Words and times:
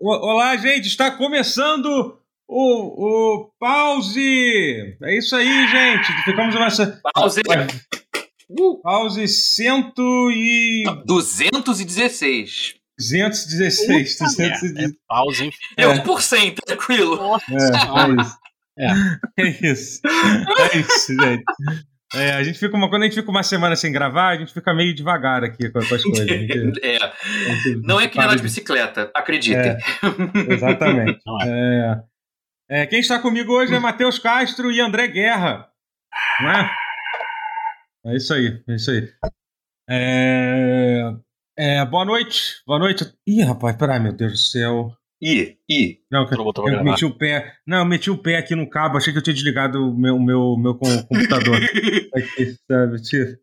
olá, 0.00 0.56
gente, 0.56 0.86
está 0.86 1.10
começando 1.10 2.18
o, 2.48 3.38
o 3.38 3.52
pause. 3.58 4.96
É 5.02 5.16
isso 5.16 5.36
aí, 5.36 5.68
gente. 5.68 6.24
Ficamos 6.24 6.54
nessa. 6.54 7.00
Pause. 7.14 7.42
Uh. 8.48 8.80
Pause 8.82 9.28
cento 9.28 10.30
e. 10.32 10.84
216. 11.04 12.74
216. 12.98 14.18
216. 14.18 14.76
É, 14.76 14.84
é 14.84 14.88
pause, 15.06 15.44
hein? 15.44 15.52
É 15.76 15.86
1%, 15.86 16.56
tranquilo. 16.64 17.18
É, 18.78 19.42
é 19.42 19.48
isso. 19.48 19.60
É 19.62 19.70
isso. 19.70 20.00
É 20.06 20.76
isso, 20.78 21.14
gente. 21.14 21.44
É, 22.12 22.32
a 22.32 22.42
gente 22.42 22.58
fica 22.58 22.76
uma, 22.76 22.88
quando 22.88 23.02
a 23.02 23.04
gente 23.04 23.14
fica 23.14 23.30
uma 23.30 23.42
semana 23.42 23.76
sem 23.76 23.92
gravar, 23.92 24.30
a 24.30 24.36
gente 24.36 24.52
fica 24.52 24.74
meio 24.74 24.92
devagar 24.94 25.44
aqui 25.44 25.70
com, 25.70 25.78
com 25.78 25.94
as 25.94 26.02
coisas. 26.02 26.26
Gente, 26.26 26.84
é. 26.84 26.98
Não 27.84 28.00
é 28.00 28.08
que 28.08 28.18
nem 28.18 28.28
de 28.36 28.42
bicicleta, 28.42 29.10
acreditem. 29.14 29.72
É, 29.72 30.52
exatamente. 30.52 31.20
é. 31.46 32.02
É, 32.72 32.86
quem 32.86 33.00
está 33.00 33.18
comigo 33.18 33.52
hoje 33.52 33.74
é 33.74 33.78
Matheus 33.78 34.18
Castro 34.18 34.70
e 34.70 34.80
André 34.80 35.08
Guerra. 35.08 35.68
Não 36.40 36.50
é? 36.50 36.70
É 38.06 38.16
isso 38.16 38.32
aí, 38.32 38.62
é 38.68 38.74
isso 38.74 38.90
aí. 38.90 39.12
É, 39.88 41.12
é, 41.58 41.84
boa 41.84 42.04
noite, 42.04 42.62
boa 42.66 42.78
noite. 42.78 43.12
Ih, 43.26 43.42
rapaz, 43.42 43.76
peraí, 43.76 44.00
meu 44.00 44.12
Deus 44.12 44.32
do 44.32 44.38
céu. 44.38 44.92
Ih, 45.22 45.58
ih. 45.68 46.00
Não, 46.10 46.26
eu, 46.30 46.72
eu 46.72 46.84
meti 46.84 47.04
o 47.04 47.14
pé. 47.14 47.54
Não, 47.66 47.78
eu 47.78 47.84
meti 47.84 48.10
o 48.10 48.16
pé 48.16 48.38
aqui 48.38 48.54
no 48.54 48.68
cabo, 48.68 48.96
achei 48.96 49.12
que 49.12 49.18
eu 49.18 49.22
tinha 49.22 49.34
desligado 49.34 49.90
o 49.90 49.94
meu, 49.94 50.18
meu, 50.18 50.56
meu 50.56 50.74
computador. 51.06 51.56
aqui, 52.14 52.56
sabe, 52.66 53.02
tio. 53.02 53.38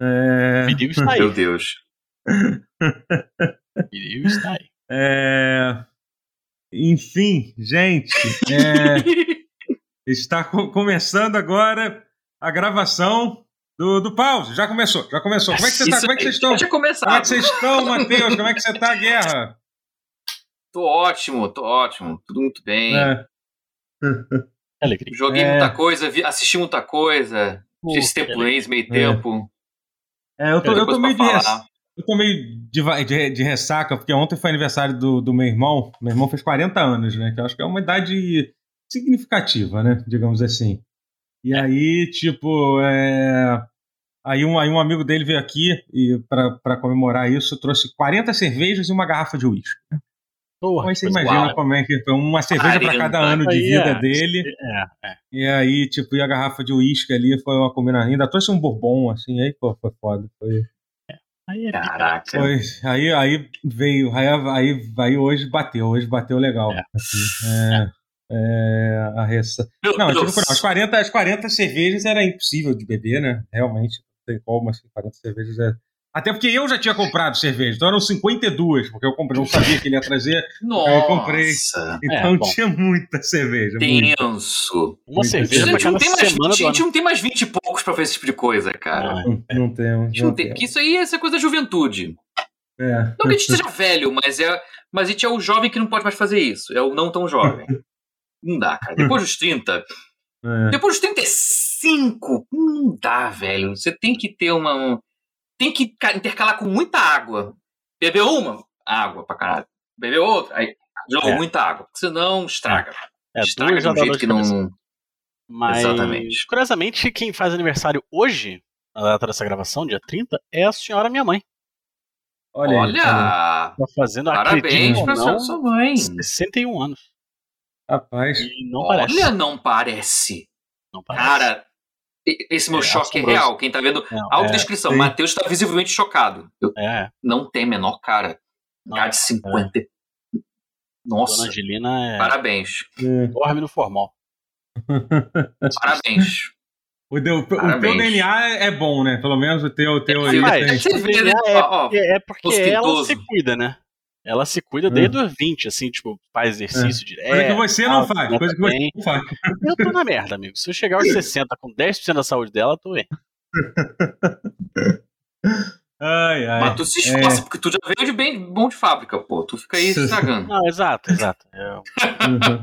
É... 0.00 0.66
Perigo 0.66 0.92
está 0.92 1.12
aí. 1.12 1.18
Meu 1.18 1.30
Deus. 1.30 1.76
Perigo 3.90 4.26
está 4.28 4.52
aí. 4.52 4.68
É... 4.90 5.84
Enfim, 6.72 7.54
gente, 7.58 8.12
é... 8.50 8.96
está 10.08 10.42
co 10.42 10.72
começando 10.72 11.36
agora 11.36 12.02
a 12.40 12.50
gravação 12.50 13.44
do, 13.78 14.00
do 14.00 14.14
pause. 14.14 14.54
Já 14.54 14.66
começou, 14.66 15.06
já 15.10 15.20
começou. 15.20 15.54
Como 15.54 15.66
é 15.66 15.70
que 15.70 15.76
você 15.76 15.84
está? 15.84 16.00
Como 16.00 16.12
é 16.12 16.16
que 16.16 16.22
vocês 16.22 16.34
estão? 16.34 16.56
Como 16.68 16.86
é 16.86 17.20
que 17.20 17.28
vocês 17.28 17.44
estão, 17.44 17.84
Matheus? 17.84 18.36
Como 18.36 18.48
é 18.48 18.54
que 18.54 18.60
você 18.60 18.70
está, 18.72 18.94
Guerra? 18.94 19.58
Tô 20.74 20.82
ótimo, 20.82 21.48
tô 21.48 21.62
ótimo, 21.62 22.20
tudo 22.26 22.40
muito 22.40 22.60
bem. 22.64 22.96
É. 22.96 23.24
Alegria. 24.82 25.16
Joguei 25.16 25.42
é. 25.42 25.50
muita 25.52 25.70
coisa, 25.70 26.10
vi, 26.10 26.24
assisti 26.24 26.58
muita 26.58 26.82
coisa, 26.82 27.64
fiz 27.92 28.12
tempo 28.12 28.36
mês, 28.40 28.66
meio 28.66 28.88
tempo. 28.88 29.48
É, 30.36 30.52
eu 30.52 30.60
tô, 30.60 30.72
eu 30.72 30.84
tô 30.84 30.98
meio 30.98 31.14
de, 31.14 31.22
res, 31.22 31.46
eu 31.96 32.04
tô 32.04 32.16
meio 32.16 32.58
de, 32.72 33.04
de, 33.04 33.30
de, 33.30 33.42
ressaca, 33.44 33.96
porque 33.96 34.12
ontem 34.12 34.34
foi 34.34 34.50
aniversário 34.50 34.98
do, 34.98 35.20
do 35.20 35.32
meu 35.32 35.46
irmão. 35.46 35.92
Meu 36.02 36.10
irmão 36.10 36.28
fez 36.28 36.42
40 36.42 36.80
anos, 36.80 37.16
né? 37.16 37.30
Que 37.32 37.40
eu 37.40 37.44
acho 37.44 37.54
que 37.54 37.62
é 37.62 37.66
uma 37.66 37.80
idade 37.80 38.52
significativa, 38.90 39.80
né? 39.80 40.02
Digamos 40.08 40.42
assim. 40.42 40.82
E 41.44 41.54
é. 41.54 41.60
aí, 41.60 42.10
tipo, 42.10 42.80
é... 42.80 43.64
Aí 44.26 44.44
um, 44.44 44.58
aí 44.58 44.68
um 44.70 44.80
amigo 44.80 45.04
dele 45.04 45.24
veio 45.24 45.38
aqui 45.38 45.70
e 45.92 46.18
para 46.28 46.80
comemorar 46.80 47.30
isso 47.30 47.60
trouxe 47.60 47.94
40 47.94 48.34
cervejas 48.34 48.88
e 48.88 48.92
uma 48.92 49.06
garrafa 49.06 49.38
de 49.38 49.46
uísque. 49.46 49.78
Porra, 50.64 50.86
Mas 50.86 50.98
você 50.98 51.08
imagina 51.10 51.48
uau. 51.48 51.54
como 51.54 51.74
é 51.74 51.84
que 51.84 52.02
foi 52.04 52.14
uma 52.14 52.40
cerveja 52.40 52.80
para 52.80 52.96
cada 52.96 53.20
ano 53.20 53.46
de 53.46 53.58
vida 53.58 53.90
é, 53.90 54.00
dele. 54.00 54.42
É, 54.48 55.08
é. 55.08 55.16
E 55.30 55.46
aí, 55.46 55.86
tipo, 55.90 56.16
e 56.16 56.22
a 56.22 56.26
garrafa 56.26 56.64
de 56.64 56.72
uísque 56.72 57.12
ali 57.12 57.38
foi 57.42 57.54
uma 57.54 57.70
combinação. 57.70 58.10
Ainda 58.10 58.26
trouxe 58.26 58.50
um 58.50 58.58
bourbon, 58.58 59.10
assim, 59.10 59.42
aí 59.42 59.54
pô, 59.60 59.76
foi 59.78 59.90
foda. 60.00 60.26
Foi. 60.38 60.62
É. 61.10 61.16
Aí 61.50 61.66
é 61.66 61.70
Caraca. 61.70 62.30
Foi, 62.30 62.60
aí, 62.82 63.12
aí 63.12 63.50
veio, 63.62 64.10
aí, 64.16 64.26
aí, 64.26 64.92
aí 64.98 65.18
hoje 65.18 65.50
bateu, 65.50 65.86
hoje 65.88 66.06
bateu 66.06 66.38
legal. 66.38 66.72
É. 66.72 66.82
Assim, 66.94 67.18
é, 67.46 67.90
é, 68.32 69.12
a 69.16 69.26
ressa... 69.26 69.68
Não, 69.84 70.08
tipo, 70.14 70.40
as 70.50 70.60
40, 70.62 70.98
as 70.98 71.10
40 71.10 71.46
cervejas 71.50 72.06
era 72.06 72.24
impossível 72.24 72.74
de 72.74 72.86
beber, 72.86 73.20
né? 73.20 73.44
Realmente, 73.52 73.98
não 73.98 74.34
tem 74.34 74.42
como, 74.42 74.70
assim, 74.70 74.88
40 74.94 75.14
cervejas 75.14 75.58
é 75.58 75.72
até 76.14 76.32
porque 76.32 76.46
eu 76.46 76.68
já 76.68 76.78
tinha 76.78 76.94
comprado 76.94 77.36
cerveja, 77.36 77.74
então 77.74 77.88
eram 77.88 77.98
52, 77.98 78.88
porque 78.88 79.04
eu 79.04 79.14
comprei, 79.14 79.40
não 79.40 79.46
sabia 79.46 79.80
que 79.80 79.88
ele 79.88 79.96
ia 79.96 80.00
trazer. 80.00 80.44
Nossa! 80.62 80.90
Eu 80.90 81.02
comprei. 81.02 81.50
Então 82.04 82.34
é, 82.36 82.38
tinha 82.38 82.68
muita 82.68 83.20
cerveja. 83.20 83.78
Tenso. 83.80 84.96
Uma 85.08 85.24
cerveja 85.24 85.66
gente 85.66 85.84
não, 85.84 85.98
tem 85.98 86.10
mais, 86.10 86.28
semana 86.28 86.54
gente 86.54 86.80
não 86.80 86.92
tem 86.92 87.02
mais 87.02 87.20
20 87.20 87.40
e 87.40 87.46
poucos 87.46 87.82
pra 87.82 87.94
fazer 87.94 88.02
esse 88.04 88.12
tipo 88.14 88.26
de 88.26 88.32
coisa, 88.32 88.72
cara. 88.72 89.24
Não, 89.24 89.42
não 89.52 89.74
temos. 89.74 90.16
Não, 90.16 90.28
não 90.28 90.34
tem, 90.34 90.48
porque 90.48 90.66
isso 90.66 90.78
aí 90.78 90.96
é 90.96 91.18
coisa 91.18 91.34
da 91.34 91.42
juventude. 91.42 92.16
É. 92.78 93.02
Não 93.02 93.16
que 93.16 93.28
a 93.28 93.32
gente 93.32 93.46
seja 93.46 93.68
velho, 93.68 94.12
mas, 94.12 94.38
é, 94.38 94.62
mas 94.92 95.08
a 95.08 95.10
gente 95.10 95.26
é 95.26 95.28
o 95.28 95.40
jovem 95.40 95.68
que 95.68 95.80
não 95.80 95.88
pode 95.88 96.04
mais 96.04 96.14
fazer 96.14 96.38
isso. 96.38 96.72
É 96.72 96.80
o 96.80 96.94
não 96.94 97.10
tão 97.10 97.26
jovem. 97.26 97.66
não 98.40 98.60
dá, 98.60 98.78
cara. 98.78 98.94
Depois 98.94 99.20
dos 99.20 99.36
30. 99.36 99.84
É. 100.44 100.70
Depois 100.70 100.94
dos 100.94 101.00
35, 101.00 102.46
não 102.52 102.96
dá, 103.02 103.30
velho. 103.30 103.74
Você 103.74 103.90
tem 103.90 104.14
que 104.14 104.28
ter 104.28 104.52
uma 104.52 105.00
tem 105.58 105.72
que 105.72 105.96
intercalar 106.14 106.58
com 106.58 106.66
muita 106.66 106.98
água. 106.98 107.56
Bebeu 108.00 108.28
uma, 108.28 108.64
água 108.84 109.24
pra 109.24 109.36
caralho. 109.36 109.66
Bebeu 109.96 110.24
outra, 110.24 110.58
aí 110.58 110.76
jogou 111.10 111.30
é. 111.30 111.36
muita 111.36 111.60
água. 111.60 111.88
Senão 111.94 112.46
estraga. 112.46 112.94
É, 113.34 113.42
estraga 113.42 113.80
de 113.80 113.88
um 113.88 113.96
jeito 113.96 114.18
que 114.18 114.26
não. 114.26 114.70
Mas, 115.48 115.78
Exatamente. 115.78 116.46
curiosamente, 116.46 117.12
quem 117.12 117.32
faz 117.32 117.52
aniversário 117.52 118.02
hoje, 118.10 118.62
na 118.94 119.02
data 119.02 119.26
dessa 119.26 119.44
gravação, 119.44 119.86
dia 119.86 120.00
30, 120.00 120.40
é 120.52 120.64
a 120.64 120.72
senhora 120.72 121.10
minha 121.10 121.24
mãe. 121.24 121.42
Olha, 122.56 122.78
Olha 122.78 123.02
tá 123.02 123.74
fazendo 123.96 124.26
parabéns 124.26 125.00
pra 125.02 125.14
não, 125.14 125.40
sua 125.40 125.60
mãe. 125.60 125.96
61 125.96 126.80
anos. 126.80 127.12
Rapaz. 127.90 128.38
E 128.38 128.70
não 128.70 128.80
Olha, 128.80 129.00
parece. 129.00 129.30
não 129.32 129.58
parece. 129.58 130.48
Não 130.92 131.02
parece. 131.02 131.26
Cara, 131.26 131.66
esse 132.26 132.70
meu 132.70 132.80
é, 132.80 132.82
choque 132.82 133.18
é 133.18 133.22
real. 133.22 133.56
Quem 133.56 133.70
tá 133.70 133.80
vendo. 133.80 134.04
Não, 134.10 134.28
autodescrição. 134.30 134.92
É, 134.92 134.96
Matheus 134.96 135.30
está 135.30 135.48
visivelmente 135.48 135.90
chocado. 135.90 136.50
Eu, 136.60 136.72
é. 136.76 137.10
Não 137.22 137.50
tem 137.50 137.66
menor 137.66 137.98
cara. 138.00 138.38
Não, 138.84 138.96
cara 138.96 139.08
de 139.08 139.16
50. 139.16 139.78
É. 139.78 139.86
Nossa. 141.04 141.36
Dona 141.36 141.48
Angelina 141.48 142.14
é. 142.14 142.18
Parabéns. 142.18 142.84
Dorme 143.32 143.60
no 143.60 143.68
formal. 143.68 144.12
Parabéns. 145.80 146.52
O, 147.10 147.20
teu, 147.20 147.38
o 147.40 147.46
teu 147.46 147.96
DNA 147.96 148.56
é 148.56 148.70
bom, 148.70 149.04
né? 149.04 149.18
Pelo 149.18 149.36
menos 149.36 149.62
o 149.62 149.70
teu, 149.70 149.92
o 149.92 150.00
teu 150.00 150.26
é, 150.26 150.30
aí. 150.30 150.40
Mas, 150.40 150.82
tem... 150.82 151.00
Vê, 151.00 151.22
né? 151.22 151.32
é, 151.46 152.16
é, 152.16 152.20
porque 152.20 152.48
ela 152.48 153.04
se 153.04 153.14
cuida, 153.14 153.54
né? 153.54 153.76
Ela 154.24 154.46
se 154.46 154.62
cuida 154.62 154.88
desde 154.88 155.18
os 155.18 155.34
20, 155.38 155.68
assim, 155.68 155.90
tipo, 155.90 156.18
faz 156.32 156.58
exercício 156.60 157.02
é. 157.02 157.06
direto. 157.06 157.28
Coisa 157.28 157.44
que 157.44 157.54
você 157.54 157.86
não 157.86 158.06
faz, 158.06 158.38
coisa 158.38 158.54
que 158.54 158.60
você 158.60 158.90
não 158.94 159.02
faz. 159.02 159.22
Eu 159.62 159.76
tô 159.76 159.92
na 159.92 160.02
merda, 160.02 160.36
amigo. 160.36 160.56
Se 160.56 160.70
eu 160.70 160.74
chegar 160.74 160.96
aos 160.96 161.12
60 161.12 161.54
com 161.60 161.74
10% 161.74 162.14
da 162.14 162.22
saúde 162.22 162.50
dela, 162.50 162.72
eu 162.72 162.78
tô 162.78 162.92
bem. 162.92 163.06
Ai, 166.00 166.46
ai. 166.46 166.60
Mas 166.60 166.74
tu 166.74 166.84
se 166.84 166.98
esforça, 166.98 167.38
é... 167.38 167.42
porque 167.42 167.56
tu 167.56 167.70
já 167.70 167.78
veio 167.86 168.10
de 168.10 168.12
bem 168.12 168.52
bom 168.52 168.68
de 168.68 168.74
fábrica, 168.74 169.16
pô. 169.18 169.44
Tu 169.44 169.56
fica 169.56 169.76
aí 169.76 169.86
estragando. 169.88 170.48
Não, 170.48 170.66
exato, 170.66 171.08
exato. 171.10 171.46
Eu... 171.54 171.82
Uhum. 172.28 172.60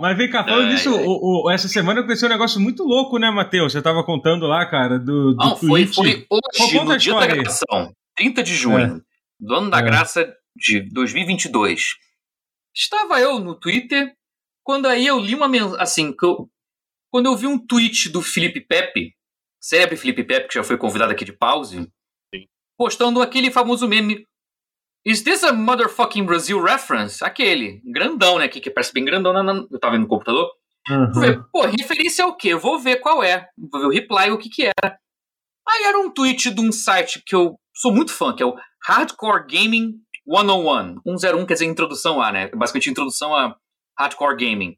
Mas 0.00 0.16
vem 0.16 0.30
cá, 0.30 0.44
falando 0.44 0.70
disso, 0.70 0.94
o, 0.94 1.46
o, 1.46 1.50
essa 1.50 1.66
semana 1.66 2.00
aconteceu 2.00 2.28
um 2.28 2.32
negócio 2.32 2.60
muito 2.60 2.84
louco, 2.84 3.18
né, 3.18 3.30
Matheus? 3.30 3.72
Você 3.72 3.80
tava 3.80 4.04
contando 4.04 4.46
lá, 4.46 4.66
cara, 4.66 4.98
do, 4.98 5.34
do 5.34 5.36
Não, 5.36 5.56
foi, 5.56 5.86
foi 5.86 6.26
hoje, 6.28 6.84
no 6.84 6.98
dia 6.98 7.14
da 7.14 7.26
gravação, 7.26 7.94
30 8.16 8.42
de 8.42 8.54
junho. 8.54 9.00
É 9.00 9.13
do 9.44 9.54
ano 9.54 9.70
da 9.70 9.78
é. 9.78 9.82
graça 9.82 10.34
de 10.56 10.80
2022. 10.90 11.96
Estava 12.74 13.20
eu 13.20 13.38
no 13.38 13.54
Twitter, 13.54 14.14
quando 14.64 14.86
aí 14.86 15.06
eu 15.06 15.18
li 15.18 15.34
uma 15.34 15.48
mensagem, 15.48 15.80
assim, 15.80 16.14
eu, 16.22 16.50
quando 17.10 17.26
eu 17.26 17.36
vi 17.36 17.46
um 17.46 17.58
tweet 17.58 18.08
do 18.10 18.22
Felipe 18.22 18.60
Pepe, 18.60 19.14
célebre 19.60 19.96
Felipe 19.96 20.24
Pepe, 20.24 20.48
que 20.48 20.54
já 20.54 20.64
foi 20.64 20.78
convidado 20.78 21.12
aqui 21.12 21.24
de 21.24 21.32
pause, 21.32 21.82
Sim. 22.34 22.46
postando 22.76 23.20
aquele 23.20 23.50
famoso 23.50 23.86
meme 23.86 24.26
Is 25.06 25.22
this 25.22 25.44
a 25.44 25.52
motherfucking 25.52 26.24
Brazil 26.24 26.62
reference? 26.62 27.22
Aquele, 27.22 27.82
grandão, 27.84 28.38
né? 28.38 28.46
Aqui, 28.46 28.58
que 28.58 28.70
parece 28.70 28.90
bem 28.90 29.04
grandão. 29.04 29.34
Na, 29.34 29.52
eu 29.70 29.78
tava 29.78 29.92
vendo 29.92 30.04
no 30.04 30.08
computador. 30.08 30.50
Uhum. 30.88 31.12
Falei, 31.12 31.38
pô, 31.52 31.66
referência 31.66 32.24
ao 32.24 32.34
quê? 32.34 32.54
Eu 32.54 32.58
vou 32.58 32.78
ver 32.78 33.00
qual 33.00 33.22
é. 33.22 33.46
Vou 33.70 33.82
ver 33.82 33.86
o 33.86 33.90
reply, 33.90 34.30
o 34.30 34.38
que 34.38 34.48
que 34.48 34.62
era. 34.64 34.98
Aí 35.68 35.84
era 35.84 35.98
um 35.98 36.10
tweet 36.10 36.50
de 36.50 36.60
um 36.60 36.72
site 36.72 37.22
que 37.24 37.34
eu 37.34 37.58
sou 37.74 37.92
muito 37.92 38.12
fã, 38.12 38.34
que 38.34 38.42
é 38.42 38.46
o 38.46 38.56
Hardcore 38.86 39.46
Gaming 39.48 39.94
101. 40.26 41.00
101 41.18 41.46
quer 41.46 41.54
dizer 41.54 41.64
introdução 41.64 42.20
a, 42.20 42.30
né? 42.30 42.48
Basicamente 42.48 42.90
introdução 42.90 43.34
a 43.34 43.56
Hardcore 43.98 44.36
Gaming. 44.36 44.76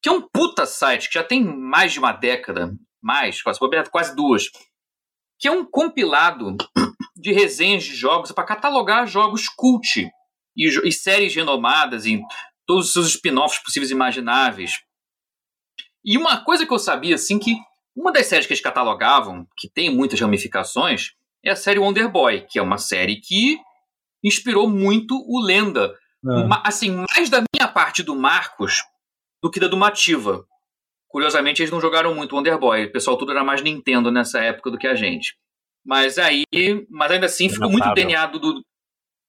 Que 0.00 0.08
é 0.08 0.12
um 0.12 0.22
puta 0.22 0.66
site 0.66 1.08
que 1.08 1.14
já 1.14 1.24
tem 1.24 1.44
mais 1.44 1.92
de 1.92 1.98
uma 1.98 2.12
década, 2.12 2.72
mais, 3.02 3.42
quase, 3.42 3.58
quase 3.90 4.14
duas. 4.14 4.44
Que 5.38 5.48
é 5.48 5.50
um 5.50 5.64
compilado 5.64 6.56
de 7.16 7.32
resenhas 7.32 7.84
de 7.84 7.94
jogos 7.94 8.30
para 8.32 8.44
catalogar 8.44 9.06
jogos 9.06 9.48
cult 9.48 10.08
e, 10.56 10.68
e 10.88 10.92
séries 10.92 11.34
renomadas 11.34 12.06
e 12.06 12.22
todos 12.66 12.86
os 12.86 12.92
seus 12.92 13.08
spin-offs 13.08 13.62
possíveis 13.62 13.90
e 13.90 13.94
imagináveis. 13.94 14.72
E 16.04 16.16
uma 16.16 16.44
coisa 16.44 16.64
que 16.64 16.72
eu 16.72 16.78
sabia, 16.78 17.16
assim, 17.16 17.38
que 17.38 17.56
uma 17.96 18.12
das 18.12 18.26
séries 18.26 18.46
que 18.46 18.52
eles 18.52 18.62
catalogavam, 18.62 19.46
que 19.56 19.68
tem 19.68 19.94
muitas 19.94 20.20
ramificações, 20.20 21.14
é 21.44 21.50
a 21.50 21.56
série 21.56 21.78
Wonder 21.78 22.10
Boy, 22.10 22.46
que 22.48 22.58
é 22.58 22.62
uma 22.62 22.78
série 22.78 23.20
que 23.20 23.58
inspirou 24.24 24.68
muito 24.68 25.14
o 25.26 25.40
Lenda, 25.44 25.94
Ah. 26.26 26.62
Assim, 26.64 26.90
mais 27.14 27.30
da 27.30 27.42
minha 27.54 27.66
parte 27.66 28.02
do 28.02 28.14
Marcos 28.14 28.82
do 29.42 29.50
que 29.50 29.58
da 29.58 29.68
do 29.68 29.76
Mativa. 29.76 30.44
Curiosamente, 31.08 31.62
eles 31.62 31.72
não 31.72 31.80
jogaram 31.80 32.14
muito 32.14 32.36
Wonder 32.36 32.58
Boy. 32.58 32.84
O 32.84 32.92
pessoal 32.92 33.16
tudo 33.16 33.32
era 33.32 33.42
mais 33.42 33.62
Nintendo 33.62 34.10
nessa 34.10 34.38
época 34.40 34.70
do 34.70 34.76
que 34.76 34.86
a 34.86 34.94
gente. 34.94 35.34
Mas 35.84 36.18
aí, 36.18 36.44
mas 36.90 37.10
ainda 37.10 37.24
assim, 37.26 37.48
ficou 37.48 37.70
muito 37.70 37.92
DNA 37.94 38.26
do. 38.26 38.62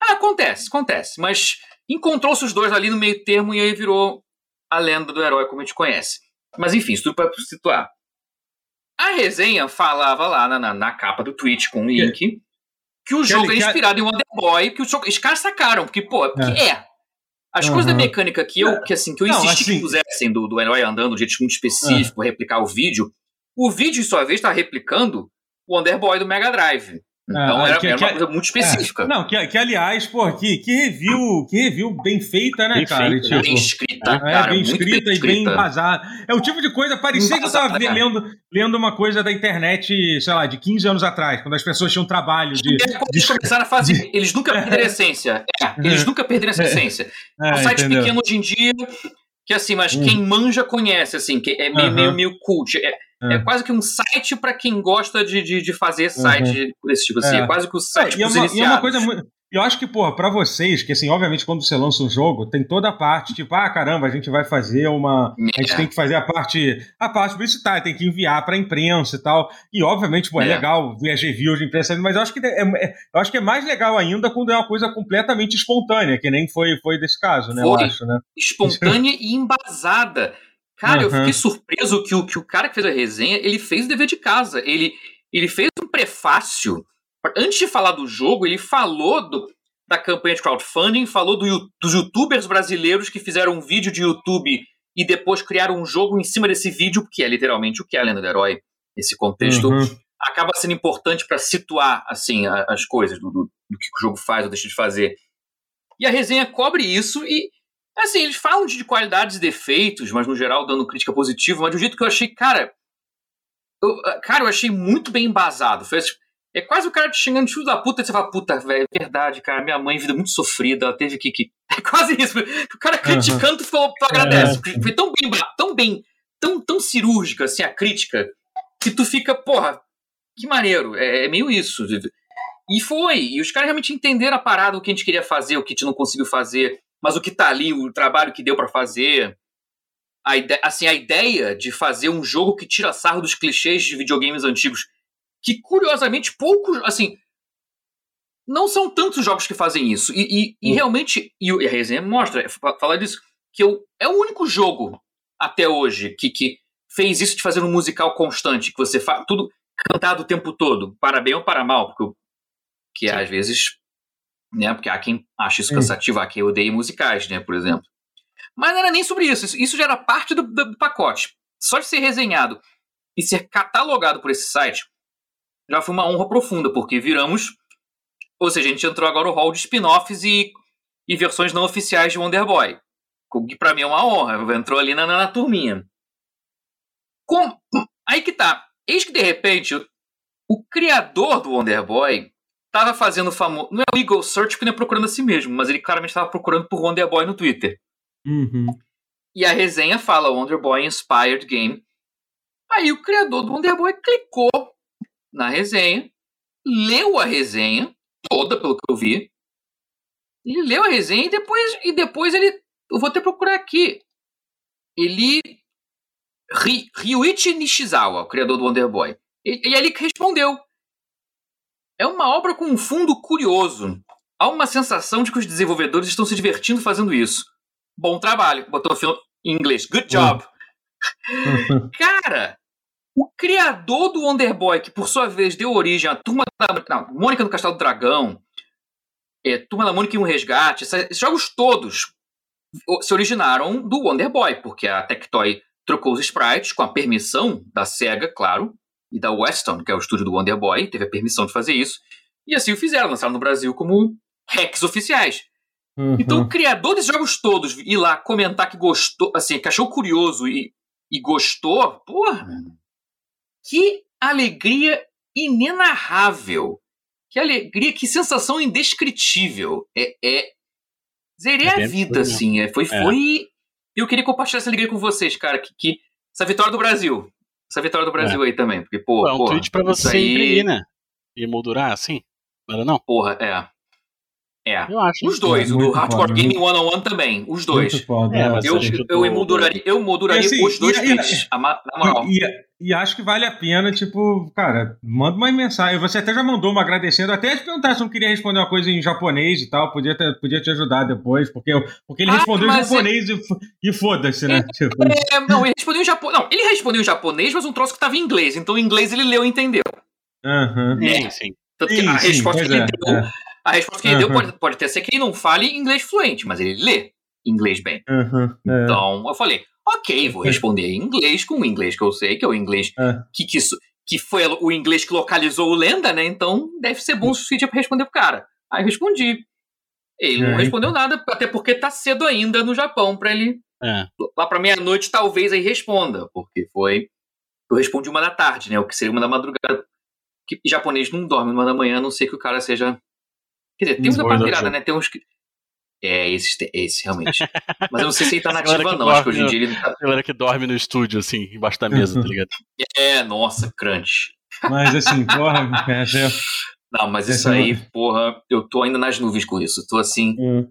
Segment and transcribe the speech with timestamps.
[0.04, 1.22] Ah, acontece, acontece.
[1.22, 1.56] Mas
[1.90, 4.22] encontrou-se os dois ali no meio termo e aí virou
[4.70, 6.20] a lenda do herói como a gente conhece.
[6.58, 7.90] Mas enfim, isso tudo para situar.
[9.02, 12.40] A resenha falava lá na, na, na capa do tweet com o link que,
[13.04, 16.62] que o jogo é inspirado em Wonder Boy, que os caras sacaram, porque, pô, porque
[16.62, 16.70] é.
[16.70, 16.86] é.
[17.52, 17.74] As uhum.
[17.74, 19.76] coisas da mecânica que eu, que, assim, que eu não, insisti assim...
[19.76, 22.26] que pusessem do, do herói andando de um jeito muito específico, uhum.
[22.26, 23.12] replicar o vídeo,
[23.58, 25.30] o vídeo, em sua vez, está replicando
[25.68, 27.02] o Wonder Boy do Mega Drive.
[27.32, 29.04] Então é, era, que, era, uma que, coisa muito específica.
[29.04, 32.86] É, não, que, que aliás, pô, que, que review, que review bem feita, né, bem
[32.86, 33.10] cara?
[33.10, 36.08] Feita, tipo, bem escrita, é, cara, bem escrita bem e bem embasada.
[36.28, 40.22] É o tipo de coisa, parecia que eu tava lendo, lendo uma coisa da internet,
[40.22, 42.76] sei lá, de 15 anos atrás, quando as pessoas tinham trabalho de.
[42.76, 43.94] É eles começaram a fazer.
[43.94, 45.46] De, eles nunca perderam a essência.
[45.62, 47.12] É, eles nunca perderam essa essência.
[47.42, 48.02] É, um site entendeu.
[48.02, 48.74] pequeno hoje em dia
[49.46, 50.04] que assim, mas hum.
[50.04, 52.78] quem manja conhece, assim, que é meio, meio, meio cult.
[52.78, 52.92] É,
[53.24, 53.36] é.
[53.36, 56.72] é quase que um site para quem gosta de, de, de fazer site uhum.
[56.86, 57.38] desse tipo, assim.
[57.38, 57.40] É.
[57.42, 59.26] é quase que o site é, e, é uma, e é uma coisa muito.
[59.52, 62.64] Eu acho que, porra, pra vocês, que assim, obviamente, quando você lança um jogo, tem
[62.64, 65.36] toda a parte, tipo, ah, caramba, a gente vai fazer uma.
[65.58, 66.78] A gente tem que fazer a parte.
[66.98, 69.50] A parte publicitária, tem que enviar pra imprensa e tal.
[69.74, 72.40] E, obviamente, pô, é, é legal ver as reviews de imprensa, mas eu acho que
[72.40, 76.18] é, é, eu acho que é mais legal ainda quando é uma coisa completamente espontânea,
[76.18, 77.62] que nem foi, foi desse caso, né?
[77.62, 78.20] Foi eu acho, né?
[78.38, 80.34] Espontânea e embasada.
[80.78, 81.04] Cara, uhum.
[81.04, 83.90] eu fiquei surpreso que o, que o cara que fez a resenha, ele fez o
[83.90, 84.60] dever de casa.
[84.66, 84.94] Ele,
[85.32, 86.86] ele fez um prefácio
[87.38, 89.48] Antes de falar do jogo, ele falou do,
[89.88, 94.60] da campanha de crowdfunding, falou do, dos youtubers brasileiros que fizeram um vídeo de YouTube
[94.96, 98.00] e depois criaram um jogo em cima desse vídeo, que é literalmente o que é
[98.00, 98.60] a lenda do herói.
[98.98, 99.98] Esse contexto uhum.
[100.20, 104.44] acaba sendo importante para situar assim as coisas do, do, do, que o jogo faz
[104.44, 105.16] ou deixa de fazer.
[106.00, 107.50] E a resenha cobre isso e
[107.98, 111.78] assim eles falam de qualidades e defeitos, mas no geral dando crítica positiva, mas de
[111.78, 112.74] um jeito que eu achei, cara,
[113.84, 115.86] eu, cara, eu achei muito bem embasado.
[115.86, 116.21] Foi tipo,
[116.54, 118.86] é quase o cara te xingando de filho da puta e você fala, puta, velho,
[118.94, 121.32] é verdade, cara, minha mãe, vida muito sofrida, ela teve que.
[121.32, 121.52] que...
[121.78, 122.38] É quase isso.
[122.38, 124.60] O cara criticando, tu, falou, tu agradece.
[124.68, 124.82] É.
[124.82, 126.04] Foi tão bem, tão bem,
[126.38, 128.28] tão, tão cirúrgica, assim, a crítica,
[128.82, 129.80] que tu fica, porra,
[130.38, 130.96] que maneiro.
[130.96, 131.88] É, é meio isso.
[132.70, 133.20] E foi.
[133.20, 135.72] E os caras realmente entenderam a parada, o que a gente queria fazer, o que
[135.72, 138.68] a gente não conseguiu fazer, mas o que tá ali, o trabalho que deu para
[138.68, 139.38] fazer.
[140.28, 143.96] A ideia, assim, a ideia de fazer um jogo que tira sarro dos clichês de
[143.96, 144.88] videogames antigos
[145.42, 147.18] que curiosamente poucos, assim,
[148.48, 150.14] não são tantos jogos que fazem isso.
[150.14, 150.76] E, e, e hum.
[150.76, 152.48] realmente, e a resenha mostra,
[152.80, 153.22] fala disso,
[153.54, 155.02] que eu, é o único jogo
[155.40, 156.58] até hoje que, que
[156.90, 160.96] fez isso de fazer um musical constante, que você faz tudo cantado o tempo todo,
[161.00, 162.14] para bem ou para mal, porque
[162.94, 163.78] que às vezes,
[164.54, 167.84] né, porque há quem acha isso cansativo, há quem odeia musicais, né, por exemplo.
[168.56, 171.34] Mas não era nem sobre isso, isso já era parte do, do pacote.
[171.60, 172.60] Só de ser resenhado
[173.18, 174.84] e ser catalogado por esse site,
[175.72, 177.56] já foi uma honra profunda, porque viramos.
[178.40, 180.52] Ou seja, a gente entrou agora no hall de spin-offs e,
[181.08, 182.78] e versões não oficiais de Wonder Boy.
[183.34, 184.56] O que pra mim é uma honra.
[184.56, 185.86] Entrou ali na, na, turminha.
[187.26, 187.58] Com,
[188.08, 188.66] aí que tá.
[188.88, 189.88] Eis que de repente o,
[190.50, 192.32] o criador do Wonder Boy
[192.72, 193.70] tava fazendo o famoso.
[193.72, 196.10] Não é o Eagle Search porque não é procurando a si mesmo, mas ele claramente
[196.10, 197.80] estava procurando por Wonder Boy no Twitter.
[198.26, 198.68] Uhum.
[199.34, 201.82] E a resenha fala Wonder Boy Inspired Game.
[202.70, 204.71] Aí o criador do Wonder Boy clicou
[205.32, 206.12] na resenha,
[206.66, 207.96] leu a resenha
[208.30, 209.32] toda, pelo que eu vi.
[210.46, 212.62] Ele leu a resenha e depois, e depois ele.
[212.92, 214.02] Eu vou até procurar aqui.
[214.98, 215.42] Ele.
[216.54, 219.18] Ry, Ryuichi Nishizawa, o criador do Wonder Boy.
[219.46, 220.58] E, e ele respondeu.
[221.98, 224.02] É uma obra com um fundo curioso.
[224.40, 227.46] Há uma sensação de que os desenvolvedores estão se divertindo fazendo isso.
[227.98, 228.70] Bom trabalho.
[228.70, 228.98] Botou
[229.46, 229.86] em inglês.
[229.86, 230.44] Good job.
[231.98, 232.58] Cara,
[233.16, 237.14] o criador do Wonder Boy, que por sua vez deu origem à Turma da não,
[237.14, 238.42] Mônica no Castelo do Dragão,
[239.46, 242.14] é, Turma da Mônica e um Resgate, esses jogos todos
[243.02, 247.84] se originaram do Wonder Boy, porque a Tectoy trocou os sprites com a permissão da
[247.84, 248.74] SEGA, claro,
[249.12, 251.74] e da Weston, que é o estúdio do Wonder Boy, teve a permissão de fazer
[251.74, 252.00] isso,
[252.48, 254.16] e assim o fizeram, lançaram no Brasil como
[254.50, 255.44] hacks oficiais.
[255.98, 256.16] Uhum.
[256.18, 260.48] Então o criador desses jogos todos ir lá comentar que gostou, assim, que achou curioso
[260.48, 260.74] e,
[261.12, 262.48] e gostou, porra,
[263.64, 265.04] que alegria
[265.36, 266.80] inenarrável.
[267.30, 269.88] Que alegria, que sensação indescritível.
[269.98, 270.52] É, é
[271.42, 272.60] zerei é a vida, assim.
[272.60, 272.88] É, foi, é.
[272.88, 273.48] foi.
[273.96, 275.60] Eu queria compartilhar essa alegria com vocês, cara.
[275.60, 276.00] Que, que
[276.36, 277.32] essa vitória do Brasil.
[277.72, 278.48] Essa vitória do Brasil é.
[278.48, 278.82] aí também.
[278.82, 279.28] Porque, pô.
[279.28, 280.32] É um porra, tweet pra você aí...
[280.34, 280.84] imprimir, né?
[281.36, 282.22] E moldurar assim?
[282.68, 283.00] Não era não?
[283.00, 283.68] Porra, é.
[284.66, 285.28] É, eu acho.
[285.28, 288.00] Os dois, é, o do Hardcore foda, Gaming One on One também, os dois.
[288.02, 292.28] Foda, é, eu, eu, emolduraria, eu molduraria assim, os dois tweets, na moral.
[292.28, 292.40] E,
[292.80, 296.00] e, acho que vale a pena, tipo, cara, manda uma mensagem.
[296.00, 298.92] Você até já mandou uma agradecendo, até te perguntar se não queria responder uma coisa
[298.92, 301.74] em japonês e tal, podia, ter, podia te ajudar depois, porque,
[302.08, 303.34] porque ele ah, respondeu em japonês é...
[303.34, 304.60] e, e foda-se, né?
[304.60, 304.96] É, tipo...
[305.04, 306.40] é, não, ele respondeu em japonês.
[306.40, 309.12] Não, ele respondeu em japonês, mas um troço que tava em inglês, então em inglês
[309.12, 309.82] ele leu e entendeu.
[310.46, 311.00] Aham.
[311.02, 311.08] Uhum.
[311.08, 311.56] É, sim, sim.
[311.80, 313.32] Tanto que sim, a resposta que ele é, deu é.
[313.64, 314.32] A resposta que ele uhum.
[314.32, 317.14] deu pode, pode até ser que ele não fale inglês fluente, mas ele lê
[317.46, 318.04] inglês bem.
[318.10, 318.56] Uhum.
[318.68, 318.84] É.
[318.84, 322.46] Então eu falei, ok, vou responder em inglês com o inglês que eu sei, que
[322.46, 323.20] é o inglês é.
[323.34, 323.60] que, que,
[324.06, 326.24] que foi o inglês que localizou o Lenda, né?
[326.24, 328.46] Então deve ser bom o suficiente para responder pro cara.
[328.72, 329.46] Aí eu respondi.
[330.20, 330.58] Ele não é.
[330.58, 333.60] respondeu nada, até porque tá cedo ainda no Japão para ele.
[333.84, 334.06] É.
[334.38, 337.10] Lá pra meia-noite, talvez aí responda, porque foi.
[337.70, 338.80] Eu respondi uma da tarde, né?
[338.80, 339.84] O que seria uma da madrugada.
[340.48, 343.00] Que japonês não dorme uma da manhã, a não ser que o cara seja
[343.82, 344.80] Quer dizer, tem uns da né?
[344.80, 345.22] Tem uns que.
[346.04, 347.40] É, esse, esse realmente.
[347.92, 349.10] Mas eu não sei se ele tá nativa não.
[349.10, 349.96] Acho que hoje em dia ele não tá.
[350.00, 352.50] Galera que dorme no estúdio, assim, embaixo da mesa, tá ligado?
[352.96, 354.34] É, nossa, crunch.
[354.70, 356.30] Mas assim, porra, é, é...
[356.92, 359.84] Não, mas isso aí, porra, eu tô ainda nas nuvens com isso.
[359.90, 360.36] Tô assim.
[360.38, 360.68] Hum.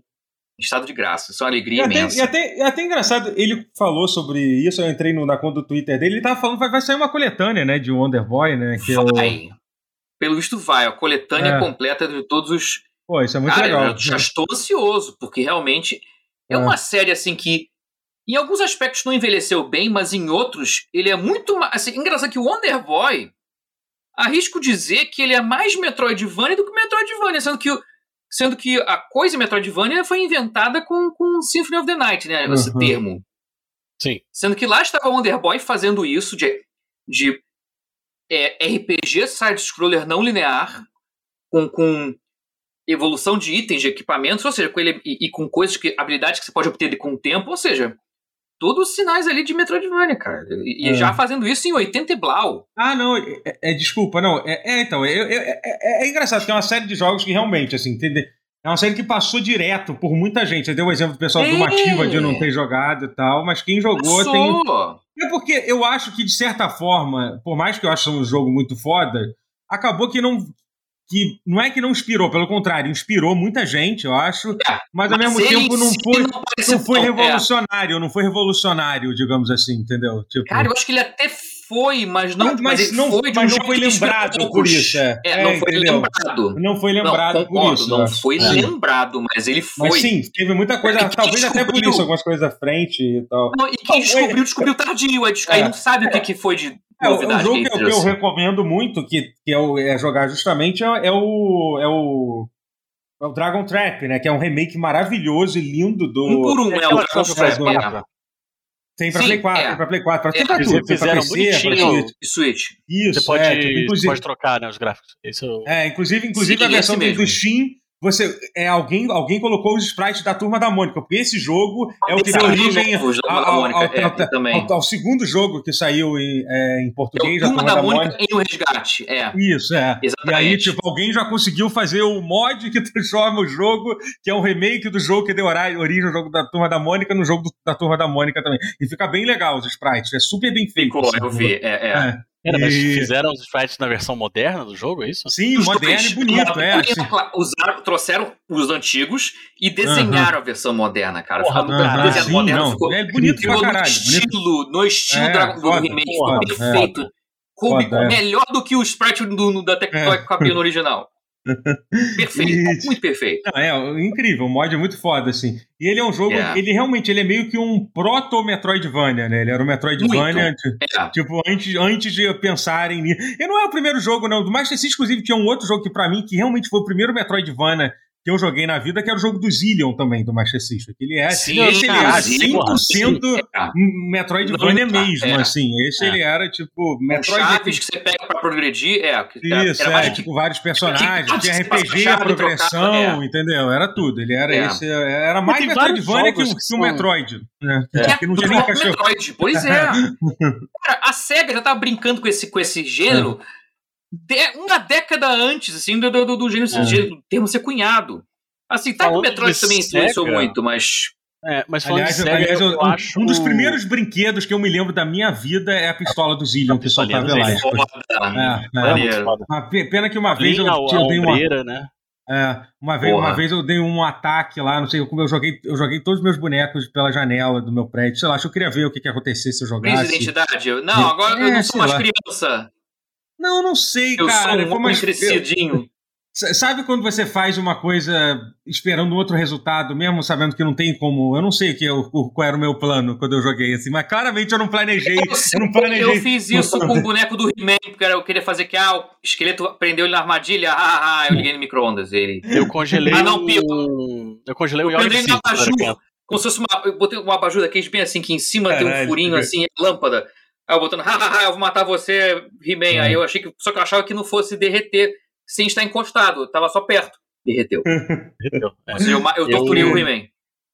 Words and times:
Em 0.56 0.62
estado 0.62 0.86
de 0.86 0.92
graça, 0.92 1.32
isso 1.32 1.42
é 1.42 1.46
uma 1.46 1.50
alegria 1.50 1.78
e 1.78 1.80
até, 1.80 1.98
imensa. 1.98 2.18
E 2.18 2.20
até, 2.20 2.58
e 2.58 2.62
até 2.62 2.82
engraçado, 2.82 3.32
ele 3.34 3.66
falou 3.76 4.06
sobre 4.06 4.40
isso, 4.40 4.82
eu 4.82 4.90
entrei 4.90 5.12
no, 5.12 5.24
na 5.24 5.38
conta 5.38 5.62
do 5.62 5.66
Twitter 5.66 5.98
dele, 5.98 6.16
ele 6.16 6.20
tava 6.20 6.38
falando 6.38 6.58
vai, 6.58 6.70
vai 6.70 6.82
sair 6.82 6.96
uma 6.96 7.08
coletânea, 7.08 7.64
né, 7.64 7.78
de 7.78 7.90
Wonder 7.90 8.22
Boy, 8.22 8.56
né? 8.56 8.76
Que 8.84 8.94
vai. 8.94 9.46
Eu... 9.46 9.56
Pelo 10.20 10.36
visto 10.36 10.58
vai, 10.58 10.84
a 10.84 10.92
coletânea 10.92 11.54
é. 11.54 11.58
completa 11.58 12.06
de 12.06 12.22
todos 12.24 12.50
os 12.50 12.82
Pô, 13.10 13.20
isso 13.22 13.36
é 13.36 13.40
muito 13.40 13.52
Cara, 13.52 13.66
legal. 13.66 13.86
Eu 13.88 13.98
já 13.98 14.16
estou 14.16 14.46
ansioso, 14.48 15.16
porque 15.18 15.42
realmente 15.42 16.00
é, 16.48 16.54
é 16.54 16.56
uma 16.56 16.76
série 16.76 17.10
assim 17.10 17.34
que 17.34 17.68
em 18.28 18.36
alguns 18.36 18.60
aspectos 18.60 19.04
não 19.04 19.12
envelheceu 19.12 19.68
bem, 19.68 19.88
mas 19.90 20.12
em 20.12 20.30
outros 20.30 20.86
ele 20.94 21.10
é 21.10 21.16
muito 21.16 21.58
mais. 21.58 21.72
Assim, 21.74 21.98
engraçado 21.98 22.30
que 22.30 22.38
o 22.38 22.44
Wonder 22.44 22.80
Boy, 22.84 23.32
arrisco 24.16 24.60
dizer 24.60 25.06
que 25.06 25.22
ele 25.22 25.34
é 25.34 25.40
mais 25.40 25.74
Metroidvania 25.74 26.56
do 26.56 26.64
que 26.64 26.70
Metroidvania, 26.70 27.40
sendo 27.40 27.58
que, 27.58 27.68
sendo 28.30 28.56
que 28.56 28.80
a 28.82 28.98
coisa 28.98 29.36
Metroidvania 29.36 30.04
foi 30.04 30.22
inventada 30.22 30.80
com, 30.80 31.10
com 31.10 31.42
Symphony 31.42 31.78
of 31.78 31.86
the 31.86 31.96
Night, 31.96 32.28
né? 32.28 32.44
Esse 32.44 32.70
uhum. 32.70 32.78
termo. 32.78 33.24
Sim. 34.00 34.20
Sendo 34.32 34.54
que 34.54 34.68
lá 34.68 34.82
estava 34.82 35.08
o 35.08 35.12
Wonder 35.12 35.36
Boy 35.40 35.58
fazendo 35.58 36.06
isso 36.06 36.36
de, 36.36 36.64
de 37.08 37.42
é, 38.30 38.76
RPG 38.76 39.26
side-scroller 39.26 40.06
não 40.06 40.22
linear, 40.22 40.84
com, 41.50 41.68
com 41.68 42.14
evolução 42.88 43.38
de 43.38 43.54
itens, 43.54 43.80
de 43.80 43.88
equipamentos, 43.88 44.44
ou 44.44 44.52
seja, 44.52 44.68
com 44.68 44.80
ele 44.80 45.00
e, 45.04 45.26
e, 45.26 45.30
com 45.30 45.48
coisas 45.48 45.76
que 45.76 45.94
habilidades 45.98 46.40
que 46.40 46.46
você 46.46 46.52
pode 46.52 46.68
obter 46.68 46.96
com 46.96 47.12
o 47.12 47.18
tempo, 47.18 47.50
ou 47.50 47.56
seja, 47.56 47.96
todos 48.58 48.90
os 48.90 48.94
sinais 48.94 49.26
ali 49.26 49.42
de 49.42 49.54
Metroidvania, 49.54 50.16
cara. 50.16 50.46
E, 50.64 50.90
é. 50.90 50.94
já 50.94 51.14
fazendo 51.14 51.46
isso 51.48 51.66
em 51.66 51.72
80 51.72 52.12
e 52.12 52.16
blau. 52.16 52.66
Ah, 52.76 52.94
não, 52.94 53.16
é, 53.16 53.42
é, 53.44 53.72
é 53.72 53.74
desculpa, 53.74 54.20
não. 54.20 54.38
É, 54.46 54.62
é 54.64 54.82
então, 54.82 55.04
é, 55.04 55.60
é, 55.72 56.08
engraçado, 56.08 56.44
que 56.44 56.50
é 56.50 56.54
uma 56.54 56.62
série 56.62 56.86
de 56.86 56.94
jogos 56.94 57.24
que 57.24 57.32
realmente, 57.32 57.74
assim, 57.74 57.92
entende? 57.92 58.28
É 58.62 58.68
uma 58.68 58.76
série 58.76 58.94
que 58.94 59.02
passou 59.02 59.40
direto 59.40 59.94
por 59.94 60.14
muita 60.14 60.44
gente. 60.44 60.66
Você 60.66 60.74
deu 60.74 60.86
o 60.86 60.92
exemplo 60.92 61.14
do 61.14 61.18
pessoal 61.18 61.48
do 61.48 61.56
Mativa 61.56 62.06
de 62.06 62.20
não 62.20 62.38
ter 62.38 62.50
jogado 62.50 63.06
e 63.06 63.08
tal, 63.08 63.44
mas 63.44 63.62
quem 63.62 63.80
jogou 63.80 64.18
passou. 64.18 64.32
tem. 64.32 65.26
É 65.26 65.30
porque 65.30 65.64
eu 65.66 65.82
acho 65.84 66.14
que, 66.14 66.22
de 66.22 66.32
certa 66.32 66.68
forma, 66.68 67.40
por 67.42 67.56
mais 67.56 67.78
que 67.78 67.86
eu 67.86 67.90
ache 67.90 68.10
um 68.10 68.22
jogo 68.22 68.50
muito 68.50 68.76
foda, 68.76 69.18
acabou 69.68 70.10
que 70.10 70.20
não, 70.20 70.38
que 71.10 71.40
não 71.44 71.60
é 71.60 71.70
que 71.70 71.80
não 71.80 71.90
inspirou, 71.90 72.30
pelo 72.30 72.46
contrário, 72.46 72.88
inspirou 72.88 73.34
muita 73.34 73.66
gente, 73.66 74.04
eu 74.04 74.14
acho, 74.14 74.52
é, 74.52 74.78
mas, 74.94 75.10
mas 75.10 75.12
ao 75.12 75.18
mesmo 75.18 75.38
tempo 75.40 75.76
não 75.76 75.90
foi, 76.04 76.22
não, 76.22 76.42
não 76.68 76.84
foi 76.84 76.98
é. 77.00 77.02
revolucionário, 77.02 77.96
é. 77.96 77.98
não 77.98 78.08
foi 78.08 78.22
revolucionário, 78.22 79.12
digamos 79.12 79.50
assim, 79.50 79.74
entendeu? 79.74 80.22
Tipo... 80.30 80.44
Cara, 80.46 80.68
eu 80.68 80.72
acho 80.72 80.86
que 80.86 80.92
ele 80.92 81.00
até 81.00 81.28
foi, 81.68 82.06
mas 82.06 82.36
não, 82.36 82.46
mas, 82.46 82.60
mas 82.60 82.92
não 82.92 83.10
foi, 83.10 83.32
mas 83.34 83.56
não 83.56 83.64
foi 83.64 83.76
lembrado 83.76 84.50
por 84.50 84.66
isso. 84.66 84.98
É, 84.98 85.20
é 85.24 85.42
não 85.42 85.58
foi 85.58 85.72
entendeu? 85.72 85.94
lembrado. 85.94 86.54
Não 86.56 86.76
foi 86.76 86.92
lembrado 86.92 87.34
não, 87.34 87.46
concordo, 87.46 87.68
por 87.68 87.74
isso. 87.74 87.88
Não 87.90 88.08
foi 88.08 88.38
é. 88.38 88.48
lembrado, 88.48 89.24
mas 89.34 89.48
ele 89.48 89.62
foi. 89.62 89.88
Mas 89.88 90.00
sim, 90.00 90.22
teve 90.32 90.54
muita 90.54 90.78
coisa, 90.78 91.08
talvez 91.08 91.44
até 91.44 91.64
por 91.64 91.76
isso, 91.76 92.00
algumas 92.00 92.22
coisas 92.22 92.42
à 92.42 92.50
frente 92.50 93.02
e 93.02 93.22
tal. 93.28 93.50
Não, 93.56 93.68
e 93.68 93.76
quem 93.76 94.00
descobriu, 94.00 94.44
descobriu 94.44 94.74
tardio, 94.76 95.24
aí 95.48 95.62
não 95.62 95.72
sabe 95.72 96.06
o 96.06 96.10
que, 96.10 96.20
que 96.20 96.34
foi 96.34 96.54
de 96.54 96.78
é, 97.02 97.08
o 97.08 97.38
jogo 97.40 97.62
que, 97.62 97.70
que, 97.70 97.82
eu 97.82 98.00
recomendo 98.02 98.64
muito, 98.64 99.06
que, 99.06 99.32
que 99.44 99.52
é, 99.52 99.58
o, 99.58 99.78
é 99.78 99.98
jogar 99.98 100.28
justamente, 100.28 100.84
é, 100.84 101.06
é, 101.06 101.10
o, 101.10 101.78
é 101.80 101.88
o. 101.88 102.48
É 103.22 103.26
o 103.26 103.32
Dragon 103.32 103.64
Trap, 103.64 104.08
né? 104.08 104.18
Que 104.18 104.28
é 104.28 104.32
um 104.32 104.38
remake 104.38 104.78
maravilhoso 104.78 105.58
e 105.58 105.62
lindo 105.62 106.10
do. 106.10 106.26
Um 106.26 106.42
por 106.42 106.60
um, 106.60 106.72
é, 106.72 106.84
é 106.84 106.88
o 106.88 106.96
Dragon 106.96 107.34
Trap. 107.34 107.96
É. 107.96 108.02
Tem 109.00 109.10
pra 109.10 109.22
Sim, 109.22 109.28
Play 109.28 109.38
4, 109.40 109.62
é. 109.62 109.76
pra 109.76 109.86
Play 109.86 110.02
4, 110.02 110.30
pra, 110.30 110.40
é. 110.40 110.44
pra 110.44 110.58
tudo. 110.58 110.84
Tem 110.84 110.98
pra 110.98 111.06
PC, 111.06 111.06
pra 111.06 111.22
Switch. 112.22 112.60
Isso, 112.86 113.20
você 113.20 113.24
pode, 113.24 113.44
é, 113.44 113.58
tipo, 113.58 113.78
inclusive, 113.78 114.08
pode 114.08 114.20
trocar 114.20 114.60
né, 114.60 114.68
os 114.68 114.76
gráficos. 114.76 115.16
Isso... 115.24 115.64
É, 115.66 115.86
inclusive, 115.86 116.28
inclusive 116.28 116.58
Sim, 116.58 116.64
a 116.64 116.68
versão 116.68 116.98
do, 116.98 117.14
do 117.14 117.26
Steam 117.26 117.68
você 118.02 118.38
é 118.56 118.66
alguém 118.66 119.10
alguém 119.10 119.38
colocou 119.40 119.76
os 119.76 119.84
sprites 119.84 120.22
da 120.22 120.34
turma 120.34 120.58
da 120.58 120.70
Mônica, 120.70 121.00
porque 121.00 121.16
esse 121.16 121.38
jogo 121.38 121.92
é 122.08 122.14
o 122.14 122.18
que 122.18 122.32
deu 122.32 122.44
origem 122.44 122.94
ao, 122.94 123.66
é, 123.66 124.66
ao, 124.70 124.82
segundo 124.82 125.26
jogo 125.26 125.62
que 125.62 125.72
saiu 125.72 126.18
em, 126.18 126.44
é, 126.48 126.82
em 126.82 126.92
português. 126.94 127.42
É 127.42 127.44
o 127.46 127.48
turma 127.48 127.64
da, 127.64 127.74
da 127.74 127.82
Mônica, 127.82 128.04
Mônica 128.04 128.18
em 128.20 128.34
o 128.34 128.38
resgate, 128.38 129.04
é. 129.06 129.32
Isso, 129.36 129.74
é. 129.74 130.00
Exatamente. 130.02 130.32
E 130.32 130.34
aí, 130.34 130.56
tipo, 130.56 130.88
alguém 130.88 131.12
já 131.12 131.26
conseguiu 131.26 131.68
fazer 131.68 132.00
o 132.00 132.22
mod 132.22 132.70
que 132.70 132.80
transforma 132.90 133.40
o 133.40 133.46
jogo, 133.46 133.94
que 134.22 134.30
é 134.30 134.34
um 134.34 134.40
remake 134.40 134.88
do 134.88 134.98
jogo 134.98 135.26
que 135.26 135.34
deu 135.34 135.46
origem 135.46 136.04
ao 136.04 136.12
jogo 136.12 136.30
da 136.30 136.46
turma 136.46 136.68
da 136.68 136.78
Mônica, 136.78 137.14
no 137.14 137.24
jogo 137.24 137.42
do, 137.42 137.50
da 137.66 137.74
turma 137.74 137.98
da 137.98 138.08
Mônica 138.08 138.42
também. 138.42 138.58
E 138.80 138.88
fica 138.88 139.06
bem 139.06 139.26
legal 139.26 139.58
os 139.58 139.66
sprites, 139.66 140.12
é 140.14 140.20
super 140.20 140.52
bem 140.52 140.68
feito. 140.68 140.92
Ficou, 140.92 141.06
assim, 141.06 141.18
eu 141.22 141.30
vi, 141.30 141.54
é. 141.54 141.58
é. 141.62 141.88
é. 141.88 142.29
Era, 142.44 142.58
mas 142.58 142.74
e... 142.74 142.94
fizeram 142.94 143.32
os 143.32 143.40
sprites 143.42 143.76
na 143.76 143.86
versão 143.86 144.16
moderna 144.16 144.64
do 144.64 144.74
jogo, 144.74 145.04
é 145.04 145.10
isso? 145.10 145.28
Sim, 145.28 145.58
os 145.58 145.66
moderno 145.66 146.08
e 146.08 146.14
bonito, 146.14 146.58
é. 146.58 146.72
Assim. 146.72 147.00
Usaram, 147.34 147.82
trouxeram 147.82 148.32
os 148.48 148.70
antigos 148.70 149.32
e 149.60 149.68
desenharam 149.68 150.38
a 150.38 150.40
versão 150.40 150.72
moderna, 150.72 151.22
cara. 151.22 151.42
Porra, 151.42 151.60
ficou, 151.60 151.76
uh 151.76 151.80
-huh, 151.80 152.12
sim, 152.12 152.32
moderno, 152.32 152.64
não. 152.64 152.70
ficou, 152.70 152.92
é 152.94 153.04
bonito 153.04 153.42
pra 153.42 153.60
caralho. 153.60 153.80
No 153.80 153.88
estilo, 153.88 154.70
no 154.70 154.86
estilo 154.86 155.24
é, 155.24 155.54
do, 155.54 155.60
foda, 155.60 155.80
remake, 155.80 156.10
ficou 156.10 156.40
perfeito. 156.40 157.00
É. 157.02 157.06
Foda, 157.60 158.08
melhor 158.08 158.46
do 158.52 158.64
que 158.64 158.74
o 158.74 158.82
sprite 158.82 159.26
do, 159.26 159.52
do 159.52 159.62
da 159.62 159.76
Tectoy 159.76 160.16
é. 160.16 160.24
cabia 160.24 160.54
no 160.54 160.60
original. 160.60 161.10
Perfeito, 162.16 162.52
e, 162.52 162.86
muito 162.86 163.00
perfeito. 163.00 163.42
Não, 163.46 163.60
é 163.60 164.06
incrível, 164.06 164.46
o 164.46 164.48
mod 164.48 164.74
é 164.74 164.78
muito 164.78 164.98
foda, 165.00 165.30
assim. 165.30 165.58
E 165.80 165.90
ele 165.90 166.00
é 166.00 166.04
um 166.04 166.12
jogo, 166.12 166.32
yeah. 166.32 166.58
ele 166.58 166.72
realmente 166.72 167.10
ele 167.10 167.20
é 167.20 167.24
meio 167.24 167.48
que 167.48 167.58
um 167.58 167.84
proto-Metroidvania, 167.86 169.28
né? 169.28 169.40
Ele 169.40 169.50
era 169.50 169.62
um 169.62 169.66
Metroidvania, 169.66 170.54
é. 170.54 171.10
tipo, 171.10 171.40
antes, 171.46 171.74
antes 171.76 172.12
de 172.12 172.32
pensarem 172.34 173.02
nisso. 173.02 173.20
E 173.38 173.46
não 173.46 173.58
é 173.58 173.64
o 173.64 173.70
primeiro 173.70 173.98
jogo, 174.00 174.28
não. 174.28 174.44
Do 174.44 174.50
Master 174.50 174.76
System, 174.76 174.94
inclusive, 174.94 175.22
tinha 175.22 175.36
um 175.36 175.46
outro 175.46 175.66
jogo 175.66 175.82
que, 175.82 175.90
para 175.90 176.08
mim, 176.10 176.24
que 176.26 176.36
realmente 176.36 176.68
foi 176.68 176.80
o 176.80 176.84
primeiro 176.84 177.14
Metroidvania 177.14 177.92
que 178.22 178.30
eu 178.30 178.38
joguei 178.38 178.66
na 178.66 178.78
vida, 178.78 179.02
que 179.02 179.08
era 179.08 179.18
o 179.18 179.20
jogo 179.20 179.38
do 179.38 179.50
Zillion 179.50 179.94
também, 179.94 180.24
do 180.24 180.32
Master 180.32 180.60
System. 180.60 180.94
Que 180.98 181.04
ele 181.04 181.18
é, 181.18 181.30
sim, 181.30 181.58
esse 181.64 181.86
ele 181.86 181.96
era 181.96 182.18
100% 182.18 183.20
Metroidvania 184.10 184.86
mesmo, 184.86 185.26
é. 185.26 185.40
assim. 185.40 185.70
Esse 185.86 186.04
é. 186.04 186.08
ele 186.08 186.22
era, 186.22 186.50
tipo, 186.50 186.98
Metroid... 187.00 187.42
chaves 187.42 187.78
que 187.78 187.84
você 187.86 187.98
pega 187.98 188.26
pra 188.26 188.40
progredir, 188.40 189.02
é. 189.02 189.26
Isso, 189.70 189.82
era, 189.82 190.06
é, 190.06 190.10
tipo, 190.10 190.34
vários 190.34 190.58
personagens, 190.58 191.30
tinha 191.40 191.58
RPG, 191.60 192.08
a 192.08 192.18
progressão, 192.18 192.94
é. 192.94 193.24
entendeu? 193.24 193.70
Era 193.70 193.88
tudo. 193.88 194.20
Ele 194.20 194.34
era 194.34 194.54
é. 194.54 194.66
esse... 194.66 194.86
Era 194.86 195.40
mais 195.40 195.64
Metroidvania 195.64 196.34
que, 196.34 196.44
que 196.44 196.74
o 196.74 196.78
Metroid. 196.78 197.40
Né? 197.62 197.86
É. 197.94 198.08
Porque 198.08 198.26
não 198.26 198.34
tinha 198.34 198.48
nem 198.48 198.62
cachorro. 198.62 198.90
Metroid, 198.90 199.34
pois 199.38 199.64
é. 199.64 199.86
Cara, 200.84 201.00
a 201.04 201.12
SEGA 201.12 201.54
já 201.54 201.62
tava 201.62 201.80
brincando 201.80 202.20
com 202.20 202.28
esse, 202.28 202.50
com 202.50 202.60
esse 202.60 202.84
gênero 202.84 203.40
de, 204.12 204.50
uma 204.56 204.78
década 204.78 205.28
antes, 205.28 205.74
assim, 205.74 205.98
do, 205.98 206.10
do, 206.10 206.36
do 206.36 206.50
gênero, 206.50 206.70
é. 206.74 207.08
do 207.08 207.22
termo 207.28 207.46
ser 207.46 207.60
cunhado. 207.60 208.24
Assim, 208.68 208.92
tá 208.92 209.08
que 209.08 209.16
o 209.16 209.20
Metroid 209.20 209.60
também 209.60 209.80
influenciou 209.80 210.26
muito, 210.26 210.62
mas. 210.62 211.10
É, 211.44 211.64
mas 211.66 211.86
aliás, 211.86 212.16
Sega, 212.16 212.36
aliás 212.36 212.60
eu, 212.60 212.72
eu 212.72 212.82
acho... 212.82 213.18
um 213.18 213.24
dos 213.24 213.38
primeiros 213.38 213.84
brinquedos 213.84 214.44
que 214.44 214.52
eu 214.52 214.58
me 214.58 214.68
lembro 214.68 214.92
da 214.92 215.06
minha 215.06 215.30
vida 215.30 215.72
é 215.72 215.88
a 215.88 215.94
pistola 215.94 216.36
do 216.36 216.44
Zillion 216.44 216.76
que 216.78 216.88
soltava 216.90 217.26
elástico. 217.26 217.70
É, 217.70 219.16
é. 219.16 219.22
Uma 219.22 219.62
pena 219.62 220.10
que 220.10 220.18
uma 220.18 220.34
vez 220.34 220.58
eu, 220.58 220.66
eu 220.66 221.06
dei 221.08 221.18
uma. 221.18 221.64
Né? 221.64 221.86
É, 222.28 222.60
uma, 222.80 222.98
vez, 222.98 223.14
uma 223.14 223.32
vez 223.32 223.50
eu 223.50 223.62
dei 223.62 223.80
um 223.80 224.04
ataque 224.04 224.60
lá, 224.60 224.78
não 224.80 224.86
sei 224.86 225.04
como 225.06 225.22
eu 225.22 225.26
joguei, 225.26 225.58
eu 225.64 225.76
joguei 225.76 225.98
todos 225.98 226.20
os 226.20 226.24
meus 226.24 226.36
bonecos 226.36 226.86
pela 226.86 227.10
janela 227.10 227.60
do 227.60 227.72
meu 227.72 227.86
prédio. 227.88 228.20
Sei 228.20 228.28
lá, 228.28 228.34
acho 228.34 228.42
que 228.42 228.48
eu 228.48 228.52
queria 228.52 228.70
ver 228.70 228.84
o 228.84 228.90
que, 228.92 229.00
que 229.00 229.08
ia 229.08 229.10
acontecer 229.10 229.50
se 229.52 229.64
eu 229.64 229.68
jogasse. 229.68 230.06
Crise 230.06 230.16
identidade? 230.16 230.70
Não, 230.82 231.08
agora 231.08 231.40
é, 231.40 231.48
eu 231.48 231.52
não 231.54 231.62
sou 231.62 231.78
mais 231.78 231.90
lá. 231.90 231.98
criança. 231.98 232.70
Não, 233.40 233.62
não 233.62 233.74
sei, 233.74 234.16
eu 234.18 234.26
cara. 234.26 234.62
Eu 234.62 234.68
sou 234.68 234.76
um 234.76 234.80
mais 234.80 235.00
crescidinho. 235.00 235.88
Sabe 236.32 236.84
quando 236.84 237.02
você 237.02 237.26
faz 237.26 237.58
uma 237.58 237.74
coisa 237.74 238.40
esperando 238.64 239.16
outro 239.16 239.34
resultado, 239.34 239.96
mesmo 239.96 240.22
sabendo 240.22 240.54
que 240.54 240.62
não 240.62 240.74
tem 240.74 240.96
como. 240.96 241.34
Eu 241.36 241.42
não 241.42 241.50
sei 241.50 241.74
que 241.74 241.84
eu, 241.84 242.04
qual 242.04 242.46
era 242.46 242.56
o 242.56 242.60
meu 242.60 242.78
plano 242.78 243.18
quando 243.18 243.34
eu 243.34 243.42
joguei 243.42 243.74
assim, 243.74 243.90
mas 243.90 244.06
claramente 244.06 244.52
eu 244.52 244.58
não 244.58 244.68
planejei. 244.68 245.16
Eu, 245.16 245.24
eu 245.54 245.60
não 245.60 245.72
planejei. 245.72 246.04
Eu 246.04 246.22
fiz 246.22 246.50
isso 246.50 246.78
com 246.78 246.98
o 246.98 247.02
boneco 247.02 247.36
do 247.36 247.48
He-Man, 247.48 247.78
porque 247.82 248.04
eu 248.04 248.22
queria 248.22 248.42
fazer 248.42 248.66
que 248.66 248.76
ah, 248.76 248.98
o 248.98 249.04
esqueleto 249.24 249.74
prendeu 249.78 250.04
ele 250.04 250.12
na 250.12 250.20
armadilha, 250.20 250.70
ah, 250.70 250.76
ah, 250.76 251.20
ah 251.20 251.26
eu 251.28 251.34
liguei 251.34 251.52
no 251.52 251.58
micro-ondas. 251.58 252.12
Ele... 252.12 252.40
Eu 252.44 252.68
congelei. 252.68 253.12
Ah, 253.12 253.22
não, 253.24 253.44
pior. 253.44 253.64
Eu 254.46 254.54
congelei 254.54 254.86
o 254.86 254.90
Eu 254.90 254.98
prendei 254.98 255.26
na 255.26 255.40
abajur, 255.44 255.98
como 256.26 256.38
se 256.38 256.44
fosse 256.44 256.60
uma. 256.60 256.82
Eu 256.84 256.96
botei 256.96 257.18
uma 257.18 257.34
abajur 257.34 257.60
daqueles 257.60 257.88
bem 257.88 258.02
assim, 258.02 258.22
que 258.22 258.32
em 258.32 258.38
cima 258.38 258.68
Caralho, 258.68 258.88
tem 258.88 259.04
um 259.04 259.08
furinho 259.08 259.34
assim, 259.34 259.64
lâmpada. 259.78 260.28
Aí 260.70 260.76
eu 260.76 260.80
botando, 260.80 261.00
hahaha, 261.02 261.42
eu 261.42 261.50
vou 261.50 261.58
matar 261.58 261.82
você, 261.82 262.46
He-Man. 262.64 263.02
Aí 263.02 263.12
eu 263.12 263.24
achei 263.24 263.42
que. 263.42 263.52
Só 263.58 263.72
que 263.72 263.78
eu 263.78 263.82
achava 263.82 264.04
que 264.04 264.14
não 264.14 264.22
fosse 264.22 264.56
derreter 264.56 265.12
sem 265.44 265.66
estar 265.66 265.82
encostado, 265.82 266.44
estava 266.44 266.68
só 266.68 266.80
perto. 266.82 267.18
Derreteu. 267.44 267.82
Derreteu. 268.38 268.70
É. 268.86 268.92
Ou 268.92 268.98
seja, 269.00 269.10
eu, 269.10 269.22
eu 269.36 269.50
torturei 269.50 269.82
eu, 269.82 269.92
o 269.92 269.98
He-Man. 269.98 270.28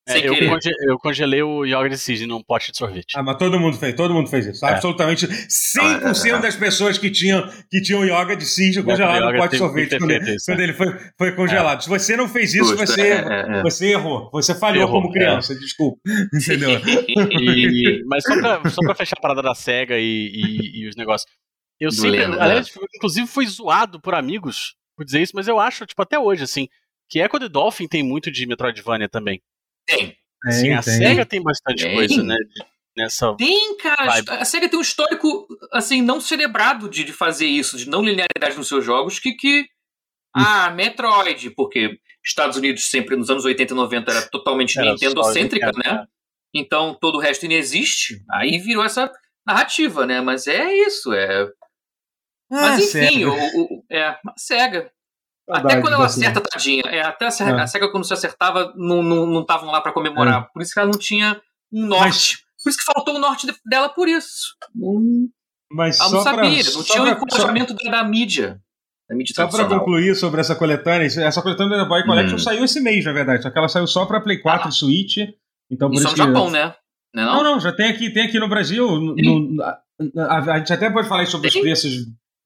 É, 0.08 0.18
eu, 0.28 0.34
conge, 0.48 0.70
eu, 0.88 0.98
congelei 0.98 1.42
o 1.42 1.64
Yogurt 1.64 1.96
Seed 1.96 2.22
num 2.22 2.40
pote 2.40 2.70
de 2.70 2.78
sorvete. 2.78 3.14
Ah, 3.16 3.22
mas 3.24 3.36
todo 3.36 3.58
mundo 3.58 3.76
fez, 3.76 3.94
todo 3.94 4.14
mundo 4.14 4.28
fez 4.28 4.46
isso. 4.46 4.64
É. 4.64 4.70
Absolutamente 4.70 5.26
100% 5.26 5.74
ah, 5.80 6.36
é, 6.36 6.40
das 6.40 6.54
pessoas 6.54 6.96
que 6.96 7.10
tinham, 7.10 7.48
que 7.68 7.80
tinham 7.82 8.04
yoga 8.04 8.36
de 8.36 8.46
Seed 8.46 8.84
congelado 8.84 9.32
no 9.32 9.38
pote 9.38 9.52
de 9.52 9.58
sorvete 9.58 9.98
quando, 9.98 10.10
ele, 10.12 10.36
quando 10.44 10.60
ele 10.60 10.72
foi, 10.72 10.98
foi 11.18 11.32
congelado. 11.32 11.82
Se 11.82 11.88
você 11.88 12.16
não 12.16 12.28
fez 12.28 12.54
isso, 12.54 12.76
Justo, 12.76 12.86
você, 12.86 13.24
você 13.62 13.92
errou. 13.92 14.30
Você 14.32 14.54
falhou 14.54 14.84
errou, 14.84 15.02
como 15.02 15.12
criança, 15.12 15.54
desculpa. 15.54 15.98
Entendeu? 16.32 16.80
E, 17.08 18.04
mas 18.06 18.22
só 18.22 18.38
pra, 18.38 18.70
só 18.70 18.82
pra 18.82 18.94
fechar 18.94 19.16
a 19.18 19.20
parada 19.20 19.42
da 19.42 19.54
SEGA 19.54 19.98
e, 19.98 20.30
e, 20.32 20.82
e 20.82 20.88
os 20.88 20.94
negócios. 20.94 21.28
Eu 21.80 21.90
sempre, 21.90 22.22
aliás, 22.22 22.72
inclusive 22.94 23.26
fui 23.26 23.46
zoado 23.46 24.00
por 24.00 24.14
amigos 24.14 24.76
por 24.96 25.04
dizer 25.04 25.20
isso, 25.20 25.32
mas 25.34 25.46
eu 25.46 25.60
acho, 25.60 25.84
tipo, 25.84 26.00
até 26.00 26.18
hoje, 26.18 26.42
assim, 26.42 26.68
que 27.08 27.20
Echo 27.20 27.38
the 27.38 27.48
Dolphin 27.48 27.86
tem 27.86 28.02
muito 28.02 28.30
de 28.30 28.46
Metroidvania 28.46 29.08
também. 29.08 29.42
Tem. 29.86 30.16
Sim, 30.50 30.72
a 30.72 30.82
tem. 30.82 30.94
SEGA 30.94 31.26
tem 31.26 31.42
bastante 31.42 31.84
tem. 31.84 31.94
coisa, 31.94 32.22
né? 32.22 32.36
Nessa 32.96 33.34
tem, 33.36 33.76
cara. 33.76 34.06
Vibe. 34.06 34.30
A 34.30 34.44
SEGA 34.44 34.68
tem 34.68 34.78
um 34.78 34.82
histórico, 34.82 35.46
assim, 35.72 36.00
não 36.00 36.20
celebrado 36.20 36.88
de, 36.88 37.04
de 37.04 37.12
fazer 37.12 37.46
isso, 37.46 37.76
de 37.76 37.88
não 37.88 38.02
linearidade 38.02 38.56
nos 38.56 38.68
seus 38.68 38.84
jogos, 38.84 39.18
que. 39.18 39.32
que 39.32 39.62
hum. 40.36 40.42
ah, 40.42 40.70
Metroid, 40.70 41.50
porque 41.50 41.98
Estados 42.24 42.56
Unidos 42.56 42.90
sempre 42.90 43.16
nos 43.16 43.30
anos 43.30 43.44
80 43.44 43.72
e 43.72 43.76
90 43.76 44.10
era 44.10 44.22
totalmente 44.28 44.80
Nintendo-cêntrica, 44.80 45.70
né? 45.72 46.06
Então 46.54 46.96
todo 47.00 47.16
o 47.16 47.20
resto 47.20 47.44
inexiste. 47.44 48.22
Aí 48.32 48.58
virou 48.58 48.84
essa 48.84 49.12
narrativa, 49.46 50.06
né? 50.06 50.20
Mas 50.20 50.46
é 50.46 50.72
isso, 50.72 51.12
é 51.12 51.48
mas 52.50 52.94
enfim, 52.94 53.24
o, 53.24 53.32
o, 53.32 53.84
é, 53.90 54.16
Até 55.48 55.80
quando 55.80 55.94
ela 55.94 56.06
acerta, 56.06 56.40
tadinha. 56.40 56.82
É, 56.86 57.02
até 57.02 57.26
a 57.26 57.30
cega, 57.30 57.50
é. 57.50 57.62
a 57.62 57.66
cega 57.66 57.90
quando 57.90 58.06
se 58.06 58.12
acertava, 58.12 58.72
não 58.76 59.40
estavam 59.40 59.70
lá 59.70 59.80
para 59.80 59.92
comemorar. 59.92 60.42
É. 60.42 60.46
Por 60.52 60.62
isso 60.62 60.72
que 60.72 60.80
ela 60.80 60.90
não 60.90 60.98
tinha 60.98 61.40
um 61.72 61.86
norte. 61.86 62.04
Mas... 62.04 62.46
Por 62.62 62.70
isso 62.70 62.78
que 62.78 62.84
faltou 62.84 63.14
o 63.14 63.18
norte 63.18 63.46
dela 63.64 63.88
por 63.88 64.08
isso. 64.08 64.56
Mas 65.70 66.00
ela 66.00 66.10
não 66.10 66.22
sabia, 66.22 66.64
pra, 66.64 66.72
não 66.72 66.82
tinha 66.82 67.02
o 67.02 67.08
encorajamento 67.08 67.76
só... 67.78 67.90
da, 67.90 68.02
da 68.02 68.08
mídia. 68.08 68.60
Só 69.34 69.46
para 69.46 69.66
concluir 69.66 70.16
sobre 70.16 70.40
essa 70.40 70.56
coletânea, 70.56 71.06
essa 71.06 71.40
coletânea 71.40 71.78
da 71.78 71.84
Boy 71.84 72.04
Collection 72.04 72.34
hum. 72.34 72.40
saiu 72.40 72.64
esse 72.64 72.80
mês, 72.80 73.04
na 73.04 73.12
verdade, 73.12 73.44
só 73.44 73.50
que 73.50 73.58
ela 73.58 73.68
saiu 73.68 73.86
só 73.86 74.04
para 74.04 74.20
Play 74.20 74.38
4 74.38 74.66
ah. 74.66 74.70
Switch. 74.72 75.18
Então, 75.70 75.88
por 75.88 75.94
isso, 75.94 76.06
isso 76.08 76.16
no 76.16 76.24
Japão, 76.24 76.50
né? 76.50 76.74
Não, 77.14 77.36
não, 77.36 77.42
não, 77.52 77.60
já 77.60 77.72
tem 77.72 77.88
aqui, 77.88 78.10
tem 78.10 78.24
aqui 78.24 78.38
no 78.38 78.48
Brasil. 78.48 78.84
No, 79.00 79.62
a, 79.62 79.80
a, 80.18 80.38
a, 80.38 80.58
gente 80.58 80.72
até 80.72 80.90
pode 80.90 81.08
falar 81.08 81.24
sobre 81.26 81.50
Sim. 81.50 81.58
os 81.58 81.62
preços 81.62 81.92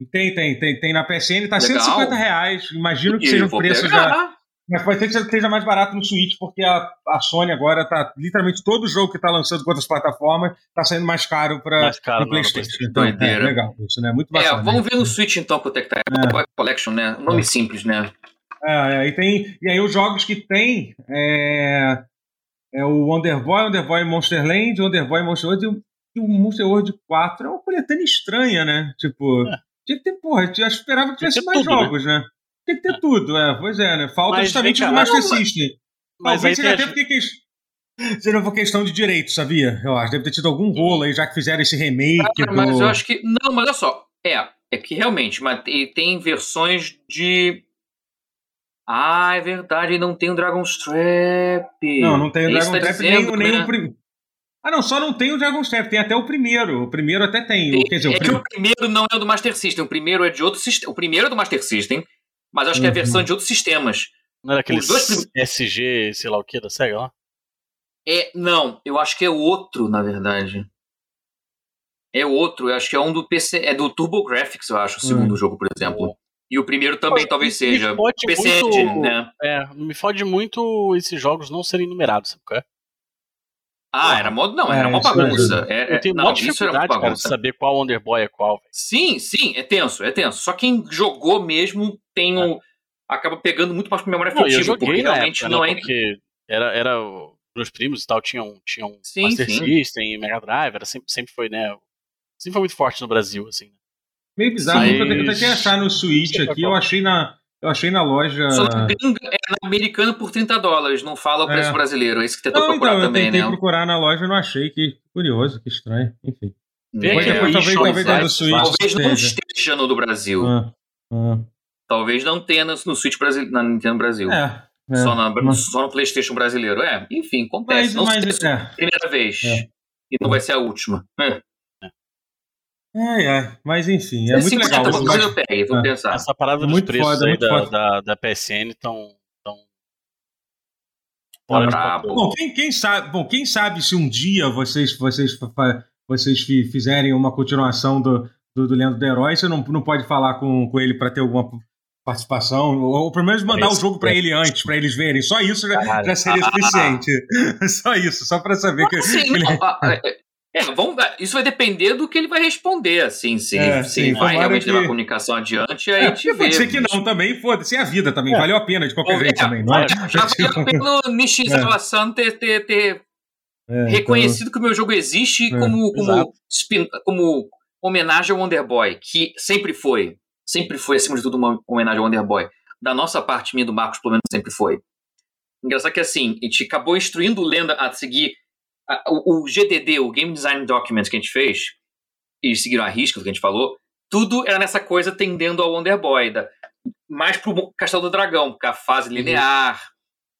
tem, 0.05 0.33
tem, 0.33 0.59
tem, 0.59 0.79
tem 0.79 0.93
na 0.93 1.03
PSN, 1.03 1.47
tá 1.47 1.57
Legal. 1.57 1.59
150 1.59 2.15
reais. 2.15 2.71
Imagino 2.71 3.19
que 3.19 3.25
e 3.25 3.29
seja 3.29 3.45
um 3.45 3.49
preço 3.49 3.83
pegar. 3.83 4.09
já. 4.09 4.33
Mas 4.71 4.83
pode 4.83 4.99
ser 4.99 5.09
que 5.09 5.17
esteja 5.17 5.49
mais 5.49 5.65
barato 5.65 5.95
no 5.95 6.03
Switch, 6.03 6.37
porque 6.39 6.63
a, 6.63 6.89
a 7.09 7.19
Sony 7.19 7.51
agora 7.51 7.83
tá. 7.83 8.13
Literalmente 8.17 8.63
todo 8.63 8.87
jogo 8.87 9.11
que 9.11 9.19
tá 9.19 9.29
lançando 9.29 9.65
com 9.65 9.71
outras 9.71 9.85
plataformas 9.85 10.55
tá 10.73 10.83
saindo 10.85 11.05
mais 11.05 11.25
caro 11.25 11.59
para 11.61 11.91
o 12.21 12.29
PlayStation. 12.29 12.77
Então, 12.89 13.03
é, 13.03 13.39
legal. 13.39 13.75
Isso, 13.85 13.99
né? 13.99 14.13
Muito 14.13 14.29
é, 14.29 14.41
bacana. 14.41 14.61
É, 14.61 14.63
vamos 14.63 14.83
ver 14.83 14.95
no 14.95 15.05
Switch 15.05 15.35
então 15.35 15.59
com 15.59 15.67
o 15.67 15.71
Tech 15.71 15.89
é. 15.93 16.45
Collection, 16.55 16.93
né? 16.93 17.17
Nome 17.19 17.41
é. 17.41 17.43
simples, 17.43 17.83
né? 17.83 18.11
É, 18.63 19.07
e, 19.07 19.11
tem, 19.11 19.57
e 19.61 19.69
aí 19.69 19.81
os 19.81 19.91
jogos 19.91 20.23
que 20.23 20.35
tem 20.35 20.95
é, 21.09 22.03
é 22.73 22.85
o 22.85 23.07
Wonder 23.07 23.43
Boy, 23.43 23.65
Wonder 23.65 23.85
Boy 23.85 24.03
Monster 24.05 24.45
Land, 24.45 24.81
Wonder 24.81 25.05
Boy 25.05 25.23
Monster 25.23 25.49
World 25.49 25.81
e 26.15 26.19
o 26.19 26.27
Monster 26.27 26.65
World 26.65 26.93
4. 27.07 27.45
É 27.45 27.49
uma 27.49 27.59
coletânea 27.59 28.03
estranha, 28.03 28.63
né? 28.63 28.93
Tipo. 28.97 29.47
É. 29.47 29.57
Tinha 29.85 29.97
que 29.97 30.03
ter, 30.03 30.13
porra, 30.19 30.51
eu 30.57 30.67
esperava 30.67 31.11
que 31.11 31.17
tivesse 31.17 31.43
mais 31.43 31.59
tudo, 31.59 31.69
né? 31.69 31.83
jogos, 31.83 32.05
né? 32.05 32.19
né? 32.19 32.25
Tinha 32.65 32.77
que 32.77 32.83
ter 32.83 32.95
é. 32.95 32.99
tudo, 32.99 33.37
é, 33.37 33.57
pois 33.59 33.79
é, 33.79 33.97
né? 33.97 34.07
Falta 34.09 34.37
mas, 34.37 34.47
justamente 34.47 34.85
do 34.85 34.93
Master 34.93 35.23
System. 35.23 35.69
Mas 36.19 36.41
Talvez 36.41 36.55
seja 36.57 36.73
até 36.73 36.85
porque 36.85 37.05
que... 37.05 37.19
seja 38.21 38.37
uma 38.37 38.53
questão 38.53 38.83
de 38.83 38.91
direito, 38.91 39.31
sabia? 39.31 39.81
Eu 39.83 39.97
acho. 39.97 40.11
Deve 40.11 40.23
ter 40.23 40.31
tido 40.31 40.47
algum 40.47 40.71
rolo 40.71 41.03
aí, 41.03 41.13
já 41.13 41.25
que 41.25 41.33
fizeram 41.33 41.61
esse 41.61 41.75
remake. 41.75 42.43
Ah, 42.43 42.45
do... 42.45 42.55
Mas 42.55 42.79
eu 42.79 42.87
acho 42.87 43.05
que. 43.05 43.21
Não, 43.23 43.51
mas 43.51 43.65
olha 43.65 43.73
só. 43.73 44.05
É, 44.23 44.47
é 44.71 44.77
que 44.77 44.93
realmente, 44.93 45.41
mas 45.41 45.61
tem 45.95 46.19
versões 46.19 46.97
de. 47.09 47.63
Ah, 48.87 49.35
é 49.35 49.41
verdade, 49.41 49.97
não 49.97 50.15
tem 50.15 50.29
o 50.29 50.35
Dragon's 50.35 50.77
Trap. 50.77 52.01
Não, 52.01 52.17
não 52.17 52.31
tem 52.31 52.47
o 52.47 52.49
Dragon's 52.51 52.71
tá 52.71 52.79
Trap 52.79 52.97
dizendo, 52.97 53.35
nem, 53.35 53.51
nem 53.51 53.61
o 53.61 53.65
primeiro. 53.65 54.00
Ah, 54.63 54.69
não, 54.69 54.81
só 54.81 54.99
não 54.99 55.11
tem 55.11 55.31
o 55.31 55.37
Dragon 55.37 55.63
Step, 55.63 55.89
tem 55.89 55.99
até 55.99 56.15
o 56.15 56.25
primeiro. 56.25 56.83
O 56.83 56.89
primeiro 56.89 57.23
até 57.23 57.41
tem. 57.41 57.83
quer 57.83 57.97
dizer, 57.97 58.13
é 58.13 58.17
o 58.17 58.19
que 58.19 58.31
o 58.31 58.43
primeiro 58.43 58.87
não 58.87 59.07
é 59.11 59.17
do 59.17 59.25
Master 59.25 59.55
System, 59.55 59.83
o 59.83 59.87
primeiro 59.87 60.23
é 60.23 60.29
de 60.29 60.43
outro 60.43 60.59
sistema. 60.59 60.91
O 60.91 60.95
primeiro 60.95 61.27
é 61.27 61.29
do 61.29 61.35
Master 61.35 61.63
System, 61.63 62.05
mas 62.53 62.67
acho 62.67 62.79
que 62.79 62.85
é 62.85 62.89
a 62.89 62.93
versão 62.93 63.21
uhum. 63.21 63.25
de 63.25 63.31
outros 63.31 63.47
sistemas. 63.47 64.09
Não 64.43 64.53
era 64.53 64.61
aquele 64.61 64.79
dois... 64.79 65.27
SG, 65.35 66.13
sei 66.13 66.29
lá 66.29 66.37
o 66.37 66.43
que, 66.43 66.59
da 66.59 66.69
SEGA 66.69 66.97
lá? 66.97 67.11
É, 68.07 68.31
não, 68.35 68.81
eu 68.85 68.99
acho 68.99 69.17
que 69.17 69.25
é 69.25 69.29
outro, 69.29 69.87
na 69.87 70.01
verdade. 70.01 70.65
É 72.13 72.25
outro, 72.25 72.69
eu 72.69 72.75
acho 72.75 72.89
que 72.89 72.95
é 72.95 72.99
um 72.99 73.13
do 73.13 73.27
PC, 73.27 73.59
é 73.59 73.73
do 73.73 73.89
TurboGrafx, 73.89 74.69
eu 74.69 74.77
acho, 74.77 74.97
o 74.97 75.01
segundo 75.01 75.33
hum. 75.33 75.37
jogo, 75.37 75.57
por 75.57 75.67
exemplo. 75.75 76.15
E 76.49 76.59
o 76.59 76.65
primeiro 76.65 76.97
também 76.97 77.25
talvez 77.25 77.55
seja. 77.55 77.95
PC 78.25 78.61
muito, 78.61 78.67
Engine, 78.67 78.99
né? 78.99 79.31
É, 79.41 79.65
me 79.73 79.93
fode 79.93 80.25
muito 80.25 80.93
esses 80.97 81.19
jogos 81.21 81.49
não 81.49 81.63
serem 81.63 81.87
numerados, 81.87 82.31
sabe 82.31 82.41
é? 82.59 82.63
Ah, 83.93 84.17
era 84.17 84.31
modo. 84.31 84.55
Não, 84.55 84.71
era 84.71 84.87
uma 84.87 84.99
é, 84.99 85.01
bagunça. 85.01 85.67
É, 85.69 85.95
eu 85.95 85.99
tenho 85.99 86.15
não, 86.15 86.31
isso 86.33 86.63
era 86.63 86.71
uma 86.71 86.87
bagunça. 86.87 87.01
Cara, 87.01 87.13
de 87.13 87.21
saber 87.21 87.53
qual 87.53 87.75
Wonderboy 87.75 88.21
é 88.21 88.27
qual. 88.27 88.61
Sim, 88.71 89.19
sim, 89.19 89.53
é 89.55 89.63
tenso, 89.63 90.03
é 90.03 90.11
tenso. 90.11 90.41
Só 90.41 90.53
quem 90.53 90.85
jogou 90.89 91.43
mesmo 91.43 91.99
tem 92.13 92.37
um. 92.37 92.59
acaba 93.07 93.35
pegando 93.37 93.73
muito 93.73 93.89
mais 93.89 94.01
com 94.01 94.09
memória 94.09 94.31
afetiva, 94.31 94.59
eu 94.59 94.63
joguei 94.63 94.87
porque 94.87 95.01
realmente 95.01 95.43
época, 95.43 95.49
não 95.49 95.63
né, 95.63 95.71
é. 95.71 95.75
Porque 95.75 96.17
era, 96.49 96.73
era. 96.73 96.97
Meus 97.53 97.69
primos 97.69 98.01
e 98.01 98.07
tal 98.07 98.21
tinham, 98.21 98.61
tinham 98.65 98.97
sim, 99.03 99.23
Master 99.23 99.45
sim. 99.45 99.65
System, 99.65 100.17
Mega 100.17 100.39
Drive, 100.39 100.73
era 100.73 100.85
sempre, 100.85 101.11
sempre 101.11 101.33
foi, 101.33 101.49
né? 101.49 101.75
Sempre 102.39 102.53
foi 102.53 102.61
muito 102.61 102.75
forte 102.77 103.01
no 103.01 103.09
Brasil, 103.09 103.45
assim. 103.45 103.65
Né. 103.65 103.71
Meio 104.37 104.53
bizarro, 104.53 104.79
Mas... 104.79 104.99
eu 104.99 105.25
tentei 105.25 105.47
achar 105.49 105.77
no 105.77 105.89
Switch 105.89 106.39
aqui, 106.39 106.61
eu 106.61 106.73
achei 106.73 107.01
na. 107.01 107.37
Eu 107.61 107.69
achei 107.69 107.91
na 107.91 108.01
loja. 108.01 108.49
Só 108.49 108.65
é 108.65 108.67
na 108.67 109.67
americana 109.67 110.13
por 110.13 110.31
30 110.31 110.57
dólares, 110.57 111.03
não 111.03 111.15
fala 111.15 111.45
o 111.45 111.47
preço 111.47 111.69
é. 111.69 111.73
brasileiro. 111.73 112.21
É 112.21 112.25
isso 112.25 112.37
que 112.37 112.43
tentou 112.43 112.61
não, 112.61 112.69
procurar 112.69 112.93
então, 112.93 113.05
também, 113.07 113.21
eu 113.21 113.25
tentei 113.27 113.41
né? 113.41 113.47
procurar 113.47 113.85
na 113.85 113.99
loja 113.99 114.25
e 114.25 114.27
não 114.27 114.35
achei. 114.35 114.69
Que 114.71 114.97
curioso, 115.13 115.61
que 115.61 115.69
estranho. 115.69 116.11
Enfim. 116.23 116.55
Depois, 116.93 117.25
depois, 117.25 117.53
talvez, 117.53 117.73
talvez, 117.75 118.05
talvez, 118.05 118.33
Switch 118.33 118.51
talvez 118.51 118.95
não 118.95 119.13
esteja 119.13 119.75
no 119.75 119.87
do 119.87 119.95
Brasil. 119.95 120.45
Ah, 120.45 120.73
ah. 121.13 121.39
Talvez 121.87 122.23
não 122.23 122.39
tenha 122.39 122.65
no, 122.65 122.73
no 122.85 122.95
Switch 122.95 123.17
Brasil, 123.17 123.49
na 123.51 123.63
Nintendo 123.63 123.97
Brasil. 123.97 124.31
É, 124.31 124.63
é, 124.89 124.95
só, 124.95 125.15
na, 125.15 125.29
mas... 125.29 125.71
só 125.71 125.83
no 125.83 125.89
PlayStation 125.89 126.33
brasileiro. 126.33 126.81
É, 126.81 127.07
enfim, 127.11 127.45
acontece. 127.45 127.81
Mas, 127.81 127.95
não 127.95 128.05
mas, 128.05 128.35
sei 128.35 128.49
é. 128.49 128.57
primeira 128.75 129.09
vez. 129.09 129.41
É. 129.45 129.67
E 130.11 130.17
não 130.21 130.29
vai 130.29 130.41
ser 130.41 130.53
a 130.53 130.57
última. 130.57 131.05
É. 131.19 131.41
Ai, 132.93 133.25
ai, 133.25 133.57
mas 133.63 133.87
enfim, 133.87 134.29
é, 134.29 134.33
é 134.33 134.41
muito 134.41 134.57
legal. 134.57 134.83
Mas... 134.83 135.23
eu 135.23 135.33
peguei, 135.33 135.65
vou 135.65 135.77
é. 135.77 135.81
pensar. 135.81 136.13
Essa 136.13 136.33
parada 136.33 136.63
dos 136.63 136.71
muito 136.71 136.85
preços 136.85 137.07
foda, 137.07 137.25
aí 137.25 137.37
da, 137.37 137.65
da, 137.65 138.01
da, 138.01 138.15
PSN 138.17 138.69
estão 138.69 139.15
tão 139.43 139.55
fora 141.47 141.69
ah, 141.73 141.99
de 141.99 142.07
Bom, 142.07 142.29
quem, 142.31 142.53
quem, 142.53 142.71
sabe, 142.71 143.09
bom, 143.09 143.25
quem 143.25 143.45
sabe 143.45 143.81
se 143.81 143.95
um 143.95 144.09
dia 144.09 144.49
vocês, 144.49 144.97
vocês, 144.97 145.39
vocês 146.05 146.41
fizerem 146.41 147.13
uma 147.13 147.33
continuação 147.33 148.01
do, 148.01 148.29
do, 148.53 148.67
do 148.67 148.75
Lendo 148.75 148.99
do 148.99 149.05
Herói, 149.05 149.37
você 149.37 149.47
não, 149.47 149.63
não 149.63 149.81
pode 149.81 150.05
falar 150.05 150.33
com, 150.33 150.69
com 150.69 150.79
ele 150.79 150.95
para 150.95 151.11
ter 151.11 151.21
alguma 151.21 151.49
participação, 152.03 152.77
ou, 152.77 153.03
ou 153.03 153.11
pelo 153.13 153.25
menos 153.25 153.41
mandar 153.43 153.69
o 153.69 153.75
jogo 153.75 153.99
para 153.99 154.13
ele 154.13 154.33
antes, 154.33 154.63
para 154.63 154.75
eles 154.75 154.95
verem. 154.95 155.21
Só 155.21 155.39
isso 155.39 155.65
já, 155.65 156.03
já 156.03 156.15
seria 156.15 156.43
suficiente. 156.43 157.11
só 157.69 157.93
isso, 157.95 158.25
só 158.25 158.39
para 158.39 158.55
saber 158.55 158.85
que. 158.89 159.01
Sim, 159.01 159.33
ele... 159.33 159.45
É, 160.53 160.63
vamos, 160.63 160.95
isso 161.17 161.33
vai 161.33 161.43
depender 161.43 161.93
do 161.93 162.09
que 162.09 162.17
ele 162.17 162.27
vai 162.27 162.41
responder, 162.41 163.05
assim, 163.05 163.37
se, 163.37 163.57
é, 163.57 163.83
se 163.83 164.03
sim, 164.03 164.13
vai 164.13 164.35
realmente 164.35 164.63
que... 164.63 164.69
levar 164.69 164.83
a 164.83 164.87
comunicação 164.87 165.35
adiante, 165.35 165.89
aí 165.89 166.03
é, 166.03 166.07
a 166.07 166.15
gente. 166.15 166.33
Pode 166.35 166.55
ser 166.55 166.67
que 166.67 166.81
não 166.81 167.05
também, 167.05 167.39
foda-se, 167.39 167.77
a 167.77 167.85
vida 167.85 168.11
também, 168.11 168.35
é. 168.35 168.37
valeu 168.37 168.57
a 168.57 168.65
pena 168.65 168.85
de 168.85 168.93
qualquer 168.93 169.17
jeito 169.19 169.39
é, 169.39 169.43
também, 169.45 169.63
não 169.63 169.77
é? 169.77 169.87
Já 169.87 170.25
valeu 170.25 170.61
a 170.61 170.65
pena 170.65 170.99
o 171.05 171.09
Nishi 171.09 171.43
é. 171.49 172.13
ter, 172.13 172.31
ter, 172.37 172.65
ter 172.65 173.01
é, 173.69 173.85
reconhecido 173.91 174.49
então... 174.49 174.51
que 174.51 174.59
o 174.59 174.61
meu 174.61 174.73
jogo 174.73 174.91
existe 174.91 175.49
como, 175.51 175.93
como, 175.93 176.33
como 177.05 177.49
homenagem 177.81 178.35
ao 178.35 178.41
Wonder 178.41 178.67
Boy, 178.67 178.99
que 179.01 179.31
sempre 179.37 179.73
foi, 179.73 180.17
sempre 180.45 180.77
foi, 180.77 180.97
acima 180.97 181.15
de 181.15 181.23
tudo, 181.23 181.37
uma 181.37 181.61
homenagem 181.65 181.99
ao 181.99 182.03
Wonder 182.03 182.25
Boy. 182.25 182.49
Da 182.81 182.93
nossa 182.93 183.21
parte, 183.21 183.55
minha 183.55 183.65
do 183.65 183.71
Marcos, 183.71 183.99
pelo 183.99 184.11
menos, 184.11 184.23
sempre 184.29 184.51
foi. 184.51 184.79
Engraçado 185.63 185.93
que 185.93 185.99
assim, 186.01 186.37
a 186.41 186.45
gente 186.45 186.65
acabou 186.65 186.97
instruindo 186.97 187.41
o 187.41 187.45
Lenda 187.45 187.75
a 187.75 187.89
seguir 187.93 188.33
o, 189.07 189.43
o, 189.43 189.45
GDD, 189.45 189.99
o 189.99 190.11
Game 190.11 190.33
Design 190.33 190.65
Document 190.65 191.03
que 191.03 191.15
a 191.15 191.19
gente 191.19 191.31
fez, 191.31 191.75
e 192.43 192.55
seguiram 192.55 192.83
a 192.83 192.89
risca 192.89 193.19
do 193.19 193.23
que 193.23 193.29
a 193.29 193.33
gente 193.33 193.41
falou, 193.41 193.77
tudo 194.09 194.45
era 194.47 194.59
nessa 194.59 194.79
coisa 194.79 195.11
tendendo 195.11 195.61
ao 195.61 195.71
Wonder 195.71 195.97
Boy, 195.99 196.31
da, 196.31 196.49
mais 197.09 197.37
pro 197.37 197.73
Castelo 197.77 198.03
do 198.03 198.09
Dragão, 198.09 198.51
porque 198.51 198.67
a 198.67 198.73
fase 198.73 199.09
uhum. 199.09 199.15
linear, 199.15 199.91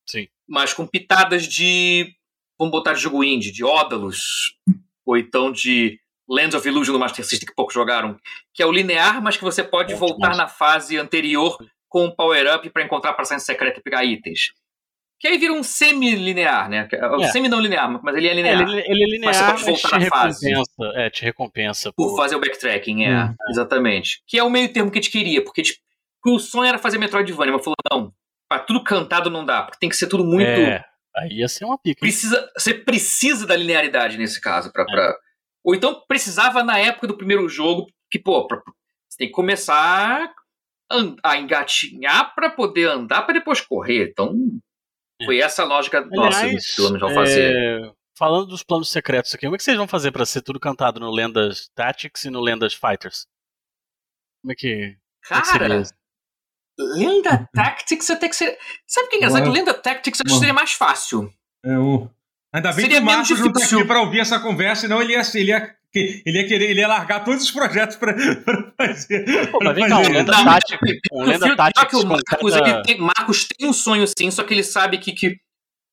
Sim. 0.08 0.28
mas 0.48 0.74
com 0.74 0.88
pitadas 0.88 1.48
de, 1.48 2.14
vamos 2.60 2.72
botar 2.72 2.94
de 2.94 3.02
jogo 3.02 3.24
indie, 3.24 3.52
de 3.52 3.64
Ódalos, 3.64 4.58
ou 5.06 5.18
então 5.18 5.52
de 5.52 6.00
Lands 6.30 6.56
of 6.56 6.68
Illusion 6.68 6.94
do 6.94 7.00
Master 7.00 7.26
System 7.26 7.48
que 7.48 7.56
poucos 7.56 7.74
jogaram, 7.74 8.18
que 8.54 8.64
é 8.64 8.66
o 8.66 8.72
linear, 8.72 9.22
mas 9.22 9.38
que 9.38 9.44
você 9.44 9.64
pode 9.64 9.94
é, 9.94 9.96
voltar 9.96 10.36
na 10.36 10.48
fase 10.48 10.98
anterior 10.98 11.58
com 11.90 12.06
o 12.06 12.16
power-up 12.16 12.70
para 12.70 12.84
encontrar 12.84 13.14
passagem 13.14 13.44
secreta 13.44 13.80
e 13.80 13.84
pegar 13.84 14.06
itens. 14.06 14.54
Que 15.22 15.28
aí 15.28 15.38
vira 15.38 15.54
um 15.54 15.62
semi-linear, 15.62 16.68
né? 16.68 16.90
É. 16.92 17.24
é. 17.24 17.28
Semi 17.28 17.48
não 17.48 17.60
linear, 17.60 17.88
mas 18.02 18.16
ele 18.16 18.28
é 18.28 18.34
linear. 18.34 18.60
Ele, 18.60 18.80
ele 18.80 19.04
é 19.04 19.06
linear, 19.06 19.26
mas 19.26 19.38
você 19.38 19.46
pode 19.46 19.82
voltar 19.82 20.00
na 20.00 20.06
fase. 20.08 20.52
É, 20.96 21.12
te 21.12 21.24
recompensa. 21.24 21.94
Por, 21.94 22.10
por 22.10 22.18
fazer 22.18 22.36
o 22.36 22.40
backtracking, 22.40 23.04
é, 23.04 23.26
hum. 23.26 23.36
exatamente. 23.52 24.24
Que 24.26 24.40
é 24.40 24.44
o 24.44 24.50
meio 24.50 24.74
termo 24.74 24.90
que 24.90 24.98
a 24.98 25.02
gente 25.02 25.12
queria, 25.12 25.44
porque, 25.44 25.62
tipo, 25.62 25.80
o 26.26 26.40
sonho 26.40 26.70
era 26.70 26.80
fazer 26.80 26.98
Metroidvania, 26.98 27.54
mas 27.54 27.64
falou, 27.64 27.76
não, 27.92 28.12
pra 28.50 28.58
tudo 28.58 28.84
cantado 28.84 29.30
não 29.30 29.46
dá, 29.46 29.62
porque 29.62 29.78
tem 29.80 29.90
que 29.90 29.96
ser 29.96 30.08
tudo 30.08 30.26
muito... 30.26 30.44
É, 30.44 30.84
aí 31.16 31.34
ia 31.34 31.48
ser 31.48 31.66
uma 31.66 31.78
pica. 31.78 32.00
Precisa, 32.00 32.50
você 32.58 32.74
precisa 32.74 33.46
da 33.46 33.56
linearidade 33.56 34.18
nesse 34.18 34.42
caso, 34.42 34.74
pra, 34.74 34.82
é. 34.82 34.86
pra... 34.88 35.16
Ou 35.64 35.76
então 35.76 36.02
precisava 36.08 36.64
na 36.64 36.80
época 36.80 37.06
do 37.06 37.16
primeiro 37.16 37.48
jogo, 37.48 37.86
que, 38.10 38.18
pô, 38.18 38.48
pra, 38.48 38.60
você 39.08 39.20
tem 39.20 39.28
que 39.28 39.34
começar 39.34 40.34
a 41.24 41.38
engatinhar 41.38 42.34
para 42.34 42.50
poder 42.50 42.90
andar 42.90 43.22
para 43.22 43.36
depois 43.36 43.62
correr. 43.62 44.10
Então, 44.10 44.34
é. 44.34 44.71
Foi 45.26 45.40
essa 45.40 45.64
a 45.64 45.66
lógica 45.66 46.02
nossa 46.02 46.40
Aliás, 46.40 46.66
do 46.66 46.76
plano 46.76 47.00
vão 47.00 47.14
fazer. 47.14 47.56
É... 47.56 47.92
Falando 48.18 48.48
dos 48.48 48.64
planos 48.64 48.92
secretos 48.92 49.34
aqui, 49.34 49.46
como 49.46 49.56
é 49.56 49.58
que 49.58 49.64
vocês 49.64 49.78
vão 49.78 49.88
fazer 49.88 50.12
para 50.12 50.26
ser 50.26 50.42
tudo 50.42 50.60
cantado 50.60 51.00
no 51.00 51.12
Lendas 51.12 51.70
Tactics 51.74 52.26
e 52.26 52.30
no 52.30 52.42
Lendas 52.42 52.74
Fighters? 52.74 53.26
Como 54.42 54.52
é 54.52 54.56
que. 54.56 54.98
Cara, 55.24 55.84
Lenda 56.78 57.50
Tactics 57.54 58.10
até 58.10 58.30
que 58.30 58.36
ser. 58.36 58.58
Sabe 58.88 59.08
o 59.08 59.10
que 59.10 59.16
é 59.16 59.18
engraçado? 59.20 59.50
Lenda 59.50 59.74
Tactics 59.74 60.20
acho 60.26 60.34
que 60.34 60.40
seria 60.40 60.54
mais 60.54 60.74
fácil. 60.74 61.32
É 61.64 61.78
o. 61.78 62.10
Ainda 62.54 62.72
bem 62.74 62.82
Seria 62.82 62.98
que 62.98 63.04
o 63.04 63.06
Marcos 63.06 63.40
não 63.40 63.54
tá 63.54 63.64
aqui 63.64 63.86
para 63.86 64.02
ouvir 64.02 64.20
essa 64.20 64.40
conversa, 64.40 64.82
senão 64.82 65.02
ele 65.02 65.14
ia, 65.14 65.22
ele 65.36 65.52
ia 65.52 65.76
ele 66.00 66.42
ia 66.42 66.48
querer, 66.48 66.70
ele 66.72 66.80
ia 66.80 66.88
largar 66.88 67.24
todos 67.24 67.44
os 67.44 67.52
projetos 67.52 67.96
pra, 67.96 68.14
pra 68.46 68.74
fazer. 68.78 69.52
Pô, 69.52 69.60
mas 69.62 69.76
vem 69.76 69.88
cá, 69.88 70.00
um 70.00 70.10
lenda 70.10 70.32
tática. 70.32 70.86
Um 71.12 71.24
lenda 71.24 71.56
tática. 71.56 71.98
O 71.98 72.06
Marcos, 72.06 72.56
ele 72.56 72.82
tem, 72.84 72.98
Marcos 73.00 73.48
tem 73.48 73.68
um 73.68 73.74
sonho 73.74 74.06
sim, 74.08 74.32
só 74.32 74.44
que 74.44 74.54
ele 74.54 74.64
sabe 74.64 74.98
que, 74.98 75.12
que, 75.12 75.36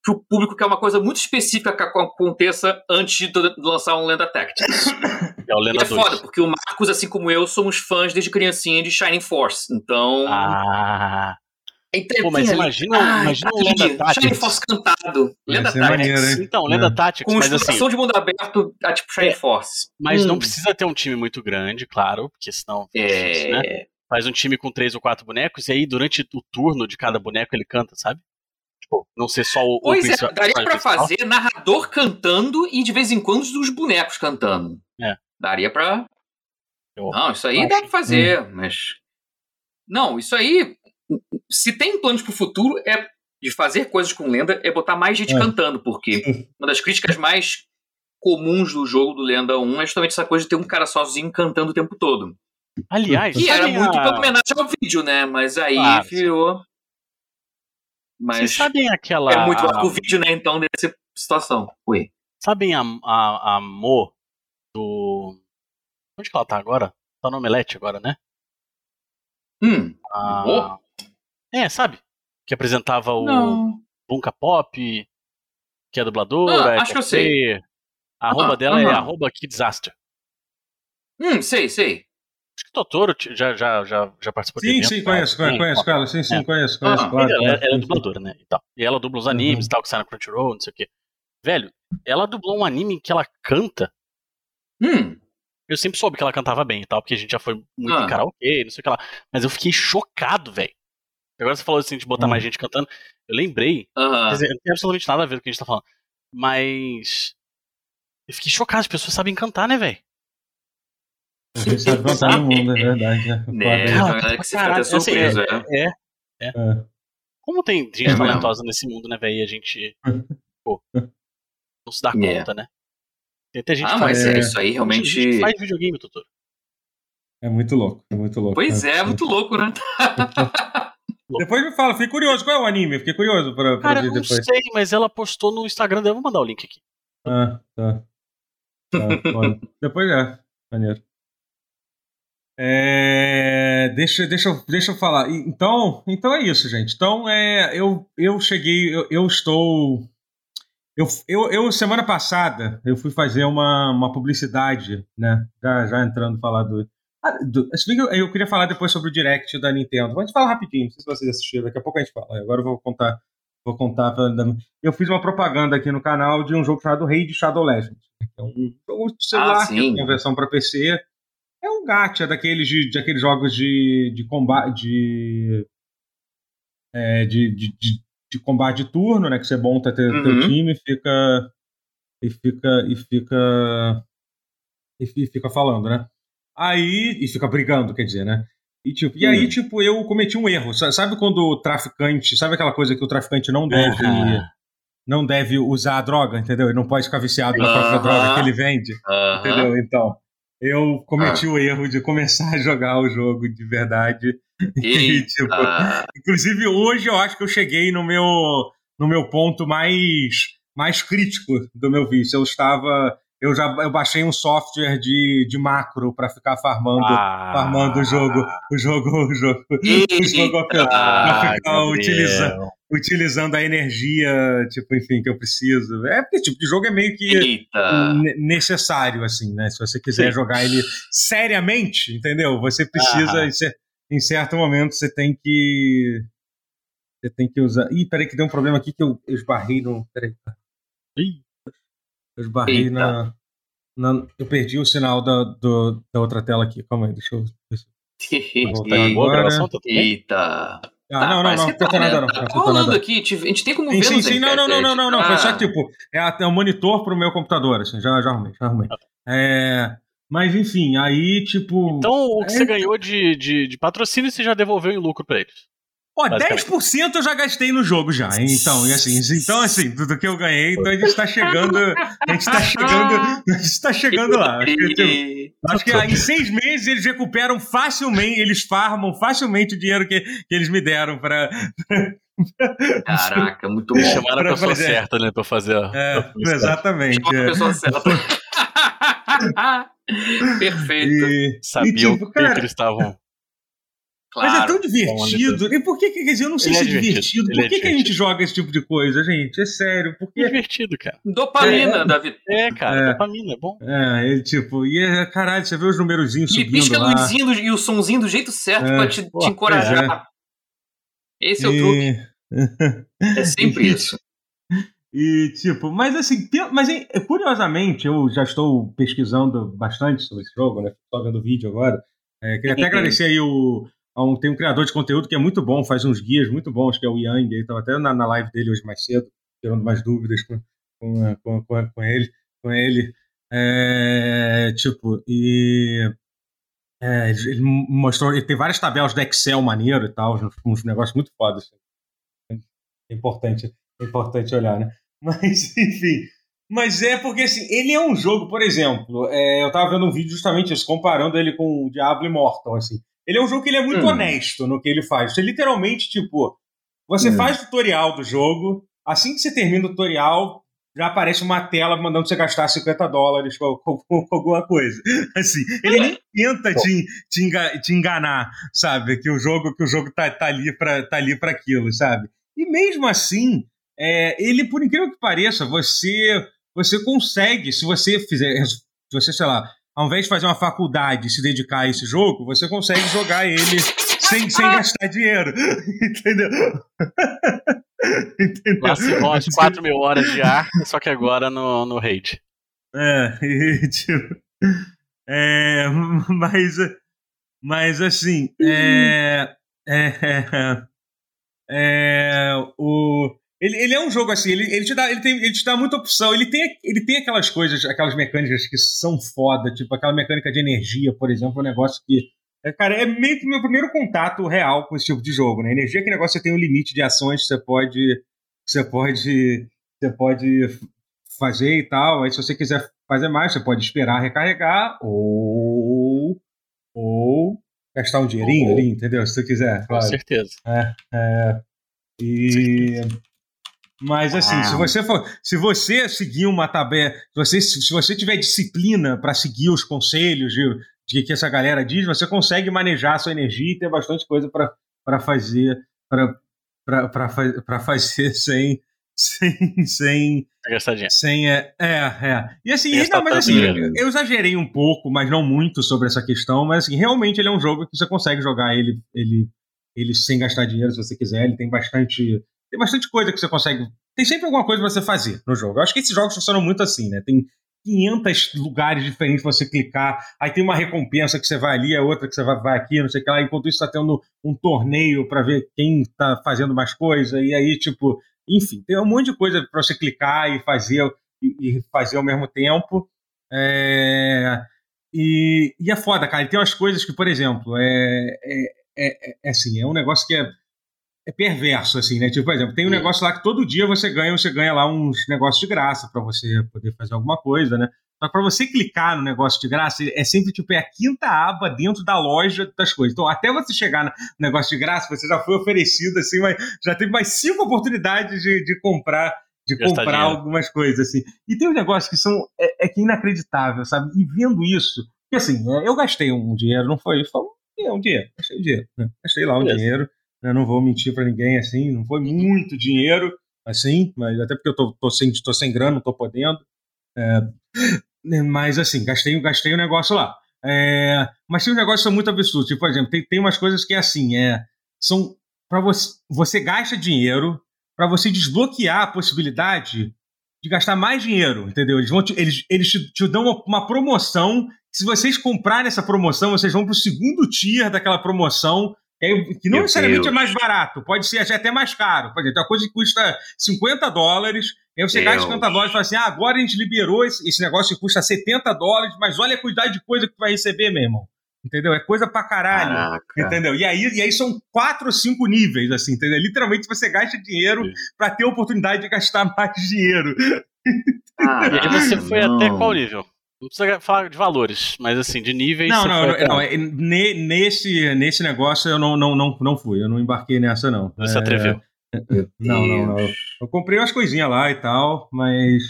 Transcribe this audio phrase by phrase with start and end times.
[0.04, 4.26] que o público quer uma coisa muito específica que aconteça antes de lançar um Lenda
[4.26, 4.86] Tactics.
[5.48, 8.30] É o Lenda e é foda, porque o Marcos, assim como eu, somos fãs desde
[8.30, 9.66] criancinha de Shining Force.
[9.74, 10.26] Então.
[10.28, 11.36] Ah.
[11.94, 14.22] Então, Pô, mas imagina, Ai, imagina um Lenda Tactics.
[14.22, 15.34] Shining Force cantado.
[15.46, 15.88] Lenda Tactics.
[15.88, 16.90] Maneiro, então, Lenda é.
[16.94, 17.32] Tactics.
[17.32, 19.88] Com mas assim, de mundo aberto, a tipo Shining é, Force.
[19.98, 20.28] Mas hum.
[20.28, 22.88] não precisa ter um time muito grande, claro, porque senão.
[22.94, 23.06] É.
[23.06, 23.86] Difícil, né?
[24.08, 27.18] Faz um time com três ou quatro bonecos e aí durante o turno de cada
[27.18, 28.20] boneco ele canta, sabe?
[28.80, 29.80] Tipo, não ser só o.
[29.80, 34.16] Pois o é, daria pra fazer narrador cantando e de vez em quando os bonecos
[34.16, 34.78] cantando.
[35.00, 35.16] É.
[35.38, 36.06] Daria pra.
[36.96, 37.68] Eu não, isso aí acho.
[37.68, 38.50] dá pra fazer, hum.
[38.54, 38.96] mas.
[39.86, 40.76] Não, isso aí
[41.50, 43.08] se tem planos pro futuro, é
[43.42, 45.38] de fazer coisas com lenda, é botar mais gente é.
[45.38, 47.66] cantando, porque uma das críticas mais
[48.20, 51.30] comuns do jogo do Lenda 1 é justamente essa coisa de ter um cara sozinho
[51.30, 52.36] cantando o tempo todo.
[52.90, 54.16] Aliás, que era muito a...
[54.16, 55.24] homenagem ao vídeo, né?
[55.24, 56.62] Mas aí claro, virou.
[58.20, 59.32] Mas Vocês sabem aquela.
[59.32, 60.32] É muito o vídeo, né?
[60.32, 61.72] Então, nessa situação.
[61.86, 62.10] Oi.
[62.42, 64.12] Sabem a, a, a Mo
[64.74, 65.40] do.
[66.18, 66.92] Onde que ela tá agora?
[67.20, 68.16] Tá no Omelete agora, né?
[69.62, 69.96] Hum.
[70.12, 70.44] A...
[70.44, 70.87] Mo?
[71.52, 71.98] É, sabe?
[72.46, 73.80] Que apresentava o Não.
[74.08, 75.08] Bunka Pop,
[75.92, 76.72] que é dubladora.
[76.72, 77.62] Ah, é acho que eu sei.
[78.20, 79.94] A arroba dela é arroba Kidsaster.
[81.20, 82.06] Hum, sei, sei.
[82.58, 85.58] Acho que o Totoro já, já, já, já participou sim, de Sim, sim, conheço, conheço,
[85.58, 86.44] conheço, ela, sim, sim, é.
[86.44, 87.30] conheço, conheço, ah, claro.
[87.30, 88.60] Ela, ela, é dubladora, né, e tal.
[88.76, 89.66] E ela dubla os animes uhum.
[89.66, 90.88] e tal, que sai na Crunchyroll, não sei o quê.
[91.44, 91.72] Velho,
[92.04, 93.92] ela dublou um anime que ela canta.
[94.82, 95.16] Hum.
[95.68, 97.96] Eu sempre soube que ela cantava bem e tal, porque a gente já foi muito
[97.96, 98.04] ah.
[98.04, 98.98] em karaokê, não sei o que lá.
[99.32, 100.74] Mas eu fiquei chocado, velho.
[101.40, 102.46] Agora você falou assim de botar mais hum.
[102.46, 102.88] gente cantando.
[103.28, 103.88] Eu lembrei.
[103.96, 104.28] Uhum.
[104.28, 105.84] Quer dizer, não tem absolutamente nada a ver com o que a gente tá falando.
[106.32, 107.34] Mas.
[108.26, 109.98] Eu fiquei chocado, as pessoas sabem cantar, né, velho?
[111.56, 113.30] Você sabe cantar no mundo, é verdade.
[113.30, 115.88] É, né, cara, que você fica surpreso, assim, é, é,
[116.40, 116.84] é, é.
[117.42, 119.36] Como tem gente é talentosa nesse mundo, né, velho?
[119.36, 119.96] E a gente.
[120.62, 122.38] Pô, não se dá é.
[122.38, 122.68] conta, né?
[123.52, 124.18] Tem até gente ah, que faz.
[124.18, 125.06] Mas é, isso aí realmente.
[125.08, 126.26] Gente faz videogame, doutor.
[127.42, 128.54] É muito louco, é muito louco.
[128.54, 129.72] Pois é, é muito louco, né?
[131.30, 132.44] Depois me fala, fiquei curioso.
[132.44, 132.98] Qual é o anime?
[132.98, 134.30] Fiquei curioso pra, pra Cara, ver depois.
[134.30, 136.14] não sei, mas ela postou no Instagram dela.
[136.14, 136.80] Vou mandar o link aqui.
[137.26, 138.02] Ah, tá.
[138.90, 138.98] tá
[139.80, 140.38] depois é.
[140.72, 141.02] Maneiro.
[142.60, 145.30] É, deixa, deixa, deixa eu falar.
[145.30, 146.94] Então, então é isso, gente.
[146.94, 150.02] Então, é, eu, eu cheguei, eu, eu estou.
[150.96, 155.46] Eu, eu, eu, semana passada, eu fui fazer uma, uma publicidade, né?
[155.62, 156.88] Já, já entrando falar do,
[158.12, 160.14] eu queria falar depois sobre o Direct da Nintendo.
[160.14, 162.38] Vamos falar rapidinho, não sei se vocês assistiram, daqui a pouco a gente fala.
[162.38, 163.20] Agora eu vou contar.
[163.64, 164.14] Vou contar.
[164.82, 168.08] Eu fiz uma propaganda aqui no canal de um jogo chamado Rei de Shadow Legends.
[168.38, 170.98] É um jogo de celular, ah, é uma versão para PC.
[171.62, 174.82] É um gacha daqueles, de, de aqueles jogos de, de combate.
[174.82, 175.66] De,
[176.94, 179.38] é, de, de, de, de, combate de turno, né?
[179.38, 180.22] Que você monta teu, uhum.
[180.22, 181.52] teu time fica.
[182.22, 182.86] E fica.
[182.88, 184.04] E fica
[185.00, 186.08] e fica falando, né?
[186.58, 187.16] Aí.
[187.20, 188.44] E fica brigando, quer dizer, né?
[188.84, 189.48] E, tipo, e aí, hum.
[189.48, 190.72] tipo, eu cometi um erro.
[190.74, 192.36] Sabe quando o traficante.
[192.36, 194.02] Sabe aquela coisa que o traficante não deve.
[195.06, 196.66] Não deve usar a droga, entendeu?
[196.66, 198.92] Ele não pode ficar viciado na própria droga que ele vende.
[199.40, 199.78] Entendeu?
[199.78, 200.16] Então,
[200.60, 201.50] eu cometi ah.
[201.50, 204.34] o erro de começar a jogar o jogo de verdade.
[204.82, 205.54] E, tipo,
[206.16, 208.24] inclusive, hoje eu acho que eu cheguei no meu,
[208.98, 210.34] no meu ponto mais,
[210.76, 212.36] mais crítico do meu vício.
[212.36, 217.52] Eu estava eu já eu baixei um software de, de macro para ficar farmando, ah,
[217.54, 224.66] farmando o jogo, o jogo, o jogo, o jogo para ficar utilizando, utilizando a energia,
[224.70, 226.04] tipo, enfim, que eu preciso.
[226.06, 227.66] É porque tipo de jogo é meio que
[228.38, 229.70] necessário assim, né?
[229.70, 230.32] Se você quiser Sim.
[230.32, 232.60] jogar ele seriamente, entendeu?
[232.60, 233.72] Você precisa ah.
[234.10, 236.22] em certo momento você tem que
[237.20, 237.88] você tem que usar.
[237.92, 240.34] Ih, peraí que deu um problema aqui que eu esbarrei no, peraí.
[241.16, 241.47] Ih.
[242.38, 243.34] Eu esbarrei na,
[243.96, 246.84] na, Eu perdi o sinal da, do, da outra tela aqui.
[246.84, 247.44] Calma aí, deixa eu.
[247.68, 249.48] Deixa eu voltar agora.
[249.84, 250.80] Eita.
[251.10, 252.28] Ah, tá, não, não, não, não tá, nada, não.
[252.28, 255.10] Tá rolando aqui, a gente tem como ver Sim, sim, não, não, não, não, não,
[255.10, 258.52] não, foi só tipo, é, é um monitor pro meu computador, assim, já, já arrumei,
[258.52, 258.88] já arrumei.
[259.26, 259.96] É,
[260.30, 261.96] mas enfim, aí, tipo...
[261.96, 262.56] Então, o que é...
[262.58, 265.66] você ganhou de, de, de patrocínio, você já devolveu em lucro pra eles?
[266.18, 268.28] Ó, 10% eu já gastei no jogo já.
[268.40, 272.32] Então, e assim, então assim, tudo que eu ganhei, então a gente tá chegando, a
[272.32, 274.58] gente tá chegando, a gente tá chegando lá.
[274.58, 279.78] Acho que, tipo, acho que em seis meses eles recuperam facilmente, eles farmam facilmente o
[279.78, 281.48] dinheiro que, que eles me deram para
[283.06, 284.00] Caraca, muito bom.
[284.00, 284.86] Chamaram a pessoa fazer.
[284.86, 285.76] certa, né, pra fazer.
[285.94, 287.16] É, pra exatamente.
[287.16, 287.46] Chamaram a é.
[287.46, 288.00] pessoa certa.
[290.58, 291.26] Perfeito.
[291.26, 293.16] E, Sabiam e, tipo, cara, que eles estavam
[294.30, 294.52] Claro.
[294.52, 295.74] Mas é tão divertido.
[295.74, 297.10] E por que, quer dizer, eu não sei Ele se é divertido.
[297.20, 297.46] divertido.
[297.46, 299.60] Por é que, é que a gente joga esse tipo de coisa, gente?
[299.60, 300.14] É sério.
[300.18, 300.40] Porque...
[300.42, 301.18] É divertido, cara.
[301.24, 302.36] Dopamina, é, Davi.
[302.48, 303.12] É, cara, é.
[303.12, 303.78] dopamina, é bom.
[303.80, 307.54] É, ele, tipo, e é, caralho, você vê os numerozinhos subindo E pisca a luzinha
[307.54, 308.96] e o sonzinho do jeito certo é.
[308.96, 310.28] pra te, Pô, te encorajar.
[311.40, 311.50] É.
[311.50, 311.78] Esse é o e...
[311.78, 312.28] truque.
[313.22, 314.18] é sempre isso.
[315.12, 316.88] E, tipo, mas assim, mas
[317.26, 320.92] curiosamente, eu já estou pesquisando bastante sobre esse jogo, né?
[321.04, 321.98] Estou vendo vídeo agora.
[322.42, 323.88] É, queria até agradecer aí o,
[324.22, 326.98] um, tem um criador de conteúdo que é muito bom, faz uns guias muito bons,
[326.98, 327.54] que é o Yang.
[327.54, 329.28] Ele estava até na, na live dele hoje mais cedo,
[329.62, 330.60] tirando mais dúvidas com,
[331.00, 332.30] com, com, com, com ele.
[332.62, 333.12] Com ele.
[333.52, 336.12] É, tipo, e.
[337.00, 341.14] É, ele mostrou, ele tem várias tabelas do Excel maneiro e tal, uns, uns negócios
[341.14, 341.70] muito fodas.
[342.50, 344.90] É importante, é importante olhar, né?
[345.22, 346.26] Mas, enfim.
[346.70, 350.12] Mas é porque, assim, ele é um jogo, por exemplo, é, eu tava vendo um
[350.12, 353.00] vídeo justamente isso, comparando ele com o Diablo Immortal, assim.
[353.28, 354.08] Ele é um jogo que ele é muito hum.
[354.08, 355.34] honesto no que ele faz.
[355.34, 356.58] Você literalmente, tipo,
[357.06, 357.36] você hum.
[357.36, 360.64] faz tutorial do jogo, assim que você termina o tutorial,
[360.96, 365.00] já aparece uma tela mandando você gastar 50 dólares com, com, com alguma coisa.
[365.36, 369.18] Assim, ele nem tenta te, te, enga, te, enganar, sabe?
[369.18, 372.28] Que o jogo que o jogo tá, tá ali para tá ali para aquilo, sabe?
[372.56, 373.64] E mesmo assim,
[373.96, 379.46] é, ele, por incrível que pareça, você você consegue, se você fizer, se você, sei
[379.46, 383.00] lá, ao invés de fazer uma faculdade e se dedicar a esse jogo, você consegue
[383.08, 383.80] jogar ele
[384.20, 385.50] sem, sem gastar dinheiro.
[386.00, 386.48] Entendeu?
[388.40, 388.80] Entendeu?
[388.80, 392.40] Lá se rote 4 mil horas de ar, só que agora no, no hate.
[392.94, 394.36] É, e, tipo.
[395.28, 395.88] É,
[396.28, 396.76] mas,
[397.60, 399.52] mas assim, é,
[399.88, 400.86] é,
[401.68, 405.52] é, o, ele, ele é um jogo assim, ele, ele, te dá, ele, tem, ele
[405.52, 406.32] te dá muita opção.
[406.32, 410.60] Ele tem, ele tem aquelas coisas, aquelas mecânicas que são foda, tipo aquela mecânica de
[410.60, 412.30] energia, por exemplo, um negócio que.
[412.64, 415.72] É, cara, é meio que meu primeiro contato real com esse tipo de jogo, né?
[415.72, 418.22] Energia é que negócio você tem um limite de ações que você pode.
[418.66, 419.66] Você pode.
[420.00, 420.78] Você pode
[421.38, 422.22] fazer e tal.
[422.22, 426.40] Aí se você quiser fazer mais, você pode esperar recarregar ou.
[426.94, 427.58] Ou
[427.94, 429.26] gastar um dinheirinho ali, entendeu?
[429.26, 429.86] Se você quiser.
[429.86, 430.04] Claro.
[430.04, 430.50] Com certeza.
[430.66, 431.60] É, é,
[432.20, 433.00] e.
[434.00, 434.64] Mas assim, ah.
[434.64, 439.34] se você for, se você seguir uma tabela, se você, se você tiver disciplina para
[439.34, 443.72] seguir os conselhos de, de, que essa galera diz, você consegue manejar a sua energia
[443.72, 445.76] e ter bastante coisa para fazer
[446.84, 448.80] para fazer sem
[449.16, 450.46] sem sem
[451.10, 452.48] sem é, é, é.
[452.64, 453.58] e assim não, mas assim
[453.96, 457.50] eu exagerei um pouco mas não muito sobre essa questão mas assim realmente ele é
[457.50, 459.48] um jogo que você consegue jogar ele ele
[459.96, 463.48] ele sem gastar dinheiro se você quiser ele tem bastante tem bastante coisa que você
[463.48, 463.86] consegue.
[464.14, 465.78] Tem sempre alguma coisa pra você fazer no jogo.
[465.78, 467.22] Eu acho que esses jogos funcionam muito assim, né?
[467.24, 467.46] Tem
[467.84, 470.18] 500 lugares diferentes pra você clicar.
[470.40, 473.00] Aí tem uma recompensa que você vai ali, a outra que você vai, vai aqui,
[473.00, 473.40] não sei o que lá.
[473.40, 477.40] Enquanto isso, tá tendo um torneio para ver quem tá fazendo mais coisa.
[477.40, 481.10] E aí, tipo, enfim, tem um monte de coisa para você clicar e fazer,
[481.42, 483.08] e, e fazer ao mesmo tempo.
[483.50, 484.60] É...
[485.12, 486.42] e, e é foda, cara.
[486.42, 490.26] E tem umas coisas que, por exemplo, é, é, é, é assim, é um negócio
[490.26, 490.46] que é,
[491.28, 492.30] é perverso, assim, né?
[492.30, 494.90] Tipo, por exemplo, tem um negócio lá que todo dia você ganha, você ganha lá
[494.90, 497.86] uns negócios de graça para você poder fazer alguma coisa, né?
[498.18, 501.26] Só que para você clicar no negócio de graça, é sempre tipo é a quinta
[501.26, 503.12] aba dentro da loja das coisas.
[503.12, 506.94] Então, até você chegar no negócio de graça, você já foi oferecido assim, mas já
[506.94, 509.34] teve mais cinco oportunidades de, de comprar
[509.66, 511.22] de comprar algumas coisas assim.
[511.46, 514.10] E tem uns negócios que são é, é que é inacreditável, sabe?
[514.18, 518.00] E vendo isso, porque assim, é, eu gastei um dinheiro, não foi, foi um, um
[518.00, 519.10] dinheiro, gastei dinheiro, né?
[519.22, 519.76] gastei lá um Beleza.
[519.76, 520.10] dinheiro,
[520.42, 520.52] né?
[520.52, 523.32] não vou mentir para ninguém assim, não foi muito dinheiro
[523.66, 526.58] assim, mas até porque eu tô, tô sem tô sem grana, não tô podendo.
[527.16, 527.40] É,
[528.44, 530.34] mas assim, gastei, gastei o um negócio lá.
[530.64, 532.68] É, mas tem um negócio que são muito absurdos.
[532.68, 534.64] Tipo, por exemplo, tem, tem umas coisas que é assim, é,
[535.00, 535.36] são
[535.68, 537.60] para você, você gasta dinheiro
[537.96, 540.14] para você desbloquear a possibilidade
[540.62, 541.98] de gastar mais dinheiro, entendeu?
[541.98, 544.66] Eles, vão te, eles, eles te, te dão uma, uma, promoção.
[544.92, 549.78] Se vocês comprarem essa promoção, vocês vão para o segundo tier daquela promoção que não
[549.78, 550.32] Meu necessariamente Deus.
[550.32, 552.32] é mais barato, pode ser até mais caro.
[552.32, 556.02] Por exemplo, a coisa que custa 50 dólares, aí você gasta 50 dólares e fala
[556.02, 559.56] assim: ah, agora a gente liberou esse, esse, negócio que custa 70 dólares, mas olha
[559.56, 561.26] a quantidade de coisa que tu vai receber, meu irmão.
[561.64, 561.92] Entendeu?
[561.92, 562.94] É coisa pra caralho.
[562.94, 563.24] Caraca.
[563.36, 563.74] Entendeu?
[563.74, 566.38] E aí, e aí são quatro ou cinco níveis, assim, entendeu?
[566.38, 567.82] Literalmente você gasta dinheiro
[568.16, 570.36] para ter a oportunidade de gastar mais dinheiro.
[571.40, 572.56] Ah, e aí você foi não.
[572.56, 573.26] até qual nível?
[573.60, 575.90] Não precisa falar de valores, mas assim, de níveis.
[575.90, 580.08] Não, não, não, não, é, nesse, nesse negócio eu não, não, não, não fui, eu
[580.08, 581.12] não embarquei nessa, não.
[581.16, 581.80] Você é, atreveu?
[582.58, 583.18] Não, não, não.
[583.60, 585.82] Eu comprei umas coisinhas lá e tal, mas.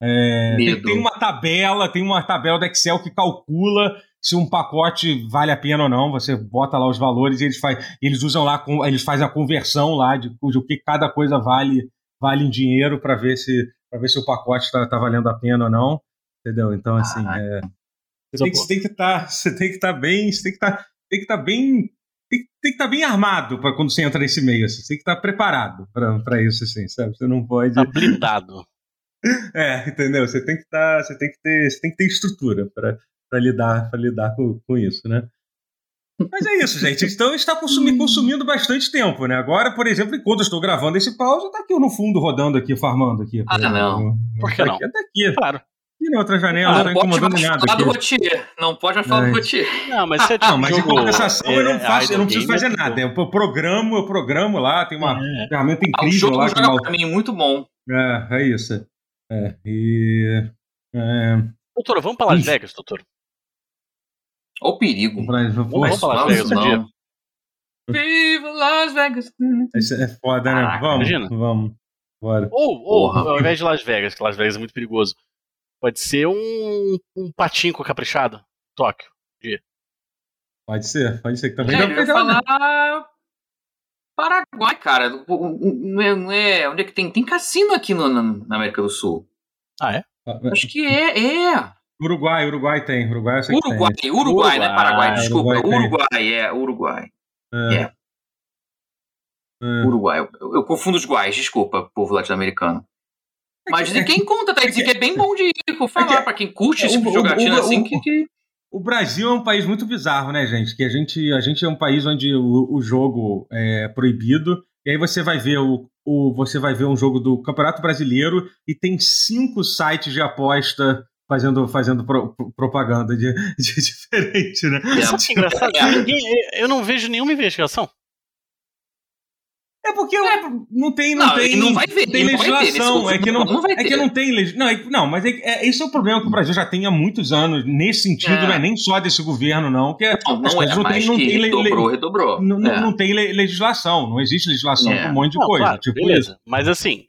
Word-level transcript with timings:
É, 0.00 0.54
tem, 0.56 0.80
tem, 0.80 0.98
uma 0.98 1.10
tabela, 1.10 1.88
tem 1.88 2.02
uma 2.02 2.22
tabela 2.22 2.58
do 2.58 2.64
Excel 2.64 3.02
que 3.02 3.10
calcula 3.10 3.96
se 4.22 4.36
um 4.36 4.48
pacote 4.48 5.26
vale 5.28 5.50
a 5.50 5.56
pena 5.56 5.84
ou 5.84 5.88
não. 5.88 6.12
Você 6.12 6.36
bota 6.36 6.78
lá 6.78 6.88
os 6.88 6.98
valores 6.98 7.40
e 7.40 7.46
eles, 7.46 7.58
faz, 7.58 7.96
eles 8.00 8.22
usam 8.22 8.44
lá, 8.44 8.64
eles 8.86 9.02
fazem 9.02 9.26
a 9.26 9.30
conversão 9.30 9.96
lá 9.96 10.16
de, 10.16 10.28
de 10.28 10.58
o 10.58 10.64
que 10.64 10.76
cada 10.86 11.10
coisa 11.10 11.38
vale, 11.38 11.88
vale 12.20 12.44
em 12.44 12.50
dinheiro 12.50 13.00
para 13.00 13.16
ver 13.16 13.36
se 13.36 13.66
para 13.90 13.98
ver 13.98 14.08
se 14.08 14.18
o 14.18 14.24
pacote 14.24 14.66
está 14.66 14.86
tá 14.86 14.98
valendo 14.98 15.28
a 15.28 15.34
pena 15.34 15.64
ou 15.64 15.70
não. 15.70 16.00
Entendeu? 16.40 16.72
Então, 16.72 16.96
assim, 16.96 17.24
ah, 17.26 17.38
é, 17.38 17.60
você, 18.34 18.44
tem 18.44 18.52
que, 18.52 18.58
você 18.58 18.68
tem 18.68 18.80
que 18.80 18.86
estar. 18.86 19.20
Tá, 19.20 19.26
você 19.28 19.56
tem 19.56 19.68
que 19.68 19.74
estar 19.74 19.92
tá 19.92 19.98
bem. 19.98 20.32
Você 20.32 20.42
tem 20.42 20.52
que 20.52 20.56
estar. 20.56 20.76
Tá, 20.76 20.86
tem 21.10 21.18
que 21.18 21.24
estar 21.24 21.38
tá 21.38 21.42
bem. 21.42 21.90
Tem, 22.30 22.40
tem 22.40 22.48
que 22.62 22.68
estar 22.68 22.84
tá 22.84 22.90
bem 22.90 23.04
armado 23.04 23.60
para 23.60 23.74
quando 23.74 23.90
você 23.90 24.02
entra 24.02 24.20
nesse 24.20 24.44
meio. 24.44 24.66
Assim. 24.66 24.82
Você 24.82 24.88
tem 24.88 24.96
que 24.96 25.02
estar 25.02 25.16
tá 25.16 25.20
preparado 25.20 25.88
para 25.92 26.42
isso, 26.42 26.64
assim, 26.64 26.86
sabe? 26.88 27.16
Você 27.16 27.26
não 27.26 27.46
pode. 27.46 27.74
Tá 27.74 27.84
blindado. 27.84 28.64
É, 29.52 29.88
entendeu? 29.88 30.28
Você 30.28 30.44
tem 30.44 30.54
que 30.54 30.62
estar. 30.62 30.98
Tá, 30.98 31.02
você 31.02 31.18
tem 31.18 31.28
que 31.28 31.38
ter. 31.42 31.68
Você 31.68 31.80
tem 31.80 31.90
que 31.90 31.96
ter 31.96 32.06
estrutura 32.06 32.70
para 32.72 33.40
lidar, 33.40 33.90
pra 33.90 33.98
lidar 33.98 34.36
com, 34.36 34.60
com 34.64 34.78
isso, 34.78 35.08
né? 35.08 35.26
Mas 36.30 36.46
é 36.46 36.54
isso, 36.64 36.78
gente. 36.78 37.04
Então 37.04 37.34
está 37.34 37.54
consumindo, 37.54 37.98
consumindo 37.98 38.44
bastante 38.44 38.90
tempo, 38.92 39.26
né? 39.26 39.36
Agora, 39.36 39.72
por 39.74 39.88
exemplo, 39.88 40.16
enquanto 40.16 40.40
eu 40.40 40.44
estou 40.44 40.60
gravando 40.60 40.98
esse 40.98 41.16
pause, 41.16 41.50
tá 41.52 41.60
aqui 41.60 41.74
no 41.74 41.90
fundo 41.90 42.18
rodando 42.18 42.58
aqui, 42.58 42.76
farmando 42.76 43.22
aqui. 43.22 43.44
Ah, 43.48 43.58
não. 43.58 44.16
Por 44.40 44.52
que 44.52 44.64
não? 44.64 44.78
Tá 44.78 44.86
aqui. 44.86 45.32
Claro. 45.36 45.60
E 46.00 46.10
na 46.10 46.20
outra 46.20 46.38
janela 46.38 46.70
não, 46.70 46.78
não 46.78 46.84
tá 46.84 46.92
incomodando 46.92 47.40
nada. 47.40 47.66
Falar 47.66 47.78
do 47.78 47.84
Rotier. 47.84 48.48
Não 48.58 48.76
pode 48.76 48.94
mais 48.96 49.06
falar 49.06 49.26
é. 49.26 49.30
do 49.30 49.36
Rotier. 49.36 49.88
Não, 49.88 50.06
mas 50.06 50.22
você 50.22 50.38
não, 50.38 50.58
mas 50.58 50.78
em 50.78 50.82
compensação 50.82 51.52
eu 51.52 51.64
não 51.64 51.72
é, 51.72 51.78
faço, 51.80 52.12
eu 52.12 52.18
não 52.18 52.26
preciso 52.26 52.46
fazer 52.46 52.68
nada. 52.68 53.00
Eu 53.00 53.14
programo, 53.30 53.96
eu 53.96 54.06
programo 54.06 54.58
lá, 54.58 54.86
tem 54.86 54.96
uma 54.96 55.18
é. 55.18 55.48
ferramenta 55.48 55.88
incrível 55.88 55.98
ah, 55.98 56.06
o 56.06 56.12
jogo 56.12 56.36
lá. 56.36 56.48
Joga 56.48 56.62
mal... 56.62 56.76
pra 56.76 56.90
mim 56.92 57.04
muito 57.06 57.32
bom. 57.32 57.66
É, 57.90 58.28
é 58.30 58.42
isso. 58.46 58.86
É, 59.30 59.56
e. 59.64 60.50
É... 60.94 61.36
Doutor, 61.74 62.00
vamos 62.00 62.16
para 62.16 62.26
Las 62.34 62.44
Vegas, 62.44 62.72
doutor. 62.72 63.02
Olha 64.62 64.74
o 64.74 64.78
perigo. 64.78 65.24
Vamos, 65.24 65.54
vamos 65.54 66.00
para 66.00 66.24
Las 66.24 66.26
Vegas 66.26 66.50
um 66.50 66.60
dia. 66.60 66.86
Viva 67.90 68.50
Las 68.50 68.92
Vegas! 68.92 69.32
Isso 69.74 69.94
é 69.94 70.08
foda, 70.08 70.54
né? 70.54 70.62
Ah, 70.62 70.78
vamos, 70.78 71.08
imagina. 71.08 71.28
vamos. 71.28 71.72
Bora. 72.20 72.48
Ou, 72.52 72.82
ou 72.82 73.12
ao 73.12 73.38
invés 73.38 73.58
de 73.58 73.64
Las 73.64 73.82
Vegas, 73.82 74.14
que 74.14 74.22
Las 74.22 74.36
Vegas 74.36 74.56
é 74.56 74.58
muito 74.58 74.74
perigoso, 74.74 75.14
Pode 75.80 76.00
ser 76.00 76.26
um, 76.26 76.98
um 77.16 77.32
patinco 77.32 77.84
caprichado. 77.84 78.44
Tóquio. 78.76 79.08
Dia. 79.40 79.60
Pode 80.66 80.86
ser, 80.86 81.22
pode 81.22 81.38
ser 81.38 81.50
que 81.50 81.56
também. 81.56 81.76
É, 81.76 81.84
eu 81.84 81.90
ia 81.90 82.06
falar 82.06 82.42
Paraguai, 84.18 84.76
cara. 84.80 85.08
Não 85.08 86.00
é, 86.02 86.16
não 86.16 86.32
é, 86.32 86.68
onde 86.68 86.82
é 86.82 86.84
que 86.84 86.92
tem? 86.92 87.08
Tem 87.08 87.24
cassino 87.24 87.72
aqui 87.72 87.94
no, 87.94 88.08
na, 88.08 88.22
na 88.22 88.56
América 88.56 88.82
do 88.82 88.88
Sul. 88.88 89.28
Ah, 89.80 89.94
é? 89.94 90.04
Acho 90.50 90.66
que 90.66 90.84
é, 90.84 91.54
é. 91.54 91.72
Uruguai, 92.02 92.46
Uruguai 92.46 92.84
tem. 92.84 93.08
Uruguai, 93.08 93.40
eu 93.48 93.56
Uruguai, 93.56 93.92
tem. 93.94 94.10
Uruguai, 94.10 94.32
Uruguai, 94.32 94.58
não 94.58 94.64
é 94.64 94.76
Paraguai, 94.76 95.14
desculpa. 95.14 95.50
Uruguai, 95.50 95.78
Uruguai 95.78 96.34
é, 96.34 96.52
Uruguai. 96.52 97.08
É. 97.54 97.74
é. 97.74 97.92
é. 99.62 99.86
Uruguai. 99.86 100.18
Eu, 100.18 100.54
eu, 100.54 100.64
confundo 100.64 100.96
os 100.96 101.06
guais, 101.06 101.36
desculpa, 101.36 101.88
povo 101.94 102.12
latino-americano. 102.12 102.84
Mas 103.70 103.92
de 103.92 104.04
quem 104.04 104.24
conta, 104.24 104.54
tá? 104.54 104.66
Dizem 104.66 104.84
que 104.84 104.90
é 104.90 104.98
bem 104.98 105.16
bom 105.16 105.34
de 105.34 105.44
ir 105.44 105.88
falar, 105.88 106.20
é 106.20 106.22
pra 106.22 106.32
quem 106.32 106.52
curte 106.52 106.86
esse 106.86 106.96
tipo 106.96 107.08
de 107.08 107.14
jogatina 107.14 107.60
assim, 107.60 107.84
que, 107.84 107.98
que... 108.00 108.26
O 108.70 108.80
Brasil 108.80 109.28
é 109.28 109.32
um 109.32 109.42
país 109.42 109.64
muito 109.64 109.86
bizarro, 109.86 110.30
né, 110.30 110.46
gente? 110.46 110.76
Que 110.76 110.84
a 110.84 110.88
gente, 110.88 111.32
a 111.32 111.40
gente 111.40 111.64
é 111.64 111.68
um 111.68 111.76
país 111.76 112.04
onde 112.04 112.34
o, 112.34 112.68
o 112.70 112.82
jogo 112.82 113.46
é 113.50 113.88
proibido, 113.88 114.62
e 114.84 114.90
aí 114.90 114.98
você 114.98 115.22
vai 115.22 115.38
ver 115.38 115.58
o, 115.58 115.88
o, 116.04 116.34
você 116.34 116.58
vai 116.58 116.74
ver 116.74 116.84
um 116.84 116.96
jogo 116.96 117.18
do 117.18 117.40
Campeonato 117.42 117.82
Brasileiro 117.82 118.48
e 118.66 118.74
tem 118.74 118.98
cinco 118.98 119.64
sites 119.64 120.12
de 120.12 120.20
aposta 120.20 121.04
fazendo, 121.28 121.68
fazendo 121.68 122.04
pro, 122.04 122.34
propaganda 122.56 123.14
de, 123.16 123.32
de, 123.58 123.74
diferente, 123.74 124.66
né? 124.66 124.80
É, 124.98 125.16
tipo, 125.16 125.40
é, 125.40 126.62
eu 126.62 126.68
não 126.68 126.82
vejo 126.82 127.08
nenhuma 127.08 127.32
investigação. 127.32 127.88
É 129.88 129.92
porque 129.94 130.16
é. 130.16 130.20
não 130.70 130.92
tem, 130.92 131.14
não, 131.14 131.26
não 131.26 131.34
tem, 131.34 131.56
não, 131.56 131.72
vai 131.72 131.86
ver, 131.86 132.06
tem 132.06 132.24
legislação. 132.24 133.08
é 133.08 133.18
que 133.18 133.32
não, 133.32 133.44
não 133.44 133.62
vai 133.62 133.74
ter. 133.74 133.82
É 133.82 133.84
que 133.88 133.96
não 133.96 134.08
tem 134.08 134.30
legislação. 134.32 134.58
Não, 134.58 134.68
é, 134.68 134.90
não, 134.90 135.06
mas 135.06 135.24
é, 135.24 135.30
é, 135.30 135.66
esse 135.66 135.80
é 135.82 135.84
o 135.86 135.90
problema 135.90 136.20
que 136.20 136.26
o 136.26 136.30
Brasil 136.30 136.52
já 136.52 136.66
tem 136.66 136.84
há 136.84 136.90
muitos 136.90 137.32
anos. 137.32 137.64
Nesse 137.64 138.02
sentido, 138.02 138.34
é. 138.34 138.46
não 138.46 138.52
é 138.52 138.58
nem 138.58 138.76
só 138.76 139.00
desse 139.00 139.22
governo, 139.22 139.70
não. 139.70 139.96
Que 139.96 140.04
é, 140.04 140.18
não, 140.26 140.40
não, 140.40 140.62
é, 140.62 140.74
não 140.74 140.84
tem, 140.84 141.06
não 141.06 141.16
tem 141.16 141.40
redobrou, 141.40 141.86
le, 141.86 141.92
redobrou. 141.92 142.42
Não, 142.42 142.70
é. 142.70 142.80
não 142.80 142.94
tem 142.94 143.14
legislação. 143.14 144.10
Não 144.10 144.20
existe 144.20 144.48
legislação 144.48 144.92
é. 144.92 145.08
um 145.08 145.14
monte 145.14 145.32
de 145.32 145.38
coisa. 145.38 145.64
Claro, 145.64 145.80
tipo 145.80 145.94
beleza. 145.94 146.32
Isso. 146.32 146.40
Mas 146.46 146.68
assim, 146.68 147.06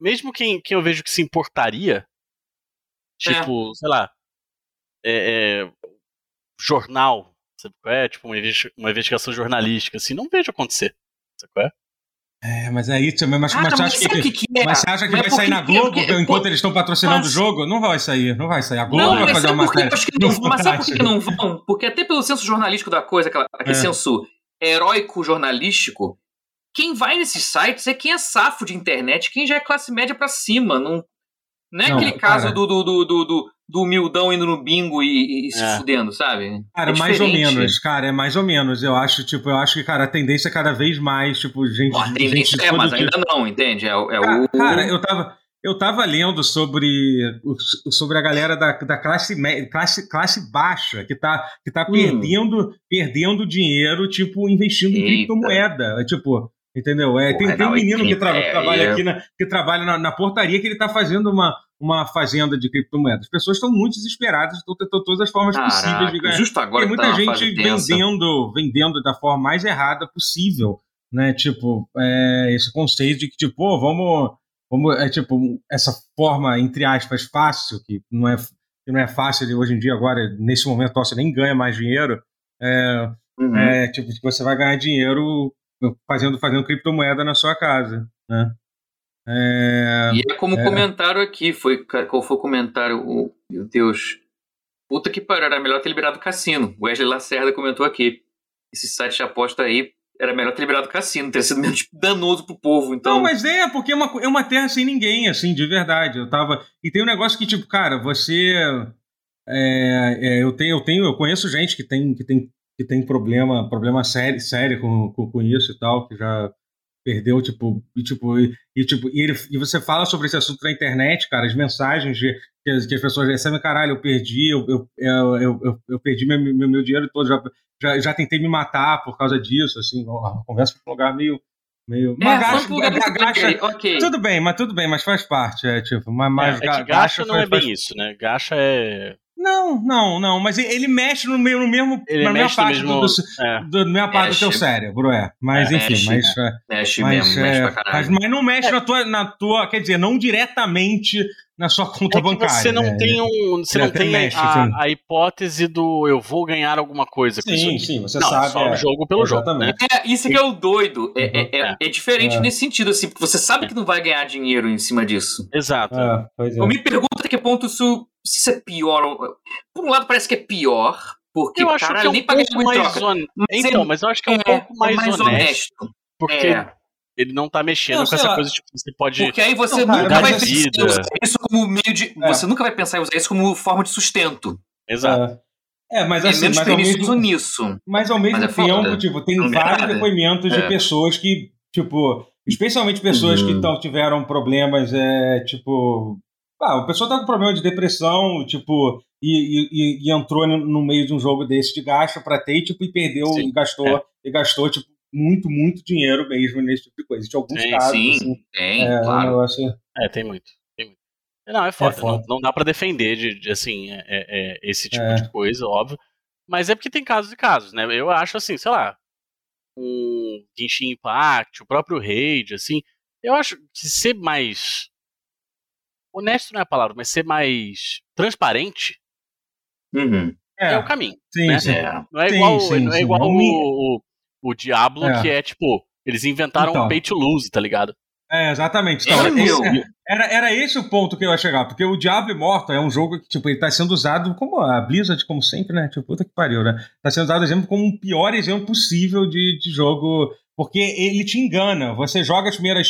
mesmo 0.00 0.32
quem, 0.32 0.60
quem 0.60 0.76
eu 0.76 0.82
vejo 0.82 1.02
que 1.02 1.10
se 1.10 1.22
importaria, 1.22 2.06
tipo, 3.18 3.74
sei 3.74 3.88
lá, 3.88 4.08
jornal 6.60 7.29
Sabe 7.60 7.74
qual 7.82 7.94
é? 7.94 8.08
Tipo, 8.08 8.28
uma 8.78 8.90
investigação 8.90 9.32
jornalística, 9.34 9.98
assim, 9.98 10.14
não 10.14 10.28
vejo 10.32 10.50
acontecer. 10.50 10.94
Sabe 11.38 11.52
qual 11.52 11.66
é? 11.66 11.70
É, 12.42 12.70
mas 12.70 12.88
aí 12.88 13.14
também, 13.14 13.38
mas, 13.38 13.54
mas, 13.54 13.78
mas, 13.78 13.80
acha 13.80 14.08
que, 14.22 14.32
que, 14.32 14.46
é? 14.56 14.64
mas 14.64 14.78
você 14.78 14.88
acha 14.88 15.06
que 15.06 15.14
vai 15.14 15.30
sair 15.30 15.50
na 15.50 15.60
Globo 15.60 15.92
porque, 15.92 16.12
enquanto 16.14 16.46
eles 16.46 16.56
estão 16.56 16.72
patrocinando 16.72 17.18
mas... 17.18 17.26
o 17.26 17.30
jogo? 17.30 17.66
Não 17.66 17.82
vai 17.82 17.98
sair, 17.98 18.34
não 18.34 18.48
vai 18.48 18.62
sair. 18.62 18.78
A 18.78 18.86
Globo 18.86 19.14
não, 19.14 19.24
vai 19.26 19.34
fazer 19.34 19.48
uma 19.48 19.66
matéria. 19.66 19.90
Não, 20.18 20.40
mas 20.48 20.62
sabe 20.62 20.78
por 20.78 20.86
que 20.86 21.02
não 21.02 21.20
vão? 21.20 21.62
Porque 21.66 21.84
até 21.84 22.02
pelo 22.02 22.22
senso 22.22 22.42
jornalístico 22.42 22.88
da 22.88 23.02
coisa, 23.02 23.28
aquela, 23.28 23.44
aquele 23.52 23.76
é. 23.76 23.80
senso 23.80 24.26
heróico 24.58 25.22
jornalístico, 25.22 26.18
quem 26.74 26.94
vai 26.94 27.18
nesses 27.18 27.44
sites 27.44 27.86
é 27.86 27.92
quem 27.92 28.12
é 28.12 28.16
safo 28.16 28.64
de 28.64 28.74
internet, 28.74 29.30
quem 29.30 29.46
já 29.46 29.56
é 29.56 29.60
classe 29.60 29.92
média 29.92 30.14
para 30.14 30.28
cima. 30.28 30.80
Não, 30.80 31.04
não 31.72 31.84
é 31.84 31.88
não, 31.88 31.96
aquele 31.96 32.12
cara. 32.12 32.34
caso 32.34 32.54
do, 32.54 32.66
do, 32.66 32.82
do, 32.82 33.04
do, 33.04 33.50
do 33.68 33.82
humildão 33.82 34.32
indo 34.32 34.44
no 34.44 34.62
bingo 34.62 35.02
e, 35.02 35.46
e 35.46 35.52
se 35.52 35.62
é. 35.62 35.76
fudendo, 35.76 36.12
sabe? 36.12 36.62
Cara, 36.74 36.90
é 36.90 36.96
mais 36.96 37.20
ou 37.20 37.28
menos, 37.28 37.78
cara, 37.78 38.06
é 38.08 38.12
mais 38.12 38.34
ou 38.34 38.42
menos. 38.42 38.82
Eu 38.82 38.94
acho, 38.96 39.24
tipo, 39.24 39.48
eu 39.48 39.56
acho 39.56 39.74
que, 39.74 39.84
cara, 39.84 40.04
a 40.04 40.08
tendência 40.08 40.48
é 40.48 40.52
cada 40.52 40.72
vez 40.72 40.98
mais, 40.98 41.38
tipo, 41.38 41.64
gente. 41.66 41.96
A 41.96 42.12
tendência 42.12 42.58
gente 42.58 42.64
é, 42.64 42.72
mas 42.72 42.92
ainda 42.92 43.20
não, 43.28 43.46
entende? 43.46 43.86
É, 43.86 43.90
é 43.90 44.20
cara, 44.20 44.42
o. 44.42 44.48
Cara, 44.48 44.86
eu 44.88 45.00
tava. 45.00 45.36
eu 45.62 45.78
tava 45.78 46.04
lendo 46.04 46.42
sobre, 46.42 46.86
sobre 47.90 48.18
a 48.18 48.22
galera 48.22 48.56
da, 48.56 48.72
da 48.72 48.98
classe, 48.98 49.36
classe, 49.70 50.08
classe 50.08 50.50
baixa 50.50 51.04
que 51.04 51.14
tá, 51.14 51.44
que 51.64 51.70
tá 51.70 51.86
hum. 51.88 51.92
perdendo, 51.92 52.72
perdendo 52.88 53.46
dinheiro, 53.46 54.08
tipo, 54.08 54.48
investindo 54.48 54.96
Eita. 54.96 55.06
em 55.06 55.26
criptomoeda. 55.26 56.04
Tipo, 56.04 56.50
entendeu? 56.74 57.18
É, 57.18 57.32
Porra, 57.32 57.48
tem, 57.48 57.56
tem 57.56 57.66
um 57.66 57.72
menino 57.72 58.04
que 58.04 58.16
tra 58.16 58.36
é, 58.36 58.50
trabalha 58.50 58.82
é. 58.82 58.92
aqui 58.92 59.02
na, 59.02 59.22
que 59.36 59.46
trabalha 59.46 59.84
na, 59.84 59.98
na, 59.98 60.12
portaria 60.12 60.60
que 60.60 60.66
ele 60.66 60.78
tá 60.78 60.88
fazendo 60.88 61.30
uma, 61.30 61.54
uma 61.80 62.06
fazenda 62.06 62.58
de 62.58 62.70
criptomoedas. 62.70 63.26
As 63.26 63.30
pessoas 63.30 63.56
estão 63.56 63.70
muito 63.70 63.94
desesperadas, 63.94 64.58
estão 64.58 64.76
tentando 64.76 65.04
todas 65.04 65.20
as 65.20 65.30
formas 65.30 65.56
Caraca, 65.56 65.74
possíveis 65.74 66.12
de 66.12 66.18
ganhar. 66.20 66.36
Justo 66.36 66.60
agora 66.60 66.86
tem 66.86 66.88
muita 66.88 67.10
tá 67.10 67.16
gente 67.16 67.54
vendendo, 67.54 68.52
vendendo 68.54 69.02
da 69.02 69.14
forma 69.14 69.42
mais 69.42 69.64
errada 69.64 70.06
possível. 70.06 70.78
Né, 71.12 71.32
tipo, 71.32 71.90
é, 71.98 72.54
esse 72.54 72.72
conceito 72.72 73.18
de 73.18 73.28
que, 73.28 73.36
tipo, 73.36 73.64
oh, 73.64 73.80
vamos 73.80 74.30
como 74.70 74.92
é 74.92 75.10
tipo 75.10 75.60
essa 75.70 75.92
forma 76.16 76.58
entre 76.58 76.84
aspas 76.84 77.24
fácil 77.24 77.82
que 77.84 78.00
não 78.10 78.28
é 78.28 78.36
que 78.36 78.92
não 78.92 79.00
é 79.00 79.08
fácil 79.08 79.46
de 79.46 79.54
hoje 79.54 79.74
em 79.74 79.78
dia 79.78 79.92
agora 79.92 80.30
nesse 80.38 80.68
momento 80.68 80.94
você 80.94 81.16
nem 81.16 81.32
ganha 81.32 81.54
mais 81.54 81.76
dinheiro 81.76 82.22
é, 82.62 83.10
uhum. 83.38 83.56
é 83.56 83.90
tipo 83.90 84.08
que 84.08 84.22
você 84.22 84.44
vai 84.44 84.56
ganhar 84.56 84.76
dinheiro 84.76 85.52
fazendo 86.06 86.38
fazendo 86.38 86.64
criptomoeda 86.64 87.24
na 87.24 87.34
sua 87.34 87.54
casa 87.54 88.08
né? 88.28 88.52
É, 89.28 90.10
e 90.14 90.22
é 90.32 90.34
como 90.34 90.58
é, 90.58 90.64
comentaram 90.64 91.20
aqui 91.20 91.52
foi 91.52 91.84
qual 91.84 92.22
foi 92.22 92.36
o 92.36 92.40
comentário 92.40 92.98
o, 93.06 93.34
meu 93.50 93.64
Deus 93.66 94.18
puta 94.90 95.08
que 95.08 95.20
pariu 95.20 95.44
era 95.44 95.60
melhor 95.60 95.80
ter 95.80 95.88
liberado 95.88 96.16
o 96.16 96.20
cassino. 96.20 96.74
Wesley 96.82 97.06
Lacerda 97.06 97.52
comentou 97.52 97.86
aqui 97.86 98.22
esse 98.72 98.88
site 98.88 99.16
de 99.16 99.22
aposta 99.22 99.62
aí 99.62 99.92
era 100.20 100.34
melhor 100.34 100.52
ter 100.52 100.60
liberado 100.60 100.86
o 100.86 100.90
cassino, 100.90 101.30
ter 101.30 101.42
sido 101.42 101.60
menos 101.60 101.88
danoso 101.94 102.44
pro 102.44 102.58
povo, 102.58 102.92
então... 102.94 103.14
Não, 103.14 103.22
mas 103.22 103.42
é, 103.42 103.68
porque 103.70 103.92
é 103.92 103.94
uma, 103.94 104.06
é 104.20 104.28
uma 104.28 104.44
terra 104.44 104.68
sem 104.68 104.84
ninguém, 104.84 105.30
assim, 105.30 105.54
de 105.54 105.66
verdade. 105.66 106.18
Eu 106.18 106.28
tava... 106.28 106.62
E 106.84 106.90
tem 106.90 107.02
um 107.02 107.06
negócio 107.06 107.38
que, 107.38 107.46
tipo, 107.46 107.66
cara, 107.66 107.96
você... 108.02 108.52
É, 109.48 110.18
é, 110.20 110.42
eu, 110.42 110.52
tenho, 110.52 110.76
eu 110.76 110.84
tenho, 110.84 111.04
eu 111.04 111.16
conheço 111.16 111.48
gente 111.48 111.74
que 111.74 111.82
tem, 111.82 112.14
que 112.14 112.22
tem, 112.22 112.52
que 112.80 112.86
tem 112.86 113.04
problema, 113.04 113.68
problema 113.68 114.02
sério, 114.02 114.40
sério 114.40 114.80
com, 114.80 115.12
com, 115.12 115.30
com 115.30 115.42
isso 115.42 115.70
e 115.70 115.78
tal, 115.78 116.08
que 116.08 116.16
já 116.16 116.50
perdeu, 117.04 117.42
tipo, 117.42 117.84
e, 117.94 118.02
tipo, 118.02 118.38
e, 118.38 118.54
e 118.74 118.84
tipo, 118.86 119.10
e, 119.10 119.20
ele, 119.20 119.34
e, 119.50 119.58
você 119.58 119.78
fala 119.78 120.06
sobre 120.06 120.26
esse 120.26 120.36
assunto 120.38 120.62
na 120.62 120.72
internet, 120.72 121.28
cara, 121.28 121.44
as 121.44 121.54
mensagens 121.54 122.16
de, 122.16 122.34
que, 122.64 122.70
as, 122.70 122.86
que 122.86 122.94
as 122.94 123.00
pessoas 123.02 123.28
recebem, 123.28 123.60
caralho, 123.60 123.92
eu 123.92 124.00
perdi, 124.00 124.50
eu, 124.50 124.64
eu, 124.66 124.88
eu, 124.96 125.60
eu, 125.62 125.78
eu 125.90 126.00
perdi 126.00 126.24
meu, 126.24 126.40
meu, 126.40 126.70
meu, 126.70 126.82
dinheiro 126.82 127.10
todo, 127.12 127.28
já, 127.28 127.42
já, 127.82 128.00
já 128.00 128.14
tentei 128.14 128.38
me 128.38 128.48
matar 128.48 129.04
por 129.04 129.18
causa 129.18 129.38
disso, 129.38 129.78
assim, 129.78 130.02
conversa 130.46 130.72
foi 130.82 130.90
um 130.90 130.96
lugar 130.96 131.14
meio 131.14 131.38
meio. 131.86 132.16
É, 132.22 132.24
gacha, 132.24 132.68
gacha, 132.68 133.10
gacha, 133.10 133.66
okay. 133.66 133.98
Tudo 133.98 134.18
bem, 134.18 134.40
mas 134.40 134.56
tudo 134.56 134.72
bem, 134.72 134.88
mas 134.88 135.02
faz 135.02 135.24
parte. 135.24 135.66
É, 135.66 135.82
tipo, 135.82 136.10
mas, 136.10 136.32
mas 136.32 136.60
é, 136.62 136.66
é 136.66 136.70
que 136.76 136.84
gacha, 136.84 137.26
não 137.26 137.36
é 137.36 137.46
bem 137.46 137.60
faz... 137.60 137.80
isso, 137.80 137.94
né? 137.96 138.16
Gacha 138.18 138.54
é. 138.56 139.16
Não, 139.40 139.82
não, 139.82 140.20
não, 140.20 140.38
mas 140.38 140.58
ele 140.58 140.86
mexe 140.86 141.26
no, 141.26 141.38
meio, 141.38 141.60
no 141.60 141.66
mesmo, 141.66 142.04
ele 142.06 142.24
na 142.24 142.30
mesma 142.30 142.54
parte, 142.54 142.82
mesmo, 142.82 143.00
do, 143.00 143.06
é. 143.40 143.60
do, 143.64 143.84
do, 143.86 143.90
mesma 143.90 144.08
parte 144.12 144.26
mexe. 144.26 144.44
do 144.44 144.50
teu 144.50 144.58
cérebro, 144.58 145.10
é. 145.10 145.32
Mas 145.40 145.72
é, 145.72 145.76
enfim, 145.76 145.94
mexe, 145.94 146.06
mas, 146.06 146.36
é. 146.36 146.52
mexe 146.68 147.00
mas, 147.00 147.14
mesmo, 147.14 147.42
mexe 147.42 147.60
pra 147.62 147.72
caralho. 147.72 147.96
Mas, 147.96 148.08
mas 148.10 148.30
não 148.30 148.42
mexe 148.42 148.68
é. 148.68 148.72
na, 148.72 148.80
tua, 148.82 149.04
na 149.06 149.24
tua, 149.24 149.66
quer 149.66 149.80
dizer, 149.80 149.96
não 149.96 150.18
diretamente 150.18 151.24
na 151.60 151.68
sua 151.68 151.84
conta 151.92 152.18
é 152.18 152.22
bancária. 152.22 152.54
Você 152.54 152.72
não 152.72 152.82
né? 152.82 152.96
tem 152.96 153.20
um, 153.20 153.58
você 153.58 153.76
não 153.76 153.90
tem 153.90 154.10
mexe, 154.10 154.34
a, 154.38 154.80
a, 154.80 154.88
hipótese 154.88 155.68
do 155.68 156.08
eu 156.08 156.18
vou 156.18 156.46
ganhar 156.46 156.78
alguma 156.78 157.04
coisa 157.04 157.42
com 157.42 157.50
sim, 157.50 157.76
isso. 157.76 157.84
Sim, 157.86 158.00
você 158.00 158.18
não, 158.18 158.30
sabe. 158.30 158.48
Só 158.48 158.66
é, 158.68 158.76
jogo 158.78 159.06
pelo 159.06 159.22
exatamente. 159.24 159.76
jogo. 159.78 159.78
Né? 159.82 160.00
É, 160.02 160.08
isso 160.08 160.26
que 160.26 160.34
é 160.34 160.40
o 160.40 160.52
doido. 160.52 161.12
É, 161.14 161.24
uhum. 161.24 161.48
é, 161.52 161.76
é, 161.82 161.88
diferente 161.90 162.40
nesse 162.40 162.60
sentido, 162.60 162.90
assim, 162.90 163.10
porque 163.10 163.20
você 163.20 163.36
sabe 163.36 163.68
que 163.68 163.74
não 163.74 163.84
vai 163.84 164.00
ganhar 164.00 164.24
dinheiro 164.24 164.70
em 164.70 164.78
cima 164.78 165.04
disso. 165.04 165.46
Exato. 165.52 165.94
Eu 166.38 166.66
me 166.66 166.78
pergunto 166.78 167.08
até 167.18 167.28
que 167.28 167.36
ponto 167.36 167.66
isso 167.66 168.06
se 168.26 168.38
isso 168.38 168.50
é 168.50 168.58
pior. 168.58 169.02
Por 169.74 169.84
um 169.84 169.90
lado, 169.90 170.06
parece 170.06 170.26
que 170.26 170.34
é 170.34 170.38
pior, 170.38 170.98
porque 171.34 171.62
eu 171.62 171.68
acho 171.68 171.86
cara, 171.86 172.00
que 172.00 172.06
é 172.06 172.08
um 172.08 172.12
nem 172.14 172.22
pouco 172.24 172.54
mais 172.54 172.96
honesto. 172.96 173.26
Mas 173.36 173.64
então, 173.66 173.84
mas 173.84 174.02
eu 174.02 174.08
acho 174.08 174.22
que 174.22 174.30
é 174.30 174.32
um 174.32 174.36
é, 174.36 174.42
pouco 174.44 174.76
mais, 174.78 174.96
mais 174.96 175.20
honesto, 175.20 175.74
honesto. 175.78 175.94
Porque 176.18 176.46
é. 176.46 176.72
Ele 177.20 177.32
não 177.32 177.48
tá 177.48 177.62
mexendo 177.62 177.98
não, 177.98 178.06
com 178.06 178.14
essa 178.14 178.28
lá. 178.28 178.34
coisa, 178.34 178.50
tipo, 178.50 178.66
você 178.72 178.92
pode. 178.92 179.24
Porque 179.24 179.40
aí 179.40 179.54
você 179.54 179.84
não, 179.84 180.02
nunca 180.02 180.20
vai 180.20 180.32
pensar 180.32 180.84
usar 180.86 181.02
isso 181.22 181.38
como 181.38 181.66
meio 181.66 181.94
de. 181.94 182.14
É. 182.22 182.28
Você 182.28 182.46
nunca 182.46 182.62
vai 182.62 182.74
pensar 182.74 182.98
em 182.98 183.02
usar 183.02 183.14
isso 183.14 183.28
como 183.28 183.54
forma 183.54 183.84
de 183.84 183.90
sustento. 183.90 184.58
Exato. 184.88 185.38
É, 185.92 186.06
mas 186.06 186.24
assim, 186.24 186.48
mas 186.48 186.68
ao 186.68 186.76
mesmo, 186.76 187.14
nisso. 187.14 187.78
Mas 187.86 188.10
ao 188.10 188.18
mesmo 188.18 188.38
mas 188.38 188.58
é 188.58 188.62
tempo, 188.62 188.96
tipo, 188.96 189.20
tem 189.22 189.36
não 189.36 189.50
vários 189.50 189.88
depoimentos 189.88 190.52
de 190.52 190.62
pessoas 190.68 191.18
que, 191.18 191.50
tipo, 191.74 192.24
especialmente 192.46 193.00
pessoas 193.00 193.42
uhum. 193.42 193.48
que 193.48 193.60
tão, 193.60 193.78
tiveram 193.80 194.24
problemas, 194.24 194.92
é, 194.94 195.40
tipo, 195.40 196.16
ah, 196.62 196.76
o 196.76 196.86
pessoal 196.86 197.10
tá 197.10 197.18
com 197.18 197.26
problema 197.26 197.52
de 197.52 197.62
depressão, 197.62 198.46
tipo, 198.46 199.02
e, 199.20 199.66
e, 199.72 200.08
e 200.08 200.12
entrou 200.14 200.46
no 200.46 200.80
meio 200.80 201.06
de 201.06 201.12
um 201.12 201.18
jogo 201.18 201.44
desse 201.44 201.74
de 201.74 201.82
gasto 201.82 202.22
para 202.22 202.38
ter, 202.38 202.62
tipo, 202.62 202.84
e 202.84 202.92
perdeu 202.92 203.26
sim, 203.26 203.48
e 203.48 203.52
gastou, 203.52 203.88
é. 203.88 204.02
e 204.24 204.30
gastou, 204.30 204.70
tipo, 204.70 204.86
muito, 205.12 205.50
muito 205.50 205.82
dinheiro 205.84 206.28
mesmo 206.28 206.62
nesse 206.62 206.84
tipo 206.84 206.96
de 206.98 207.06
coisa. 207.06 207.28
De 207.28 207.36
alguns 207.36 207.60
sim, 207.60 207.70
casos, 207.70 207.90
sim, 207.90 208.16
assim, 208.16 208.44
tem, 208.52 208.86
é, 208.86 209.02
claro. 209.02 209.28
Um 209.28 209.30
negócio... 209.30 209.78
É, 209.96 210.08
tem 210.08 210.24
muito. 210.24 210.50
Tem 210.76 210.86
muito. 210.86 210.98
Não, 211.46 211.66
é 211.66 211.72
foda. 211.72 211.96
É 211.96 211.98
foda. 211.98 212.24
Não, 212.28 212.36
não, 212.36 212.40
dá 212.40 212.52
para 212.52 212.64
defender 212.64 213.16
de, 213.16 213.38
de 213.38 213.50
assim, 213.50 213.90
é, 213.90 214.04
é, 214.06 214.26
é 214.28 214.58
esse 214.62 214.88
tipo 214.88 215.14
de 215.14 215.30
coisa, 215.30 215.66
óbvio. 215.66 215.98
Mas 216.48 216.68
é 216.68 216.74
porque 216.74 216.90
tem 216.90 217.04
casos 217.04 217.32
e 217.32 217.36
casos, 217.36 217.72
né? 217.72 217.84
Eu 217.94 218.10
acho 218.10 218.36
assim, 218.36 218.58
sei 218.58 218.70
lá, 218.70 218.96
um 219.76 220.44
Genshin 220.58 220.90
Impact, 220.90 221.62
o 221.62 221.66
próprio 221.66 221.98
Raid, 221.98 222.54
assim, 222.54 222.82
eu 223.22 223.34
acho 223.34 223.56
que 223.56 223.88
ser 223.88 224.14
mais 224.14 224.90
honesto 226.12 226.52
não 226.52 226.60
é 226.60 226.62
a 226.62 226.66
palavra, 226.66 226.94
mas 226.96 227.08
ser 227.08 227.24
mais 227.24 228.00
transparente 228.14 229.00
uhum. 229.94 230.34
é. 230.58 230.72
é. 230.72 230.78
o 230.78 230.84
caminho. 230.84 231.16
Sim, 231.32 231.46
né? 231.46 231.58
sim. 231.60 231.72
Não 232.10 232.20
é 232.20 232.28
igual, 232.28 232.60
sim, 232.60 232.80
não 232.80 232.92
é 232.92 233.00
igual 233.00 233.22
sim. 233.22 233.50
O, 233.50 233.96
o, 233.96 234.02
o, 234.42 234.54
Diablo, 234.54 235.04
é. 235.04 235.22
que 235.22 235.28
é 235.28 235.42
tipo, 235.42 235.84
eles 236.04 236.24
inventaram 236.24 236.70
então. 236.70 236.84
um 236.84 236.88
pay 236.88 237.00
to 237.00 237.14
lose, 237.14 237.50
tá 237.50 237.60
ligado? 237.60 237.94
É, 238.32 238.52
exatamente. 238.52 239.10
Então, 239.10 239.36
esse, 239.36 239.80
é, 239.80 239.84
era, 240.08 240.32
era 240.32 240.54
esse 240.54 240.78
o 240.78 240.88
ponto 240.88 241.16
que 241.16 241.24
eu 241.24 241.30
ia 241.30 241.36
chegar, 241.36 241.64
porque 241.64 241.84
o 241.84 241.96
Diablo 241.96 242.30
Immortal 242.32 242.76
é 242.76 242.80
um 242.80 242.90
jogo 242.90 243.20
que, 243.20 243.28
tipo, 243.28 243.48
ele 243.48 243.58
tá 243.58 243.68
sendo 243.70 243.90
usado 243.92 244.34
como 244.36 244.60
a 244.60 244.80
Blizzard, 244.80 245.26
como 245.26 245.42
sempre, 245.42 245.74
né? 245.74 245.88
Tipo, 245.88 246.06
puta 246.06 246.24
que 246.24 246.30
pariu, 246.32 246.62
né? 246.62 246.76
Tá 247.02 247.10
sendo 247.10 247.24
usado, 247.24 247.42
exemplo, 247.42 247.66
como 247.66 247.88
o 247.88 247.98
pior 247.98 248.32
exemplo 248.34 248.66
possível 248.66 249.28
de, 249.28 249.58
de 249.58 249.70
jogo, 249.72 250.32
porque 250.56 250.78
ele 250.78 251.24
te 251.24 251.38
engana. 251.38 251.92
Você 251.94 252.22
joga 252.22 252.48
as 252.48 252.54
primeiras 252.54 252.88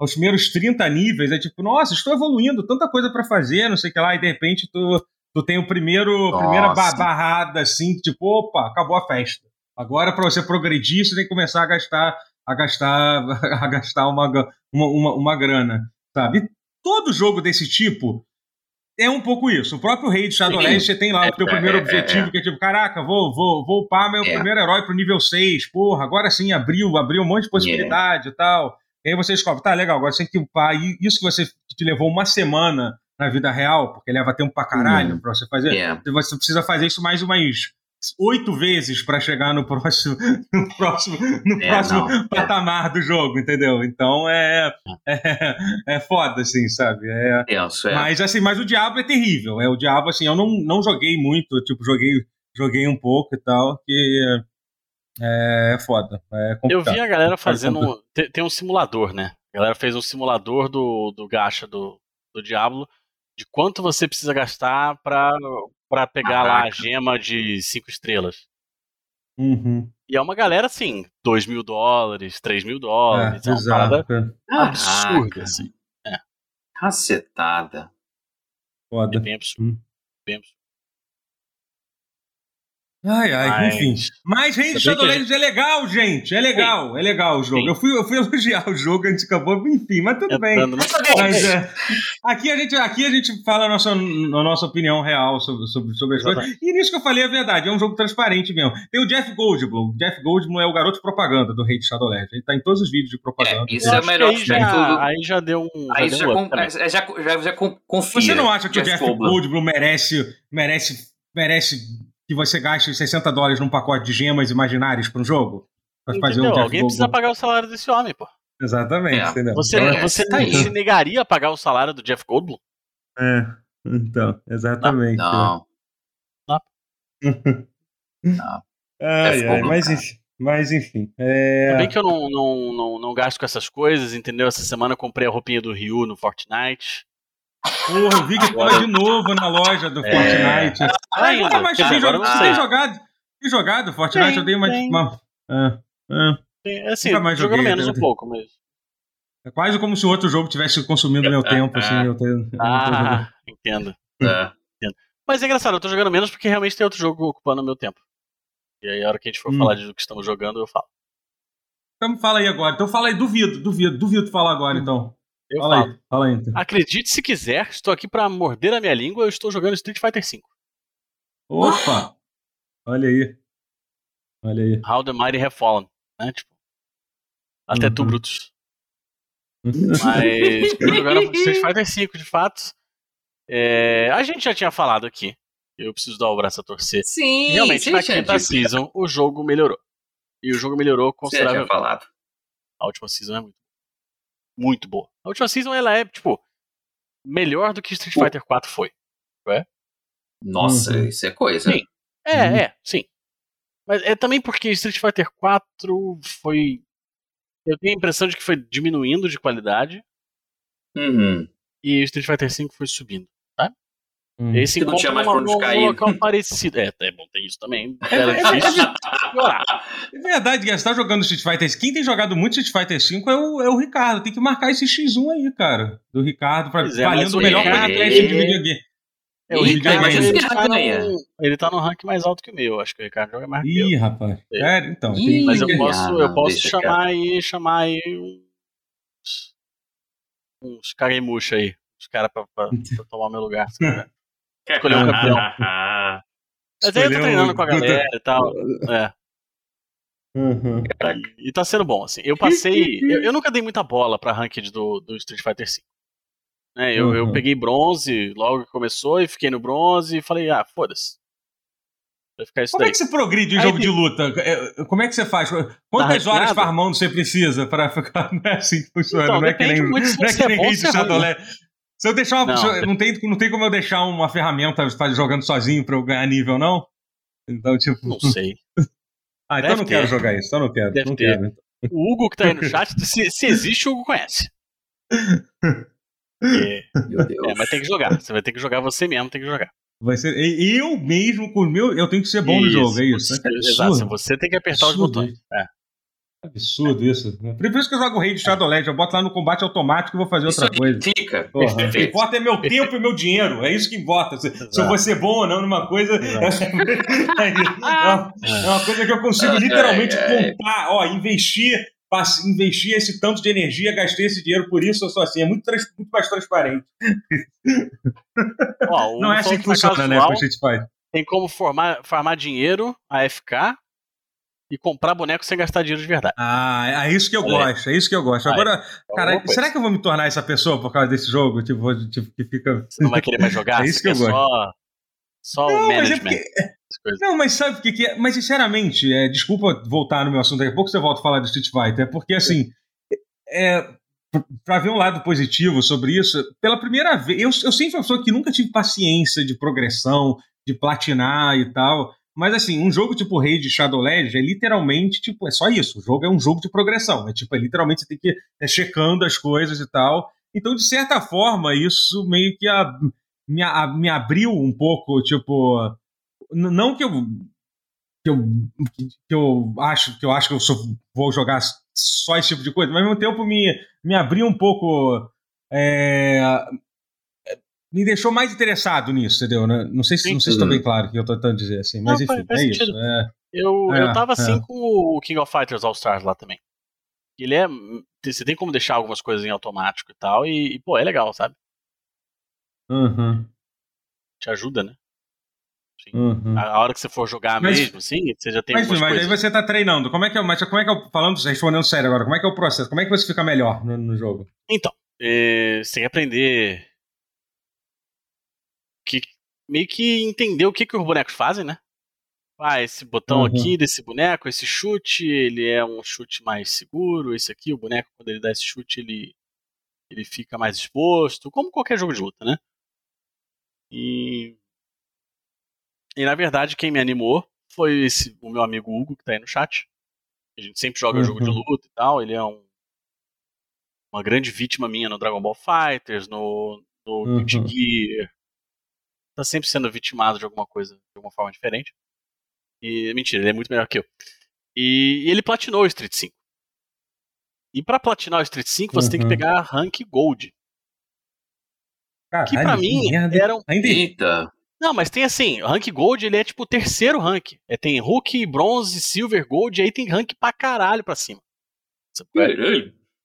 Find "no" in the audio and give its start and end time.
39.52-39.66, 40.52-40.76, 41.44-41.62, 136.04-136.16, 230.68-230.76, 231.70-231.78, 259.50-259.58, 282.54-282.62, 292.66-292.70, 299.22-299.32, 340.24-340.30, 403.84-403.96, 403.96-404.16, 429.38-429.46, 435.08-435.16, 436.26-436.84, 437.06-437.24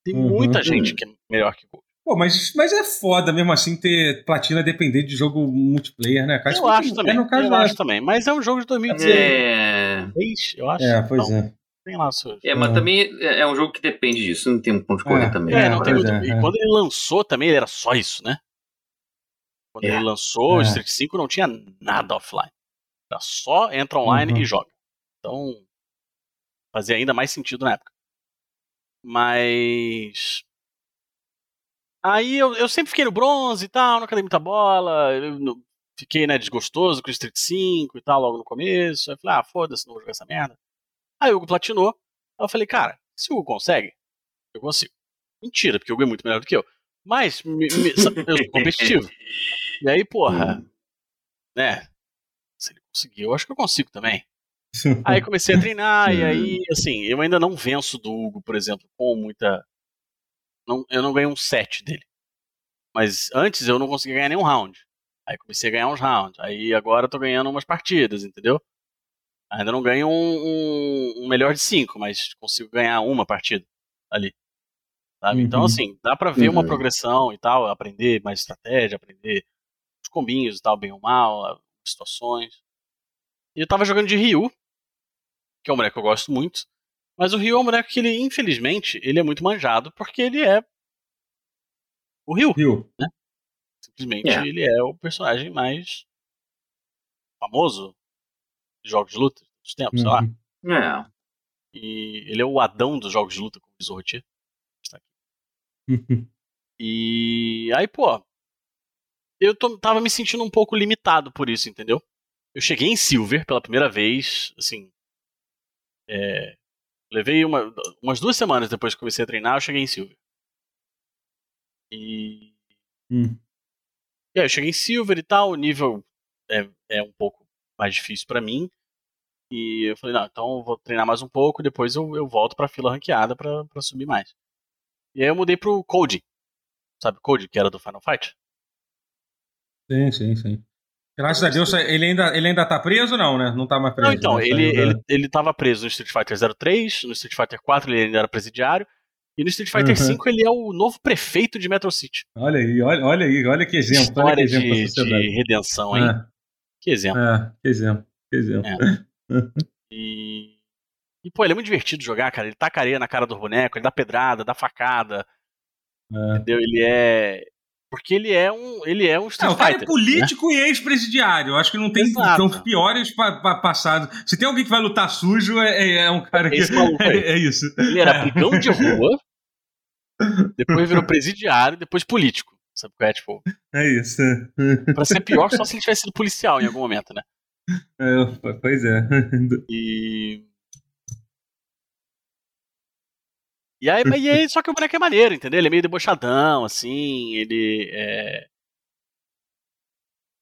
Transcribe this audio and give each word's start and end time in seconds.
Tem 0.05 0.15
uhum, 0.15 0.29
muita 0.29 0.59
uhum. 0.59 0.63
gente 0.63 0.93
que 0.93 1.05
é 1.05 1.07
melhor 1.27 1.55
que 1.55 1.65
gold. 1.71 1.82
Pô, 2.05 2.17
mas, 2.17 2.53
mas 2.53 2.73
é 2.73 2.83
foda 2.83 3.31
mesmo 3.31 3.53
assim 3.53 3.79
ter 3.79 4.25
platina 4.25 4.61
depender 4.61 5.03
de 5.03 5.15
jogo 5.15 5.47
multiplayer, 5.47 6.27
né? 6.27 6.37
Cara, 6.39 6.57
eu 6.57 6.67
acho 6.67 6.93
também. 6.93 7.15
No 7.15 7.27
caso, 7.27 7.47
eu 7.47 7.53
é. 7.53 7.63
acho 7.63 7.75
também. 7.75 8.01
Mas 8.01 8.27
é 8.27 8.33
um 8.33 8.41
jogo 8.41 8.59
de 8.59 8.67
2016, 8.67 9.05
é... 9.07 10.61
eu 10.61 10.69
acho. 10.69 10.83
É, 10.83 11.01
pois 11.01 11.23
então, 11.23 11.37
é. 11.37 11.53
Tem 11.85 11.97
lá 11.97 12.11
seus. 12.11 12.39
É, 12.43 12.55
mas 12.55 12.73
também 12.73 13.01
é, 13.21 13.41
é 13.41 13.47
um 13.47 13.55
jogo 13.55 13.73
que 13.73 13.81
depende 13.81 14.23
disso, 14.23 14.49
não 14.49 14.61
tem 14.61 14.73
um 14.73 14.81
ponto 14.81 14.99
de 14.99 15.03
correr 15.03 15.25
é, 15.25 15.29
também. 15.29 15.53
É, 15.53 15.69
não 15.69 15.83
tem 15.83 15.93
muito. 15.93 16.09
E 16.09 16.39
quando 16.39 16.55
ele 16.55 16.71
lançou 16.71 17.23
também, 17.25 17.49
ele 17.49 17.57
era 17.57 17.67
só 17.67 17.93
isso, 17.93 18.23
né? 18.23 18.37
Quando 19.73 19.85
é. 19.85 19.89
ele 19.89 20.03
lançou, 20.03 20.57
o 20.57 20.61
é. 20.61 20.63
Street 20.63 20.87
5 20.87 21.17
não 21.17 21.27
tinha 21.27 21.47
nada 21.81 22.15
offline. 22.15 22.51
Era 23.11 23.19
só 23.19 23.71
entra 23.71 23.99
online 23.99 24.31
uhum. 24.31 24.39
e 24.39 24.45
joga. 24.45 24.69
Então, 25.19 25.53
fazia 26.71 26.95
ainda 26.95 27.13
mais 27.13 27.31
sentido 27.31 27.65
na 27.65 27.73
época. 27.73 27.91
Mas. 29.03 30.43
Aí 32.05 32.37
eu, 32.37 32.53
eu 32.55 32.67
sempre 32.67 32.89
fiquei 32.89 33.05
no 33.05 33.11
bronze 33.11 33.65
e 33.65 33.69
tal, 33.69 34.01
nunca 34.01 34.15
dei 34.15 34.23
muita 34.23 34.39
bola. 34.39 35.13
Eu, 35.13 35.39
fiquei, 35.97 36.27
né, 36.27 36.37
desgostoso 36.37 37.01
com 37.01 37.09
o 37.09 37.11
Street 37.11 37.35
5 37.35 37.97
e 37.97 38.01
tal, 38.01 38.21
logo 38.21 38.37
no 38.37 38.43
começo. 38.43 39.09
Aí 39.09 39.15
eu 39.15 39.19
falei, 39.19 39.37
ah, 39.37 39.43
foda-se, 39.43 39.87
não 39.87 39.93
vou 39.93 40.01
jogar 40.01 40.11
essa 40.11 40.25
merda. 40.25 40.57
Aí 41.19 41.31
o 41.31 41.37
Hugo 41.37 41.47
platinou. 41.47 41.89
Aí 42.37 42.45
eu 42.45 42.49
falei, 42.49 42.67
cara, 42.67 42.99
se 43.15 43.31
o 43.31 43.37
Hugo 43.37 43.45
consegue, 43.45 43.93
eu 44.53 44.61
consigo. 44.61 44.93
Mentira, 45.41 45.79
porque 45.79 45.91
o 45.91 45.95
Hugo 45.95 46.03
é 46.03 46.07
muito 46.07 46.25
melhor 46.25 46.39
do 46.39 46.45
que 46.45 46.55
eu. 46.55 46.65
Mas 47.05 47.43
me, 47.43 47.55
me, 47.55 47.67
eu 47.91 47.97
sou 47.97 48.11
competitivo. 48.51 49.09
E 49.81 49.89
aí, 49.89 50.05
porra, 50.05 50.57
hum. 50.57 50.69
né? 51.55 51.87
Se 52.57 52.71
ele 52.71 52.81
conseguiu, 52.93 53.29
eu 53.29 53.33
acho 53.33 53.45
que 53.45 53.51
eu 53.51 53.57
consigo 53.57 53.91
também. 53.91 54.25
aí 55.05 55.21
comecei 55.21 55.55
a 55.55 55.59
treinar, 55.59 56.13
e 56.13 56.23
aí, 56.23 56.55
hum. 56.57 56.63
assim, 56.71 57.03
eu 57.03 57.21
ainda 57.21 57.39
não 57.39 57.55
venço 57.55 57.97
do 57.97 58.11
Hugo, 58.11 58.41
por 58.41 58.55
exemplo, 58.55 58.89
com 58.97 59.15
muita. 59.15 59.65
Não, 60.67 60.85
eu 60.89 61.01
não 61.01 61.13
ganhei 61.13 61.27
um 61.27 61.35
set 61.35 61.83
dele. 61.83 62.03
Mas 62.93 63.29
antes 63.33 63.67
eu 63.67 63.79
não 63.79 63.87
conseguia 63.87 64.15
ganhar 64.15 64.29
nenhum 64.29 64.43
round. 64.43 64.79
Aí 65.27 65.37
comecei 65.37 65.69
a 65.69 65.71
ganhar 65.71 65.87
uns 65.87 65.99
rounds. 65.99 66.39
Aí 66.39 66.73
agora 66.73 67.05
eu 67.05 67.09
tô 67.09 67.17
ganhando 67.17 67.49
umas 67.49 67.63
partidas, 67.63 68.23
entendeu? 68.23 68.61
Ainda 69.51 69.71
não 69.71 69.81
ganho 69.81 70.07
um, 70.07 70.11
um, 70.11 71.23
um 71.23 71.27
melhor 71.27 71.53
de 71.53 71.59
cinco, 71.59 71.99
mas 71.99 72.33
consigo 72.35 72.69
ganhar 72.69 73.01
uma 73.01 73.25
partida 73.25 73.65
ali. 74.11 74.33
Então, 75.17 75.33
uhum. 75.33 75.41
Então, 75.41 75.63
assim, 75.63 75.97
dá 76.03 76.15
pra 76.15 76.31
ver 76.31 76.49
uhum. 76.49 76.55
uma 76.55 76.65
progressão 76.65 77.31
e 77.31 77.37
tal, 77.37 77.67
aprender 77.67 78.21
mais 78.23 78.41
estratégia, 78.41 78.97
aprender 78.97 79.45
combinhos 80.09 80.57
e 80.57 80.61
tal, 80.61 80.77
bem 80.77 80.91
ou 80.91 80.99
mal, 80.99 81.61
situações. 81.85 82.61
E 83.55 83.61
eu 83.61 83.67
tava 83.67 83.85
jogando 83.85 84.07
de 84.07 84.15
Ryu, 84.15 84.51
que 85.63 85.71
é 85.71 85.73
um 85.73 85.77
boneco 85.77 85.93
que 85.93 85.99
eu 85.99 86.03
gosto 86.03 86.31
muito. 86.31 86.67
Mas 87.17 87.33
o 87.33 87.37
Ryu 87.37 87.57
é 87.57 87.59
um 87.59 87.65
boneco 87.65 87.89
que 87.89 87.99
ele, 87.99 88.17
infelizmente, 88.17 88.99
ele 89.03 89.19
é 89.19 89.23
muito 89.23 89.43
manjado 89.43 89.91
porque 89.91 90.21
ele 90.21 90.41
é 90.41 90.63
o 92.25 92.33
Ryu. 92.33 92.51
Ryu. 92.53 92.91
Né? 92.99 93.07
Simplesmente 93.83 94.27
yeah. 94.27 94.45
É. 94.45 94.49
ele 94.49 94.63
é 94.63 94.83
o 94.83 94.95
personagem 94.95 95.49
mais 95.49 96.05
famoso 97.39 97.95
de 98.83 98.89
jogos 98.89 99.11
de 99.11 99.19
luta 99.19 99.45
dos 99.61 99.75
tempos, 99.75 100.01
uhum. 100.01 100.09
sei 100.09 100.11
lá. 100.11 100.21
Uhum. 100.63 100.73
É. 100.73 101.11
E 101.73 102.25
ele 102.31 102.41
é 102.41 102.45
o 102.45 102.59
Adão 102.59 102.97
dos 102.97 103.11
jogos 103.11 103.33
de 103.33 103.39
luta, 103.39 103.59
como 103.59 103.73
diz 103.77 103.89
o 103.89 103.95
Rotier. 103.95 104.23
Está 104.83 104.97
aqui. 104.97 106.27
e 106.79 107.71
aí, 107.75 107.87
pô, 107.87 108.23
eu 109.39 109.55
tô, 109.55 109.77
tava 109.77 109.99
me 109.99 110.09
sentindo 110.09 110.43
um 110.43 110.49
pouco 110.49 110.75
limitado 110.75 111.31
por 111.31 111.49
isso, 111.49 111.69
entendeu? 111.69 112.01
Eu 112.53 112.61
cheguei 112.61 112.87
em 112.87 112.95
Silver 112.95 113.45
pela 113.45 113.61
primeira 113.61 113.89
vez, 113.89 114.53
assim. 114.57 114.91
É, 116.07 116.57
levei 117.13 117.45
uma, 117.45 117.73
umas 118.01 118.19
duas 118.19 118.35
semanas 118.35 118.69
depois 118.69 118.93
que 118.93 118.99
comecei 118.99 119.23
a 119.23 119.27
treinar, 119.27 119.57
eu 119.57 119.61
cheguei 119.61 119.81
em 119.81 119.87
Silver. 119.87 120.17
E. 121.91 122.53
Hum. 123.09 123.37
E 124.35 124.39
aí, 124.39 124.45
eu 124.45 124.49
cheguei 124.49 124.71
em 124.71 124.73
Silver 124.73 125.17
e 125.17 125.23
tal, 125.23 125.51
o 125.51 125.55
nível 125.55 126.03
é, 126.49 126.67
é 126.89 127.03
um 127.03 127.11
pouco 127.11 127.47
mais 127.77 127.93
difícil 127.93 128.25
para 128.27 128.41
mim. 128.41 128.69
E 129.51 129.91
eu 129.91 129.97
falei, 129.97 130.15
não, 130.15 130.25
então 130.25 130.57
eu 130.57 130.63
vou 130.63 130.77
treinar 130.79 131.05
mais 131.05 131.21
um 131.21 131.29
pouco, 131.29 131.61
depois 131.61 131.95
eu, 131.95 132.15
eu 132.15 132.27
volto 132.27 132.55
pra 132.55 132.67
fila 132.67 132.91
ranqueada 132.91 133.35
pra, 133.35 133.63
pra 133.65 133.81
subir 133.81 134.07
mais. 134.07 134.33
E 135.13 135.21
aí 135.21 135.29
eu 135.29 135.35
mudei 135.35 135.55
pro 135.55 135.83
Code. 135.83 136.23
Sabe 137.01 137.19
Code, 137.21 137.47
que 137.47 137.59
era 137.59 137.69
do 137.69 137.77
Final 137.77 138.01
Fight? 138.01 138.35
Sim, 139.91 140.11
sim, 140.11 140.35
sim. 140.35 140.65
Graças 141.17 141.43
a 141.43 141.49
Deus, 141.49 141.71
ele 141.73 142.05
ainda, 142.05 142.35
ele 142.35 142.47
ainda 142.47 142.65
tá 142.65 142.79
preso 142.79 143.15
não, 143.15 143.37
né? 143.37 143.53
Não 143.55 143.67
tá 143.67 143.79
mais 143.79 143.93
preso. 143.93 144.09
Não, 144.09 144.17
então, 144.17 144.37
né? 144.37 144.47
ele, 144.47 144.63
ele, 144.63 145.01
ele 145.07 145.29
tava 145.29 145.53
preso 145.53 145.83
no 145.83 145.87
Street 145.87 146.11
Fighter 146.11 146.55
03, 146.55 147.03
no 147.03 147.11
Street 147.11 147.35
Fighter 147.35 147.59
4 147.61 147.91
ele 147.91 148.05
ainda 148.05 148.17
era 148.17 148.27
presidiário, 148.27 148.87
e 149.37 149.43
no 149.43 149.49
Street 149.49 149.69
Fighter 149.69 149.89
uhum. 149.89 150.15
5 150.15 150.29
ele 150.29 150.43
é 150.45 150.49
o 150.49 150.73
novo 150.73 150.99
prefeito 151.01 151.59
de 151.59 151.69
Metro 151.69 151.91
City. 151.91 152.25
Olha 152.35 152.59
aí, 152.59 152.81
olha, 152.81 153.05
olha 153.05 153.25
aí, 153.27 153.45
olha 153.45 153.65
que 153.65 153.77
exemplo. 153.77 154.03
História 154.03 154.29
olha 154.29 154.35
que 154.37 154.41
exemplo 154.43 154.75
de, 154.75 155.21
de 155.21 155.29
redenção, 155.35 155.97
hein? 155.97 156.09
É. 156.09 156.25
Que 156.81 156.91
exemplo. 156.91 157.21
É, 157.21 157.51
que 157.61 157.69
exemplo, 157.69 158.05
que 158.31 158.37
exemplo. 158.37 158.69
É. 158.69 159.05
e, 159.91 160.57
e, 161.23 161.31
pô, 161.31 161.43
ele 161.43 161.53
é 161.53 161.55
muito 161.55 161.65
divertido 161.65 162.03
jogar, 162.03 162.31
cara. 162.31 162.47
Ele 162.47 162.55
taca 162.55 162.81
areia 162.81 162.97
na 162.97 163.07
cara 163.07 163.27
do 163.27 163.37
boneco, 163.37 163.77
ele 163.77 163.83
dá 163.83 163.91
pedrada, 163.91 164.43
dá 164.43 164.55
facada. 164.55 165.25
É. 166.11 166.35
Entendeu? 166.35 166.59
Ele 166.59 166.83
é 166.83 167.52
porque 167.93 168.15
ele 168.15 168.31
é 168.31 168.51
um, 168.51 168.81
ele 168.87 169.07
é 169.07 169.19
um 169.19 169.27
Street 169.27 169.51
não, 169.51 169.55
cara 169.55 169.75
é 169.75 169.85
político 169.85 170.47
né? 170.47 170.55
e 170.55 170.57
ex-presidiário. 170.61 171.55
Acho 171.55 171.71
que 171.71 171.77
não 171.77 171.93
tem 171.93 172.11
tão 172.11 172.49
piores 172.49 173.15
pa, 173.15 173.39
pa, 173.39 173.61
passados. 173.61 174.23
Se 174.25 174.35
tem 174.35 174.47
alguém 174.47 174.63
que 174.63 174.69
vai 174.71 174.81
lutar 174.81 175.07
sujo, 175.11 175.59
é, 175.59 175.77
é, 175.77 176.05
é 176.05 176.09
um 176.09 176.23
cara 176.23 176.49
que. 176.49 176.55
É, 176.55 176.63
é, 177.33 177.37
isso. 177.37 177.71
Ele 177.77 177.99
era 177.99 178.21
brigão 178.23 178.49
de 178.57 178.71
rua, 178.71 179.19
depois 180.57 180.89
virou 180.89 181.05
presidiário, 181.05 181.77
depois 181.77 182.03
político. 182.03 182.57
Sabe 182.73 182.95
qual 182.97 183.09
é? 183.11 183.13
Tipo. 183.13 183.43
É 183.75 183.87
isso. 183.87 184.23
Pra 184.95 185.05
ser 185.05 185.21
pior, 185.21 185.51
só 185.51 185.63
se 185.63 185.75
ele 185.75 185.81
tivesse 185.81 186.01
sido 186.01 186.13
policial 186.13 186.59
em 186.59 186.65
algum 186.65 186.79
momento, 186.79 187.13
né? 187.13 187.21
É, 188.01 188.53
pois 188.59 188.83
é. 188.83 189.07
E. 189.69 190.43
E 193.83 193.89
aí, 193.89 194.01
e 194.17 194.29
aí, 194.29 194.47
só 194.49 194.63
que 194.63 194.69
o 194.69 194.73
boneco 194.73 194.95
é 194.95 194.99
maneiro, 194.99 195.35
entendeu? 195.35 195.59
Ele 195.59 195.67
é 195.67 195.69
meio 195.69 195.81
debochadão, 195.81 196.63
assim, 196.63 197.35
ele 197.35 197.91
é. 197.91 198.47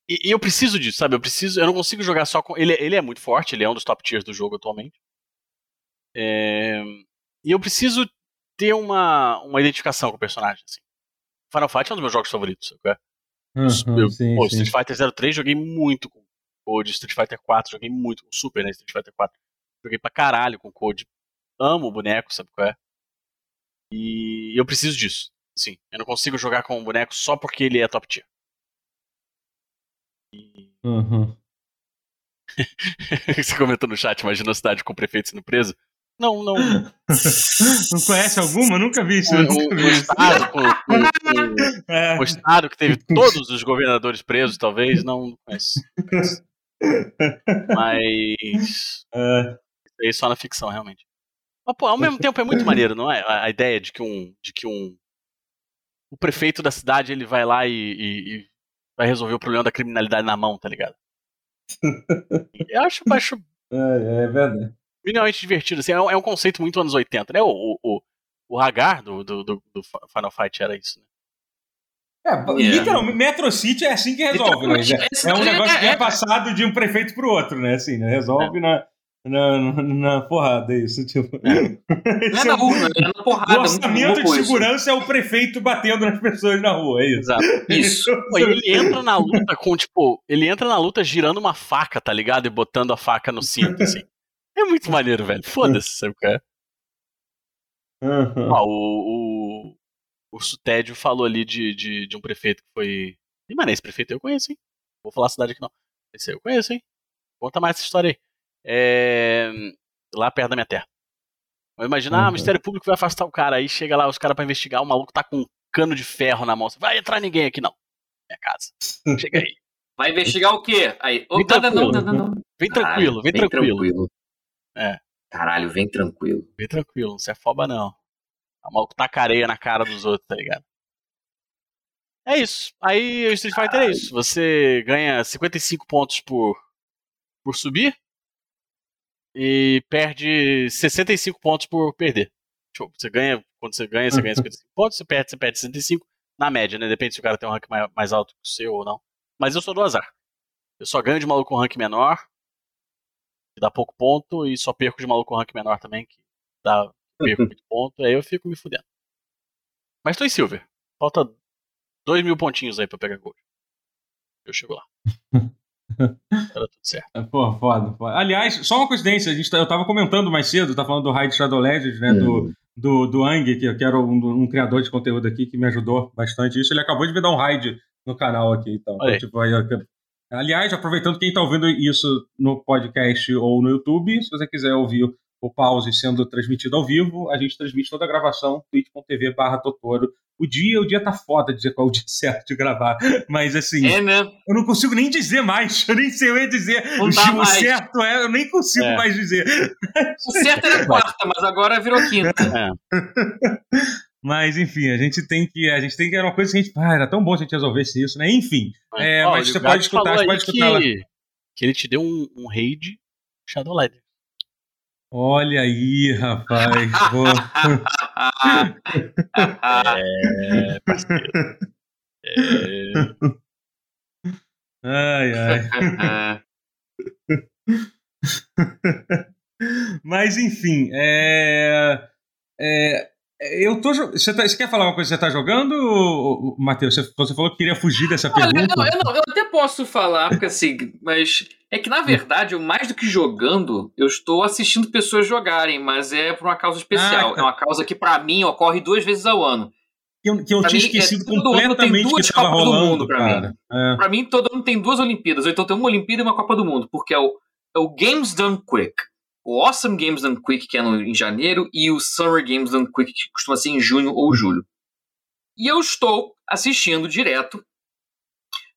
E, 0.08 0.28
e, 0.28 0.32
eu 0.32 0.40
preciso 0.40 0.80
disso, 0.80 1.00
sabe? 1.00 1.16
Eu 1.16 1.20
preciso. 1.20 1.60
Eu 1.60 1.66
não 1.66 1.74
consigo 1.74 2.04
jogar 2.04 2.28
só 2.28 2.44
com. 2.44 2.56
Ele, 2.56 2.74
ele 2.74 2.96
é 2.96 3.02
muito 3.02 3.20
forte, 3.20 3.56
ele 3.56 3.64
é 3.64 3.70
um 3.70 3.74
dos 3.74 3.84
top 3.84 4.04
tiers 4.04 4.24
do 4.24 4.32
jogo 4.32 4.58
atualmente. 4.58 5.02
É... 6.16 6.84
E 7.44 7.50
eu 7.50 7.60
preciso 7.60 8.08
ter 8.56 8.74
uma, 8.74 9.42
uma 9.42 9.60
identificação 9.60 10.12
com 10.12 10.18
o 10.18 10.20
personagem, 10.20 10.64
assim. 10.64 10.82
Final 11.52 11.68
Fight 11.68 11.90
é 11.90 11.94
um 11.94 11.98
dos 11.98 12.02
meus 12.02 12.14
jogos 12.14 12.30
favoritos, 12.30 12.68
sabe? 12.68 13.00
Uhum, 13.56 14.00
eu, 14.00 14.10
sim, 14.10 14.36
pô, 14.36 14.48
sim. 14.50 14.62
Street 14.62 14.88
Fighter 14.88 15.14
03 15.14 15.36
joguei 15.36 15.56
muito 15.56 16.10
com 16.12 16.24
Code, 16.64 16.92
Street 16.92 17.16
Fighter 17.16 17.42
4 17.42 17.72
joguei 17.72 17.90
muito 17.90 18.24
com 18.24 18.30
Super, 18.32 18.64
né? 18.64 18.70
Street 18.70 18.92
Fighter 18.92 19.14
4 19.14 19.36
joguei 19.84 19.98
pra 19.98 20.12
caralho 20.12 20.60
com 20.60 20.72
Code. 20.72 21.08
Amo 21.60 21.88
o 21.88 21.92
boneco, 21.92 22.32
sabe 22.32 22.50
qual 22.54 22.68
é? 22.68 22.76
E 23.92 24.58
eu 24.60 24.66
preciso 24.66 24.98
disso. 24.98 25.32
Sim, 25.58 25.78
eu 25.92 26.00
não 26.00 26.06
consigo 26.06 26.38
jogar 26.38 26.64
com 26.64 26.80
um 26.80 26.84
boneco 26.84 27.14
só 27.14 27.36
porque 27.36 27.64
ele 27.66 27.80
é 27.80 27.88
top 27.88 28.08
tier. 28.08 28.26
E... 30.34 30.72
Uhum. 30.84 31.36
Você 33.36 33.58
comentou 33.58 33.88
no 33.88 33.98
chat, 33.98 34.22
imagina 34.22 34.52
a 34.52 34.56
cidade 34.56 34.84
com 34.84 34.94
o 34.94 34.96
prefeito 34.96 35.30
sendo 35.30 35.44
preso. 35.44 35.76
Não, 36.20 36.44
não. 36.44 36.56
não 37.92 38.02
conhece 38.06 38.40
alguma? 38.40 38.78
Nunca 38.78 39.04
vi 39.04 39.20
isso. 39.20 39.36
O, 39.36 39.40
o, 39.40 39.90
estado, 39.90 40.52
o, 40.56 40.62
o, 40.62 41.92
é. 41.92 42.20
o, 42.20 42.24
estado 42.24 42.70
que 42.70 42.78
teve 42.78 42.98
todos 42.98 43.50
os 43.50 43.64
governadores 43.64 44.22
presos, 44.22 44.58
talvez, 44.58 45.04
não 45.04 45.36
conheço. 45.46 45.80
Mas. 47.76 49.06
É. 49.14 49.58
Isso 49.86 49.96
aí 50.04 50.14
só 50.14 50.30
na 50.30 50.36
ficção, 50.36 50.70
realmente. 50.70 51.06
Mas, 51.66 51.76
pô, 51.78 51.88
ao 51.88 51.98
mesmo 51.98 52.18
tempo 52.18 52.40
é 52.42 52.44
muito 52.44 52.66
maneiro, 52.66 52.96
não 52.96 53.12
é? 53.12 53.22
A, 53.22 53.46
a 53.46 53.50
ideia 53.50 53.80
de 53.80 53.92
que 53.92 54.02
um. 54.02 54.34
De 54.42 54.54
que 54.54 54.68
um. 54.68 54.98
O 56.10 56.18
prefeito 56.18 56.62
da 56.62 56.72
cidade 56.72 57.12
ele 57.12 57.26
vai 57.26 57.46
lá 57.46 57.66
e, 57.66 57.72
e, 57.72 58.36
e 58.36 58.50
vai 58.98 59.08
resolver 59.08 59.34
o 59.34 59.40
problema 59.40 59.64
da 59.64 59.72
criminalidade 59.72 60.26
na 60.26 60.36
mão, 60.36 60.58
tá 60.58 60.68
ligado? 60.68 60.96
Eu 62.70 62.82
acho, 62.82 63.04
acho 63.12 63.42
é, 63.72 64.24
é 64.24 64.28
verdade. 64.28 64.74
Minimamente 65.04 65.40
divertido, 65.40 65.80
assim, 65.80 65.94
é 65.94 66.02
um, 66.02 66.12
é 66.12 66.18
um, 66.18 66.22
conceito 66.22 66.62
muito 66.62 66.80
anos 66.80 66.94
80, 66.94 67.34
né? 67.34 67.42
O, 67.42 67.80
o, 67.82 68.02
o 68.50 68.60
Hagar 68.60 69.02
do, 69.02 69.24
do, 69.24 69.44
do, 69.44 69.62
Final 70.14 70.30
Fight 70.30 70.62
era 70.62 70.76
isso, 70.78 71.00
né? 71.00 71.06
É, 72.24 72.34
yeah. 72.34 72.78
literalmente, 72.78 73.18
Metro 73.18 73.52
City 73.52 73.84
é 73.84 73.94
assim 73.94 74.16
que 74.16 74.24
resolve, 74.24 74.68
né? 74.68 74.76
É 75.26 75.34
um 75.34 75.44
negócio 75.44 75.80
que 75.80 75.86
é, 75.88 75.90
é 75.90 75.98
passado 75.98 76.54
de 76.54 76.64
um 76.64 76.72
prefeito 76.72 77.16
pro 77.16 77.28
outro, 77.28 77.60
né? 77.60 77.74
Assim, 77.74 77.98
né? 77.98 78.10
Resolve 78.10 78.60
é. 78.60 78.62
na, 78.62 78.88
na, 79.24 79.84
na, 79.84 80.22
porrada, 80.22 80.74
isso. 80.74 81.06
Tipo. 81.06 81.38
É. 81.38 81.78
Não 82.32 82.42
é 82.42 82.46
na 82.46 82.56
rua, 82.56 82.76
é 82.96 83.02
na 83.02 83.24
porrada. 83.24 83.60
O 83.60 83.62
orçamento 83.62 84.24
de 84.24 84.30
segurança 84.32 84.90
é 84.90 84.94
o 84.94 85.06
prefeito 85.06 85.62
batendo 85.62 86.06
nas 86.08 86.20
pessoas 86.20 86.60
na 86.60 86.72
rua, 86.72 87.02
é 87.02 87.06
isso. 87.06 87.20
Exato. 87.20 87.44
Isso. 87.70 88.12
Pô, 88.30 88.40
ele 88.40 88.62
entra 88.66 89.04
na 89.04 89.18
luta 89.18 89.56
com, 89.56 89.78
tipo, 89.78 90.24
ele 90.28 90.48
entra 90.48 90.68
na 90.68 90.78
luta 90.78 91.04
girando 91.04 91.38
uma 91.38 91.54
faca, 91.54 92.02
tá 92.02 92.12
ligado? 92.12 92.48
E 92.48 92.50
botando 92.50 92.92
a 92.92 92.98
faca 92.98 93.32
no 93.32 93.44
cinto, 93.44 93.84
assim. 93.84 94.02
É 94.58 94.64
muito 94.64 94.90
maneiro, 94.92 95.24
velho. 95.24 95.44
Foda-se, 95.46 95.94
sabe 95.94 96.14
o 96.14 96.16
que 96.16 96.28
é? 96.28 96.42
Uhum. 98.04 98.56
Ah, 98.56 98.64
o, 98.64 99.72
o, 99.72 99.76
o 100.34 100.40
Sutédio 100.40 100.96
falou 100.96 101.26
ali 101.26 101.46
de, 101.46 101.76
de, 101.76 102.08
de 102.08 102.18
um 102.18 102.22
prefeito 102.22 102.64
que 102.64 102.70
foi. 102.74 103.18
E, 103.48 103.56
mano, 103.56 103.70
esse 103.70 103.82
prefeito 103.82 104.12
eu 104.12 104.20
conheço, 104.20 104.52
hein? 104.52 104.58
Vou 105.04 105.12
falar 105.12 105.28
a 105.28 105.30
cidade 105.30 105.52
aqui 105.52 105.62
não. 105.62 105.72
Esse 106.14 106.34
eu 106.34 106.42
conheço, 106.42 106.74
hein? 106.74 106.82
Conta 107.40 107.60
mais 107.60 107.76
essa 107.76 107.86
história 107.86 108.10
aí 108.10 108.18
é, 108.66 109.52
lá 110.16 110.32
perto 110.32 110.50
da 110.50 110.56
minha 110.56 110.66
terra. 110.66 110.88
Imagina, 111.80 112.18
uhum. 112.18 112.24
ah, 112.24 112.30
o 112.30 112.32
Ministério 112.32 112.62
Público 112.62 112.86
vai 112.86 112.94
afastar 112.94 113.26
o 113.26 113.32
cara, 113.32 113.56
aí 113.56 113.68
chega 113.68 113.98
lá 113.98 114.08
os 114.08 114.18
caras 114.18 114.36
para 114.36 114.46
investigar, 114.46 114.82
o 114.82 114.86
maluco 114.86 115.12
tá 115.12 115.24
com 115.24 115.38
um 115.38 115.46
cano 115.72 115.96
de 115.96 116.04
ferro 116.04 116.46
na 116.46 116.56
mão. 116.56 116.68
Vai 116.78 116.98
entrar 116.98 117.20
ninguém 117.20 117.46
aqui, 117.46 117.62
não. 117.62 117.74
Minha 118.30 118.40
casa. 118.40 119.20
Chega 119.20 119.40
aí. 119.40 119.56
Vai 119.98 120.10
investigar 120.10 120.54
o 120.54 120.64
quê? 120.64 120.98
Aí, 121.00 121.28
vem 121.30 121.46
tranquilo, 121.46 121.92
não, 121.92 122.02
não, 122.02 122.14
não, 122.14 122.42
Vem 122.60 122.70
tranquilo, 122.70 123.22
vem, 123.22 123.32
vem 123.32 123.40
tranquilo. 123.40 123.78
tranquilo. 123.78 124.12
É. 124.76 124.98
Caralho, 125.30 125.70
vem 125.70 125.88
tranquilo. 125.88 126.48
Vem 126.58 126.68
tranquilo, 126.68 127.12
não 127.12 127.20
se 127.20 127.30
afoba 127.30 127.68
não. 127.68 127.94
O 128.66 128.74
maluco 128.74 128.96
tá 128.96 129.08
areia 129.16 129.46
na 129.46 129.58
cara 129.58 129.84
dos 129.84 130.04
outros, 130.04 130.26
tá 130.28 130.36
ligado? 130.36 130.64
É 132.26 132.38
isso. 132.38 132.74
Aí 132.82 133.28
o 133.28 133.34
Street 133.34 133.54
Fighter 133.54 133.82
é 133.82 133.92
isso. 133.92 134.12
Você 134.14 134.84
ganha 134.88 135.24
55 135.24 135.86
pontos 135.86 136.20
por, 136.20 136.60
por 137.44 137.56
subir 137.56 137.96
e 139.36 139.84
perde 139.90 140.70
65 140.70 141.40
pontos 141.40 141.66
por 141.66 141.94
perder. 141.94 142.32
Tipo, 142.74 142.92
você 142.98 143.10
ganha, 143.10 143.44
quando 143.60 143.76
você 143.76 143.88
ganha, 143.88 144.10
você 144.10 144.22
ganha 144.22 144.36
55 144.36 144.70
pontos, 144.74 144.98
você 144.98 145.06
perde, 145.06 145.30
você 145.30 145.38
perde 145.38 145.60
65 145.60 146.08
na 146.38 146.50
média, 146.50 146.80
né? 146.80 146.88
Depende 146.88 147.14
se 147.14 147.20
o 147.20 147.24
cara 147.24 147.38
tem 147.38 147.48
um 147.48 147.52
rank 147.52 147.68
mais, 147.70 147.92
mais 147.96 148.14
alto 148.14 148.34
que 148.34 148.42
o 148.44 148.48
seu 148.48 148.74
ou 148.74 148.86
não. 148.86 149.02
Mas 149.40 149.56
eu 149.56 149.62
sou 149.62 149.74
do 149.74 149.82
azar. 149.82 150.14
Eu 150.80 150.86
só 150.86 151.02
ganho 151.02 151.20
de 151.20 151.26
maluco 151.26 151.50
com 151.50 151.60
rank 151.60 151.76
menor, 151.76 152.18
que 153.54 153.62
dá 153.62 153.70
pouco 153.70 153.94
ponto, 153.98 154.48
e 154.48 154.58
só 154.58 154.74
perco 154.74 155.00
de 155.00 155.08
maluco 155.08 155.30
com 155.30 155.38
rank 155.38 155.54
menor 155.54 155.80
também, 155.80 156.06
que 156.06 156.18
dá 156.64 156.92
perco 157.20 157.44
muito 157.44 157.64
ponto, 157.70 158.04
aí 158.04 158.14
eu 158.14 158.24
fico 158.24 158.48
me 158.48 158.56
fudendo. 158.56 158.86
Mas 160.04 160.18
tô 160.18 160.26
em 160.26 160.30
Silver. 160.30 160.68
Falta 160.98 161.24
2 162.06 162.24
mil 162.24 162.36
pontinhos 162.38 162.80
aí 162.80 162.88
pra 162.88 162.98
pegar 162.98 163.18
gold. 163.18 163.38
Eu 164.46 164.54
chego 164.54 164.74
lá. 164.74 164.84
Era 166.00 166.68
tudo 166.68 166.80
certo. 166.82 167.10
É, 167.14 167.22
pô, 167.22 167.54
foda, 167.54 167.94
foda. 167.94 168.16
Aliás, 168.16 168.56
só 168.68 168.78
uma 168.78 168.88
coincidência, 168.88 169.32
a 169.32 169.36
gente, 169.36 169.50
tá, 169.50 169.58
eu 169.58 169.68
tava 169.68 169.86
comentando 169.86 170.32
mais 170.32 170.48
cedo, 170.48 170.76
tá 170.76 170.86
falando 170.86 171.04
do 171.04 171.12
Raid 171.12 171.34
Shadow 171.36 171.60
Legends, 171.60 172.00
né? 172.00 172.14
Do, 172.14 172.46
hum. 172.46 172.54
do, 172.76 173.08
do 173.08 173.24
Ang, 173.24 173.46
que, 173.46 173.74
que 173.74 173.84
era 173.84 174.00
um, 174.00 174.44
um, 174.44 174.48
criador 174.48 174.82
de 174.82 174.90
conteúdo 174.90 175.28
aqui 175.28 175.46
que 175.46 175.58
me 175.58 175.68
ajudou 175.68 176.12
bastante. 176.16 176.60
Isso, 176.60 176.74
ele 176.74 176.82
acabou 176.82 177.06
de 177.06 177.14
me 177.14 177.22
dar 177.22 177.32
um 177.32 177.38
raid 177.38 177.78
no 178.06 178.16
canal 178.16 178.54
aqui. 178.54 178.74
Então, 178.74 178.96
então 178.96 179.18
tipo, 179.18 179.40
aí, 179.40 179.52
aliás, 180.32 180.74
aproveitando 180.74 181.20
quem 181.20 181.34
tá 181.34 181.42
ouvindo 181.42 181.70
isso 181.70 182.28
no 182.38 182.64
podcast 182.64 183.34
ou 183.36 183.62
no 183.62 183.70
YouTube, 183.70 184.22
se 184.22 184.30
você 184.30 184.48
quiser 184.48 184.74
ouvir 184.74 185.04
o 185.42 185.50
pause 185.50 185.92
sendo 185.92 186.26
transmitido 186.26 186.76
ao 186.76 186.86
vivo, 186.86 187.32
a 187.32 187.38
gente 187.38 187.58
transmite 187.58 187.90
toda 187.90 188.06
a 188.06 188.08
gravação, 188.08 188.64
twitch.tv 188.72 189.34
barra 189.34 189.58
Totoro. 189.58 190.14
O 190.42 190.48
dia, 190.48 190.82
o 190.82 190.88
dia 190.88 191.00
tá 191.00 191.14
foda 191.14 191.54
dizer 191.54 191.74
qual 191.76 191.88
é 191.88 191.90
o 191.90 191.92
dia 191.92 192.04
certo 192.08 192.48
de 192.48 192.56
gravar, 192.56 192.98
mas 193.30 193.56
assim, 193.56 193.86
é, 193.86 194.02
né? 194.02 194.20
eu 194.22 194.56
não 194.56 194.66
consigo 194.66 194.96
nem 194.96 195.10
dizer 195.10 195.42
mais, 195.42 195.86
eu 195.88 195.96
nem 195.96 196.10
sei 196.10 196.32
eu 196.32 196.38
ia 196.38 196.50
dizer. 196.50 196.98
Não 196.98 197.06
o, 197.06 197.42
o 197.42 197.46
certo 197.46 198.02
é, 198.02 198.24
eu 198.24 198.30
nem 198.30 198.50
consigo 198.50 198.86
é. 198.86 198.98
mais 198.98 199.14
dizer. 199.14 199.46
O 200.28 200.32
certo 200.32 200.66
era 200.66 200.86
quarta, 200.86 201.26
mas 201.26 201.44
agora 201.44 201.80
virou 201.80 202.02
quinta. 202.10 202.32
É. 202.52 202.70
Mas, 204.24 204.58
enfim, 204.58 204.90
a 204.92 204.98
gente 204.98 205.26
tem 205.26 205.48
que. 205.48 205.70
A 205.70 205.80
gente 205.80 205.96
tem 205.98 206.10
que. 206.10 206.16
Era 206.16 206.28
uma 206.28 206.36
coisa 206.36 206.52
que 206.52 206.60
a 206.60 206.62
gente. 206.62 206.74
Ah, 206.78 206.94
era 206.94 207.08
tão 207.08 207.24
bom 207.24 207.36
se 207.36 207.42
a 207.42 207.46
gente 207.46 207.54
resolvesse 207.54 208.04
isso, 208.04 208.20
né? 208.20 208.30
Enfim. 208.30 208.72
É, 208.98 209.26
mas 209.26 209.50
você 209.50 209.60
pode 209.60 209.84
escutar, 209.84 210.16
pode 210.26 210.38
escutar 210.38 210.80
que, 210.80 210.96
lá. 210.98 211.06
Que 211.56 211.66
ele 211.66 211.74
te 211.74 211.88
deu 211.88 212.02
um, 212.02 212.28
um 212.38 212.48
raid 212.48 213.00
Shadow 213.48 213.76
Legends. 213.76 214.02
Olha 215.14 215.60
aí, 215.62 216.16
rapaz. 216.18 216.90
É, 219.38 220.80
parceiro. 220.86 221.32
É... 222.26 222.92
Ai, 224.84 225.32
ai. 225.34 226.42
Mas, 230.04 230.38
enfim, 230.38 230.90
é... 230.94 232.10
é... 232.60 233.11
Eu 233.42 233.82
tô. 233.82 233.92
Você, 233.92 234.34
tá, 234.36 234.48
você, 234.48 234.56
quer 234.56 234.70
falar 234.70 234.86
uma 234.86 234.94
coisa 234.94 235.10
que 235.10 235.16
você 235.16 235.20
tá 235.20 235.32
jogando, 235.32 236.56
Matheus? 236.60 236.94
Você, 236.94 237.12
você, 237.18 237.34
falou 237.34 237.50
que 237.50 237.58
queria 237.58 237.76
fugir 237.76 238.08
dessa 238.08 238.32
Olha, 238.32 238.52
pergunta. 238.52 238.76
Não, 238.78 238.86
eu, 238.86 239.00
não, 239.04 239.16
eu 239.16 239.22
até 239.28 239.44
posso 239.46 239.84
falar, 239.84 240.30
porque 240.30 240.46
assim, 240.46 240.78
mas 241.02 241.50
é 241.72 241.80
que 241.80 241.90
na 241.90 242.02
verdade, 242.02 242.54
eu 242.54 242.60
mais 242.60 242.88
do 242.88 242.94
que 242.94 243.08
jogando, 243.08 243.92
eu 243.98 244.06
estou 244.06 244.44
assistindo 244.44 244.92
pessoas 244.92 245.26
jogarem, 245.26 245.80
mas 245.80 246.14
é 246.14 246.34
por 246.34 246.46
uma 246.46 246.56
causa 246.56 246.78
especial. 246.78 247.32
Ah, 247.32 247.34
tá. 247.34 247.42
É 247.42 247.44
uma 247.44 247.54
causa 247.54 247.84
que 247.84 247.96
para 247.96 248.24
mim 248.24 248.44
ocorre 248.44 248.80
duas 248.80 249.04
vezes 249.04 249.26
ao 249.26 249.44
ano. 249.44 249.72
Que 250.22 250.30
eu, 250.30 250.46
que 250.46 250.54
eu 250.54 250.62
tinha 250.62 250.80
mim, 250.80 250.86
é 250.86 250.88
esquecido 250.88 251.24
é, 251.24 251.42
completamente 251.42 252.14
que 252.14 252.22
estava 252.22 252.50
rolando, 252.50 252.80
do 252.80 252.86
mundo 252.86 253.08
para 253.08 253.42
mim. 253.42 253.54
É. 253.72 254.10
Mim, 254.10 254.26
todo 254.26 254.54
ano 254.54 254.64
tem 254.64 254.80
duas 254.80 255.00
Olimpíadas. 255.00 255.46
Ou 255.46 255.52
então 255.52 255.66
tem 255.66 255.76
uma 255.76 255.88
Olimpíada 255.88 256.22
e 256.22 256.26
uma 256.26 256.36
Copa 256.36 256.56
do 256.56 256.64
Mundo, 256.64 256.88
porque 256.92 257.12
é 257.12 257.18
o, 257.18 257.32
é 257.76 257.80
o 257.80 257.90
Games 257.90 258.36
Done 258.36 258.58
Quick 258.58 258.94
o 259.44 259.66
Awesome 259.66 259.98
Games 259.98 260.22
Done 260.22 260.42
Quick, 260.42 260.68
que 260.68 260.78
é 260.78 260.82
no, 260.82 261.02
em 261.02 261.14
janeiro, 261.14 261.70
e 261.74 261.92
o 261.92 262.00
Summer 262.00 262.46
Games 262.46 262.72
Done 262.72 262.92
Quick, 262.92 263.12
que 263.12 263.32
costuma 263.34 263.58
ser 263.58 263.70
em 263.70 263.80
junho 263.80 264.14
ou 264.14 264.34
julho. 264.36 264.66
E 265.58 265.70
eu 265.70 265.80
estou 265.80 266.36
assistindo 266.48 267.08
direto. 267.08 267.64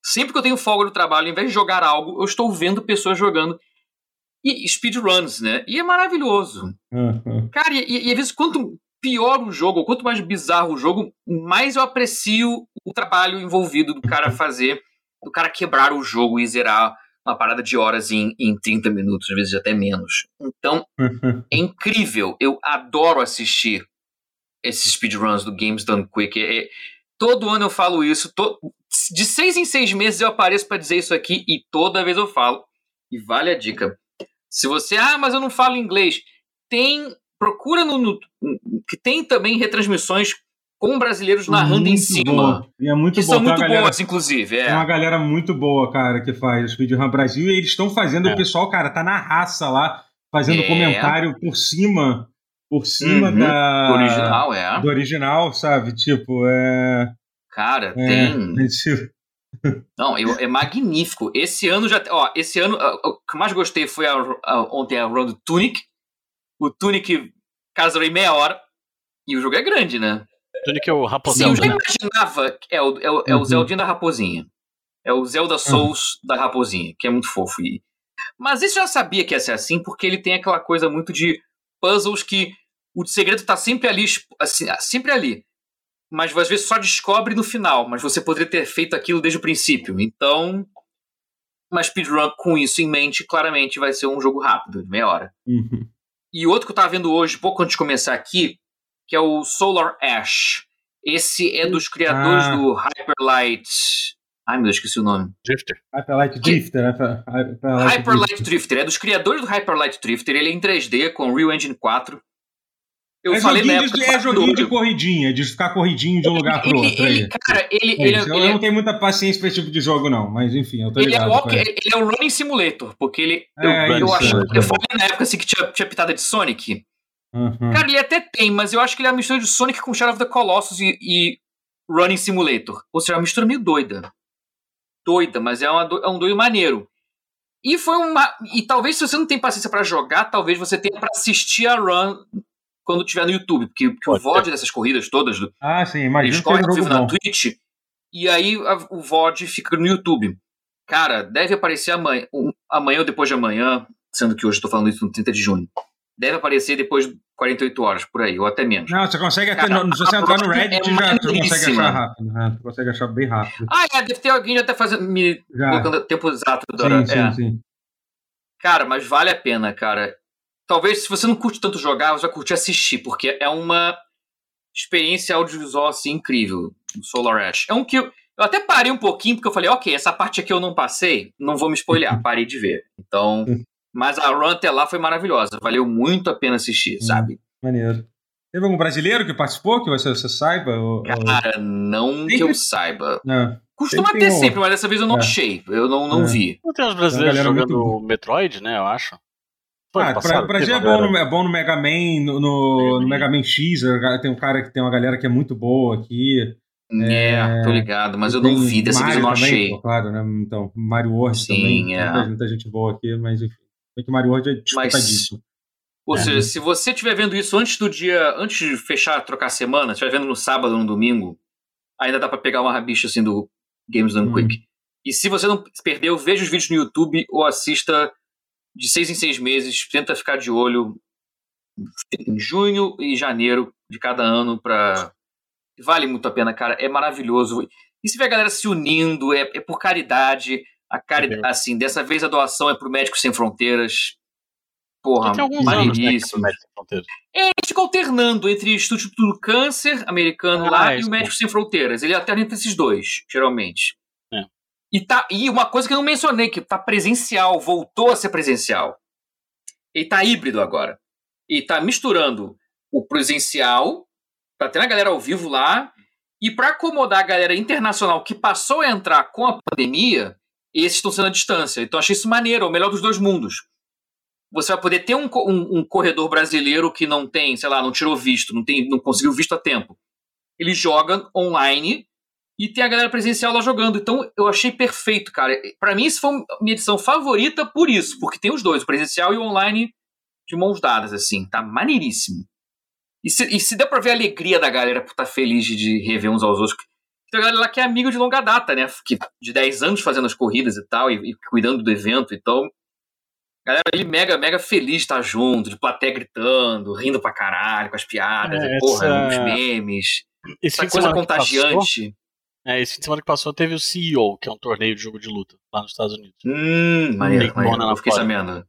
Sempre 0.03 0.33
que 0.33 0.39
eu 0.39 0.43
tenho 0.43 0.57
folga 0.57 0.85
do 0.85 0.91
trabalho, 0.91 1.27
ao 1.27 1.33
invés 1.33 1.49
de 1.49 1.55
jogar 1.55 1.83
algo, 1.83 2.21
eu 2.21 2.25
estou 2.25 2.51
vendo 2.51 2.83
pessoas 2.83 3.19
jogando. 3.19 3.59
E 4.45 4.69
speedruns, 4.69 5.41
né? 5.41 5.65
E 5.67 5.79
é 5.79 5.83
maravilhoso. 5.83 6.75
Uhum. 6.93 7.49
Cara, 7.51 7.73
e, 7.73 8.09
e 8.09 8.11
às 8.11 8.17
vezes, 8.17 8.33
quanto 8.33 8.79
pior 9.01 9.43
o 9.43 9.51
jogo, 9.51 9.81
ou 9.81 9.87
quanto 9.87 10.05
mais 10.05 10.21
bizarro 10.21 10.75
o 10.75 10.77
jogo, 10.77 11.13
mais 11.27 11.77
eu 11.77 11.83
aprecio 11.83 12.67
o 12.85 12.93
trabalho 12.93 13.39
envolvido 13.39 13.95
do 13.95 14.03
cara 14.03 14.31
fazer, 14.31 14.83
do 15.23 15.31
cara 15.31 15.49
quebrar 15.49 15.93
o 15.93 16.03
jogo 16.03 16.39
e 16.39 16.47
zerar 16.47 16.95
uma 17.27 17.37
parada 17.37 17.63
de 17.63 17.77
horas 17.77 18.11
em, 18.11 18.35
em 18.39 18.57
30 18.59 18.91
minutos, 18.91 19.31
às 19.31 19.37
vezes 19.37 19.55
até 19.55 19.73
menos. 19.73 20.27
Então, 20.41 20.87
é 21.51 21.57
incrível. 21.57 22.37
Eu 22.39 22.59
adoro 22.63 23.21
assistir 23.21 23.87
esses 24.63 24.93
speedruns 24.93 25.45
do 25.45 25.55
Games 25.55 25.85
Done 25.85 26.07
Quick. 26.09 26.43
É, 26.43 26.69
todo 27.19 27.49
ano 27.49 27.67
eu 27.67 27.71
falo 27.71 28.05
isso. 28.05 28.33
To, 28.35 28.59
de 29.13 29.25
seis 29.25 29.57
em 29.57 29.65
seis 29.65 29.93
meses 29.93 30.21
eu 30.21 30.29
apareço 30.29 30.69
para 30.69 30.77
dizer 30.77 30.97
isso 30.97 31.15
aqui 31.15 31.45
e 31.49 31.65
toda 31.71 32.05
vez 32.05 32.17
eu 32.17 32.27
falo. 32.27 32.65
E 33.11 33.19
vale 33.19 33.51
a 33.51 33.59
dica. 33.59 33.99
Se 34.51 34.69
você, 34.69 34.97
ah, 34.97 35.19
mas 35.19 35.35
eu 35.35 35.41
não 35.41 35.51
falo 35.51 35.77
inglês. 35.77 36.21
Tem, 36.69 37.15
procura 37.39 37.85
no, 37.85 37.99
no 37.99 38.19
que 38.89 38.97
tem 38.97 39.25
também 39.25 39.59
retransmissões 39.59 40.33
com 40.85 40.99
brasileiros 40.99 41.49
narrando 41.49 41.81
muito 41.81 41.95
em 41.95 41.97
cima. 41.97 42.69
E 42.79 42.91
é 42.91 42.95
muito 42.95 43.15
que 43.15 43.23
são 43.23 43.41
muito 43.41 43.59
galera, 43.59 43.81
boas, 43.81 43.99
inclusive. 44.01 44.59
É. 44.59 44.67
Tem 44.67 44.75
uma 44.75 44.85
galera 44.85 45.19
muito 45.19 45.55
boa, 45.55 45.91
cara, 45.91 46.21
que 46.21 46.35
faz 46.35 46.73
speedrun 46.73 47.09
Brasil 47.09 47.49
e 47.49 47.57
eles 47.57 47.71
estão 47.71 47.89
fazendo, 47.89 48.29
é. 48.29 48.35
o 48.35 48.37
pessoal, 48.37 48.69
cara, 48.69 48.91
tá 48.91 49.03
na 49.03 49.17
raça 49.17 49.71
lá, 49.71 50.05
fazendo 50.31 50.61
é. 50.61 50.67
comentário 50.67 51.41
por 51.41 51.57
cima, 51.57 52.29
por 52.69 52.85
cima 52.85 53.31
uhum. 53.31 53.39
da... 53.39 53.89
Do 53.89 53.95
original, 53.95 54.53
é. 54.53 54.81
Do 54.83 54.89
original, 54.89 55.53
sabe? 55.55 55.95
Tipo, 55.95 56.47
é... 56.47 57.15
Cara, 57.51 57.95
é, 57.97 58.07
tem... 58.07 58.55
Não, 59.99 60.19
eu, 60.19 60.39
é 60.39 60.47
magnífico. 60.47 61.31
Esse 61.35 61.67
ano 61.67 61.89
já. 61.89 62.03
Ó, 62.11 62.31
esse 62.37 62.59
ano, 62.61 62.77
o 62.77 63.19
que 63.31 63.39
mais 63.39 63.55
gostei 63.55 63.87
foi 63.87 64.05
a, 64.07 64.17
a, 64.45 64.63
ontem 64.77 64.99
a 64.99 65.07
Round 65.07 65.35
Tunic. 65.47 65.81
O 66.61 66.69
Tunic 66.69 67.33
casou 67.75 68.03
em 68.03 68.11
meia 68.11 68.35
hora. 68.35 68.61
E 69.27 69.37
o 69.37 69.41
jogo 69.41 69.55
é 69.55 69.63
grande, 69.63 69.99
né? 69.99 70.27
Tunic 70.65 70.89
é 70.89 70.93
o 70.93 71.05
raposinho. 71.05 71.49
Sim, 71.49 71.53
eu 71.53 71.57
já 71.57 71.75
né? 71.75 71.79
imaginava. 71.79 72.59
É 72.71 72.83
o, 72.83 72.99
é, 72.99 73.11
o, 73.11 73.25
é 73.27 73.35
o 73.35 73.39
uhum. 73.39 73.45
Zeldinho 73.45 73.79
da 73.79 73.85
raposinha. 73.85 74.47
É 75.05 75.13
o 75.13 75.25
Zelda 75.25 75.59
Souls 75.59 76.15
uhum. 76.15 76.29
da 76.29 76.37
raposinha, 76.37 76.95
que 76.99 77.07
é 77.07 77.11
muito 77.11 77.29
fofo. 77.29 77.61
E... 77.63 77.83
Mas 78.39 78.63
isso 78.63 78.77
já 78.77 78.87
sabia 78.87 79.25
que 79.25 79.35
ia 79.35 79.41
ser 79.41 79.53
assim, 79.53 79.83
porque 79.83 80.07
ele 80.07 80.23
tem 80.23 80.35
aquela 80.35 80.61
coisa 80.61 80.89
muito 80.89 81.13
de 81.13 81.39
puzzles 81.81 82.23
que 82.23 82.53
o 82.95 83.05
segredo 83.07 83.45
tá 83.45 83.57
sempre 83.57 83.89
ali, 83.89 84.05
assim, 84.41 84.67
sempre 84.81 85.13
ali 85.13 85.45
mas 86.15 86.37
às 86.37 86.49
vezes 86.49 86.67
só 86.67 86.79
descobre 86.79 87.35
no 87.35 87.43
final, 87.43 87.89
mas 87.89 88.01
você 88.01 88.21
poderia 88.21 88.49
ter 88.49 88.65
feito 88.67 88.95
aquilo 88.95 89.21
desde 89.21 89.39
o 89.39 89.43
princípio. 89.43 90.01
Então, 90.01 90.65
uma 91.71 91.83
speedrun 91.83 92.31
com 92.39 92.57
isso 92.57 92.81
em 92.81 92.89
mente, 92.89 93.27
claramente 93.27 93.81
vai 93.81 93.93
ser 93.93 94.07
um 94.07 94.21
jogo 94.21 94.41
rápido, 94.41 94.85
de 94.85 94.89
meia 94.89 95.09
hora. 95.09 95.35
Uhum. 95.45 95.89
E 96.33 96.47
outro 96.47 96.67
que 96.67 96.73
eu 96.73 96.77
tava 96.77 96.91
vendo 96.91 97.13
hoje, 97.13 97.37
pouco 97.37 97.63
antes 97.63 97.73
de 97.73 97.79
começar 97.79 98.15
aqui, 98.15 98.61
que 99.07 99.17
é 99.17 99.21
o 99.21 99.43
Solar 99.45 99.97
Ash. 100.03 100.65
Esse 101.05 101.55
é 101.57 101.67
dos 101.67 101.89
criadores 101.89 102.45
ah. 102.45 102.57
do 102.57 102.73
Hyperlight. 102.73 103.69
Ai, 104.47 104.57
meu 104.57 104.65
Deus, 104.65 104.77
esqueci 104.77 105.01
o 105.01 105.03
nome. 105.03 105.31
Drifter. 105.45 105.77
Hyperlight 105.95 106.41
Drifter. 106.41 106.83
Né? 106.83 106.91
Hyperlight, 106.91 107.97
Hyperlight 107.97 108.27
Drifter. 108.29 108.45
Drifter. 108.45 108.79
É 108.79 108.85
dos 108.85 108.99
criadores 108.99 109.41
do 109.41 109.47
Hyperlight 109.47 109.99
Drifter. 110.03 110.37
Ele 110.37 110.51
é 110.51 110.53
em 110.53 110.61
3D 110.61 111.13
com 111.13 111.33
Real 111.35 111.53
Engine 111.53 111.75
4. 111.75 112.21
Eu 113.25 113.33
é 113.33 113.41
falei 113.41 113.63
joguinho, 113.63 113.91
de, 113.91 114.05
é 114.05 114.21
joguinho 114.21 114.55
de 114.55 114.67
corridinha, 114.67 115.33
de 115.33 115.45
ficar 115.45 115.71
corridinho 115.73 116.21
de 116.21 116.29
um 116.29 116.35
lugar 116.35 116.61
pro 116.61 116.77
outro. 116.77 117.07
Ele, 117.07 117.27
cara, 117.41 117.67
ele, 117.71 117.93
é 117.93 118.07
ele, 118.07 118.19
eu, 118.19 118.35
ele, 118.35 118.49
não 118.53 118.59
tenho 118.59 118.75
muita 118.75 118.99
paciência 118.99 119.41
pra 119.41 119.49
esse 119.49 119.61
tipo 119.61 119.73
de 119.73 119.81
jogo, 119.81 120.11
não, 120.11 120.29
mas 120.31 120.55
enfim, 120.55 120.83
eu 120.83 120.93
tô 120.93 121.01
ele 121.01 121.07
é 121.07 121.11
ligado. 121.13 121.31
É 121.31 121.35
walk, 121.35 121.57
ele. 121.57 121.75
é 121.91 121.97
um 121.97 122.05
running 122.05 122.29
simulator, 122.29 122.95
porque 122.99 123.23
ele. 123.23 123.47
É, 123.59 123.93
eu, 123.93 124.01
eu, 124.01 124.13
acho, 124.13 124.37
eu 124.55 124.63
falei 124.63 124.87
na 124.99 125.07
época 125.07 125.23
assim 125.23 125.39
que 125.39 125.47
tinha, 125.47 125.73
tinha 125.73 125.89
pitada 125.89 126.13
de 126.13 126.21
Sonic. 126.21 126.85
Uhum. 127.35 127.73
Cara, 127.73 127.89
ele 127.89 127.99
até 127.99 128.21
tem, 128.21 128.51
mas 128.51 128.73
eu 128.73 128.81
acho 128.81 128.95
que 128.95 129.03
ele 129.03 129.09
é 129.09 129.11
uma 129.11 129.17
mistura 129.17 129.41
de 129.41 129.47
Sonic 129.47 129.81
com 129.81 129.93
Shadow 129.93 130.15
of 130.15 130.25
the 130.25 130.31
Colossus 130.31 130.79
e, 130.79 130.97
e 131.03 131.39
Running 131.91 132.17
Simulator. 132.17 132.83
Ou 132.93 133.01
seja, 133.01 133.15
é 133.15 133.17
uma 133.17 133.23
mistura 133.23 133.47
meio 133.47 133.59
doida. 133.59 134.13
Doida, 135.05 135.41
mas 135.41 135.61
é, 135.61 135.69
uma, 135.69 135.83
é 135.83 136.09
um 136.09 136.19
doido 136.19 136.37
maneiro. 136.37 136.89
E 137.65 137.77
foi 137.77 137.97
uma. 137.97 138.33
E 138.55 138.63
talvez 138.63 138.97
se 138.97 139.09
você 139.09 139.17
não 139.17 139.27
tem 139.27 139.39
paciência 139.39 139.71
para 139.71 139.83
jogar, 139.83 140.27
talvez 140.27 140.59
você 140.59 140.79
tenha 140.79 141.01
para 141.01 141.09
assistir 141.13 141.67
a 141.67 141.77
run 141.77 142.17
quando 142.85 143.05
tiver 143.05 143.25
no 143.25 143.33
YouTube, 143.33 143.67
porque, 143.67 143.91
porque 143.91 144.11
o 144.11 144.19
VOD 144.19 144.51
dessas 144.51 144.71
corridas 144.71 145.09
todas, 145.09 145.39
ah, 145.59 145.85
sim, 145.87 146.01
eles 146.19 146.43
correm 146.43 146.63
na 146.63 147.07
Twitch, 147.07 147.57
e 148.13 148.29
aí 148.29 148.57
a, 148.57 148.77
o 148.91 149.01
VOD 149.01 149.47
fica 149.47 149.77
no 149.77 149.87
YouTube. 149.87 150.37
Cara, 150.87 151.23
deve 151.23 151.55
aparecer 151.55 151.93
amanhã, 151.93 152.27
amanhã 152.71 152.99
ou 152.99 153.05
depois 153.07 153.27
de 153.27 153.35
amanhã, 153.35 153.87
sendo 154.13 154.37
que 154.37 154.47
hoje 154.47 154.59
estou 154.59 154.71
falando 154.71 154.91
isso 154.91 155.03
no 155.05 155.11
30 155.11 155.33
de 155.33 155.41
junho. 155.41 155.67
Deve 156.17 156.37
aparecer 156.37 156.77
depois 156.77 157.07
de 157.07 157.19
48 157.37 157.83
horas, 157.83 158.05
por 158.05 158.23
aí, 158.23 158.39
ou 158.39 158.47
até 158.47 158.65
menos. 158.65 158.91
Não, 158.91 159.07
você 159.07 159.19
consegue 159.19 159.51
até. 159.51 159.63
Cara, 159.63 159.85
no, 159.85 159.97
se 159.97 160.05
você 160.05 160.17
entrar 160.17 160.39
no 160.39 160.49
Reddit, 160.49 160.89
é 160.89 160.95
já 160.95 161.13
você 161.13 161.39
consegue 161.41 161.73
achar 161.73 161.91
rápido. 161.91 162.33
Né? 162.33 162.51
Você 162.51 162.63
consegue 162.63 162.91
achar 162.91 163.07
bem 163.09 163.29
rápido. 163.29 163.67
Ah, 163.71 163.87
é, 163.93 164.03
deve 164.03 164.21
ter 164.21 164.29
alguém 164.31 164.55
já 164.57 164.63
até 164.63 164.75
fazendo. 164.75 165.03
Me 165.03 165.43
já. 165.55 165.71
colocando 165.71 165.97
o 165.97 166.05
tempo 166.05 166.29
exato 166.31 166.65
da 166.77 166.85
hora. 166.85 167.07
Sim, 167.07 167.13
sim, 167.13 167.19
é. 167.19 167.33
sim. 167.33 167.61
Cara, 168.61 168.85
mas 168.85 169.07
vale 169.07 169.31
a 169.31 169.37
pena, 169.37 169.73
cara 169.73 170.15
talvez 170.67 171.03
se 171.03 171.09
você 171.09 171.27
não 171.27 171.37
curte 171.37 171.61
tanto 171.61 171.79
jogar, 171.79 172.13
você 172.13 172.27
vai 172.27 172.35
curtir 172.35 172.55
assistir, 172.55 172.99
porque 172.99 173.39
é 173.41 173.49
uma 173.49 173.97
experiência 174.75 175.37
audiovisual 175.37 175.89
assim 175.89 176.13
incrível, 176.13 176.75
o 176.99 177.05
Solar 177.05 177.49
Ash. 177.49 177.67
É 177.69 177.75
um 177.75 177.85
que 177.85 177.97
eu, 177.97 178.05
eu 178.05 178.45
até 178.45 178.61
parei 178.61 178.91
um 178.91 178.99
pouquinho 178.99 179.37
porque 179.37 179.49
eu 179.49 179.53
falei, 179.53 179.71
ok, 179.71 179.95
essa 179.95 180.13
parte 180.13 180.41
aqui 180.41 180.53
eu 180.53 180.61
não 180.61 180.75
passei, 180.75 181.33
não 181.39 181.57
vou 181.57 181.69
me 181.69 181.75
spoiler, 181.75 182.11
parei 182.23 182.45
de 182.45 182.59
ver. 182.59 182.85
Então, 182.99 183.45
mas 183.95 184.19
a 184.19 184.29
run 184.31 184.49
até 184.49 184.71
lá 184.71 184.87
foi 184.87 184.99
maravilhosa, 184.99 185.59
valeu 185.63 185.87
muito 185.87 186.29
a 186.29 186.35
pena 186.35 186.57
assistir, 186.57 186.99
hum, 187.01 187.07
sabe? 187.07 187.39
Maneiro. 187.63 188.05
Teve 188.53 188.67
algum 188.67 188.77
brasileiro 188.77 189.27
que 189.27 189.35
participou, 189.35 189.83
que 189.83 189.91
você, 189.91 190.11
você 190.11 190.29
saiba? 190.29 190.77
Ou, 190.77 191.03
Cara, 191.03 191.59
não 191.59 192.27
que 192.27 192.41
eu 192.41 192.55
saiba. 192.55 193.21
Não. 193.25 193.59
Costuma 193.75 194.13
ter 194.13 194.29
um... 194.29 194.31
sempre, 194.31 194.61
mas 194.61 194.71
dessa 194.71 194.87
vez 194.87 195.01
eu 195.01 195.07
não 195.07 195.17
é. 195.17 195.19
achei. 195.19 195.63
Eu 195.67 195.89
não, 195.89 196.07
não 196.07 196.23
é. 196.23 196.27
vi. 196.27 196.61
Não 196.65 196.73
tem 196.73 196.85
uns 196.85 196.95
brasileiros 196.95 197.41
jogando 197.41 197.77
muito... 197.77 198.07
Metroid, 198.07 198.63
né? 198.63 198.79
Eu 198.79 198.87
acho. 198.87 199.19
Ah, 199.97 200.15
pra, 200.21 200.43
Brasil 200.43 200.75
é 200.75 200.81
bom, 200.81 201.01
no, 201.01 201.17
é 201.17 201.29
bom 201.29 201.45
no 201.45 201.51
Mega 201.51 201.77
Man, 201.77 202.25
no, 202.25 202.41
no, 202.41 203.01
no, 203.01 203.09
Mega 203.09 203.29
Man 203.29 203.43
X, 203.43 203.83
tem 204.21 204.31
um 204.31 204.35
cara 204.35 204.63
que 204.63 204.73
tem 204.73 204.83
uma 204.83 204.91
galera 204.91 205.17
que 205.17 205.27
é 205.27 205.29
muito 205.29 205.55
boa 205.55 205.97
aqui. 205.97 206.57
É, 207.03 207.33
é 207.33 207.63
tô 207.63 207.71
ligado, 207.71 208.19
mas 208.19 208.35
eu 208.35 208.41
não 208.41 208.57
vi, 208.57 208.83
dessa 208.83 209.05
vez 209.05 209.17
eu 209.17 209.23
não 209.23 209.33
também, 209.33 209.45
achei. 209.45 209.81
Claro, 209.81 210.11
né? 210.11 210.25
Então, 210.45 210.71
Mario 210.75 211.13
World 211.13 211.39
Sim, 211.39 211.55
também, 211.55 211.97
é. 211.97 212.05
muita, 212.05 212.29
muita, 212.29 212.49
gente 212.49 212.69
boa 212.69 212.93
aqui, 212.93 213.17
mas 213.17 213.41
enfim. 213.41 213.64
Que 214.03 214.11
Mario 214.11 214.31
World 214.31 214.51
é 214.51 214.55
disputadíssimo. 214.55 215.43
Ou 216.07 216.17
é. 216.17 216.19
seja, 216.23 216.43
se 216.43 216.59
você 216.59 216.91
estiver 216.91 217.15
vendo 217.15 217.37
isso 217.37 217.57
antes 217.57 217.79
do 217.79 217.89
dia, 217.89 218.35
antes 218.37 218.59
de 218.59 218.77
fechar, 218.77 219.21
trocar 219.25 219.47
a 219.47 219.51
semana, 219.51 219.93
estiver 219.93 220.11
vendo 220.11 220.27
no 220.27 220.37
sábado 220.37 220.73
ou 220.73 220.81
no 220.81 220.87
domingo, 220.87 221.39
ainda 221.99 222.19
dá 222.19 222.29
pra 222.29 222.39
pegar 222.39 222.61
uma 222.61 222.73
rabicha 222.73 223.07
assim 223.07 223.23
do 223.23 223.49
Games 223.89 224.13
Done 224.13 224.29
hum. 224.29 224.35
Quick. 224.35 224.65
E 225.05 225.13
se 225.13 225.29
você 225.29 225.47
não 225.47 225.63
perdeu, 225.83 226.17
veja 226.17 226.43
os 226.43 226.51
vídeos 226.51 226.71
no 226.71 226.77
YouTube 226.77 227.25
ou 227.29 227.45
assista 227.45 228.13
de 228.75 228.89
seis 228.89 229.09
em 229.11 229.15
seis 229.15 229.39
meses, 229.39 229.89
tenta 229.89 230.15
ficar 230.15 230.37
de 230.37 230.51
olho 230.51 230.99
em 232.19 232.39
junho 232.39 232.97
e 232.99 233.17
janeiro 233.17 233.73
de 233.91 233.99
cada 233.99 234.23
ano 234.23 234.61
para 234.61 235.13
vale 235.81 236.07
muito 236.07 236.27
a 236.27 236.31
pena, 236.31 236.55
cara. 236.55 236.75
É 236.75 236.89
maravilhoso. 236.89 237.69
E 238.03 238.09
se 238.09 238.17
vê 238.17 238.25
a 238.25 238.29
galera 238.29 238.51
se 238.51 238.67
unindo, 238.69 239.33
é, 239.33 239.51
é 239.55 239.61
por 239.61 239.79
caridade. 239.79 240.63
A 240.95 241.01
caridade, 241.01 241.43
assim, 241.45 241.77
dessa 241.77 242.05
vez 242.05 242.23
a 242.23 242.29
doação 242.29 242.71
é 242.71 242.79
pro 242.79 242.89
Médicos 242.89 243.21
Sem 243.21 243.33
Fronteiras. 243.33 244.17
Porra, 245.03 245.33
maneiríssimo. 245.65 246.47
Anos, 246.47 246.57
né, 246.93 247.03
é, 247.35 247.47
ele 247.47 247.67
fica 247.67 247.81
alternando 247.81 248.49
entre 248.49 248.71
o 248.71 248.75
Instituto 248.75 249.15
do 249.17 249.39
Câncer 249.41 250.05
americano 250.07 250.67
ah, 250.67 250.71
lá 250.71 250.95
é 250.95 251.01
e 251.01 251.05
o 251.05 251.11
Médicos 251.11 251.37
Sem 251.37 251.49
Fronteiras. 251.49 252.03
Ele 252.03 252.15
alterna 252.15 252.43
entre 252.43 252.55
esses 252.55 252.77
dois, 252.77 253.25
geralmente. 253.29 253.97
E, 254.93 255.05
tá, 255.05 255.27
e 255.29 255.51
uma 255.51 255.67
coisa 255.67 255.89
que 255.89 255.93
eu 255.93 255.99
não 255.99 256.05
mencionei, 256.05 256.49
que 256.49 256.61
tá 256.61 256.79
presencial, 256.79 257.59
voltou 257.59 258.13
a 258.13 258.17
ser 258.17 258.29
presencial. 258.29 258.97
Ele 259.93 260.09
tá 260.09 260.23
híbrido 260.23 260.61
agora. 260.61 261.01
E 261.51 261.61
tá 261.63 261.81
misturando 261.81 262.57
o 262.93 263.05
presencial, 263.05 264.07
tá 264.57 264.69
tendo 264.69 264.85
a 264.85 264.87
galera 264.87 265.11
ao 265.11 265.19
vivo 265.19 265.49
lá, 265.49 265.93
e 266.41 266.49
para 266.49 266.69
acomodar 266.69 267.19
a 267.19 267.27
galera 267.27 267.57
internacional 267.57 268.23
que 268.23 268.37
passou 268.37 268.83
a 268.83 268.89
entrar 268.89 269.25
com 269.33 269.45
a 269.45 269.59
pandemia, 269.69 270.37
esses 270.83 270.97
estão 270.97 271.13
sendo 271.13 271.27
à 271.29 271.31
distância. 271.31 271.81
Então 271.81 271.99
achei 271.99 272.15
isso 272.15 272.29
maneiro, 272.29 272.65
é 272.65 272.69
o 272.69 272.73
melhor 272.73 272.91
dos 272.91 273.01
dois 273.01 273.19
mundos. 273.19 273.67
Você 274.53 274.73
vai 274.73 274.81
poder 274.81 275.01
ter 275.01 275.15
um, 275.15 275.29
um, 275.35 275.79
um 275.79 275.85
corredor 275.85 276.29
brasileiro 276.29 276.93
que 276.93 277.07
não 277.07 277.27
tem, 277.27 277.57
sei 277.57 277.69
lá, 277.69 277.83
não 277.83 277.93
tirou 277.93 278.17
visto, 278.17 278.55
não, 278.55 278.65
tem, 278.65 278.89
não 278.89 278.99
conseguiu 278.99 279.33
visto 279.33 279.53
a 279.53 279.59
tempo. 279.59 279.99
Ele 280.59 280.73
joga 280.73 281.29
online 281.37 282.07
e 282.59 282.69
tem 282.69 282.85
a 282.85 282.89
galera 282.89 283.11
presencial 283.11 283.53
lá 283.53 283.61
jogando. 283.61 283.99
Então 283.99 284.31
eu 284.37 284.47
achei 284.47 284.71
perfeito, 284.71 285.33
cara. 285.33 285.61
Para 285.81 285.95
mim, 285.95 286.05
isso 286.05 286.21
foi 286.21 286.33
minha 286.61 286.75
edição 286.75 286.97
favorita 286.97 287.67
por 287.67 287.91
isso, 287.91 288.19
porque 288.21 288.39
tem 288.39 288.53
os 288.53 288.63
dois, 288.63 288.83
o 288.83 288.87
presencial 288.87 289.35
e 289.35 289.37
o 289.37 289.43
online 289.43 289.93
de 290.49 290.57
mãos 290.57 290.81
dadas, 290.81 291.13
assim. 291.13 291.49
Tá 291.49 291.63
maneiríssimo. 291.63 292.45
E 293.25 293.31
se, 293.31 293.45
e 293.57 293.59
se 293.59 293.77
pra 293.77 294.01
ver 294.01 294.11
a 294.11 294.15
alegria 294.15 294.61
da 294.61 294.69
galera 294.69 295.01
por 295.01 295.11
estar 295.11 295.25
tá 295.25 295.31
feliz 295.31 295.65
de 295.65 295.99
rever 296.07 296.31
uns 296.31 296.43
aos 296.43 296.59
outros. 296.59 296.77
Tem 297.35 297.41
a 297.41 297.47
galera 297.47 297.61
lá 297.63 297.69
que 297.69 297.81
é 297.81 297.83
amigo 297.83 298.13
de 298.13 298.17
longa 298.17 298.41
data, 298.41 298.77
né? 298.77 298.87
Que, 299.05 299.19
de 299.43 299.53
10 299.53 299.83
anos 299.83 300.01
fazendo 300.01 300.27
as 300.27 300.35
corridas 300.35 300.77
e 300.77 300.87
tal, 300.87 301.11
e, 301.11 301.31
e 301.31 301.35
cuidando 301.51 301.83
do 301.83 301.91
evento. 301.91 302.33
Então, 302.33 302.71
galera 303.67 303.83
ali 303.93 304.05
mega, 304.05 304.39
mega 304.39 304.57
feliz 304.57 304.99
de 304.99 305.03
estar 305.03 305.21
junto, 305.21 305.69
de 305.69 305.77
plateia 305.77 306.15
gritando, 306.15 306.95
rindo 306.95 307.21
pra 307.21 307.33
caralho 307.35 307.91
com 307.91 307.97
as 307.97 308.05
piadas, 308.05 308.63
é, 308.63 308.67
e, 308.67 308.79
porra, 308.79 309.07
essa... 309.07 309.29
os 309.29 309.45
memes. 309.45 310.25
Esse 310.63 310.81
essa 310.81 310.89
coisa 310.89 311.13
contagiante. 311.13 312.15
É, 312.65 312.81
esse 312.81 312.95
fim 312.95 313.01
de 313.01 313.05
semana 313.05 313.21
que 313.21 313.27
passou 313.27 313.53
teve 313.53 313.75
o 313.75 313.81
CEO, 313.81 314.39
que 314.39 314.49
é 314.49 314.53
um 314.53 314.59
torneio 314.59 314.95
de 314.95 315.03
jogo 315.03 315.19
de 315.19 315.29
luta 315.29 315.57
lá 315.73 315.83
nos 315.83 315.91
Estados 315.91 316.15
Unidos. 316.15 316.39
Hum, 316.47 317.17
maneiro, 317.17 317.53
maneiro. 317.53 317.83
Eu 317.83 317.97
fiquei 317.97 318.13
sabendo. 318.13 318.65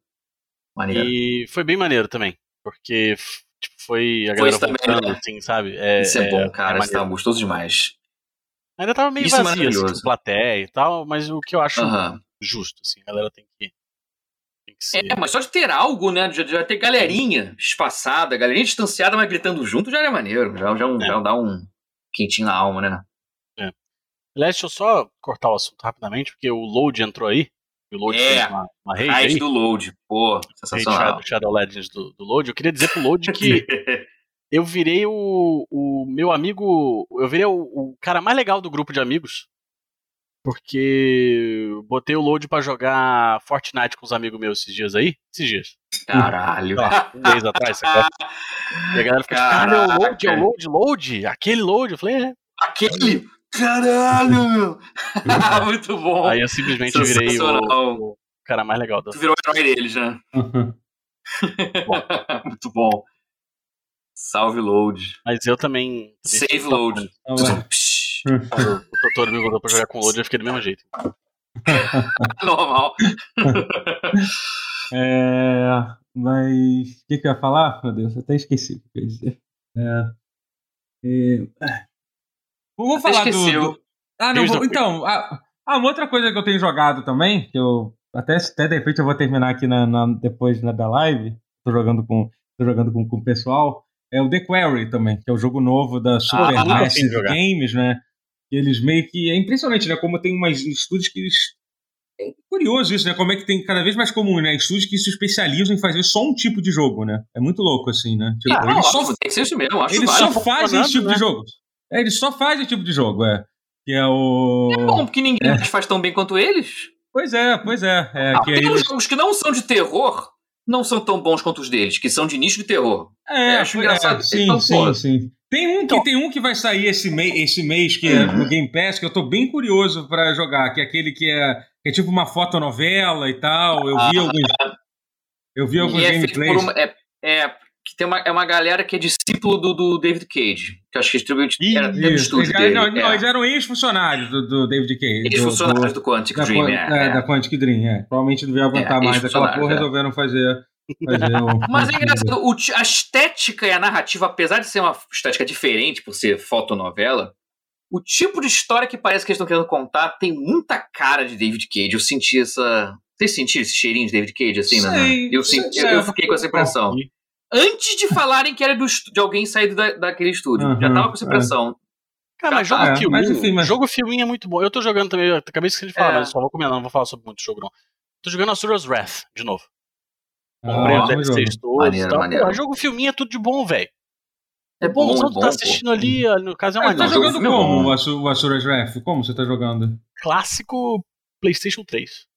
Maneiro. 0.75 1.07
E 1.07 1.45
foi 1.49 1.63
bem 1.63 1.77
maneiro 1.77 2.07
também, 2.07 2.35
porque 2.63 3.15
tipo, 3.61 3.75
foi 3.77 4.27
a 4.27 4.33
galera 4.33 4.57
foi 4.57 4.69
voltando, 4.69 5.07
né? 5.07 5.19
assim, 5.19 5.39
sabe? 5.39 5.77
É, 5.77 6.01
isso 6.01 6.17
é, 6.17 6.27
é 6.27 6.31
bom, 6.31 6.49
cara, 6.49 6.79
é 6.79 6.81
isso 6.81 6.91
tá 6.91 7.03
gostoso 7.03 7.37
demais. 7.37 7.95
Ainda 8.77 8.93
tava 8.93 9.11
meio 9.11 9.25
isso 9.25 9.35
é 9.37 9.43
vazio, 9.43 9.69
assim, 9.69 9.93
com 9.93 10.01
plateia 10.01 10.63
e 10.63 10.67
tal, 10.67 11.05
mas 11.05 11.29
o 11.29 11.39
que 11.39 11.55
eu 11.55 11.61
acho 11.61 11.81
uh 11.81 11.87
-huh. 11.87 12.19
justo, 12.41 12.81
assim, 12.83 13.01
a 13.01 13.05
galera 13.05 13.31
tem 13.31 13.45
que 13.57 13.71
é, 14.93 15.15
mas 15.15 15.31
só 15.31 15.39
de 15.39 15.47
ter 15.47 15.69
algo, 15.71 16.11
né? 16.11 16.27
De, 16.27 16.43
de 16.43 16.63
ter 16.65 16.77
galerinha 16.77 17.55
espaçada, 17.57 18.37
galerinha 18.37 18.65
distanciada, 18.65 19.15
mas 19.15 19.29
gritando 19.29 19.65
junto 19.65 19.89
já 19.89 19.99
é 19.99 20.09
maneiro. 20.09 20.55
Já, 20.57 20.75
já, 20.75 20.85
um, 20.85 21.01
é. 21.01 21.05
já 21.05 21.19
dá 21.19 21.33
um, 21.33 21.65
quentinho 22.13 22.47
na 22.47 22.55
alma, 22.55 22.81
né? 22.81 23.01
É. 23.57 23.71
Aliás, 24.35 24.55
deixa 24.55 24.65
eu 24.65 24.69
só 24.69 25.09
cortar 25.21 25.49
o 25.49 25.55
assunto 25.55 25.81
rapidamente, 25.81 26.31
porque 26.31 26.49
o 26.51 26.59
Load 26.59 27.01
entrou 27.01 27.29
aí. 27.29 27.47
O 27.93 27.97
Load 27.97 28.19
é, 28.19 28.29
fez 28.33 28.47
uma, 28.49 28.67
uma 28.85 28.95
rede 28.95 29.39
do 29.39 29.47
Load, 29.47 29.93
pô, 30.07 30.41
sensacional. 30.55 30.99
Shadow, 30.99 31.21
Shadow 31.23 31.53
Legends 31.53 31.89
do, 31.89 32.13
do 32.13 32.25
Load. 32.25 32.49
Eu 32.49 32.55
queria 32.55 32.71
dizer 32.71 32.89
pro 32.89 33.01
Load 33.01 33.31
que 33.31 33.65
eu 34.51 34.63
virei 34.63 35.05
o, 35.05 35.67
o 35.69 36.05
meu 36.07 36.31
amigo. 36.31 37.07
Eu 37.19 37.27
virei 37.27 37.45
o, 37.45 37.53
o, 37.53 37.97
cara 37.99 38.21
mais 38.21 38.37
legal 38.37 38.61
do 38.61 38.69
grupo 38.69 38.93
de 38.93 38.99
amigos. 38.99 39.47
Porque 40.43 41.71
botei 41.87 42.15
o 42.15 42.21
load 42.21 42.47
para 42.47 42.61
jogar 42.61 43.41
Fortnite 43.41 43.97
com 43.97 44.05
os 44.05 44.13
amigos 44.13 44.39
meus 44.39 44.59
esses 44.59 44.75
dias 44.75 44.93
aí. 44.93 45.15
Esses 45.33 45.47
dias. 45.47 45.67
Caralho. 46.05 46.77
um 47.15 47.31
mês 47.31 47.43
atrás, 47.43 47.79
sabe? 47.79 48.07
E 48.95 48.99
a 48.99 49.03
galera 49.03 49.23
fica, 49.23 49.35
cara, 49.35 49.75
é 49.75 49.85
o 49.85 49.99
load, 49.99 50.27
é 50.27 50.31
o 50.31 50.39
load, 50.39 50.67
load, 50.67 51.25
aquele 51.25 51.63
load. 51.63 51.93
Eu 51.93 51.97
falei, 51.97 52.25
é. 52.25 52.33
Aquele? 52.61 53.27
Caralho, 53.51 54.49
meu! 54.49 54.79
Muito 55.65 55.97
bom. 55.97 56.27
Aí 56.27 56.41
eu 56.41 56.47
simplesmente 56.47 57.01
virei 57.01 57.39
o, 57.39 58.11
o, 58.11 58.17
cara 58.45 58.63
mais 58.63 58.79
legal 58.79 59.01
do. 59.01 59.11
Tu 59.11 59.19
virou 59.19 59.35
o 59.35 59.49
herói 59.49 59.75
deles, 59.75 59.95
né? 59.95 60.19
Muito 62.45 62.71
bom. 62.71 63.03
Salve 64.15 64.61
load. 64.61 65.19
Mas 65.25 65.45
eu 65.45 65.57
também. 65.57 66.15
também 66.23 66.47
Save 66.49 66.63
load. 66.63 67.11
o, 67.27 67.33
o 67.35 68.81
doutor 69.03 69.31
me 69.31 69.41
botou 69.41 69.59
pra 69.59 69.69
jogar 69.69 69.87
com 69.87 69.99
load 69.99 70.17
e 70.17 70.21
eu 70.21 70.23
fiquei 70.23 70.39
do 70.39 70.45
mesmo 70.45 70.61
jeito. 70.61 70.83
Normal. 72.43 72.95
é, 74.93 75.67
mas 76.15 77.01
o 77.01 77.07
que, 77.07 77.17
que 77.17 77.27
eu 77.27 77.33
ia 77.33 77.39
falar? 77.39 77.81
Meu 77.83 77.93
Deus, 77.93 78.15
eu 78.15 78.21
até 78.21 78.35
esqueci 78.35 78.75
o 78.75 78.79
que 78.79 78.99
eu 78.99 79.01
ia 79.01 79.07
dizer. 79.07 79.39
É, 79.77 80.11
é, 81.03 81.85
vou 82.77 82.99
falar 82.99 83.25
do, 83.25 83.51
do, 83.51 83.81
Ah, 84.19 84.33
não, 84.33 84.47
vou, 84.47 84.63
então, 84.63 85.05
a, 85.05 85.41
ah, 85.67 85.77
uma 85.77 85.89
outra 85.89 86.07
coisa 86.07 86.31
que 86.31 86.37
eu 86.37 86.43
tenho 86.43 86.59
jogado 86.59 87.03
também, 87.03 87.49
que 87.51 87.57
eu 87.57 87.93
até, 88.13 88.37
até 88.37 88.67
de 88.67 88.75
repente 88.75 88.99
eu 88.99 89.05
vou 89.05 89.15
terminar 89.15 89.49
aqui 89.49 89.67
na, 89.67 89.85
na 89.85 90.07
depois 90.07 90.61
na, 90.61 90.71
da 90.71 90.87
live, 90.87 91.37
tô 91.65 91.71
jogando 91.71 92.05
com, 92.05 92.29
tô 92.57 92.65
jogando 92.65 92.91
com, 92.93 93.07
com 93.07 93.17
o 93.17 93.23
pessoal, 93.23 93.84
é 94.15 94.21
o 94.21 94.29
The 94.29 94.39
Quarry 94.41 94.89
também, 94.89 95.17
que 95.17 95.29
é 95.29 95.33
o 95.33 95.37
jogo 95.37 95.59
novo 95.59 95.99
da 95.99 96.19
Supermassive 96.19 97.17
ah, 97.17 97.21
Games, 97.23 97.73
né? 97.73 97.99
Que 98.49 98.55
eles 98.55 98.81
meio 98.81 99.05
que. 99.07 99.29
É 99.29 99.35
impressionante, 99.35 99.87
né? 99.87 99.95
Como 99.97 100.21
tem 100.21 100.33
umas 100.33 100.61
estúdios 100.61 101.09
que 101.09 101.19
eles. 101.19 101.35
É 102.19 102.31
curioso 102.49 102.95
isso, 102.95 103.05
né? 103.05 103.13
Como 103.13 103.33
é 103.33 103.35
que 103.35 103.45
tem 103.45 103.61
cada 103.65 103.83
vez 103.83 103.95
mais 103.95 104.09
comum, 104.09 104.39
né? 104.39 104.55
Estúdios 104.55 104.85
que 104.85 104.97
se 104.97 105.09
especializam 105.09 105.75
em 105.75 105.79
fazer 105.79 106.01
só 106.01 106.23
um 106.23 106.33
tipo 106.33 106.61
de 106.61 106.71
jogo, 106.71 107.03
né? 107.03 107.21
É 107.35 107.41
muito 107.41 107.61
louco, 107.61 107.89
assim, 107.89 108.15
né? 108.15 108.33
Tipo, 108.39 108.55
ah, 108.55 108.71
eles 108.71 108.85
só, 108.85 109.03
tem 109.03 109.15
que 109.25 109.31
ser 109.31 109.41
isso 109.41 109.57
mesmo, 109.57 109.81
acho 109.81 109.95
Eles 109.95 110.09
só 110.09 110.31
fazem 110.31 110.79
esse 110.79 110.91
tipo 110.91 111.07
né? 111.07 111.13
de 111.13 111.19
jogo. 111.19 111.43
É, 111.91 111.99
eles 111.99 112.17
só 112.17 112.31
fazem 112.31 112.61
esse 112.61 112.69
tipo 112.69 112.83
de 112.83 112.93
jogo, 112.93 113.25
é. 113.25 113.43
Que 113.85 113.93
é 113.93 114.05
o. 114.05 114.71
É 114.79 114.85
bom, 114.85 115.05
porque 115.05 115.21
ninguém 115.21 115.51
é. 115.51 115.65
faz 115.65 115.85
tão 115.85 115.99
bem 115.99 116.13
quanto 116.13 116.37
eles. 116.37 116.73
Pois 117.11 117.33
é, 117.33 117.57
pois 117.57 117.83
é. 117.83 118.11
é 118.13 118.33
ah, 118.33 118.41
tem 118.43 118.55
eles... 118.55 118.81
jogos 118.81 119.07
que 119.07 119.15
não 119.15 119.33
são 119.33 119.51
de 119.51 119.63
terror, 119.63 120.29
não 120.67 120.83
são 120.83 120.99
tão 120.99 121.21
bons 121.21 121.41
quanto 121.41 121.61
os 121.61 121.69
deles, 121.69 121.97
que 121.97 122.09
são 122.09 122.25
de 122.25 122.37
nicho 122.37 122.57
de 122.57 122.63
terror. 122.63 123.11
É, 123.27 123.57
acho 123.57 123.77
engraçado. 123.77 124.19
É, 124.19 124.23
sim, 124.23 124.59
sim, 124.59 124.93
sim. 124.93 125.31
Tem 125.49 125.67
um, 125.67 125.77
que, 125.77 125.83
então, 125.83 126.03
tem 126.03 126.15
um 126.15 126.29
que 126.29 126.41
vai 126.41 126.55
sair 126.55 126.87
esse, 126.87 127.09
mei, 127.09 127.31
esse 127.43 127.61
mês, 127.63 127.97
que 127.97 128.07
é 128.07 128.25
no 128.25 128.47
Game 128.47 128.69
Pass, 128.71 128.99
que 128.99 129.05
eu 129.05 129.13
tô 129.13 129.23
bem 129.23 129.49
curioso 129.49 130.07
para 130.07 130.33
jogar, 130.33 130.73
que 130.73 130.81
é 130.81 130.83
aquele 130.83 131.11
que 131.11 131.29
é, 131.29 131.55
que 131.83 131.89
é 131.89 131.91
tipo 131.91 132.09
uma 132.09 132.25
fotonovela 132.25 133.29
e 133.29 133.39
tal. 133.39 133.87
Eu 133.87 133.95
vi 133.95 134.17
ah, 134.17 134.21
alguns. 134.21 134.77
Eu 135.55 135.67
vi 135.67 135.79
alguns 135.79 136.03
é 136.03 136.11
gameplays. 136.11 136.63
Uma, 136.63 136.73
é, 136.73 136.95
é, 137.23 137.55
que 137.85 137.95
tem 137.95 138.07
uma, 138.07 138.19
é 138.19 138.31
uma 138.31 138.45
galera 138.45 138.83
que 138.83 138.95
é 138.95 138.99
discípulo 138.99 139.57
do, 139.57 139.73
do 139.73 139.97
David 139.99 140.25
Cage, 140.27 140.79
que 140.91 140.97
acho 140.97 141.11
que 141.11 141.17
distribuiu 141.17 141.47
era 141.77 141.91
do 141.91 141.99
estúdio 142.09 142.51
eles, 142.51 142.59
dele. 142.59 142.73
Não, 142.73 142.91
não, 142.91 143.09
é. 143.09 143.11
eles 143.11 143.23
eram 143.23 143.45
ex-funcionários 143.45 144.29
do, 144.29 144.47
do, 144.47 144.67
David 144.67 144.97
Cage. 144.97 145.29
Ex-funcionários 145.31 145.93
do, 145.93 145.99
do, 145.99 146.03
Quantic 146.03 146.35
da, 146.35 146.43
Dream, 146.43 146.67
é, 146.67 147.07
é, 147.07 147.13
Da 147.13 147.23
Quantic 147.25 147.57
Dream, 147.57 147.87
é. 147.87 148.03
Provavelmente 148.09 148.45
não 148.45 148.53
devia 148.53 148.65
aguentar 148.65 149.01
mais 149.01 149.23
aquela 149.23 149.53
porra, 149.53 149.73
é. 149.73 149.75
resolveram 149.75 150.11
fazer 150.11 150.65
mas 151.69 151.89
é 151.89 151.95
engraçado, 151.95 152.45
o, 152.45 152.55
a 152.75 152.81
estética 152.81 153.65
e 153.65 153.71
a 153.71 153.79
narrativa, 153.79 154.27
apesar 154.27 154.59
de 154.59 154.67
ser 154.67 154.81
uma 154.81 154.95
estética 155.11 155.43
diferente 155.43 156.03
por 156.03 156.13
ser 156.13 156.37
fotonovela, 156.37 157.33
o 157.91 157.99
tipo 158.01 158.41
de 158.41 158.47
história 158.47 158.87
que 158.87 158.97
parece 158.97 159.25
que 159.25 159.31
eles 159.31 159.37
estão 159.37 159.47
querendo 159.47 159.67
contar 159.67 160.09
tem 160.19 160.33
muita 160.33 160.79
cara 160.93 161.23
de 161.23 161.35
David 161.35 161.67
Cage. 161.71 161.93
Eu 161.93 161.99
senti 161.99 162.39
essa. 162.39 162.95
Vocês 163.17 163.33
sentiram 163.33 163.61
esse 163.61 163.75
cheirinho 163.75 164.07
de 164.07 164.11
David 164.11 164.33
Cage 164.33 164.59
assim, 164.59 164.81
né? 164.81 165.29
Eu, 165.31 165.43
senti, 165.43 165.79
eu, 165.79 165.87
eu, 165.87 166.03
fiquei 166.03 166.27
com 166.27 166.33
essa 166.33 166.47
impressão. 166.47 166.93
Antes 167.55 167.95
de 167.95 168.07
falarem 168.09 168.53
que 168.53 168.63
era 168.63 168.75
do, 168.75 168.85
de 168.85 169.19
alguém 169.19 169.45
saído 169.45 169.75
da, 169.75 169.93
daquele 169.93 170.31
estúdio. 170.31 170.67
Uhum, 170.67 170.81
já 170.81 170.93
tava 170.93 171.07
com 171.07 171.13
essa 171.13 171.25
impressão. 171.25 171.69
É. 171.69 171.85
Cara, 172.37 172.55
mas 172.57 172.67
jogo 172.67 172.83
é, 172.83 172.95
filminho, 172.95 173.11
mas, 173.11 173.29
enfim, 173.29 173.51
mas... 173.53 173.67
jogo 173.67 173.87
filminho 173.87 174.23
é 174.23 174.25
muito 174.25 174.49
bom. 174.49 174.61
Eu 174.61 174.69
tô 174.69 174.81
jogando 174.81 175.09
também, 175.09 175.31
acabei 175.31 175.69
de 175.69 175.93
falar, 175.93 176.15
é. 176.15 176.19
mas 176.19 176.29
só 176.29 176.39
vou 176.39 176.49
comentar, 176.49 176.73
não 176.73 176.81
vou 176.81 176.91
falar 176.91 177.05
sobre 177.05 177.25
muito 177.25 177.41
jogo, 177.41 177.61
não. 177.61 177.69
Tô 178.21 178.29
jogando 178.29 178.51
Asura's 178.51 178.85
Wrath, 178.85 179.23
de 179.35 179.43
novo. 179.43 179.63
Comprei 180.61 180.97
ah, 180.97 181.05
DLCs 181.05 181.57
todos. 181.57 181.77
Maneiro, 181.77 182.09
tal. 182.09 182.19
maneiro. 182.19 182.45
Pô, 182.45 182.53
jogo 182.53 182.75
filminho 182.75 183.09
é 183.09 183.13
tudo 183.13 183.29
de 183.29 183.37
bom, 183.37 183.65
velho. 183.65 183.89
É 184.81 184.89
bom, 184.89 185.07
bom, 185.07 185.27
é 185.27 185.31
bom 185.31 185.39
tá 185.39 185.47
assistindo 185.47 185.85
pô. 185.85 185.91
ali, 185.91 186.23
no 186.43 186.55
caso 186.57 186.77
é 186.77 186.81
uma 186.81 186.91
Você 186.91 186.97
tá 186.97 187.07
jogando 187.07 187.41
como 187.41 187.87
o 187.87 188.27
Asura's 188.29 188.65
Wrath? 188.65 189.01
Como 189.03 189.23
você 189.23 189.33
tá 189.33 189.45
jogando? 189.45 189.97
Clássico 190.21 191.05
PlayStation 191.39 191.83
3. 191.83 192.27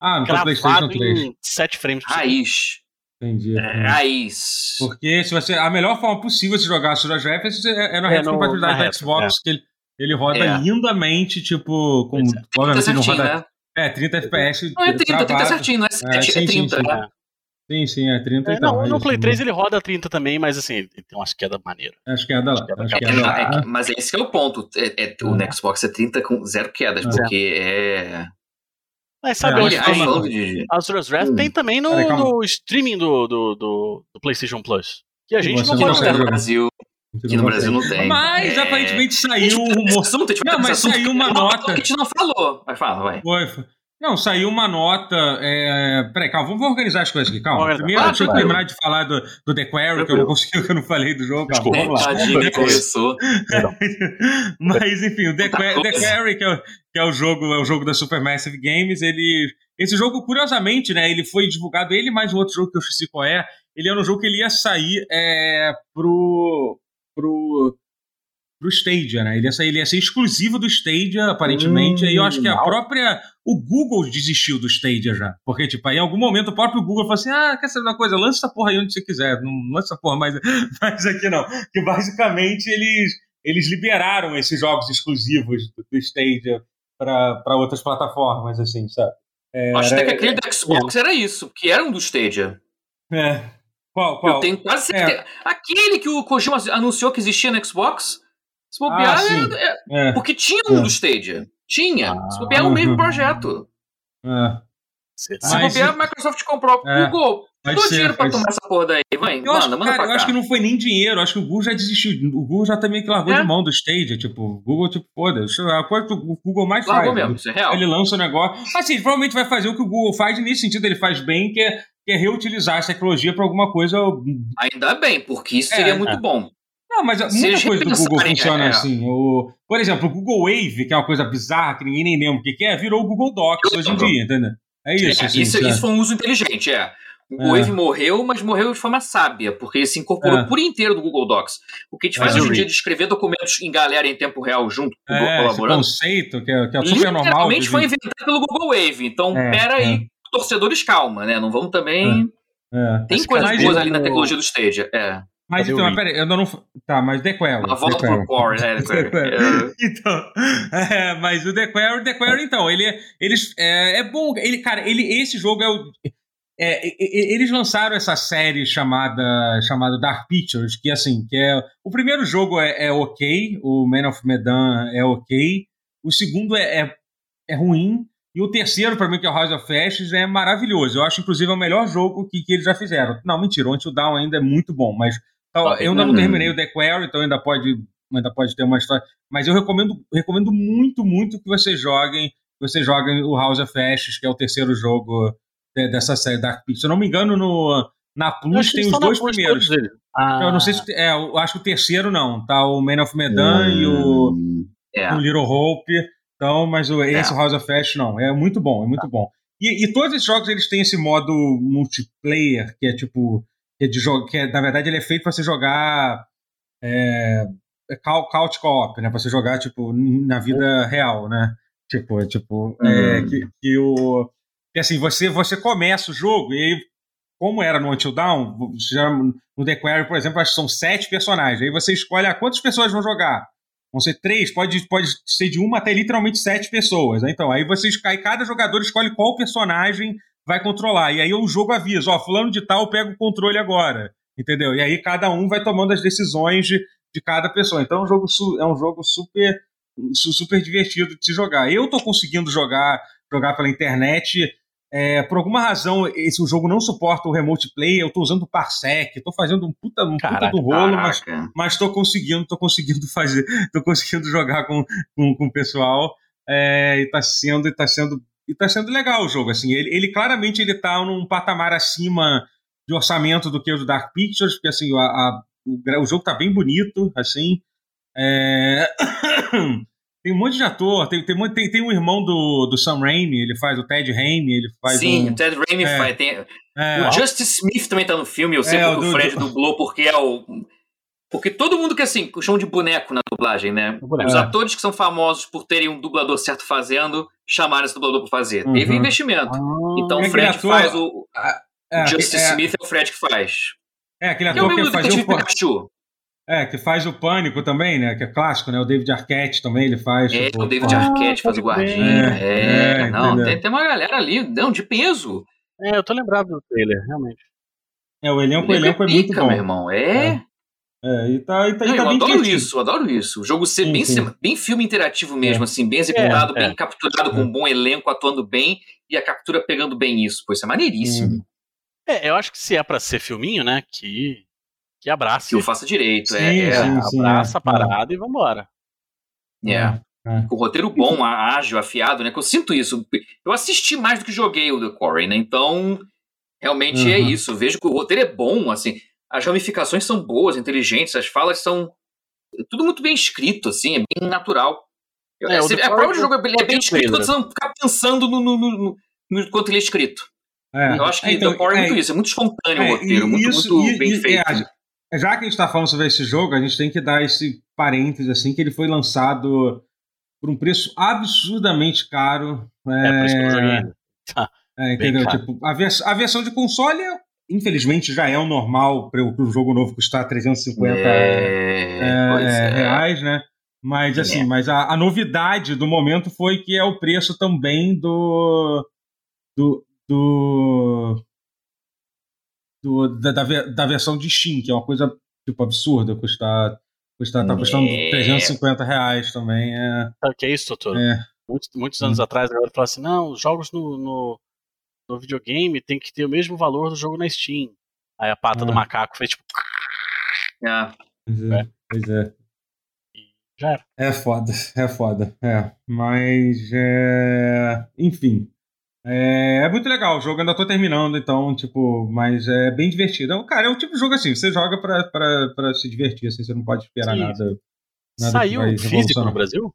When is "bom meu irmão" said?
319.34-319.90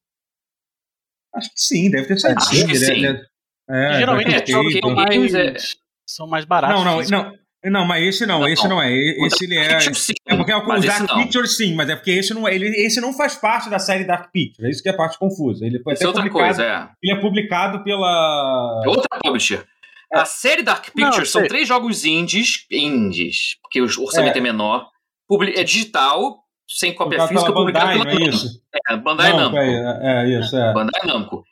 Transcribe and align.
Acho 1.36 1.50
que 1.50 1.60
sim, 1.60 1.92
deve 1.92 2.08
ter 2.08 2.18
saído. 2.18 2.40
Acho 2.40 2.56
sim, 2.56 2.68
que 2.68 2.76
sim. 2.76 3.02
É, 3.70 4.00
geralmente 4.00 4.34
é, 4.34 4.58
okay, 4.58 4.78
então, 4.78 4.96
mais, 4.96 5.78
são 6.06 6.28
mais 6.28 6.46
baratos. 6.46 6.84
Não, 6.84 7.02
não, 7.02 7.04
não. 7.10 7.38
Não, 7.66 7.86
mas 7.86 8.04
esse 8.04 8.26
não, 8.26 8.42
não 8.42 8.48
esse 8.48 8.68
não, 8.68 8.82
é. 8.82 8.94
Esse 8.94 9.46
ele 9.46 9.58
é. 9.58 9.78
É 10.28 10.36
porque 10.36 10.52
é 10.52 10.56
o 10.56 10.80
Dark 10.80 11.16
Picture 11.16 11.48
sim, 11.48 11.76
mas 11.76 11.90
é 11.90 11.96
porque 11.96 12.12
esse 12.12 12.34
não 12.34 12.48
é. 12.48 12.54
Ele, 12.54 12.68
esse 12.68 13.02
não 13.02 13.12
faz 13.14 13.36
parte 13.36 13.70
da 13.70 13.80
série 13.80 14.06
Dark 14.06 14.32
Picture. 14.32 14.66
É 14.68 14.70
isso 14.70 14.82
que 14.82 14.88
é 14.88 14.92
a 14.92 14.96
parte 14.96 15.18
confusa. 15.18 15.66
Ele 15.66 15.80
foi 15.80 15.94
até 15.94 16.06
é 16.06 16.08
outra 16.08 16.30
coisa, 16.30 16.64
é. 16.64 16.88
Ele 17.02 17.18
é 17.18 17.20
publicado 17.20 17.84
pela. 17.84 18.84
É 18.86 18.90
outra 18.90 19.20
publisher. 19.22 19.66
É. 20.14 20.20
A 20.20 20.26
série 20.26 20.64
Dark 20.64 20.86
Picture 20.86 21.18
não, 21.18 21.26
são 21.26 21.48
três 21.48 21.68
jogos 21.68 22.06
indies, 22.06 22.66
indies, 22.72 23.58
porque 23.62 23.82
o 23.82 23.86
orçamento 24.04 24.36
é, 24.36 24.40
é 24.40 24.42
menor. 24.42 24.88
É 25.54 25.64
digital, 25.64 26.38
sem 26.70 26.94
cópia 26.94 27.28
física, 27.28 27.52
publicado 27.52 27.88
Bandai, 27.88 28.00
pela 28.00 28.06
Namco. 28.06 28.24
É, 28.24 28.30
isso? 28.30 28.62
é, 28.90 28.98
Bandai 28.98 29.32
não, 29.32 29.40
Namco. 29.40 29.58
É, 29.58 30.24
é, 30.24 30.40
isso, 30.40 30.56
é. 30.56 30.74
Bandai 30.74 31.02
Namco. 31.06 31.44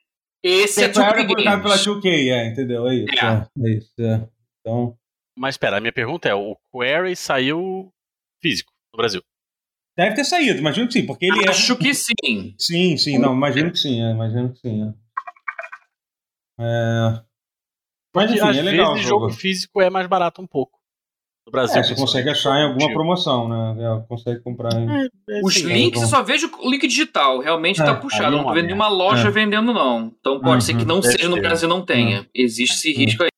Esse 0.47 0.83
é, 0.83 0.85
é 0.85 0.89
publicado 0.89 1.63
pela 1.63 1.75
2K, 1.75 2.05
é, 2.05 2.47
entendeu? 2.49 2.87
É 2.87 2.93
isso. 2.93 3.25
É. 3.25 3.47
é 3.65 3.69
isso, 3.71 3.93
é. 3.97 4.29
Então. 4.59 4.95
Mas 5.35 5.55
espera, 5.55 5.77
a 5.77 5.81
minha 5.81 5.91
pergunta 5.91 6.29
é: 6.29 6.35
o 6.35 6.55
Query 6.71 7.15
saiu 7.15 7.91
físico 8.39 8.71
no 8.93 8.97
Brasil? 8.97 9.23
Deve 9.97 10.15
ter 10.15 10.23
saído, 10.23 10.59
imagino 10.59 10.85
que 10.85 10.93
sim, 10.93 11.05
porque 11.07 11.25
ele 11.25 11.49
Acho 11.49 11.73
é... 11.73 11.75
que 11.77 11.93
sim. 11.95 12.53
Sim, 12.59 12.95
sim, 12.95 13.17
não, 13.17 13.33
imagino 13.33 13.71
que 13.71 13.79
sim, 13.79 13.99
é, 14.03 14.11
imagino 14.11 14.53
que 14.53 14.59
sim. 14.59 14.93
É. 16.59 16.63
é... 16.63 17.23
Mas 18.13 18.29
enfim, 18.29 18.41
às 18.41 18.57
é 18.57 18.61
legal. 18.61 18.93
Vezes, 18.93 19.05
o 19.05 19.09
jogo. 19.09 19.29
jogo 19.29 19.39
físico 19.39 19.81
é 19.81 19.89
mais 19.89 20.05
barato 20.05 20.43
um 20.43 20.47
pouco. 20.47 20.79
No 21.45 21.51
Brasil. 21.51 21.79
É, 21.79 21.83
você 21.83 21.95
consegue 21.95 22.29
achar 22.29 22.57
em 22.57 22.63
alguma 22.63 22.91
promoção, 22.91 23.47
né? 23.47 23.75
É, 23.83 24.07
consegue 24.07 24.39
comprar 24.41 24.73
em... 24.73 24.89
é, 24.89 25.05
é, 25.29 25.41
Os 25.43 25.53
sim, 25.53 25.67
links, 25.67 26.01
eu 26.01 26.07
só 26.07 26.23
vejo 26.23 26.51
o 26.59 26.69
link 26.69 26.87
digital, 26.87 27.39
realmente 27.39 27.79
está 27.79 27.91
é, 27.91 27.95
puxado. 27.95 28.35
Não 28.35 28.45
tô 28.45 28.53
vendo 28.53 28.65
nenhuma 28.65 28.87
loja 28.87 29.29
vendendo, 29.29 29.71
não. 29.71 30.11
Então 30.19 30.39
pode 30.39 30.55
uhum, 30.55 30.61
ser 30.61 30.73
que 30.73 30.81
uhum. 30.81 30.87
não 30.87 31.01
seja 31.03 31.29
no 31.29 31.39
Brasil 31.39 31.69
não 31.69 31.85
tenha. 31.85 32.21
Uhum. 32.21 32.25
Existe 32.33 32.75
esse 32.75 32.93
risco 32.93 33.23
aí. 33.23 33.29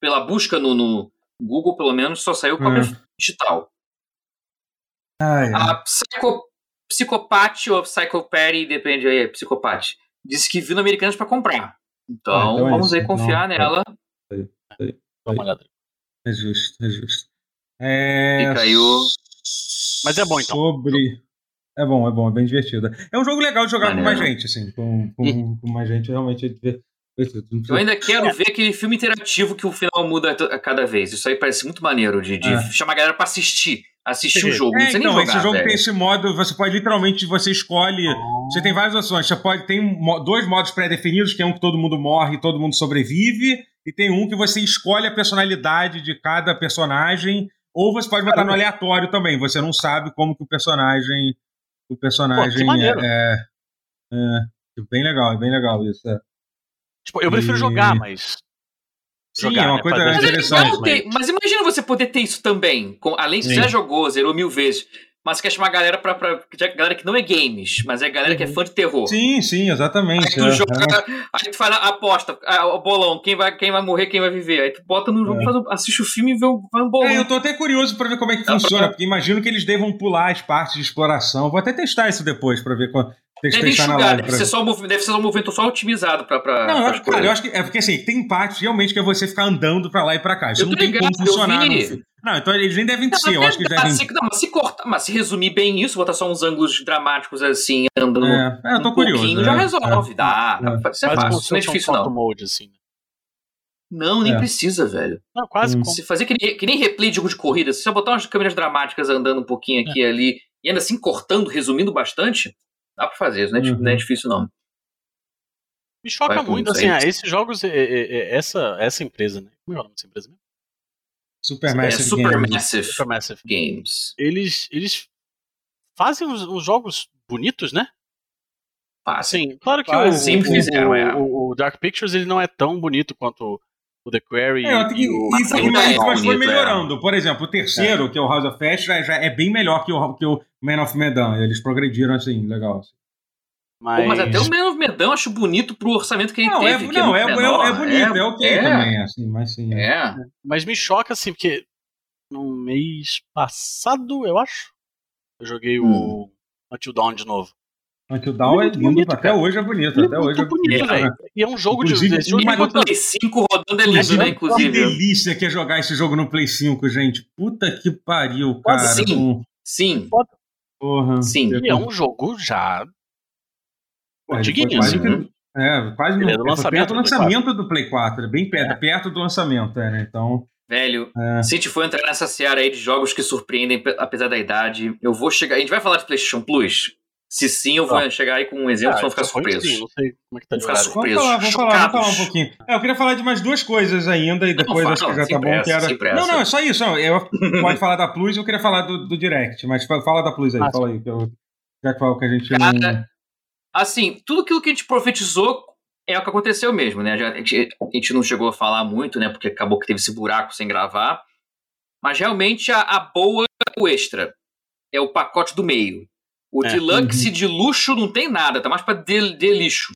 Pela 0.00 0.20
busca 0.20 0.58
no, 0.58 0.74
no 0.74 1.12
Google, 1.40 1.76
pelo 1.76 1.92
menos, 1.92 2.22
só 2.22 2.34
saiu 2.34 2.58
cópia 2.58 2.82
digital. 3.16 3.70
Ah, 5.20 5.44
é. 5.44 5.54
A 5.54 5.74
Psycho, 5.76 6.42
Psicopate 6.88 7.70
ou 7.70 7.82
Psychopathy, 7.82 8.66
depende 8.66 9.06
aí, 9.06 9.28
Psicopate, 9.28 9.96
disse 10.24 10.50
que 10.50 10.60
viu 10.60 10.74
no 10.74 10.80
Americanas 10.80 11.14
para 11.14 11.26
comprar. 11.26 11.76
Então, 12.10 12.34
ah, 12.34 12.52
então 12.54 12.66
é 12.66 12.70
vamos 12.70 12.92
aí 12.92 13.06
confiar 13.06 13.48
Não, 13.48 13.56
nela. 13.56 13.82
Sei, 14.28 14.48
sei, 14.76 14.98
uma 15.24 15.42
olhada. 15.44 15.64
É 16.24 16.32
justo, 16.32 16.84
é 16.84 16.90
justo. 16.90 17.28
É... 17.80 18.54
Aí 18.58 18.76
o... 18.76 19.06
Mas 20.04 20.18
é 20.18 20.24
bom 20.24 20.40
então. 20.40 20.56
Sobre. 20.56 21.20
É 21.76 21.86
bom, 21.86 22.06
é 22.06 22.12
bom, 22.12 22.28
é 22.28 22.32
bem 22.32 22.44
divertido. 22.44 22.90
É 23.10 23.18
um 23.18 23.24
jogo 23.24 23.40
legal 23.40 23.64
de 23.64 23.70
jogar 23.70 23.94
Maneiro. 23.94 24.10
com 24.10 24.16
mais 24.16 24.30
gente, 24.30 24.46
assim. 24.46 24.70
Com, 24.72 25.12
com, 25.14 25.56
com 25.56 25.70
mais 25.70 25.88
gente, 25.88 26.08
realmente 26.08 26.46
é 26.62 26.78
eu 27.68 27.76
ainda 27.76 27.94
quero 27.94 28.32
ver 28.32 28.44
aquele 28.48 28.72
filme 28.72 28.96
interativo 28.96 29.54
que 29.54 29.66
o 29.66 29.72
final 29.72 30.08
muda 30.08 30.30
a 30.30 30.58
cada 30.58 30.86
vez. 30.86 31.12
Isso 31.12 31.28
aí 31.28 31.36
parece 31.36 31.64
muito 31.64 31.82
maneiro 31.82 32.22
de, 32.22 32.38
de 32.38 32.48
é. 32.48 32.62
chamar 32.70 32.92
a 32.92 32.96
galera 32.96 33.14
pra 33.14 33.24
assistir. 33.24 33.84
Assistir 34.04 34.46
o 34.46 34.52
jogo. 34.52 34.76
É, 34.78 34.92
não 34.98 35.12
então, 35.12 35.22
esse 35.22 35.38
jogo 35.38 35.52
velho. 35.52 35.64
tem 35.64 35.74
esse 35.74 35.92
modo, 35.92 36.34
você 36.34 36.52
pode 36.54 36.74
literalmente, 36.74 37.24
você 37.24 37.52
escolhe. 37.52 38.08
Oh. 38.08 38.48
Você 38.50 38.60
tem 38.60 38.72
várias 38.72 38.94
opções. 38.96 39.26
Você 39.26 39.36
pode. 39.36 39.64
Tem 39.66 39.96
dois 40.24 40.46
modos 40.48 40.72
pré-definidos, 40.72 41.34
que 41.34 41.42
é 41.42 41.46
um 41.46 41.52
que 41.52 41.60
todo 41.60 41.78
mundo 41.78 41.98
morre 41.98 42.34
e 42.34 42.40
todo 42.40 42.58
mundo 42.58 42.74
sobrevive. 42.74 43.62
E 43.86 43.92
tem 43.92 44.10
um 44.10 44.28
que 44.28 44.34
você 44.34 44.60
escolhe 44.60 45.06
a 45.06 45.14
personalidade 45.14 46.00
de 46.00 46.14
cada 46.20 46.54
personagem. 46.54 47.48
Ou 47.72 47.92
você 47.92 48.08
pode 48.08 48.26
botar 48.26 48.44
no 48.44 48.52
aleatório 48.52 49.10
também. 49.10 49.38
Você 49.38 49.60
não 49.60 49.72
sabe 49.72 50.12
como 50.14 50.36
que 50.36 50.42
o 50.42 50.46
personagem. 50.46 51.36
O 51.88 51.96
personagem 51.96 52.66
Pô, 52.66 52.74
é, 52.74 52.88
é, 52.88 53.36
é, 54.12 54.82
Bem 54.90 55.04
legal, 55.04 55.32
é 55.32 55.38
bem 55.38 55.50
legal 55.50 55.84
isso. 55.84 56.08
É. 56.08 56.18
Tipo, 57.04 57.22
eu 57.22 57.30
prefiro 57.30 57.56
e... 57.56 57.60
jogar, 57.60 57.94
mas. 57.94 58.38
Sim, 59.34 59.48
jogar, 59.48 59.64
é 59.64 59.66
uma 59.66 59.76
né? 59.76 59.82
coisa 59.82 60.04
mas 60.04 60.16
interessante. 60.18 60.82
Ter, 60.82 61.08
mas 61.12 61.28
imagina 61.28 61.62
você 61.62 61.80
poder 61.82 62.06
ter 62.06 62.20
isso 62.20 62.42
também. 62.42 62.94
Com, 63.00 63.14
além 63.18 63.40
de 63.40 63.46
você 63.46 63.54
já 63.54 63.68
jogou, 63.68 64.08
zerou 64.10 64.34
mil 64.34 64.50
vezes. 64.50 64.86
Mas 65.24 65.40
quer 65.40 65.50
chamar 65.50 65.68
a 65.68 65.70
galera 65.70 65.98
pra, 65.98 66.14
pra, 66.14 66.38
pra, 66.38 66.68
galera 66.74 66.96
que 66.96 67.06
não 67.06 67.14
é 67.14 67.22
games, 67.22 67.84
mas 67.86 68.02
é 68.02 68.10
galera 68.10 68.34
que 68.34 68.42
é 68.42 68.46
fã 68.48 68.64
de 68.64 68.72
terror. 68.72 69.06
Sim, 69.06 69.40
sim, 69.40 69.70
exatamente. 69.70 70.26
Aí 70.26 70.34
tu, 70.34 70.46
é, 70.46 70.50
joga, 70.50 70.74
é. 70.74 71.12
aí 71.32 71.50
tu 71.52 71.56
faz 71.56 71.70
a 71.70 71.88
aposta, 71.90 72.36
o 72.74 72.80
bolão, 72.80 73.22
quem 73.22 73.36
vai, 73.36 73.56
quem 73.56 73.70
vai 73.70 73.80
morrer, 73.82 74.06
quem 74.06 74.20
vai 74.20 74.30
viver. 74.30 74.60
Aí 74.60 74.70
tu 74.70 74.82
bota 74.84 75.12
no 75.12 75.24
jogo, 75.24 75.40
é. 75.40 75.44
faz, 75.44 75.56
assiste 75.70 76.02
o 76.02 76.04
filme 76.04 76.34
e 76.34 76.38
vê 76.38 76.44
um, 76.44 76.60
faz 76.72 76.84
um 76.84 76.90
bolão. 76.90 77.08
É, 77.08 77.18
eu 77.18 77.24
tô 77.24 77.34
até 77.34 77.52
curioso 77.52 77.96
pra 77.96 78.08
ver 78.08 78.18
como 78.18 78.32
é 78.32 78.36
que 78.36 78.44
Dá 78.44 78.54
funciona, 78.54 78.82
pra... 78.82 78.88
porque 78.90 79.04
imagino 79.04 79.40
que 79.40 79.48
eles 79.48 79.64
devam 79.64 79.96
pular 79.96 80.32
as 80.32 80.42
partes 80.42 80.74
de 80.74 80.80
exploração. 80.80 81.48
Vou 81.50 81.60
até 81.60 81.72
testar 81.72 82.08
isso 82.08 82.24
depois 82.24 82.60
pra 82.60 82.74
ver 82.74 82.90
deve 83.50 83.70
enxugar, 83.70 84.16
deve, 84.16 84.30
ser 84.32 84.46
só 84.46 84.62
um, 84.62 84.86
deve 84.86 85.02
ser 85.02 85.10
um 85.12 85.20
movimento 85.20 85.50
só 85.50 85.66
otimizado 85.66 86.24
pra. 86.24 86.38
pra 86.38 86.66
não, 86.66 86.82
pra 86.84 87.00
cara, 87.00 87.24
eu 87.24 87.30
acho 87.30 87.42
que. 87.42 87.48
É 87.48 87.62
porque 87.62 87.78
assim, 87.78 88.04
tem 88.04 88.26
parte 88.26 88.60
realmente 88.60 88.92
que 88.92 88.98
é 88.98 89.02
você 89.02 89.26
ficar 89.26 89.44
andando 89.44 89.90
pra 89.90 90.04
lá 90.04 90.14
e 90.14 90.18
pra 90.18 90.36
cá. 90.36 90.52
Isso 90.52 90.66
não 90.66 90.76
tem 90.76 90.92
como 90.96 91.16
funcionar. 91.16 91.66
Não, 92.24 92.36
então 92.36 92.54
eles 92.54 92.76
nem 92.76 92.86
devem 92.86 93.10
não, 93.10 93.18
ser, 93.18 93.34
eu 93.34 93.42
acho 93.42 93.58
que 93.58 93.64
devem. 93.64 93.90
Se, 93.90 94.06
não, 94.12 94.20
mas 94.22 94.38
se 94.38 94.48
cortar, 94.48 94.84
mas 94.86 95.02
se 95.02 95.10
resumir 95.10 95.50
bem 95.50 95.82
isso, 95.82 95.98
botar 95.98 96.12
só 96.12 96.30
uns 96.30 96.42
ângulos 96.44 96.84
dramáticos 96.84 97.42
assim, 97.42 97.86
andando. 97.98 98.26
É, 98.26 98.60
é 98.64 98.74
eu 98.74 98.82
tô 98.82 98.90
um 98.90 98.94
curioso. 98.94 99.44
já 99.44 99.54
é, 99.54 99.58
resolve, 99.58 100.12
é, 100.12 100.14
dá. 100.14 100.60
É. 100.62 100.90
Isso 100.90 101.06
é 101.06 101.14
fácil, 101.16 101.40
não 101.50 101.58
é 101.58 101.60
difícil, 101.60 101.92
não. 101.92 102.10
Mode, 102.10 102.44
assim. 102.44 102.70
Não, 103.90 104.22
nem 104.22 104.34
é. 104.34 104.38
precisa, 104.38 104.86
velho. 104.86 105.20
Não, 105.34 105.48
quase. 105.48 105.76
Hum. 105.76 105.84
Se 105.84 106.02
fazer 106.02 106.24
que 106.24 106.34
nem, 106.40 106.56
que 106.56 106.64
nem 106.64 106.78
replay 106.78 107.10
de 107.10 107.16
jogo 107.16 107.28
de 107.28 107.36
corrida, 107.36 107.72
se 107.72 107.82
você 107.82 107.90
botar 107.90 108.12
umas 108.12 108.24
câmeras 108.24 108.54
dramáticas 108.54 109.10
andando 109.10 109.40
um 109.40 109.44
pouquinho 109.44 109.82
aqui 109.82 110.00
e 110.00 110.04
ali, 110.04 110.38
e 110.62 110.68
ainda 110.68 110.78
assim 110.78 110.98
cortando, 110.98 111.48
resumindo 111.48 111.92
bastante, 111.92 112.54
Dá 113.02 113.08
pra 113.08 113.16
fazer, 113.16 113.44
isso 113.44 113.52
não 113.52 113.60
é, 113.60 113.68
uhum. 113.68 113.78
não 113.78 113.90
é 113.90 113.96
difícil, 113.96 114.30
não. 114.30 114.48
Me 116.04 116.10
choca 116.10 116.36
Vai 116.36 116.44
muito, 116.44 116.70
assim, 116.70 116.88
ah, 116.88 116.98
esses 116.98 117.28
jogos, 117.28 117.64
é, 117.64 117.68
é, 117.68 118.12
é, 118.12 118.36
essa, 118.36 118.76
essa 118.78 119.02
empresa, 119.02 119.40
né? 119.40 119.50
Como 119.64 119.76
é 119.76 119.80
o 119.80 119.82
nome 119.82 119.94
dessa 119.96 120.06
empresa 120.06 120.28
mesmo? 120.28 120.40
Supermassive, 121.44 122.02
é, 122.02 122.06
Supermassive, 122.06 122.84
Supermassive 122.84 123.40
Games. 123.44 124.14
Eles, 124.16 124.68
eles 124.70 125.08
fazem 125.98 126.28
uns, 126.28 126.42
uns 126.42 126.64
jogos 126.64 127.10
bonitos, 127.28 127.72
né? 127.72 127.88
Fazem. 129.04 129.50
Sim, 129.50 129.58
claro 129.58 129.82
que 129.82 129.92
o, 129.92 130.12
sempre 130.12 130.48
o, 130.48 130.52
fizeram, 130.52 130.90
o, 130.90 130.94
é. 130.94 131.12
o, 131.16 131.54
Dark 131.56 131.80
Pictures 131.80 132.14
ele 132.14 132.24
não 132.24 132.40
é 132.40 132.46
tão 132.46 132.78
bonito 132.78 133.16
quanto 133.16 133.60
o 134.04 134.10
The 134.10 134.20
Query. 134.20 134.66
É, 134.66 134.92
e, 134.94 135.08
o, 135.08 135.30
e 135.38 135.44
foi, 135.44 135.70
mas, 135.70 135.96
mas 135.96 136.24
foi 136.24 136.36
melhorando. 136.36 137.00
Por 137.00 137.14
exemplo, 137.14 137.44
o 137.44 137.48
terceiro, 137.48 138.06
é. 138.06 138.08
que 138.08 138.18
é 138.18 138.20
o 138.20 138.28
House 138.28 138.44
of 138.44 138.58
Fast, 138.58 138.86
já, 138.86 139.02
já, 139.02 139.14
é 139.14 139.30
bem 139.30 139.50
melhor 139.50 139.84
que 139.84 139.92
o, 139.92 140.14
que 140.14 140.26
o 140.26 140.42
Man 140.60 140.82
of 140.82 140.96
Medan. 140.96 141.36
Eles 141.38 141.62
progrediram 141.62 142.14
assim, 142.14 142.46
legal. 142.46 142.80
Assim. 142.80 142.92
Mas... 143.80 144.02
Pô, 144.02 144.08
mas 144.08 144.20
até 144.20 144.38
o 144.38 144.48
Man 144.48 144.70
of 144.70 144.78
Medan 144.78 145.04
eu 145.06 145.12
acho 145.12 145.30
bonito 145.30 145.74
pro 145.74 145.90
orçamento 145.90 146.32
que 146.32 146.40
ele 146.40 146.50
não, 146.50 146.60
teve. 146.60 146.84
É, 146.84 146.88
é 146.88 146.92
não, 146.92 147.16
é, 147.16 147.20
é, 147.20 147.22
é, 147.24 147.72
bonito, 147.72 148.14
é, 148.14 148.18
é 148.18 148.22
ok 148.22 148.60
também, 148.60 149.02
assim, 149.02 149.26
mas 149.26 149.54
sim. 149.54 149.74
É. 149.74 150.14
Mas 150.44 150.64
me 150.64 150.76
choca, 150.76 151.12
assim, 151.12 151.32
porque 151.32 151.64
no 152.30 152.54
mês 152.54 153.20
passado, 153.34 154.26
eu 154.26 154.38
acho, 154.38 154.72
eu 155.40 155.46
joguei 155.46 155.80
hum. 155.80 155.90
o 155.92 156.30
Until 156.72 156.92
Dawn 156.92 157.14
de 157.14 157.26
novo. 157.26 157.52
Until 158.10 158.32
Dawn 158.34 158.60
é 158.60 158.64
lindo, 158.66 158.80
bonito, 158.80 159.12
até 159.12 159.28
cara. 159.28 159.36
hoje 159.36 159.58
é 159.58 159.62
bonito. 159.62 159.98
Ele 159.98 160.06
até 160.06 160.16
é 160.16 160.18
hoje 160.18 160.40
é 160.40 160.44
bonito, 160.44 160.86
velho. 160.86 161.04
Né? 161.04 161.16
E 161.34 161.42
é 161.42 161.48
um 161.48 161.56
jogo 161.56 161.84
inclusive, 161.84 162.18
de. 162.18 162.28
Inclusive, 162.28 162.56
no 162.56 162.84
Play 162.84 162.94
5 162.94 163.46
rodando 163.50 163.82
é 163.82 163.86
lindo, 163.86 164.16
né? 164.18 164.28
Inclusive. 164.28 164.70
Que 164.70 164.78
delícia 164.78 165.34
que 165.34 165.46
é 165.46 165.50
jogar 165.50 165.78
esse 165.78 165.94
jogo 165.94 166.14
no 166.14 166.28
Play 166.28 166.46
5, 166.46 166.88
gente. 166.88 167.26
Puta 167.36 167.70
que 167.70 167.90
pariu, 167.90 168.60
cara. 168.60 168.80
Sim. 168.80 169.42
Sim. 169.64 170.08
Porra. 170.78 171.22
Sim. 171.22 171.52
E 171.62 171.70
é 171.70 171.74
um 171.74 171.90
jogo 171.90 172.36
já. 172.38 172.84
É, 174.30 174.36
antiguinho, 174.36 174.78
assim. 174.78 174.98
Né? 174.98 175.26
É, 175.56 175.92
quase 175.96 176.18
no, 176.18 176.28
é 176.28 176.36
do 176.36 176.44
lançamento, 176.44 176.72
perto 176.72 176.88
do 176.88 176.94
lançamento 176.94 177.54
do 177.54 177.68
Play 177.68 177.88
4. 177.88 178.24
É 178.24 178.28
bem 178.28 178.50
perto, 178.50 178.72
é. 178.72 178.76
perto 178.76 179.10
do 179.10 179.20
lançamento, 179.20 179.78
é, 179.78 179.90
né? 179.90 180.06
Então. 180.08 180.46
Velho, 180.68 181.10
é. 181.16 181.42
se 181.42 181.54
a 181.54 181.56
gente 181.56 181.68
for 181.68 181.84
entrar 181.84 182.02
nessa 182.06 182.26
seara 182.26 182.60
aí 182.60 182.70
de 182.70 182.78
jogos 182.78 183.12
que 183.12 183.22
surpreendem 183.22 183.82
apesar 183.98 184.28
da 184.28 184.38
idade, 184.38 184.96
eu 185.00 185.12
vou 185.12 185.30
chegar. 185.30 185.56
A 185.56 185.58
gente 185.58 185.70
vai 185.70 185.80
falar 185.80 185.98
de 185.98 186.06
PlayStation 186.06 186.40
Plus? 186.40 186.96
Se 187.32 187.48
sim, 187.48 187.78
eu 187.78 187.86
vou 187.86 187.96
ah. 187.96 188.10
chegar 188.10 188.34
aí 188.34 188.44
com 188.44 188.56
um 188.56 188.68
exemplo, 188.68 188.98
ah, 188.98 189.00
vão 189.00 189.08
ficar 189.08 189.24
surpresos. 189.24 189.62
Sim, 189.62 189.80
não 189.80 189.88
sei 189.88 190.14
como 190.28 190.38
é 190.38 190.40
que 190.42 190.46
tá 190.46 190.60
ficar 190.60 190.76
surpresos. 190.76 191.24
Vamos 191.24 191.24
falar, 191.24 191.38
vamos 191.38 191.54
falar, 191.54 191.88
vamos 191.88 191.92
falar 191.92 192.08
um 192.08 192.24
pouquinho. 192.26 192.52
É, 192.68 192.74
eu 192.74 192.80
queria 192.80 192.94
falar 192.94 193.14
de 193.14 193.22
mais 193.22 193.40
duas 193.40 193.62
coisas 193.62 194.06
ainda 194.06 194.46
e 194.46 194.52
depois 194.52 194.84
não, 194.84 194.92
acho 194.92 195.06
que 195.06 195.14
já 195.14 195.26
tá 195.26 195.38
bom. 195.38 195.62
Que 195.62 195.72
era... 195.72 196.14
Não, 196.14 196.26
não, 196.26 196.40
é 196.42 196.44
só 196.44 196.60
isso. 196.60 196.84
Não, 196.84 196.98
eu 196.98 197.26
pode 197.62 197.78
falar 197.78 197.96
da 197.96 198.06
Plus, 198.06 198.36
eu 198.36 198.44
queria 198.44 198.60
falar 198.60 198.82
do, 198.82 199.08
do 199.08 199.16
Direct, 199.16 199.66
mas 199.66 199.86
fala 199.86 200.20
da 200.20 200.32
Plus 200.32 200.54
aí, 200.54 200.60
ah, 200.60 200.70
fala 200.70 200.90
aí. 200.90 201.00
Que 201.00 201.08
eu, 201.08 201.32
já 201.82 201.94
que 201.94 201.98
fala 201.98 202.18
que 202.18 202.24
a 202.26 202.28
gente 202.28 202.48
Cara, 202.50 202.70
não... 202.70 203.04
Assim, 203.72 204.20
tudo 204.26 204.42
aquilo 204.42 204.60
que 204.60 204.68
a 204.68 204.72
gente 204.74 204.84
profetizou 204.84 205.64
é 206.06 206.18
o 206.18 206.22
que 206.22 206.28
aconteceu 206.28 206.70
mesmo, 206.70 207.02
né? 207.02 207.14
A 207.14 207.16
gente, 207.38 207.70
a 207.80 207.86
gente 207.94 208.12
não 208.12 208.22
chegou 208.22 208.48
a 208.48 208.52
falar 208.52 208.84
muito, 208.84 209.18
né? 209.18 209.30
Porque 209.30 209.48
acabou 209.48 209.78
que 209.78 209.86
teve 209.86 209.98
esse 209.98 210.14
buraco 210.14 210.54
sem 210.54 210.68
gravar. 210.68 211.22
Mas 212.02 212.18
realmente 212.18 212.70
a, 212.70 212.82
a 212.82 213.00
boa 213.00 213.46
o 213.78 213.88
extra. 213.88 214.34
É 214.92 215.00
o 215.00 215.10
pacote 215.10 215.56
do 215.56 215.64
meio. 215.64 216.06
O 216.52 216.64
é. 216.66 216.68
deluxe 216.68 217.28
uhum. 217.28 217.32
de 217.32 217.46
luxo 217.46 217.94
não 217.94 218.12
tem 218.12 218.30
nada, 218.30 218.60
tá 218.60 218.68
mais 218.68 218.82
pra 218.82 218.92
de, 218.92 219.34
de 219.36 219.52
lixo. 219.54 219.94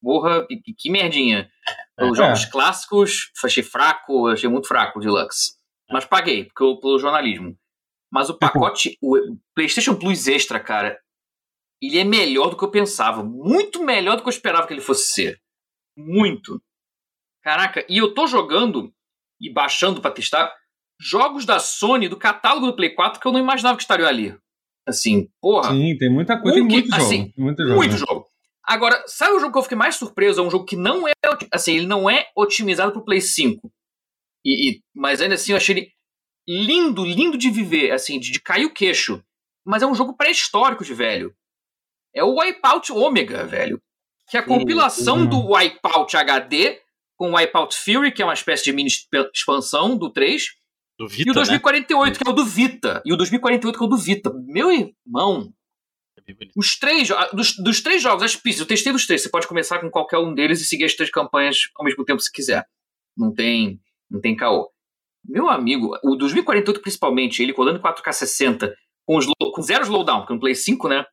Porra, 0.00 0.46
que, 0.46 0.72
que 0.72 0.90
merdinha. 0.90 1.50
Os 2.00 2.16
jogos 2.16 2.44
clássicos, 2.44 3.32
achei 3.44 3.62
fraco, 3.62 4.28
achei 4.28 4.48
muito 4.48 4.68
fraco 4.68 4.98
o 4.98 5.02
Deluxe. 5.02 5.56
Mas 5.90 6.04
paguei, 6.04 6.44
porque 6.44 6.62
eu, 6.62 6.78
pelo 6.78 6.98
jornalismo. 6.98 7.58
Mas 8.12 8.30
o 8.30 8.34
pacote, 8.38 8.96
o 9.02 9.16
PlayStation 9.54 9.96
Plus 9.96 10.28
Extra, 10.28 10.60
cara, 10.60 11.00
ele 11.82 11.98
é 11.98 12.04
melhor 12.04 12.50
do 12.50 12.56
que 12.56 12.64
eu 12.64 12.70
pensava. 12.70 13.24
Muito 13.24 13.82
melhor 13.82 14.16
do 14.16 14.22
que 14.22 14.28
eu 14.28 14.32
esperava 14.32 14.66
que 14.66 14.74
ele 14.74 14.80
fosse 14.80 15.08
ser. 15.08 15.40
Muito. 15.96 16.62
Caraca, 17.42 17.84
e 17.88 17.98
eu 17.98 18.14
tô 18.14 18.26
jogando 18.26 18.92
e 19.40 19.52
baixando 19.52 20.00
para 20.00 20.10
testar 20.10 20.54
jogos 21.00 21.44
da 21.44 21.58
Sony 21.58 22.08
do 22.08 22.16
catálogo 22.16 22.66
do 22.66 22.76
Play 22.76 22.90
4 22.94 23.20
que 23.20 23.26
eu 23.26 23.32
não 23.32 23.40
imaginava 23.40 23.76
que 23.76 23.82
estariam 23.82 24.08
ali. 24.08 24.38
Assim, 24.86 25.28
porra. 25.40 25.70
Sim, 25.70 25.96
tem 25.98 26.10
muita 26.10 26.40
coisa, 26.40 26.58
um 26.58 26.68
tem 26.68 26.76
muito 26.76 26.90
jogo. 26.90 27.02
Assim, 27.02 27.32
muito 27.36 27.62
jogo. 27.62 27.76
Muito 27.76 27.92
né? 27.92 27.98
jogo. 27.98 28.26
Agora, 28.62 29.02
sabe 29.06 29.32
o 29.32 29.38
jogo 29.38 29.52
que 29.52 29.58
eu 29.58 29.62
fiquei 29.62 29.78
mais 29.78 29.96
surpreso? 29.96 30.40
É 30.40 30.44
um 30.44 30.50
jogo 30.50 30.64
que 30.64 30.76
não 30.76 31.06
é, 31.06 31.12
assim, 31.52 31.76
ele 31.76 31.86
não 31.86 32.10
é 32.10 32.28
otimizado 32.36 32.92
pro 32.92 33.04
Play 33.04 33.20
5. 33.20 33.70
E, 34.44 34.70
e 34.70 34.80
mas 34.94 35.20
ainda 35.20 35.34
assim 35.34 35.52
eu 35.52 35.56
achei 35.56 35.76
ele 35.76 35.92
lindo, 36.48 37.04
lindo 37.04 37.36
de 37.36 37.50
viver, 37.50 37.90
assim, 37.92 38.18
de, 38.18 38.30
de 38.30 38.40
cair 38.40 38.64
o 38.64 38.72
queixo. 38.72 39.22
Mas 39.64 39.82
é 39.82 39.86
um 39.86 39.94
jogo 39.94 40.16
pré-histórico 40.16 40.84
de 40.84 40.94
velho. 40.94 41.34
É 42.14 42.22
o 42.22 42.38
Wipeout 42.38 42.92
Omega, 42.92 43.44
velho. 43.44 43.80
Que 44.28 44.36
é 44.36 44.40
a 44.40 44.42
compilação 44.44 45.18
uhum. 45.18 45.26
do 45.28 45.52
Wipeout 45.52 46.16
HD 46.16 46.80
com 47.16 47.30
o 47.30 47.36
Wipeout 47.36 47.76
Fury, 47.76 48.12
que 48.12 48.22
é 48.22 48.24
uma 48.24 48.34
espécie 48.34 48.64
de 48.64 48.72
mini 48.72 48.90
expansão 49.34 49.96
do 49.96 50.12
3. 50.12 50.44
Do 50.98 51.06
Vita, 51.06 51.28
e 51.28 51.30
o 51.30 51.34
2048, 51.34 52.12
né? 52.12 52.18
que 52.18 52.28
é 52.28 52.32
o 52.32 52.34
do 52.34 52.44
Vita. 52.44 53.02
E 53.04 53.12
o 53.12 53.16
2048, 53.16 53.76
que 53.76 53.84
é 53.84 53.86
o 53.86 53.90
do 53.90 53.98
Vita. 53.98 54.32
Meu 54.46 54.70
irmão. 54.72 55.52
É 56.26 56.32
os 56.56 56.78
três, 56.78 57.08
dos, 57.32 57.54
dos 57.56 57.80
três 57.82 58.02
jogos, 58.02 58.22
as 58.22 58.34
pistas, 58.34 58.60
eu 58.60 58.66
testei 58.66 58.92
dos 58.92 59.06
três. 59.06 59.22
Você 59.22 59.28
pode 59.28 59.46
começar 59.46 59.78
com 59.78 59.90
qualquer 59.90 60.18
um 60.18 60.34
deles 60.34 60.60
e 60.60 60.64
seguir 60.64 60.84
as 60.84 60.94
três 60.94 61.10
campanhas 61.10 61.68
ao 61.76 61.84
mesmo 61.84 62.04
tempo 62.04 62.20
se 62.20 62.32
quiser. 62.32 62.66
Não 63.16 63.32
tem, 63.32 63.78
não 64.10 64.20
tem 64.20 64.34
caô. 64.34 64.70
Meu 65.24 65.48
amigo, 65.48 65.96
o 66.02 66.16
2048 66.16 66.80
principalmente, 66.80 67.42
ele 67.42 67.52
rodando 67.52 67.78
em 67.78 67.82
4K 67.82 68.12
60, 68.12 68.74
com, 69.04 69.16
os, 69.16 69.26
com 69.26 69.62
zero 69.62 69.84
slowdown, 69.84 70.20
porque 70.20 70.34
no 70.34 70.40
Play 70.40 70.54
5, 70.54 70.88
né? 70.88 71.04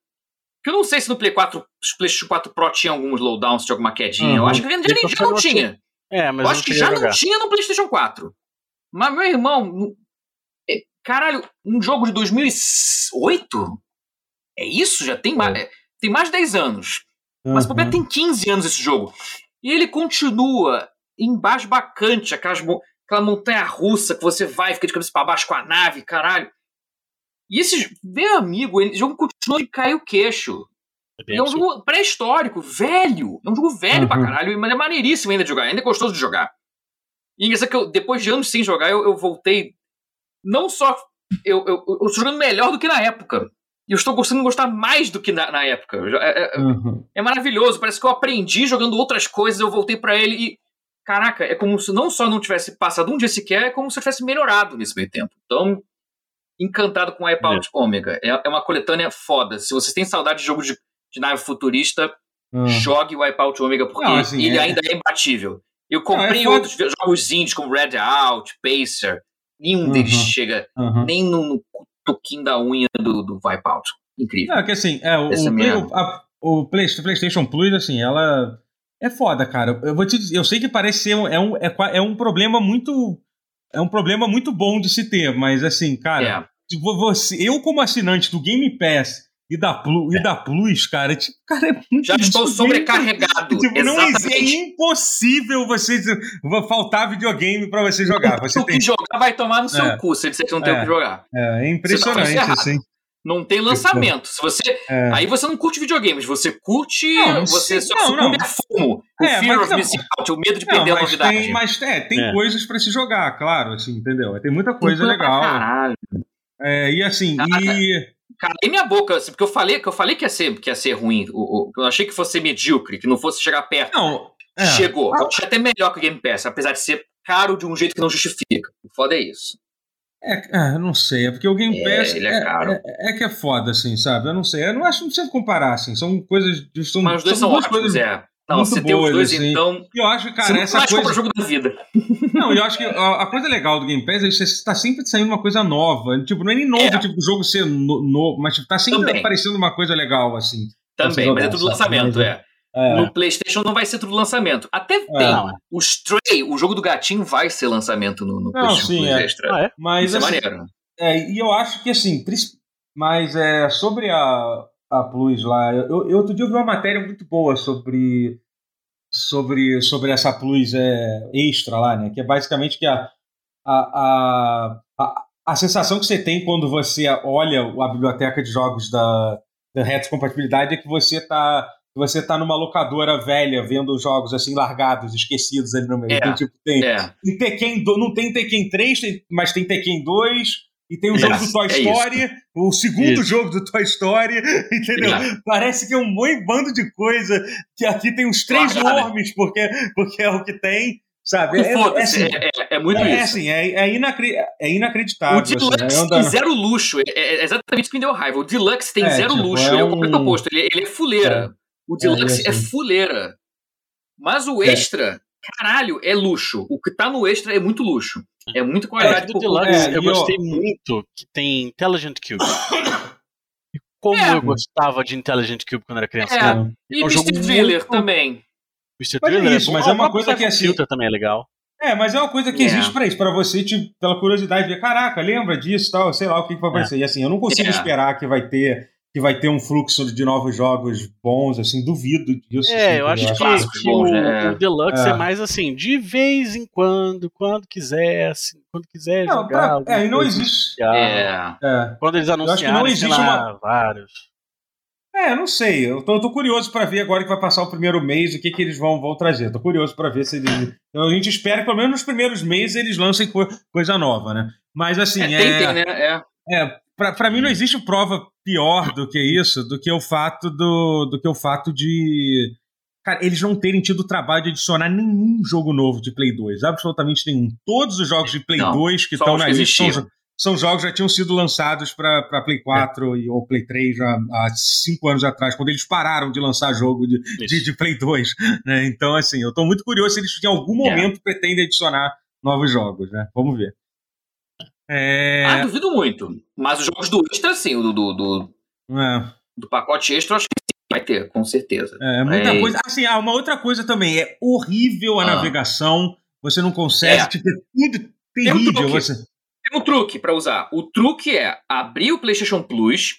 Que 0.63 0.69
eu 0.69 0.73
não 0.73 0.83
sei 0.83 1.01
se 1.01 1.09
no 1.09 1.17
Play 1.17 1.31
4, 1.31 1.63
PlayStation 1.97 2.27
4 2.27 2.53
Pro 2.53 2.71
tinha 2.71 2.93
alguns 2.93 3.19
slowdowns 3.19 3.65
de 3.65 3.71
alguma 3.71 3.91
quedinha. 3.91 4.29
Uhum. 4.29 4.37
Eu 4.37 4.47
acho 4.47 4.61
que 4.61 4.69
já, 4.69 4.81
já, 4.81 5.07
já 5.07 5.25
não 5.25 5.35
tinha. 5.35 5.79
É, 6.11 6.31
mas 6.31 6.45
eu 6.45 6.51
acho 6.51 6.63
que 6.63 6.73
já 6.73 6.89
jogar. 6.89 7.01
não 7.01 7.11
tinha 7.11 7.39
no 7.39 7.49
PlayStation 7.49 7.87
4. 7.87 8.33
Mas, 8.93 9.11
meu 9.11 9.23
irmão, 9.23 9.95
é, 10.69 10.83
caralho, 11.03 11.43
um 11.65 11.81
jogo 11.81 12.05
de 12.05 12.11
2008? 12.11 13.81
É 14.59 14.65
isso? 14.65 15.03
Já 15.03 15.17
tem 15.17 15.35
mais, 15.35 15.57
é. 15.57 15.69
tem 15.99 16.11
mais 16.11 16.25
de 16.25 16.33
10 16.33 16.53
anos. 16.53 17.03
Uhum. 17.43 17.55
Mas 17.55 17.65
o 17.65 17.67
problema 17.69 17.89
tem 17.89 18.05
15 18.05 18.47
anos 18.51 18.65
esse 18.65 18.83
jogo. 18.83 19.11
E 19.63 19.71
ele 19.71 19.87
continua 19.87 20.87
embasbacante, 21.17 22.35
aquelas, 22.35 22.59
aquela 22.59 23.21
montanha 23.21 23.63
russa 23.63 24.13
que 24.13 24.21
você 24.21 24.45
vai, 24.45 24.75
fica 24.75 24.85
de 24.85 24.93
cabeça 24.93 25.11
para 25.11 25.25
baixo 25.25 25.47
com 25.47 25.55
a 25.55 25.65
nave, 25.65 26.03
caralho. 26.03 26.51
E 27.49 27.59
esse, 27.59 27.97
meu 28.03 28.37
amigo, 28.37 28.79
o 28.79 28.93
jogo 28.93 29.17
continua 29.17 29.57
de 29.57 29.67
cair 29.67 29.95
o 29.95 30.03
queixo. 30.03 30.67
É, 31.27 31.37
é 31.37 31.41
um 31.41 31.47
jogo 31.47 31.83
pré-histórico, 31.83 32.61
velho. 32.61 33.39
É 33.43 33.49
um 33.49 33.55
jogo 33.55 33.71
velho 33.71 34.03
uhum. 34.03 34.07
pra 34.07 34.21
caralho, 34.21 34.59
mas 34.59 34.71
é 34.71 34.75
maneiríssimo 34.75 35.31
ainda 35.31 35.43
de 35.43 35.49
jogar, 35.49 35.63
ainda 35.63 35.81
é 35.81 35.83
gostoso 35.83 36.13
de 36.13 36.19
jogar. 36.19 36.51
E 37.37 37.45
engraçado 37.45 37.69
que 37.69 37.75
eu, 37.75 37.89
depois 37.89 38.23
de 38.23 38.29
anos 38.29 38.49
sem 38.49 38.63
jogar, 38.63 38.89
eu, 38.89 39.03
eu 39.03 39.15
voltei. 39.15 39.75
Não 40.43 40.69
só. 40.69 40.95
Eu, 41.43 41.65
eu, 41.65 41.83
eu, 41.87 42.07
estou 42.07 42.13
jogando 42.13 42.37
melhor 42.37 42.71
do 42.71 42.79
que 42.79 42.87
na 42.87 43.01
época. 43.01 43.49
E 43.87 43.93
eu 43.93 43.97
estou 43.97 44.13
gostando 44.13 44.41
de 44.41 44.45
gostar 44.45 44.67
mais 44.67 45.09
do 45.09 45.21
que 45.21 45.31
na, 45.31 45.51
na 45.51 45.65
época. 45.65 45.97
É, 45.97 46.55
é, 46.55 46.59
uhum. 46.59 47.05
é, 47.13 47.21
maravilhoso. 47.21 47.79
Parece 47.79 47.99
que 47.99 48.05
eu 48.05 48.11
aprendi 48.11 48.65
jogando 48.65 48.95
outras 48.95 49.27
coisas, 49.27 49.59
eu 49.59 49.71
voltei 49.71 49.97
para 49.97 50.15
ele 50.15 50.35
e. 50.35 50.59
Caraca, 51.05 51.43
é 51.43 51.53
como 51.53 51.77
se 51.77 51.91
não 51.91 52.09
só 52.09 52.29
não 52.29 52.39
tivesse 52.39 52.77
passado 52.77 53.11
um 53.11 53.17
dia 53.17 53.27
sequer, 53.27 53.63
é 53.63 53.69
como 53.69 53.91
se 53.91 53.99
eu 53.99 54.01
tivesse 54.01 54.23
melhorado 54.23 54.77
nesse 54.77 54.95
meio 54.95 55.09
tempo. 55.09 55.31
Então, 55.43 55.83
encantado 56.57 57.13
com 57.13 57.25
Wipeout 57.25 57.67
é. 57.67 57.69
Omega. 57.77 58.19
É, 58.23 58.29
é 58.29 58.47
uma 58.49 58.63
coletânea 58.63 59.11
foda. 59.11 59.59
Se 59.59 59.73
vocês 59.73 59.93
têm 59.93 60.05
saudade 60.05 60.39
de 60.39 60.45
jogo 60.45 60.61
de, 60.61 60.77
de 61.11 61.19
nave 61.19 61.41
futurista, 61.41 62.09
uhum. 62.53 62.67
jogue 62.67 63.17
Wipeout 63.17 63.61
Omega, 63.61 63.85
porque 63.85 64.05
não, 64.05 64.15
assim, 64.15 64.41
ele 64.41 64.57
é... 64.57 64.61
ainda 64.61 64.79
é 64.85 64.95
imbatível. 64.95 65.61
Eu 65.93 66.01
comprei 66.01 66.43
não, 66.43 66.53
é 66.53 66.55
outros 66.55 66.75
jogos 66.75 67.31
indies 67.31 67.53
como 67.53 67.71
Red 67.71 67.95
Out, 67.95 68.51
Pacer. 68.63 69.21
Nenhum 69.59 69.85
uhum. 69.85 69.91
deles 69.91 70.11
chega 70.11 70.67
uhum. 70.75 71.05
nem 71.05 71.23
no, 71.23 71.43
no 71.43 71.63
toquinho 72.03 72.43
da 72.43 72.59
unha 72.59 72.87
do, 72.99 73.21
do 73.21 73.39
Wipeout. 73.45 73.87
Incrível. 74.17 74.55
É 74.55 74.63
que 74.63 74.71
assim, 74.71 74.99
é, 75.03 75.15
o, 75.19 75.29
o, 75.29 75.51
minha... 75.51 75.77
a, 75.93 76.23
o 76.41 76.65
PlayStation 76.65 77.45
Plus, 77.45 77.71
assim, 77.73 78.01
ela 78.01 78.59
é 78.99 79.07
foda, 79.07 79.45
cara. 79.45 79.79
Eu 79.83 79.93
vou 79.93 80.03
te 80.03 80.17
dizer, 80.17 80.35
eu 80.35 80.43
sei 80.43 80.59
que 80.59 80.67
parece 80.67 80.97
ser 81.03 81.15
um, 81.15 81.27
é, 81.27 81.39
um, 81.39 81.55
é, 81.57 81.75
é 81.93 82.01
um 82.01 82.15
problema 82.15 82.59
muito. 82.59 83.21
É 83.71 83.79
um 83.79 83.87
problema 83.87 84.27
muito 84.27 84.51
bom 84.51 84.81
de 84.81 84.89
se 84.89 85.11
ter, 85.11 85.35
mas 85.35 85.63
assim, 85.63 85.95
cara, 85.95 86.49
é. 86.71 86.79
você, 86.79 87.35
eu 87.47 87.61
como 87.61 87.81
assinante 87.81 88.31
do 88.31 88.41
Game 88.41 88.77
Pass 88.79 89.22
e 89.49 89.57
da, 89.57 89.73
Plus, 89.73 90.13
é. 90.13 90.17
e 90.17 90.23
da 90.23 90.35
Plus, 90.35 90.87
cara, 90.87 91.15
tipo, 91.15 91.37
cara, 91.47 91.67
é 91.69 91.81
muito 91.91 92.05
Já 92.05 92.15
estou 92.15 92.47
sobrecarregado. 92.47 93.57
Tipo, 93.57 93.83
não 93.83 93.99
é 93.99 94.11
impossível 94.39 95.67
você 95.67 96.01
faltar 96.67 97.09
videogame 97.09 97.69
para 97.69 97.83
você 97.83 98.05
jogar. 98.05 98.39
Você 98.39 98.59
o 98.59 98.63
tem 98.63 98.79
que 98.79 98.85
jogar 98.85 99.19
vai 99.19 99.33
tomar 99.33 99.61
no 99.61 99.69
seu 99.69 99.85
é. 99.85 99.97
cu 99.97 100.15
se 100.15 100.33
você 100.33 100.43
não 100.51 100.61
tem 100.61 100.73
o 100.73 100.79
que 100.79 100.85
jogar. 100.85 101.25
É, 101.33 101.65
é 101.65 101.69
impressionante, 101.69 102.37
assim. 102.37 102.79
Não 103.25 103.45
tem 103.45 103.61
lançamento. 103.61 104.27
Se 104.27 104.41
você, 104.41 104.61
é. 104.89 105.11
Aí 105.13 105.25
você 105.25 105.47
não 105.47 105.55
curte 105.55 105.79
videogames, 105.79 106.25
você 106.25 106.51
curte. 106.51 107.07
Não, 107.15 107.45
você 107.45 107.79
só 107.79 107.95
não, 107.95 108.31
não. 108.31 108.33
a 108.33 108.45
fumo. 108.45 109.01
O 109.21 109.25
é, 109.25 109.39
fear 109.39 109.61
of 109.61 109.73
missing 109.75 109.99
out, 110.17 110.29
o 110.29 110.35
medo 110.35 110.59
de 110.59 110.65
perder 110.65 110.91
a 110.91 111.01
novidade. 111.01 111.37
Tem, 111.37 111.51
mas 111.51 111.81
é, 111.81 112.01
tem 112.01 112.19
é. 112.19 112.33
coisas 112.33 112.65
para 112.65 112.79
se 112.79 112.91
jogar, 112.91 113.37
claro, 113.37 113.73
assim, 113.73 113.95
entendeu? 113.95 114.37
Tem 114.41 114.51
muita 114.51 114.73
coisa 114.73 114.97
tem 114.97 115.07
legal. 115.07 115.41
Caralho. 115.41 115.95
É, 116.61 116.93
e 116.93 117.01
assim, 117.01 117.37
e 117.61 118.13
calei 118.43 118.69
minha 118.69 118.85
boca, 118.85 119.15
assim, 119.15 119.31
porque 119.31 119.43
eu 119.43 119.47
falei 119.47 119.79
que 119.79 119.87
eu 119.87 119.91
falei 119.93 120.15
que 120.15 120.25
ia 120.25 120.29
ser, 120.29 120.59
que 120.59 120.69
ia 120.69 120.75
ser 120.75 120.93
ruim. 120.93 121.25
O, 121.31 121.69
o, 121.69 121.71
eu 121.77 121.85
achei 121.85 122.05
que 122.05 122.11
fosse 122.11 122.41
medíocre, 122.41 122.99
que 122.99 123.07
não 123.07 123.17
fosse 123.17 123.41
chegar 123.41 123.61
perto. 123.63 123.97
Não. 123.97 124.31
É. 124.57 124.65
Chegou. 124.65 125.15
Eu 125.15 125.27
achei 125.27 125.45
até 125.45 125.57
melhor 125.57 125.91
que 125.91 125.99
o 125.99 126.01
Game 126.01 126.21
Pass, 126.21 126.45
apesar 126.45 126.73
de 126.73 126.79
ser 126.79 127.05
caro 127.25 127.57
de 127.57 127.65
um 127.65 127.75
jeito 127.75 127.95
que 127.95 128.01
não 128.01 128.09
justifica. 128.09 128.69
O 128.83 128.89
foda 128.93 129.15
é 129.15 129.21
isso. 129.21 129.57
É, 130.21 130.75
é 130.75 130.77
não 130.77 130.93
sei, 130.93 131.27
é 131.27 131.31
porque 131.31 131.47
o 131.47 131.55
Game 131.55 131.77
é, 131.81 131.97
Pass. 131.97 132.13
Ele 132.13 132.27
é, 132.27 132.43
caro. 132.43 132.73
É, 132.73 132.81
é, 132.85 133.09
é, 133.09 133.13
que 133.13 133.23
é 133.23 133.29
foda, 133.29 133.71
assim, 133.71 133.95
sabe? 133.95 134.27
Eu 134.27 134.33
não 134.33 134.43
sei. 134.43 134.67
Eu 134.67 134.73
não 134.73 134.85
acho 134.85 134.99
que 134.99 135.05
não 135.05 135.09
precisa 135.09 135.31
comparar, 135.31 135.73
assim. 135.73 135.95
São 135.95 136.21
coisas. 136.21 136.67
São, 136.85 137.01
Mas 137.01 137.17
os 137.17 137.23
dois 137.23 137.39
são, 137.39 137.49
são 137.49 137.57
ótimos, 137.57 137.79
coisas, 137.79 137.95
é. 137.95 138.23
Não, 138.49 138.57
muito 138.57 138.69
você 138.69 138.81
boas, 138.81 138.85
tem 138.85 138.95
os 138.95 139.11
dois, 139.11 139.33
assim. 139.33 139.51
então. 139.51 139.85
Eu 139.95 140.05
acho, 140.05 140.33
cara, 140.33 140.59
essa 140.59 140.85
coisa. 140.85 141.09
o 141.09 141.13
jogo 141.13 141.29
da 141.33 141.43
vida. 141.43 141.73
Não, 142.33 142.51
eu 142.51 142.63
acho 142.63 142.77
que 142.77 142.83
a, 142.83 143.21
a, 143.21 143.25
coisa 143.27 143.47
legal 143.47 143.79
do 143.79 143.85
Game 143.85 144.05
Pass 144.05 144.23
é 144.23 144.27
que 144.27 144.31
você 144.33 144.43
está 144.43 144.75
sempre 144.75 145.05
saindo 145.05 145.27
uma 145.27 145.41
coisa 145.41 145.63
nova. 145.63 146.21
Tipo, 146.25 146.43
não 146.43 146.51
é 146.51 146.55
nem 146.55 146.67
novo, 146.67 146.83
é. 146.83 146.99
tipo, 146.99 147.13
o 147.17 147.23
jogo 147.23 147.43
ser 147.43 147.65
novo, 147.65 148.03
no, 148.03 148.37
mas 148.41 148.55
tipo, 148.55 148.67
tá 148.67 148.77
sempre 148.77 149.01
Também. 149.01 149.19
aparecendo 149.19 149.55
uma 149.55 149.73
coisa 149.73 149.95
legal, 149.95 150.35
assim. 150.35 150.67
Também, 150.97 151.33
mas 151.33 151.45
é 151.45 151.47
tudo 151.47 151.65
lançamento, 151.65 152.19
é. 152.19 152.43
é. 152.75 152.95
No 152.95 153.13
PlayStation 153.13 153.61
não 153.63 153.73
vai 153.73 153.85
ser 153.85 153.97
tudo 153.99 154.13
lançamento. 154.13 154.67
Até 154.71 154.95
é. 154.95 155.05
tem. 155.05 155.35
O 155.71 155.79
Stray, 155.79 156.43
o 156.43 156.57
jogo 156.57 156.75
do 156.75 156.81
gatinho, 156.81 157.23
vai 157.23 157.49
ser 157.49 157.67
lançamento 157.67 158.25
no, 158.25 158.41
no 158.41 158.51
não, 158.51 158.51
PlayStation 158.51 158.87
sim, 158.87 159.07
é. 159.07 159.23
Extra. 159.23 159.55
Ah, 159.55 159.61
é? 159.61 159.71
Mas, 159.77 160.07
Isso 160.07 160.15
é 160.15 160.19
assim, 160.19 160.35
é 160.35 160.41
maneiro. 160.41 160.65
É, 160.99 161.31
e 161.31 161.37
eu 161.39 161.51
acho 161.51 161.81
que, 161.81 161.89
assim, 161.89 162.23
mas 162.95 163.35
é, 163.35 163.69
sobre 163.69 164.09
a, 164.09 164.65
a 164.93 165.03
Plus 165.03 165.43
lá. 165.43 165.73
Eu, 165.73 166.09
eu, 166.09 166.17
outro 166.17 166.33
dia 166.33 166.45
eu 166.45 166.49
vi 166.49 166.53
uma 166.53 166.65
matéria 166.65 167.05
muito 167.05 167.25
boa 167.25 167.55
sobre 167.55 168.39
sobre, 169.11 169.81
sobre 169.81 170.11
essa 170.11 170.33
Plus 170.33 170.73
é, 170.73 171.29
extra 171.33 171.77
lá, 171.79 171.95
né? 171.95 172.09
Que 172.09 172.21
é 172.21 172.23
basicamente 172.23 172.79
que 172.79 172.85
a, 172.85 173.09
a, 173.65 174.79
a, 174.99 175.25
a, 175.47 175.55
sensação 175.55 175.99
que 175.99 176.05
você 176.05 176.21
tem 176.21 176.43
quando 176.43 176.69
você 176.69 177.07
olha 177.23 177.61
a 177.61 177.87
biblioteca 177.89 178.41
de 178.41 178.49
jogos 178.49 178.89
da, 178.89 179.39
da 179.75 179.83
retrocompatibilidade 179.83 180.73
é 180.73 180.77
que 180.77 180.87
você 180.87 181.17
está 181.17 181.69
você 181.95 182.25
tá 182.25 182.39
numa 182.39 182.55
locadora 182.55 183.23
velha 183.23 183.61
vendo 183.61 183.97
jogos 183.99 184.33
assim 184.33 184.55
largados, 184.55 185.13
esquecidos 185.13 185.75
ali 185.75 185.87
no 185.87 185.99
meio. 185.99 186.13
É, 186.13 186.17
então, 186.17 186.33
tipo, 186.33 186.51
tem, 186.65 186.83
é. 186.83 187.13
tem 187.23 187.37
Tekken, 187.37 187.83
não 187.85 188.13
tem 188.15 188.33
Tekken 188.33 188.67
3, 188.67 188.99
mas 189.29 189.53
tem 189.53 189.63
Tekken 189.63 190.03
2, 190.03 190.49
e 190.89 190.97
tem 190.97 191.11
o 191.11 191.17
jogo 191.17 191.37
do 191.37 191.51
Toy 191.51 191.65
é 191.65 191.79
Story, 191.79 192.23
isso. 192.23 192.35
o 192.55 192.71
segundo 192.71 193.13
isso. 193.13 193.23
jogo 193.23 193.49
do 193.49 193.63
Toy 193.65 193.83
Story, 193.83 194.37
entendeu? 194.71 195.11
Parece 195.45 195.87
que 195.87 195.93
é 195.93 195.97
um 195.97 196.13
bom 196.13 196.45
bando 196.45 196.73
de 196.73 196.91
coisa, 196.91 197.43
que 197.75 197.85
aqui 197.85 198.13
tem 198.13 198.27
uns 198.27 198.45
três 198.45 198.75
nomes, 198.75 199.33
porque, 199.33 199.69
porque 199.95 200.21
é 200.21 200.29
o 200.29 200.43
que 200.43 200.53
tem. 200.53 201.01
Sabe? 201.25 201.61
É, 201.61 201.71
é, 201.71 202.01
assim, 202.01 202.23
é, 202.23 202.75
é, 202.75 202.79
muito 202.79 202.99
é, 202.99 203.15
isso. 203.15 203.23
Assim, 203.23 203.47
é, 203.47 203.69
é, 203.69 203.95
inacri 203.95 204.35
é 204.59 204.69
inacreditável. 204.69 205.39
O 205.39 205.41
Deluxe 205.41 205.83
assim, 205.85 206.09
tem 206.09 206.23
zero 206.23 206.53
luxo. 206.53 206.99
É, 206.99 207.43
exatamente 207.45 207.83
isso 207.83 207.91
que 207.91 207.97
me 207.97 208.01
deu 208.01 208.11
raiva. 208.11 208.39
O 208.39 208.43
Deluxe 208.43 208.93
tem 208.93 209.09
zero 209.09 209.33
tipo, 209.33 209.47
luxo. 209.47 209.65
ele 209.65 209.77
é 209.77 209.83
o 209.85 209.89
completo 209.89 210.17
oposto. 210.17 210.49
Ele, 210.51 210.67
ele 210.69 210.83
é 210.83 210.85
fuleira. 210.85 211.55
o 211.87 211.95
Deluxe 211.95 212.45
é, 212.45 212.49
assim. 212.49 212.65
fuleira. 212.65 213.37
Mas 214.19 214.47
o 214.47 214.61
Extra, 214.61 215.21
caralho, 215.43 215.99
é 216.03 216.13
luxo. 216.13 216.65
O 216.69 216.79
que 216.79 216.91
tá 216.91 217.09
no 217.09 217.27
Extra 217.27 217.55
é 217.55 217.59
muito 217.59 217.83
luxo. 217.83 218.23
É 218.55 218.61
muito 218.61 218.87
qualidade. 218.87 219.29
É, 219.29 219.33
do 219.33 219.39
Deluxe, 219.39 219.89
é, 219.89 219.97
eu 219.97 220.03
gostei 220.03 220.35
eu... 220.35 220.41
muito 220.41 221.07
que 221.15 221.25
tem 221.33 221.63
Intelligent 221.63 222.17
Cube. 222.19 222.43
E 223.75 223.79
como 223.99 224.19
é. 224.19 224.35
eu 224.35 224.41
gostava 224.41 225.03
de 225.03 225.15
Intelligent 225.15 225.63
Cube 225.67 225.83
quando 225.87 225.97
era 225.97 226.07
criança. 226.07 226.35
É. 226.35 226.71
E 226.91 227.01
é 227.01 227.05
um 227.05 227.07
Mystic 227.07 227.39
Driller 227.39 227.79
muito... 227.79 227.89
também. 227.89 228.43
Twister 228.99 229.19
mas 229.21 229.31
Thriller 229.31 229.53
é 229.53 229.55
isso, 229.55 229.69
é 229.69 229.73
mas 229.73 229.87
é 229.87 229.91
uma 229.91 230.11
coisa 230.11 230.35
que 230.35 230.45
assim. 230.45 230.65
Filter 230.65 230.85
também 230.85 231.07
é 231.07 231.09
legal. 231.09 231.47
É, 231.81 231.95
mas 231.95 232.13
é 232.13 232.19
uma 232.19 232.29
coisa 232.29 232.51
que 232.51 232.59
yeah. 232.59 232.77
existe 232.77 232.93
para 232.93 233.05
isso, 233.05 233.17
para 233.17 233.33
você, 233.33 233.63
tipo, 233.63 233.93
pela 233.99 234.17
curiosidade, 234.19 234.67
ver, 234.67 234.79
caraca, 234.79 235.21
lembra 235.21 235.57
disso 235.57 235.91
tal, 235.91 236.13
sei 236.13 236.27
lá 236.27 236.39
o 236.39 236.47
que, 236.47 236.55
que 236.55 236.61
vai 236.61 236.69
acontecer. 236.69 236.95
É. 236.95 236.99
E 236.99 237.03
assim, 237.03 237.23
eu 237.23 237.29
não 237.29 237.39
consigo 237.39 237.67
yeah. 237.67 237.77
esperar 237.77 238.17
que 238.17 238.25
vai 238.25 238.47
ter 238.47 238.92
que 239.13 239.21
vai 239.21 239.39
ter 239.39 239.47
um 239.47 239.59
fluxo 239.59 240.13
de 240.13 240.25
novos 240.25 240.55
jogos 240.55 241.05
bons, 241.23 241.59
assim, 241.59 241.85
duvido 241.85 242.33
disso. 242.49 242.73
É, 242.73 242.93
assim, 242.93 242.99
eu 242.99 243.07
acho 243.07 243.27
que, 243.27 243.81
que 243.81 243.89
o, 243.89 244.03
né? 244.05 244.49
o, 244.49 244.55
Deluxe 244.55 245.07
é. 245.07 245.11
é. 245.11 245.13
mais 245.13 245.39
assim, 245.39 245.75
de 245.75 245.99
vez 245.99 246.55
em 246.55 246.65
quando, 246.65 247.29
quando 247.29 247.67
quiser, 247.67 248.31
assim, 248.31 248.57
quando 248.71 248.87
quiser 248.87 249.25
não, 249.25 249.43
jogar. 249.43 249.81
Pra, 249.81 250.01
é, 250.01 250.05
e 250.07 250.09
não 250.09 250.23
existe. 250.23 250.81
É. 250.81 251.55
é. 251.63 251.95
Quando 251.99 252.15
eles 252.15 252.27
anunciarem, 252.27 252.73
não 252.73 252.87
existe 252.87 253.07
lá, 253.07 253.51
uma... 253.51 253.59
vários. 253.61 254.11
É, 255.15 255.35
não 255.35 255.45
sei. 255.45 255.85
Eu 255.85 256.01
tô, 256.01 256.15
eu 256.15 256.21
tô 256.21 256.31
curioso 256.31 256.71
para 256.71 256.85
ver 256.85 257.01
agora 257.01 257.21
que 257.21 257.29
vai 257.29 257.39
passar 257.39 257.61
o 257.61 257.69
primeiro 257.69 258.01
mês, 258.01 258.33
o 258.33 258.41
que, 258.41 258.49
que 258.49 258.63
eles 258.63 258.79
vão, 258.79 258.99
vão 258.99 259.15
trazer. 259.15 259.51
Tô 259.51 259.59
curioso 259.59 259.95
para 259.95 260.09
ver 260.09 260.25
se 260.25 260.37
eles. 260.37 260.75
Então, 260.89 261.07
a 261.07 261.13
gente 261.13 261.29
espera 261.29 261.59
que 261.59 261.65
pelo 261.65 261.77
menos 261.77 261.91
nos 261.91 262.03
primeiros 262.03 262.41
meses 262.41 262.75
eles 262.75 262.97
lancem 262.97 263.27
co 263.27 263.47
coisa 263.71 263.95
nova, 263.95 264.33
né? 264.33 264.49
Mas 264.73 264.97
assim. 264.97 265.21
É, 265.21 265.33
é, 265.33 265.59
tem, 265.59 265.73
né? 265.73 265.83
É. 265.85 266.21
é 266.55 266.82
para 266.95 267.29
mim 267.29 267.41
não 267.41 267.49
existe 267.49 267.79
prova 267.83 268.25
pior 268.43 268.93
do 268.93 269.07
que 269.07 269.19
isso, 269.19 269.63
do 269.63 269.79
que 269.79 269.91
o 269.91 269.99
fato 269.99 270.49
do, 270.49 271.05
do 271.05 271.19
que 271.19 271.27
o 271.27 271.33
fato 271.33 271.73
de 271.73 272.51
cara, 273.03 273.23
eles 273.25 273.41
não 273.41 273.55
terem 273.55 273.81
tido 273.81 274.01
o 274.01 274.07
trabalho 274.07 274.43
de 274.43 274.49
adicionar 274.51 274.89
nenhum 274.89 275.41
jogo 275.45 275.73
novo 275.73 276.01
de 276.01 276.13
Play 276.13 276.35
2, 276.35 276.63
absolutamente 276.63 277.23
nenhum. 277.27 277.49
Todos 277.65 277.99
os 277.99 278.07
jogos 278.07 278.31
de 278.31 278.39
Play 278.39 278.59
não, 278.59 278.71
2 278.71 279.05
que 279.05 279.15
estão 279.15 279.37
na 279.37 279.47
lista 279.49 279.91
são, 279.91 280.07
são, 280.37 280.57
jogos 280.57 280.83
que 280.83 280.89
já 280.89 280.93
tinham 280.93 281.09
sido 281.09 281.33
lançados 281.33 281.93
para 281.93 282.41
Play 282.43 282.61
4 282.61 283.15
é. 283.15 283.19
e, 283.19 283.29
ou 283.29 283.45
Play 283.45 283.65
3 283.65 283.97
já 283.97 284.17
há 284.31 284.49
cinco 284.55 285.09
anos 285.09 285.23
atrás, 285.23 285.55
quando 285.55 285.69
eles 285.69 285.85
pararam 285.85 286.31
de 286.31 286.39
lançar 286.39 286.73
jogo 286.73 287.05
de, 287.05 287.19
de, 287.45 287.63
de, 287.63 287.75
Play 287.75 287.97
2. 287.97 288.29
Né? 288.65 288.85
Então, 288.85 289.15
assim, 289.15 289.41
eu 289.41 289.49
estou 289.49 289.65
muito 289.65 289.83
curioso 289.83 290.15
se 290.15 290.21
eles 290.21 290.31
em 290.43 290.47
algum 290.47 290.87
é. 290.87 290.89
momento 290.89 291.21
pretendem 291.21 291.65
adicionar 291.65 292.13
novos 292.43 292.71
jogos. 292.71 293.11
Né? 293.11 293.27
Vamos 293.35 293.57
ver. 293.57 293.75
É... 294.89 295.45
Ah, 295.45 295.61
duvido 295.63 295.91
muito. 295.91 296.29
Mas 296.57 296.79
os 296.79 296.85
jogos 296.85 297.09
do 297.09 297.21
Extra, 297.31 297.53
sim, 297.55 297.81
do, 297.81 297.93
do, 297.93 298.13
do, 298.13 298.53
é. 298.91 299.33
do 299.57 299.69
pacote 299.69 300.13
Extra, 300.13 300.33
eu 300.33 300.37
acho 300.37 300.47
que 300.47 300.61
sim, 300.61 300.79
vai 300.91 301.03
ter, 301.03 301.29
com 301.29 301.43
certeza. 301.43 301.97
É, 302.01 302.23
muita 302.23 302.59
coisa. 302.59 302.79
Assim, 302.85 303.05
ah, 303.05 303.17
uma 303.17 303.31
outra 303.31 303.57
coisa 303.57 303.85
também, 303.85 304.19
é 304.19 304.37
horrível 304.41 305.19
a 305.19 305.23
ah. 305.23 305.35
navegação, 305.35 306.17
você 306.41 306.61
não 306.61 306.71
consegue, 306.71 307.21
é. 307.21 307.27
tipo, 307.27 307.49
é 307.49 307.53
tudo 307.53 308.09
terrível. 308.33 308.73
Tem 308.73 308.85
um 308.85 308.89
você... 308.89 309.13
Tem 309.65 309.79
um 309.79 309.83
truque 309.83 310.19
para 310.19 310.33
usar. 310.33 310.69
O 310.73 310.83
truque 310.83 311.37
é 311.37 311.57
abrir 311.69 312.11
o 312.11 312.19
PlayStation 312.19 312.61
Plus 312.61 313.15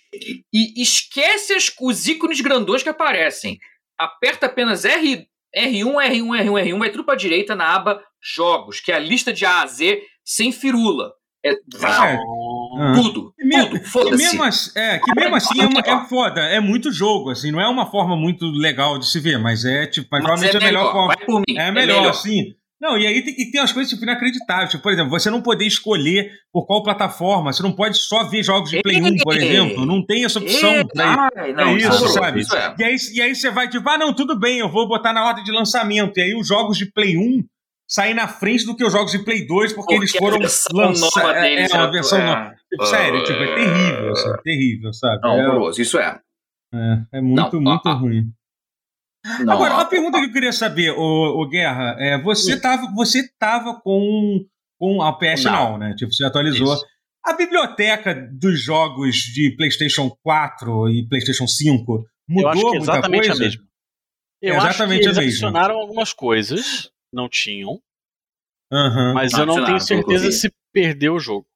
e 0.52 0.82
esquece 0.82 1.54
as, 1.54 1.72
os 1.80 2.06
ícones 2.06 2.40
grandões 2.42 2.82
que 2.82 2.88
aparecem. 2.90 3.58
Aperta 3.98 4.44
apenas 4.44 4.84
R, 4.84 5.26
R1, 5.56 5.94
R1, 5.94 6.44
R1, 6.44 6.64
R1, 6.64 6.78
vai 6.78 6.90
tudo 6.90 7.04
para 7.04 7.14
direita 7.14 7.54
na 7.54 7.74
aba 7.74 8.02
Jogos, 8.22 8.80
que 8.80 8.92
é 8.92 8.96
a 8.96 8.98
lista 8.98 9.32
de 9.32 9.46
A 9.46 9.62
a 9.62 9.66
Z 9.66 10.02
sem 10.22 10.52
firula. 10.52 11.12
É, 11.44 11.50
é. 11.50 12.94
Tudo, 12.94 13.34
que 13.38 13.44
mesmo, 13.44 13.70
tudo, 13.70 13.84
foda-se. 13.84 14.30
Que 14.30 14.38
mesmo, 14.38 14.72
é, 14.76 14.98
que 14.98 15.14
mesmo 15.14 15.36
assim 15.36 15.60
é, 15.60 15.66
uma, 15.66 15.80
é 15.80 16.08
foda, 16.08 16.40
é 16.40 16.58
muito 16.58 16.90
jogo, 16.90 17.30
assim, 17.30 17.50
não 17.50 17.60
é 17.60 17.68
uma 17.68 17.90
forma 17.90 18.16
muito 18.16 18.46
legal 18.46 18.98
de 18.98 19.06
se 19.06 19.20
ver, 19.20 19.38
mas 19.38 19.64
é 19.64 19.86
tipo, 19.86 20.08
mas, 20.10 20.22
mas 20.22 20.40
provavelmente 20.40 20.56
é, 20.56 20.58
é 20.58 20.62
a 20.62 20.72
melhor, 20.72 20.92
forma. 20.92 21.14
É, 21.48 21.52
é 21.52 21.70
melhor, 21.70 21.98
melhor, 21.98 22.10
assim. 22.10 22.54
Não, 22.80 22.98
e 22.98 23.06
aí 23.06 23.22
tem, 23.22 23.34
e 23.38 23.50
tem 23.50 23.60
umas 23.60 23.72
coisas 23.72 23.90
tipo, 23.90 24.02
inacreditáveis. 24.04 24.70
Tipo, 24.70 24.82
por 24.82 24.92
exemplo, 24.92 25.10
você 25.10 25.30
não 25.30 25.40
poder 25.40 25.64
escolher 25.64 26.30
por 26.52 26.66
qual 26.66 26.82
plataforma. 26.82 27.50
Você 27.50 27.62
não 27.62 27.72
pode 27.72 27.96
só 27.96 28.24
ver 28.24 28.42
jogos 28.42 28.68
de 28.68 28.82
Play 28.82 29.00
1, 29.00 29.16
por 29.18 29.34
exemplo. 29.34 29.86
Não 29.86 30.04
tem 30.04 30.24
essa 30.24 30.38
opção. 30.38 30.86
Pra, 30.92 31.30
não, 31.56 31.68
é 31.68 31.76
isso, 31.76 32.08
sabe? 32.08 32.40
Isso 32.40 32.54
é. 32.54 32.74
E, 32.78 32.84
aí, 32.84 32.96
e 33.14 33.22
aí 33.22 33.34
você 33.34 33.50
vai 33.50 33.70
tipo, 33.70 33.88
ah, 33.88 33.96
não, 33.96 34.12
tudo 34.12 34.38
bem, 34.38 34.58
eu 34.58 34.70
vou 34.70 34.86
botar 34.86 35.14
na 35.14 35.24
ordem 35.24 35.42
de 35.42 35.50
lançamento. 35.50 36.18
E 36.18 36.22
aí 36.22 36.34
os 36.34 36.46
jogos 36.46 36.76
de 36.76 36.90
Play 36.92 37.16
1 37.16 37.42
sair 37.86 38.14
na 38.14 38.26
frente 38.26 38.64
do 38.64 38.74
que 38.74 38.84
os 38.84 38.92
jogos 38.92 39.12
de 39.12 39.18
Play 39.18 39.46
2, 39.46 39.72
porque, 39.72 39.94
porque 39.94 39.94
eles 39.94 40.10
foram 40.12 40.38
lançados. 40.38 41.16
É, 41.16 41.64
é, 41.64 41.74
uma 41.74 41.90
versão 41.90 42.18
é, 42.18 42.24
nova. 42.24 42.54
Tipo, 42.68 42.86
sério, 42.86 43.24
tipo, 43.24 43.42
é 43.42 43.54
terrível, 43.54 44.12
assim, 44.12 44.42
terrível, 44.42 44.92
sabe? 44.92 45.20
Não, 45.22 45.32
é, 45.32 45.48
horroroso, 45.48 45.80
isso 45.80 45.98
é. 45.98 46.20
É, 46.74 47.18
é 47.18 47.20
muito, 47.20 47.60
não, 47.60 47.72
muito 47.72 47.92
ruim. 47.92 48.32
Não, 49.40 49.54
Agora, 49.54 49.76
a 49.76 49.84
pergunta 49.84 50.18
que 50.18 50.26
eu 50.26 50.32
queria 50.32 50.52
saber, 50.52 50.90
o, 50.90 51.42
o 51.42 51.48
Guerra, 51.48 51.96
é, 51.98 52.20
você 52.20 52.54
estava 52.54 52.90
você 52.94 53.26
tava 53.38 53.80
com, 53.80 54.44
com 54.78 55.00
a 55.02 55.16
PS 55.16 55.44
não. 55.44 55.52
Now, 55.52 55.78
né? 55.78 55.94
Tipo, 55.96 56.12
você 56.12 56.24
atualizou. 56.24 56.74
Isso. 56.74 56.84
A 57.24 57.32
biblioteca 57.32 58.14
dos 58.14 58.62
jogos 58.62 59.16
de 59.16 59.54
PlayStation 59.56 60.10
4 60.22 60.90
e 60.90 61.08
PlayStation 61.08 61.46
5 61.46 62.04
mudou 62.28 62.42
eu 62.42 62.48
acho 62.48 62.70
que 62.70 62.76
exatamente 62.76 63.28
muita 63.28 63.28
coisa? 63.28 63.44
a 63.44 63.46
mesma. 63.46 63.64
Eu 64.42 64.54
é 64.54 64.56
exatamente 64.58 64.78
acho 64.78 64.88
que 64.88 65.08
eles 65.08 65.18
adicionaram 65.18 65.76
algumas 65.76 66.12
coisas 66.12 66.90
não 67.14 67.28
tinham. 67.28 67.80
Uhum. 68.72 69.14
Mas 69.14 69.32
eu 69.32 69.46
não 69.46 69.64
tenho 69.64 69.80
certeza 69.80 70.30
se 70.32 70.52
perdeu 70.72 71.14
o 71.14 71.20
jogo. 71.20 71.46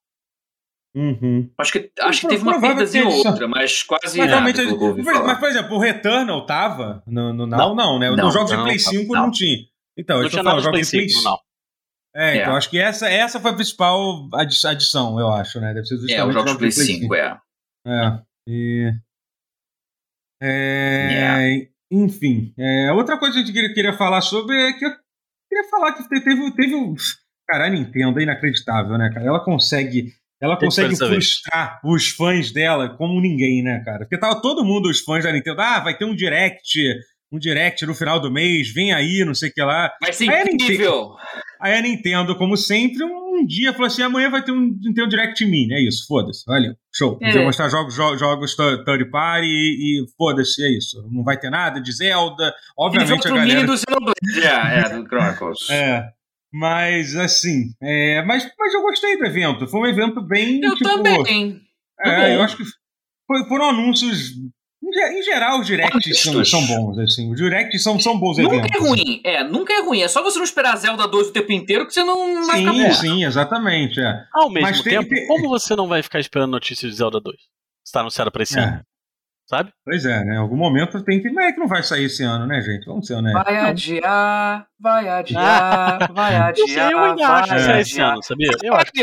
Uhum. 0.94 1.50
Acho 1.58 1.72
que, 1.72 1.92
acho 2.00 2.20
que 2.22 2.28
teve 2.28 2.42
uma 2.42 2.60
perdazinha 2.60 3.06
ou 3.06 3.26
outra, 3.26 3.46
mas 3.46 3.82
quase 3.82 4.18
mas, 4.18 4.30
nada. 4.30 4.40
Mas, 4.40 5.24
mas, 5.24 5.38
por 5.38 5.48
exemplo, 5.48 5.76
o 5.76 5.78
Returnal 5.78 6.46
tava 6.46 7.02
no, 7.06 7.32
no 7.32 7.46
Now, 7.46 7.58
não, 7.58 7.74
não, 7.74 7.98
né? 7.98 8.10
Não, 8.10 8.24
Nos 8.24 8.34
jogos 8.34 8.50
não, 8.50 8.58
de 8.58 8.64
Play 8.64 8.78
5 8.78 9.12
não, 9.12 9.22
não 9.24 9.30
tinha. 9.30 9.58
Então, 9.96 10.22
não 10.22 10.28
tinha 10.28 10.42
nada 10.42 10.60
de 10.60 10.70
Play 10.70 10.84
5, 10.84 11.08
5 11.08 11.24
não. 11.24 11.38
É, 12.16 12.38
é, 12.38 12.42
então 12.42 12.56
acho 12.56 12.70
que 12.70 12.78
essa, 12.78 13.08
essa 13.08 13.38
foi 13.38 13.50
a 13.50 13.54
principal 13.54 14.28
adição, 14.32 15.20
eu 15.20 15.28
acho, 15.28 15.60
né? 15.60 15.74
Deve 15.74 15.86
ser 15.86 15.94
é, 16.10 16.24
os 16.24 16.32
jogos 16.32 16.52
de 16.52 16.58
Play 16.58 16.72
5, 16.72 17.00
5, 17.02 17.14
é. 17.14 17.40
É. 17.86 18.18
E... 18.48 18.92
É, 20.40 21.08
yeah. 21.10 21.68
Enfim, 21.90 22.52
é, 22.58 22.92
outra 22.92 23.18
coisa 23.18 23.34
que 23.34 23.40
a 23.40 23.44
gente 23.44 23.52
queria, 23.52 23.74
queria 23.74 23.92
falar 23.92 24.20
sobre 24.20 24.56
é 24.56 24.72
que 24.72 24.84
eu 24.84 24.90
queria 25.48 25.68
falar 25.68 25.92
que 25.92 26.08
teve, 26.08 26.50
teve 26.52 26.74
um. 26.74 26.94
Cara, 27.46 27.66
a 27.66 27.70
Nintendo 27.70 28.20
é 28.20 28.22
inacreditável, 28.22 28.98
né, 28.98 29.10
cara? 29.12 29.26
Ela 29.26 29.44
consegue. 29.44 30.12
Ela 30.40 30.56
consegue 30.56 30.94
frustrar 30.94 31.80
os 31.84 32.10
fãs 32.10 32.52
dela 32.52 32.96
como 32.96 33.20
ninguém, 33.20 33.60
né, 33.60 33.82
cara? 33.84 34.00
Porque 34.00 34.18
tava 34.18 34.40
todo 34.40 34.64
mundo, 34.64 34.88
os 34.88 35.00
fãs 35.00 35.24
da 35.24 35.32
Nintendo, 35.32 35.60
ah, 35.60 35.80
vai 35.80 35.96
ter 35.96 36.04
um 36.04 36.14
direct, 36.14 36.78
um 37.30 37.38
direct 37.38 37.84
no 37.86 37.94
final 37.94 38.20
do 38.20 38.30
mês, 38.30 38.72
vem 38.72 38.92
aí, 38.92 39.24
não 39.24 39.34
sei 39.34 39.50
o 39.50 39.52
que 39.52 39.62
lá. 39.62 39.92
Vai 40.00 40.12
ser 40.12 40.30
aí 40.30 40.44
incrível! 40.52 40.92
A 40.92 41.04
Nintendo, 41.04 41.16
aí 41.60 41.74
a 41.74 41.82
Nintendo, 41.82 42.36
como 42.36 42.56
sempre, 42.56 43.04
um 43.04 43.46
dia 43.46 43.72
falou 43.72 43.86
assim: 43.86 44.02
amanhã 44.02 44.30
vai 44.30 44.42
ter 44.42 44.52
um, 44.52 44.74
ter 44.94 45.02
um 45.02 45.08
direct 45.08 45.44
em 45.44 45.50
mim, 45.50 45.68
é 45.72 45.80
isso, 45.80 46.06
foda-se, 46.06 46.44
valeu, 46.46 46.74
show. 46.94 47.18
É. 47.22 47.32
Vai 47.32 47.44
mostrar 47.44 47.68
jogos, 47.68 47.94
jogos, 47.94 48.18
jogos 48.18 48.56
third 48.56 49.10
party 49.10 49.46
e, 49.46 50.02
e 50.02 50.06
foda-se, 50.16 50.64
é 50.64 50.76
isso. 50.76 51.06
Não 51.10 51.22
vai 51.22 51.38
ter 51.38 51.50
nada 51.50 51.80
de 51.80 51.92
Zelda, 51.92 52.52
obviamente 52.76 53.26
a 53.28 53.30
galera. 53.30 53.66
do 53.66 53.76
Xenoblade, 53.76 54.40
é, 54.42 54.78
é, 54.80 54.96
do 54.96 55.06
Chronicles. 55.06 55.70
é. 55.70 56.18
Mas, 56.50 57.14
assim, 57.14 57.74
é, 57.82 58.22
mas, 58.24 58.50
mas 58.58 58.72
eu 58.72 58.80
gostei 58.80 59.18
do 59.18 59.26
evento. 59.26 59.68
Foi 59.68 59.80
um 59.80 59.86
evento 59.86 60.22
bem. 60.22 60.60
Eu 60.62 60.74
tipo, 60.76 60.88
também. 60.88 61.60
É, 62.00 62.36
eu 62.36 62.42
acho 62.42 62.56
que 62.56 62.64
foi, 63.26 63.44
foram 63.46 63.68
anúncios 63.68 64.32
em 65.00 65.22
geral, 65.22 65.60
os 65.60 65.66
directs 65.66 66.20
são, 66.20 66.44
são, 66.44 66.66
bons, 66.66 66.98
assim. 66.98 67.30
Os 67.30 67.36
directs 67.36 67.82
são, 67.82 67.98
são 67.98 68.18
bons 68.18 68.38
nunca 68.38 68.56
eventos. 68.56 68.70
Nunca 68.72 68.86
é 68.86 68.88
ruim, 68.88 69.20
é, 69.24 69.44
nunca 69.44 69.72
é 69.72 69.80
ruim. 69.82 70.02
É 70.02 70.08
só 70.08 70.22
você 70.22 70.38
não 70.38 70.44
esperar 70.44 70.76
Zelda 70.76 71.06
2 71.06 71.28
o 71.28 71.32
tempo 71.32 71.52
inteiro 71.52 71.86
que 71.86 71.92
você 71.92 72.04
não 72.04 72.46
vai 72.46 72.58
sim, 72.58 72.72
ficar 72.72 72.94
Sim, 72.94 73.24
exatamente. 73.24 74.00
É. 74.00 74.24
Ao 74.32 74.50
mesmo 74.50 74.68
Mas 74.68 74.82
tempo, 74.82 75.08
tem... 75.08 75.26
como 75.26 75.48
você 75.48 75.76
não 75.76 75.88
vai 75.88 76.02
ficar 76.02 76.20
esperando 76.20 76.50
notícias 76.50 76.90
de 76.90 76.98
Zelda 76.98 77.20
2? 77.20 77.36
Está 77.84 78.00
anunciado 78.00 78.30
para 78.30 78.42
esse 78.42 78.58
é. 78.58 78.62
ano. 78.62 78.82
Sabe? 79.48 79.72
Pois 79.82 80.04
é, 80.04 80.24
né? 80.24 80.34
Em 80.34 80.38
algum 80.38 80.56
momento 80.56 81.02
tem 81.02 81.22
que. 81.22 81.30
Mas 81.30 81.46
é 81.46 81.52
que 81.52 81.58
não 81.58 81.66
vai 81.66 81.82
sair 81.82 82.04
esse 82.04 82.22
ano, 82.22 82.46
né, 82.46 82.60
gente? 82.60 82.84
Vamos 82.84 83.06
ser 83.06 83.14
honestos. 83.14 83.42
Vai 83.42 83.56
adiar, 83.56 84.66
vai 84.78 85.08
adiar, 85.08 86.08
vai 86.12 86.36
adiar. 86.36 86.92
Eu 86.92 86.98
ainda 86.98 87.26
acho 87.26 87.54
que 87.54 87.60
sai 87.60 87.80
esse 87.80 87.98
ano, 87.98 88.22
sabia? 88.22 88.50
Eu 88.62 88.74
acho 88.74 88.92
que. 88.92 89.00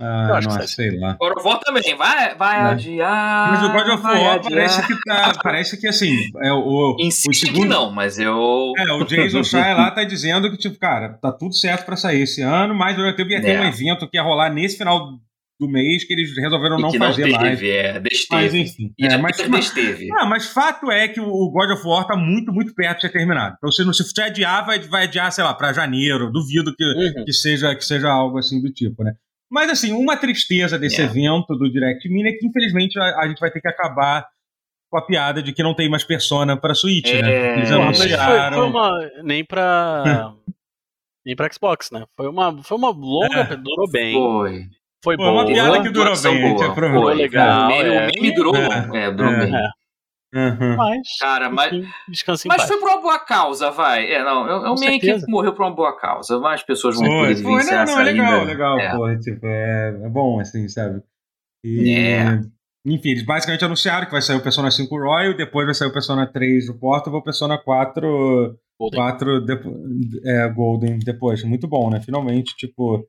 Ah, 0.00 0.40
nossa, 0.42 0.66
sei 0.66 0.98
lá. 0.98 1.14
God 1.20 1.36
of 1.36 1.46
War 1.46 1.60
também, 1.60 1.94
vai, 1.94 2.34
vai 2.34 2.58
é. 2.58 2.62
adiar. 2.62 3.50
Mas 3.52 3.62
o 3.62 3.72
God 3.72 3.88
of 3.98 4.02
War 4.02 4.40
parece 4.40 4.86
que 4.86 5.04
tá. 5.04 5.32
Parece 5.42 5.80
que 5.80 5.86
assim. 5.86 6.16
É, 6.42 6.52
o, 6.52 6.96
Insiste 6.98 7.44
o 7.44 7.46
segundo, 7.46 7.62
que 7.62 7.68
não, 7.68 7.92
mas 7.92 8.18
eu. 8.18 8.72
É, 8.78 8.92
o 8.94 9.04
Jason 9.04 9.44
Schreier 9.44 9.76
lá 9.76 9.90
tá 9.90 10.02
dizendo 10.02 10.50
que, 10.50 10.56
tipo, 10.56 10.78
cara, 10.78 11.18
tá 11.20 11.30
tudo 11.30 11.54
certo 11.54 11.84
pra 11.84 11.96
sair 11.96 12.22
esse 12.22 12.40
ano, 12.40 12.74
mas 12.74 12.98
eu 12.98 13.04
ia 13.04 13.14
ter 13.14 13.44
é. 13.44 13.60
um 13.60 13.64
evento 13.64 14.08
que 14.08 14.16
ia 14.16 14.22
rolar 14.22 14.50
nesse 14.50 14.78
final 14.78 15.20
do 15.60 15.68
mês 15.68 16.04
que 16.04 16.14
eles 16.14 16.34
resolveram 16.34 16.78
não, 16.78 16.90
não 16.90 16.98
fazer 16.98 17.24
teve, 17.24 17.36
mais. 17.36 17.62
É, 17.62 18.00
desteve. 18.00 18.42
Mas 18.42 18.54
enfim. 18.54 18.94
É, 18.98 19.16
mas, 19.18 19.36
desteve. 19.36 20.06
Não, 20.06 20.26
mas 20.26 20.46
fato 20.46 20.90
é 20.90 21.06
que 21.06 21.20
o 21.20 21.50
God 21.50 21.70
of 21.72 21.86
War 21.86 22.06
tá 22.06 22.16
muito, 22.16 22.50
muito 22.50 22.74
perto 22.74 22.96
de 22.96 23.02
ser 23.02 23.12
terminado. 23.12 23.56
Então, 23.58 23.70
se, 23.70 23.84
se 23.92 24.02
você 24.02 24.22
adiar, 24.22 24.64
vai, 24.64 24.78
vai 24.78 25.04
adiar, 25.04 25.30
sei 25.30 25.44
lá, 25.44 25.52
pra 25.52 25.74
janeiro. 25.74 26.32
Duvido 26.32 26.74
que, 26.74 26.84
uhum. 26.84 27.24
que, 27.26 27.32
seja, 27.34 27.74
que 27.74 27.84
seja 27.84 28.08
algo 28.08 28.38
assim 28.38 28.62
do 28.62 28.72
tipo, 28.72 29.04
né? 29.04 29.12
Mas, 29.50 29.70
assim, 29.70 29.92
uma 29.92 30.16
tristeza 30.16 30.78
desse 30.78 31.00
é. 31.00 31.04
evento 31.04 31.56
do 31.56 31.70
Direct 31.70 32.08
Mini 32.08 32.28
é 32.28 32.32
que, 32.32 32.46
infelizmente, 32.46 32.98
a, 32.98 33.20
a, 33.20 33.28
gente 33.28 33.40
vai 33.40 33.50
ter 33.50 33.60
que 33.60 33.68
acabar 33.68 34.26
com 34.88 34.98
a 34.98 35.04
piada 35.04 35.42
de 35.42 35.52
que 35.52 35.62
não 35.62 35.74
tem 35.74 35.88
mais 35.88 36.04
Persona 36.04 36.56
para 36.56 36.74
Switch, 36.74 37.10
é... 37.10 37.22
né? 37.22 37.56
Eles 37.56 37.70
anunciaram... 37.70 38.56
Foi, 38.56 38.70
foi 38.70 38.70
uma... 38.70 39.10
Nem 39.24 39.44
pra... 39.44 40.34
nem 41.26 41.34
pra 41.34 41.52
Xbox, 41.52 41.90
né? 41.90 42.04
Foi 42.16 42.28
uma, 42.28 42.62
foi 42.62 42.76
uma 42.76 42.90
longa... 42.90 43.40
É. 43.40 43.56
Durou 43.56 43.90
bem. 43.90 44.14
Foi. 44.14 44.66
Foi, 45.02 45.16
foi 45.16 45.26
uma 45.26 45.46
piada 45.46 45.82
que 45.82 45.88
durou 45.88 46.14
bem. 46.20 46.54
Boa. 46.54 46.74
Foi 46.74 47.14
legal. 47.14 47.64
O 47.64 47.68
meme, 47.68 47.94
é. 47.94 48.02
o 48.02 48.06
meme 48.06 48.34
durou, 48.34 48.54
é. 48.54 49.06
é 49.06 49.10
durou 49.10 49.32
bem. 49.32 49.52
Uhum. 50.32 50.76
Mas, 50.76 51.18
cara, 51.18 51.50
mas, 51.50 51.72
descansa 52.08 52.46
mas 52.46 52.62
foi 52.62 52.78
por 52.78 52.88
uma 52.88 53.00
boa 53.00 53.18
causa, 53.18 53.70
vai. 53.70 54.12
É, 54.12 54.22
não, 54.22 54.48
é, 54.48 54.70
um 54.70 54.76
meio 54.76 55.00
que 55.00 55.26
morreu 55.28 55.52
por 55.52 55.64
uma 55.64 55.74
boa 55.74 55.96
causa. 55.98 56.38
Mais 56.38 56.62
pessoas 56.62 56.96
vão 56.96 57.04
poder 57.04 57.34
vivenciar 57.34 57.86
não, 57.86 57.94
não, 57.94 58.00
é 58.00 58.04
legal, 58.04 58.44
legal, 58.44 58.78
é. 58.78 58.90
porra, 58.94 59.18
tipo, 59.18 59.44
é, 59.44 60.00
é 60.04 60.08
bom, 60.08 60.38
assim, 60.38 60.68
sabe? 60.68 61.02
E, 61.64 61.90
é. 61.92 62.40
Enfim, 62.86 63.10
eles 63.10 63.24
basicamente 63.24 63.64
anunciaram 63.64 64.06
que 64.06 64.12
vai 64.12 64.22
sair 64.22 64.36
o 64.36 64.42
Persona 64.42 64.70
5 64.70 64.96
Royal, 64.96 65.36
depois 65.36 65.66
vai 65.66 65.74
sair 65.74 65.88
o 65.88 65.92
Persona 65.92 66.26
3 66.26 66.68
o 66.70 66.78
Portable, 66.78 67.18
o 67.18 67.22
Persona 67.22 67.58
4 67.58 68.56
Golden, 68.78 68.98
4 68.98 69.40
de, 69.44 70.20
é, 70.24 70.48
Golden 70.48 70.98
depois. 71.00 71.42
Muito 71.44 71.68
bom, 71.68 71.90
né? 71.90 72.00
Finalmente, 72.00 72.56
tipo, 72.56 73.06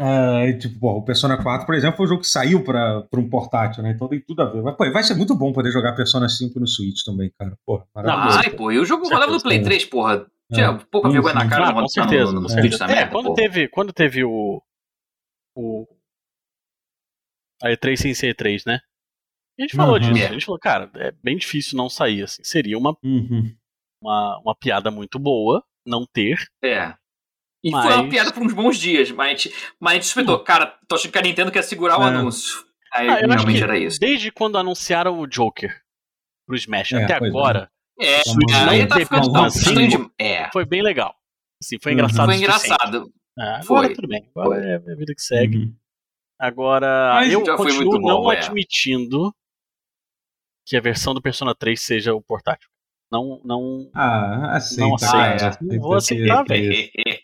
Uh, 0.00 0.58
tipo, 0.58 0.88
o 0.88 1.02
Persona 1.02 1.36
4, 1.42 1.66
por 1.66 1.74
exemplo, 1.74 1.98
foi 1.98 2.06
um 2.06 2.08
jogo 2.08 2.22
que 2.22 2.26
saiu 2.26 2.64
para 2.64 3.06
um 3.14 3.28
portátil, 3.28 3.82
né? 3.82 3.90
Então 3.90 4.08
tem 4.08 4.18
tudo 4.18 4.40
a 4.40 4.46
ver. 4.46 4.62
Mas, 4.62 4.74
pô, 4.74 4.90
vai 4.90 5.04
ser 5.04 5.14
muito 5.14 5.36
bom 5.36 5.52
poder 5.52 5.70
jogar 5.70 5.94
Persona 5.94 6.26
5 6.26 6.58
no 6.58 6.66
Switch 6.66 7.04
também, 7.04 7.30
cara. 7.38 7.54
Porra, 7.66 7.84
maravilhoso. 7.94 8.38
Ai, 8.38 8.50
pô, 8.50 8.72
e 8.72 8.78
o 8.78 8.84
jogo 8.86 9.06
rolava 9.06 9.32
no 9.32 9.42
Play 9.42 9.62
3, 9.62 9.84
porra. 9.84 10.26
Tinha 10.50 10.68
é. 10.68 10.78
pouca 10.90 11.10
vergonha 11.10 11.34
na 11.34 11.48
cara 11.48 11.68
ah, 11.68 11.74
com 11.74 11.86
certeza. 11.86 12.32
No, 12.32 12.40
no, 12.40 12.40
no 12.40 12.46
é. 12.46 12.60
Switch 12.60 12.78
também. 12.78 12.96
É, 12.96 13.06
quando, 13.08 13.34
teve, 13.34 13.68
quando 13.68 13.92
teve 13.92 14.24
o. 14.24 14.62
o 15.54 15.86
a 17.62 17.68
E3 17.68 17.96
sem 17.96 18.14
ser 18.14 18.34
E3, 18.34 18.62
né? 18.66 18.80
A 19.58 19.62
gente 19.62 19.76
falou 19.76 19.96
uhum. 19.96 20.00
disso. 20.00 20.26
A 20.26 20.32
gente 20.32 20.46
falou, 20.46 20.58
cara, 20.58 20.90
é 20.94 21.12
bem 21.22 21.36
difícil 21.36 21.76
não 21.76 21.90
sair, 21.90 22.22
assim. 22.22 22.42
Seria 22.42 22.78
uma, 22.78 22.96
uhum. 23.04 23.54
uma, 24.02 24.38
uma 24.38 24.54
piada 24.54 24.90
muito 24.90 25.18
boa 25.18 25.62
não 25.86 26.06
ter. 26.06 26.38
É. 26.64 26.94
E 27.62 27.70
mas... 27.70 27.84
foi 27.84 27.94
uma 27.94 28.08
piada 28.08 28.32
por 28.32 28.42
uns 28.42 28.52
bons 28.52 28.78
dias, 28.78 29.10
mas, 29.10 29.48
mas 29.78 29.92
a 29.92 29.94
gente 29.94 30.06
suspeitou, 30.06 30.38
cara, 30.40 30.78
tô 30.88 30.94
achando 30.94 31.12
que 31.12 31.18
a 31.18 31.22
Nintendo 31.22 31.52
quer 31.52 31.62
segurar 31.62 31.98
o 31.98 32.02
é. 32.02 32.06
anúncio. 32.06 32.64
Aí 32.92 33.08
ah, 33.08 33.16
realmente 33.16 33.62
era 33.62 33.78
isso. 33.78 33.98
Desde 34.00 34.32
quando 34.32 34.58
anunciaram 34.58 35.18
o 35.20 35.26
Joker 35.26 35.70
pro 36.46 36.56
Smash 36.56 36.92
é, 36.92 37.04
até 37.04 37.12
é. 37.14 37.16
agora. 37.16 37.70
É, 38.00 38.22
aí 38.68 38.86
tá 38.86 38.96
ficando 38.96 39.36
assim, 39.38 39.88
de... 39.88 40.10
é. 40.18 40.50
Foi 40.50 40.64
bem 40.64 40.82
legal. 40.82 41.14
Assim, 41.62 41.76
foi 41.80 41.92
engraçado. 41.92 42.26
Foi 42.26 42.36
engraçado. 42.36 43.12
Ah, 43.38 43.60
agora 43.62 43.86
foi. 43.86 43.94
tudo 43.94 44.08
bem. 44.08 44.28
Agora 44.34 44.60
foi. 44.60 44.70
é 44.70 44.74
a 44.74 44.96
vida 44.96 45.14
que 45.14 45.22
segue. 45.22 45.56
Uhum. 45.58 45.74
Agora, 46.38 47.10
Mas 47.16 47.32
eu 47.32 47.44
continuo 47.56 48.00
bom, 48.00 48.08
não 48.08 48.32
é. 48.32 48.38
admitindo 48.38 49.34
que 50.66 50.74
a 50.74 50.80
versão 50.80 51.12
do 51.12 51.20
Persona 51.20 51.54
3 51.54 51.78
seja 51.78 52.14
o 52.14 52.22
portátil. 52.22 52.70
Não, 53.12 53.40
não. 53.44 53.90
Ah, 53.94 54.56
aceita. 54.56 54.82
Não 54.82 54.94
aceito. 54.94 55.44
É, 55.44 55.58
não 55.60 55.80
vou 55.80 55.94
aceitar, 55.94 56.44
velho. 56.44 56.90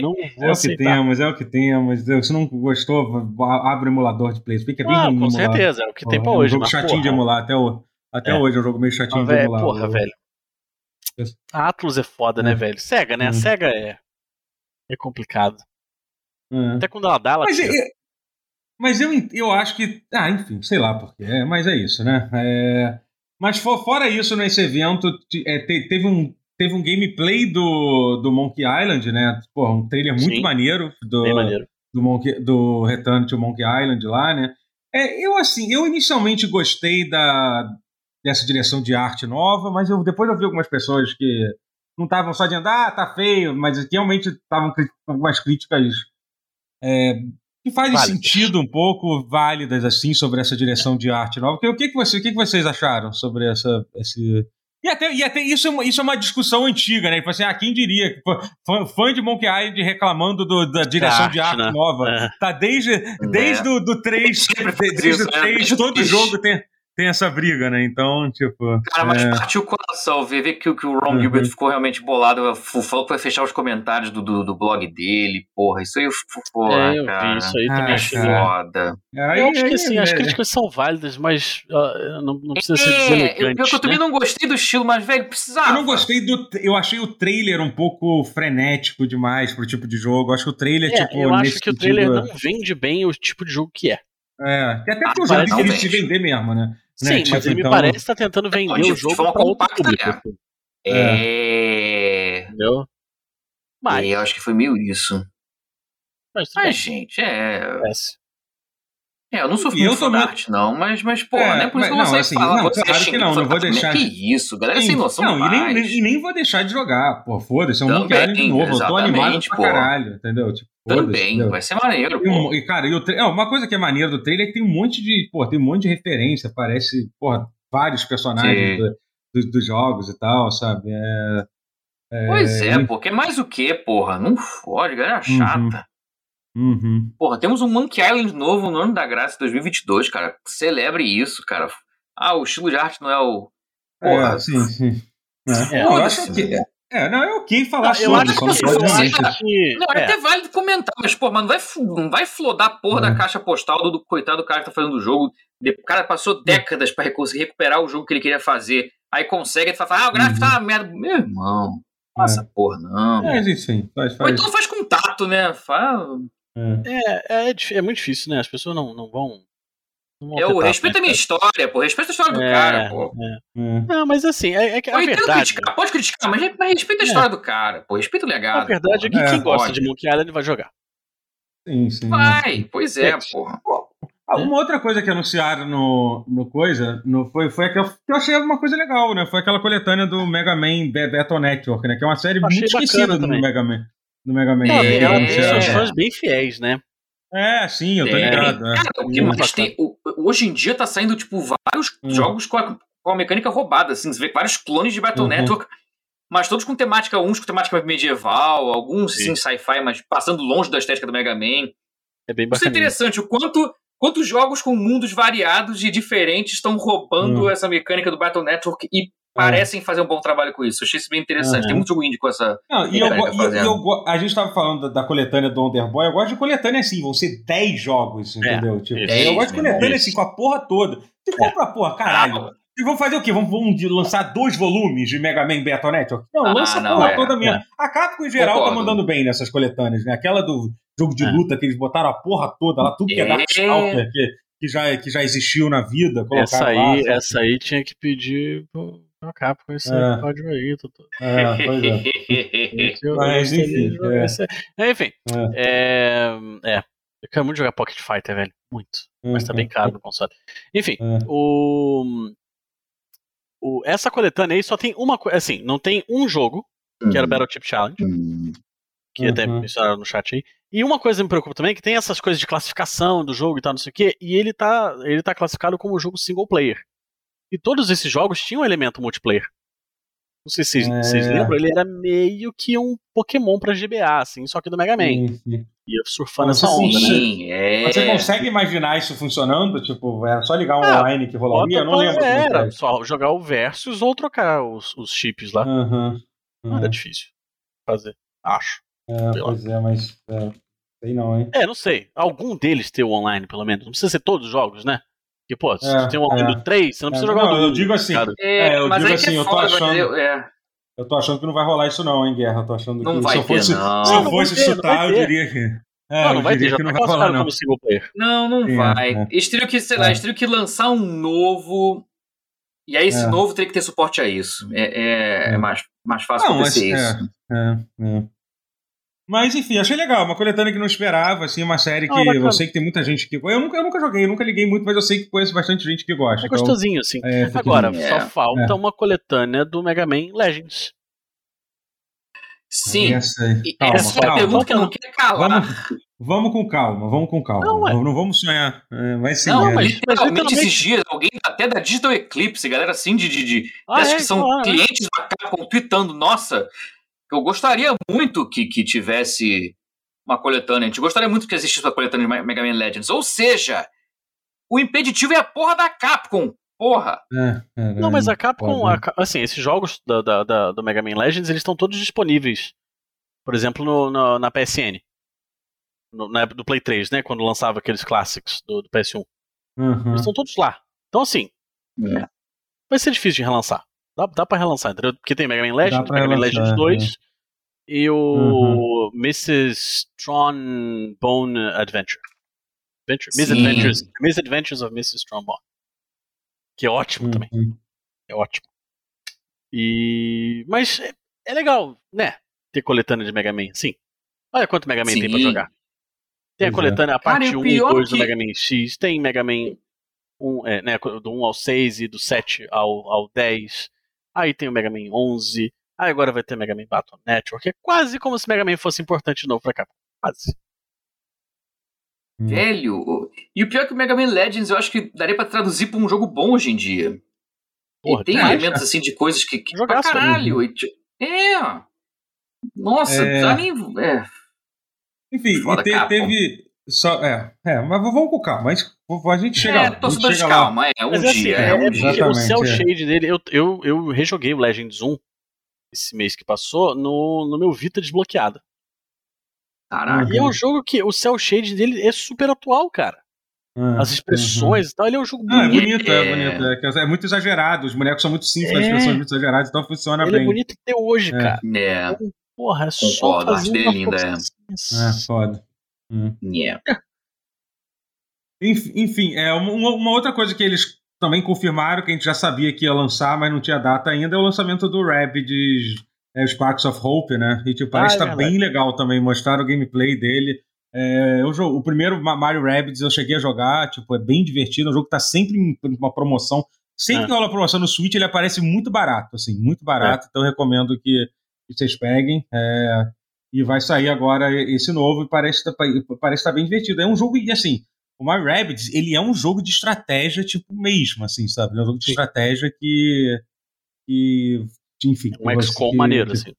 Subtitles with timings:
[0.00, 0.74] Não é aceitar.
[0.74, 2.26] o que temos, é o que temos.
[2.26, 3.28] Se não gostou,
[3.64, 4.76] abre o emulador de PlayStation.
[4.76, 6.54] Fica bem ah, com certeza, é o que tem pra hoje.
[6.54, 7.02] É um jogo chatinho porra.
[7.02, 7.82] de emular, até, o,
[8.12, 8.34] até é.
[8.34, 9.62] hoje é um jogo meio chatinho ah, de emular.
[9.62, 10.12] Porra, velho.
[11.52, 12.54] A Atlus é foda, né, é.
[12.54, 12.78] velho?
[12.78, 13.26] Sega, né?
[13.26, 13.34] A hum.
[13.34, 13.98] Sega é.
[14.90, 15.56] É complicado.
[16.52, 16.76] É.
[16.76, 17.44] Até quando ela dá, ela.
[17.44, 17.72] Mas, eu,
[18.78, 20.02] mas eu, eu acho que.
[20.12, 21.44] Ah, enfim, sei lá porquê.
[21.44, 22.28] Mas é isso, né?
[22.32, 23.00] É.
[23.40, 25.08] Mas for, fora isso, nesse evento,
[25.46, 29.40] é, te, teve, um, teve um gameplay do, do Monkey Island, né?
[29.54, 31.66] Pô, um trailer muito Sim, maneiro do, maneiro.
[31.94, 34.54] do, Monkey, do Return to Monkey Island lá, né?
[34.94, 37.66] É, eu, assim, eu inicialmente gostei da,
[38.22, 41.48] dessa direção de arte nova, mas eu, depois eu vi algumas pessoas que
[41.96, 45.94] não estavam só dizendo, ah, tá feio, mas realmente estavam com algumas críticas
[46.84, 47.14] é,
[47.64, 51.56] que fazem sentido um pouco, válidas, assim, sobre essa direção de arte nova.
[51.56, 54.46] O que, que, você, o que, que vocês acharam sobre essa, esse...
[54.82, 57.16] E até, e até isso, é uma, isso é uma discussão antiga, né?
[57.16, 58.16] Tipo assim, ah, quem diria?
[58.66, 61.70] Fã, fã de Monkey Island reclamando do, da direção arte, de arte né?
[61.70, 62.08] nova.
[62.08, 62.28] É.
[62.40, 62.98] Tá desde,
[63.30, 63.70] desde é.
[63.70, 64.46] o do 3,
[64.78, 66.62] desde o 3, todo jogo tem,
[66.96, 67.84] tem essa briga, né?
[67.84, 68.80] Então, tipo.
[68.90, 69.30] Cara, mas é...
[69.30, 71.20] partiu o coração ver, ver que, que o Ron uhum.
[71.20, 72.54] Gilbert ficou realmente bolado.
[72.54, 75.46] Falou que vai fechar os comentários do, do, do blog dele.
[75.54, 76.08] Porra, isso aí,
[76.52, 77.32] porra, é, eu cara.
[77.32, 77.94] Vi isso aí também.
[77.94, 78.96] Ah, foda.
[79.16, 82.90] Aí, eu acho que assim, as críticas são válidas, mas uh, não, não precisa ser
[82.90, 83.40] deselegante.
[83.40, 84.04] É, eu, eu também né?
[84.04, 85.70] não gostei do estilo, mas, velho, precisava.
[85.70, 86.48] Eu não gostei do.
[86.60, 90.30] Eu achei o trailer um pouco frenético demais pro tipo de jogo.
[90.30, 91.18] Eu acho que o trailer, é, tipo.
[91.18, 93.98] Eu acho que o trailer não vende bem o tipo de jogo que é.
[94.42, 96.76] É, até porque ah, o jogo tem que se vender mesmo, né?
[96.96, 97.18] Sim, né?
[97.18, 97.70] mas tipo, ele então...
[97.70, 100.08] me parece estar tá tentando vender o jogo para outro público.
[100.08, 100.36] Assim.
[100.86, 102.42] É.
[102.42, 102.86] Entendeu?
[103.82, 104.04] Mas...
[104.04, 105.26] É, eu acho que foi meio isso.
[106.34, 107.60] Mas, mas gente, é.
[107.80, 108.19] Parece.
[109.32, 110.20] É, eu não sou fã também...
[110.20, 111.66] arte, não, mas, mas pô, é, né?
[111.68, 113.92] Por isso que você assim, fala, não, você claro que não, não vou deixar.
[113.92, 117.22] Que isso, galera Sim, sem noção Não, e nem, e nem, vou deixar de jogar,
[117.24, 119.62] pô, foda-se, é um Monkey Island de novo, eu tô animado pra pô.
[119.62, 120.52] caralho, entendeu?
[120.52, 121.50] Tipo, Também, entendeu?
[121.50, 122.52] vai ser maneiro, pô.
[122.52, 124.64] E, cara, e o é, uma coisa que é maneiro do trailer é que tem
[124.64, 127.30] um monte de, pô, tem um monte de referência, parece, pô,
[127.70, 128.78] vários personagens
[129.32, 130.90] dos do, do jogos e tal, sabe?
[130.90, 131.44] É,
[132.12, 132.26] é...
[132.26, 134.18] Pois é, pô, que mais o que, porra?
[134.18, 135.38] Não fode, galera uhum.
[135.38, 135.60] chata.
[135.60, 135.89] Uhum.
[136.56, 137.12] Uhum.
[137.18, 140.36] Porra, temos um Monkey Island novo no ano da graça 2022, cara.
[140.46, 141.68] Celebre isso, cara.
[142.16, 143.50] Ah, o estilo de arte não é o.
[144.00, 144.34] Porra.
[144.34, 145.02] É, sim, sim.
[145.48, 145.78] É.
[145.78, 146.54] É, eu acho que.
[146.54, 149.78] É, é, não, é ok falar não, eu sobre, acho que, que...
[149.78, 151.58] não, é até válido comentar, mas, pô, mas não vai,
[151.96, 154.72] não vai flodar a porra da caixa postal do, do, coitado do cara que tá
[154.72, 155.32] fazendo o jogo.
[155.64, 158.90] O cara passou décadas pra recuperar o jogo que ele queria fazer.
[159.12, 160.50] Aí consegue, e fala, ah, o gráfico uhum.
[160.50, 160.92] tá uma merda.
[160.92, 161.80] Meu irmão,
[162.16, 163.28] faça porra, não.
[163.28, 164.20] É, sim, faz, faz.
[164.20, 165.54] Ou então faz contato, né?
[165.54, 166.18] Fala.
[166.56, 168.40] É, é, é, muito difícil, né?
[168.40, 169.42] As pessoas não, não vão.
[170.20, 171.80] Não eu respeito a minha história, pô.
[171.80, 173.14] Respeito a história do é, cara, pô.
[173.18, 173.60] É.
[173.60, 173.80] é.
[173.82, 175.54] Não, mas assim, é, é que a verdade...
[175.54, 177.08] Criticar, pode criticar, mas, mas respeita a é.
[177.08, 177.96] história do cara, pô.
[177.96, 178.62] Respeita o legado.
[178.62, 180.70] A verdade é que quem gosta de Monkey Island vai jogar.
[181.66, 182.08] Sim, sim.
[182.08, 183.60] Vai, pois é, porra.
[184.28, 188.16] Uma outra coisa que anunciaram no, no coisa no, foi, foi que eu, que eu
[188.16, 189.26] achei uma coisa legal, né?
[189.26, 191.96] Foi aquela coletânea do Mega Man Battle Network, né?
[191.96, 193.86] Que é uma série muito esquecida do Mega Man.
[194.24, 194.66] Do Mega Man.
[194.66, 196.80] É, ela tem fãs bem fiéis, né?
[197.32, 198.30] É, sim, eu tô é.
[198.30, 198.66] ligado.
[198.66, 198.76] É.
[198.76, 199.76] Cara, o que mais tem,
[200.18, 202.10] hoje em dia tá saindo, tipo, vários hum.
[202.10, 205.28] jogos com a, com a, mecânica roubada, assim, você vê vários clones de Battle uhum.
[205.28, 205.66] Network,
[206.30, 210.78] mas todos com temática, uns com temática medieval, alguns, sim, sci-fi, mas passando longe da
[210.78, 211.70] estética do Mega Man.
[212.28, 212.56] É bem bacana.
[212.56, 217.50] Isso é interessante, o quanto quantos jogos com mundos variados e diferentes estão roubando hum.
[217.50, 220.82] essa mecânica do Battle Network e parecem fazer um bom trabalho com isso.
[220.82, 221.62] Eu achei isso bem interessante.
[221.62, 221.66] Uhum.
[221.68, 222.58] Tem muito jogo indie com essa.
[222.70, 226.06] Não, e eu, e, eu, a gente estava falando da, da, coletânea do Underboy.
[226.06, 228.76] Eu gosto de coletânea assim, vão ser 10 jogos, é, entendeu?
[228.76, 231.00] É, tipo, eu gosto de coletânea assim, com a porra toda.
[231.28, 231.50] Se for é.
[231.50, 232.50] pra porra, caralho.
[232.78, 233.32] E vamos fazer o quê?
[233.32, 236.26] Vamos, vamos lançar dois volumes de Mega Man Battle Network?
[236.32, 237.56] Não, ah, lança não, a porra é, toda mesmo.
[237.56, 237.62] É.
[237.78, 238.74] A Capcom em geral tá Concordo.
[238.74, 240.14] tá mandando bem nessas coletâneas, né?
[240.14, 241.30] Aquela do jogo de é.
[241.30, 244.28] luta que eles botaram a porra toda lá, tudo que é, é Darkstalker, que,
[244.60, 246.26] que, já, que já existiu na vida.
[246.32, 248.64] Essa aí, lá, essa aí tinha que pedir
[249.22, 250.20] a Capcom esse é.
[250.20, 251.06] código aí, Tutu.
[251.20, 253.12] É, pois é.
[253.16, 253.96] Mas enfim.
[254.78, 254.84] É.
[254.84, 254.90] é.
[254.90, 255.12] Enfim.
[255.54, 256.38] É.
[256.64, 256.84] é.
[257.22, 258.52] Eu quero muito jogar Pocket Fighter, velho.
[258.72, 259.00] Muito.
[259.22, 260.32] Mas tá bem caro no console.
[260.74, 262.32] Enfim, o
[263.60, 265.36] o, essa coletânea aí só tem uma coisa.
[265.36, 266.64] Assim, não tem um jogo,
[266.98, 267.28] que era o uhum.
[267.28, 268.02] Battle Chip Challenge.
[268.02, 268.52] Uhum.
[269.14, 269.60] Que até uhum.
[269.60, 270.42] mencionaram no chat aí.
[270.72, 273.60] E uma coisa me preocupa também, que tem essas coisas de classificação do jogo e
[273.60, 276.80] tal, não sei o quê, e ele tá, ele tá classificado como jogo single player.
[277.52, 279.44] E todos esses jogos tinham um elemento multiplayer.
[280.44, 281.34] Não sei se vocês, é...
[281.34, 285.04] lembram, ele era meio que um Pokémon pra GBA, assim, só que do Mega Man.
[285.04, 285.66] Sim, sim.
[285.86, 287.82] Ia surfando essa onda, sim, né?
[287.82, 287.92] É...
[287.92, 289.82] Você consegue imaginar isso funcionando?
[289.82, 291.78] Tipo, era só ligar um ah, online que rolaria?
[291.80, 292.24] Eu não lembro.
[292.24, 295.66] Era, só jogar o Versus ou trocar os, os chips lá.
[295.66, 296.20] Uhum, uhum.
[296.64, 297.28] Não era difícil
[297.86, 298.80] fazer, acho.
[299.08, 300.22] É, pois é, mas.
[300.30, 300.52] É,
[301.04, 301.50] sei não, hein?
[301.52, 302.08] É, não sei.
[302.14, 303.84] Algum deles ter o online, pelo menos.
[303.84, 305.02] Não precisa ser todos os jogos, né?
[305.50, 306.54] Porque, pô, se é, tem um online é.
[306.54, 309.12] do 3, você não precisa é, jogar não, do Eu digo assim, é, eu digo
[309.12, 309.94] assim, eu tô achando.
[309.94, 310.14] Eu,
[310.96, 312.60] eu tô achando que não vai rolar isso, não, hein, Guerra.
[312.60, 314.04] Eu tô achando não que vai se eu fosse, ter, não.
[314.04, 315.80] Se eu fosse ter, chutar, eu diria que.
[316.12, 317.50] É, não, não vai ter, já que não tá vai rolar, não.
[317.50, 318.10] single player.
[318.14, 319.14] Não, não Sim, vai.
[319.14, 319.26] É.
[319.30, 322.04] Eles teriam que, sei lá, eles teriam que lançar um novo.
[322.86, 324.68] E aí esse novo teria que ter suporte a isso.
[324.72, 327.30] É, é, mais, mais fácil não, acontecer mas, isso.
[327.50, 328.22] É, é.
[329.30, 330.24] Mas enfim, achei legal.
[330.24, 333.04] Uma coletânea que não esperava, assim, uma série que ah, eu sei que tem muita
[333.04, 333.36] gente que.
[333.36, 335.84] Eu nunca, eu nunca joguei, eu nunca liguei muito, mas eu sei que conheço bastante
[335.84, 336.44] gente que gosta.
[336.44, 337.20] É então, gostosinho, assim.
[337.22, 338.74] É, Agora, só é, falta é.
[338.74, 340.92] uma coletânea do Mega Man Legends.
[342.68, 343.14] Sim.
[343.14, 345.62] Essa, calma, essa calma, é a pergunta que eu não quero calar.
[345.62, 345.76] Vamos,
[346.18, 347.64] vamos com calma, vamos com calma.
[347.64, 348.82] Não, não, não vamos sonhar.
[348.92, 349.50] É, vai ser.
[349.50, 353.28] Não, mas literalmente esses dias, alguém até da Digital Eclipse, galera assim, de.
[353.28, 354.62] de, de ah, é, que são claro.
[354.62, 356.68] clientes da Capcom tweetando, nossa,
[357.32, 359.76] eu gostaria muito que, que tivesse
[360.26, 360.86] uma coletânea.
[360.86, 363.10] A gente gostaria muito que existisse uma coletânea de Mega Man Legends.
[363.10, 363.88] Ou seja,
[364.70, 366.54] o impeditivo é a porra da Capcom.
[366.78, 367.20] Porra!
[367.32, 371.02] É, é, não, mas a Capcom, a, assim, esses jogos da, da, da, do Mega
[371.02, 372.72] Man Legends, eles estão todos disponíveis.
[373.44, 375.00] Por exemplo, no, no na PSN.
[376.12, 377.22] No, na época do Play 3, né?
[377.22, 379.22] Quando lançava aqueles clássicos do, do PS1.
[379.78, 380.08] Uhum.
[380.08, 380.80] Eles estão todos lá.
[381.08, 381.50] Então, assim,
[382.16, 382.28] é.
[382.88, 383.84] vai ser difícil de relançar.
[384.20, 385.14] Dá, dá pra relançar, entendeu?
[385.14, 387.06] Porque tem Mega Man Legends, Mega Man Legends 2 é.
[387.88, 389.10] e o uhum.
[389.14, 390.06] Mrs.
[390.22, 392.20] Tron Bone Adventure.
[393.08, 393.30] Adventure?
[393.34, 395.24] Misadventures, Misadventures of Mrs.
[395.24, 395.58] Trombone.
[396.76, 397.30] Que é ótimo uhum.
[397.30, 397.48] também.
[398.28, 398.66] É ótimo.
[399.72, 400.66] E.
[400.68, 401.12] Mas é,
[401.46, 402.36] é, legal, né?
[402.72, 403.94] Ter coletânea de Mega Man, sim.
[404.52, 405.20] Olha quanto Mega Man sim.
[405.20, 405.72] tem pra jogar.
[406.58, 406.74] Tem a é.
[406.74, 408.14] coletânea, a parte Cara, 1 e 2 que...
[408.14, 409.76] do Mega Man X, tem Mega Man
[410.38, 413.90] um, é, né, do 1 ao 6 e do 7 ao, ao 10.
[414.34, 415.72] Aí tem o Mega Man 11.
[415.98, 417.68] Aí agora vai ter Mega Man Battle Network.
[417.68, 419.86] É quase como se Mega Man fosse importante de novo pra cá.
[420.22, 420.56] Quase.
[422.40, 422.46] Hum.
[422.46, 423.30] Velho.
[423.54, 425.88] E o pior é que o Mega Man Legends eu acho que daria pra traduzir
[425.88, 427.20] pra um jogo bom hoje em dia.
[428.02, 429.58] Porra, e tem elementos assim de coisas que.
[429.58, 430.62] que pra caralho.
[430.62, 430.72] E,
[431.22, 431.82] é.
[432.74, 433.42] Nossa, é...
[433.42, 433.70] Tá nem.
[434.02, 434.24] É.
[435.32, 436.70] Enfim, e te, teve.
[436.88, 438.74] Só, é, é, mas vamos com calma.
[438.74, 438.90] Gente,
[439.30, 440.10] a gente chega é, lá.
[440.10, 441.56] Super de calma, é um mas, assim, dia.
[441.56, 442.28] Assim, é, um dia.
[442.28, 442.66] O cel é.
[442.66, 445.16] shade dele, eu, eu, eu rejoguei o Legends 1
[445.92, 448.60] esse mês que passou no, no meu Vita desbloqueado.
[449.90, 450.32] Caraca.
[450.32, 453.20] E é um jogo que o cel shade dele é super atual, cara.
[453.76, 454.92] Uhum, As expressões uhum.
[454.92, 455.60] e tal, ele é um jogo bonito.
[455.60, 456.98] Ah, é bonito, é, é bonito.
[456.98, 460.22] É, é, muito exagerado, os bonecos são muito simples, as expressões muito exageradas, então funciona
[460.22, 460.40] ele bem.
[460.40, 461.60] Ele é bonito até hoje, cara.
[461.64, 462.10] É.
[462.10, 464.32] Então, porra, é só Concordo, fazer uma linda, é.
[464.32, 465.64] É, foda.
[466.10, 466.36] Hum.
[466.42, 466.82] Yeah.
[468.60, 472.72] Enfim, é uma, uma, outra coisa que eles também confirmaram, que a gente já sabia
[472.74, 476.04] que ia lançar, mas não tinha data ainda, é o lançamento do Rabbids
[476.34, 477.62] é, Sparks of Hope, né?
[477.66, 480.60] E tipo, parece ah, tá bem legal também, mostraram o gameplay dele.
[480.92, 484.90] É, eu, o primeiro Mario Rabbids eu cheguei a jogar, tipo, é bem divertido, é
[484.90, 486.64] um jogo que tá sempre em uma promoção.
[486.96, 487.26] Sempre é.
[487.26, 490.28] que rola promoção no Switch, ele aparece muito barato, assim, muito barato, é.
[490.28, 491.28] então eu recomendo que,
[491.66, 492.44] que vocês peguem.
[492.52, 493.04] É,
[493.52, 495.72] e vai sair agora esse novo e parece tá,
[496.20, 497.00] parece estar tá bem divertido.
[497.00, 497.84] É um jogo, e assim,
[498.20, 501.78] o Mario Rabbids, ele é um jogo de estratégia, tipo, mesmo, assim, sabe?
[501.78, 503.40] É um jogo de estratégia que.
[504.06, 504.66] que
[505.06, 505.30] enfim.
[505.40, 506.52] Um XCOM maneiro, assim.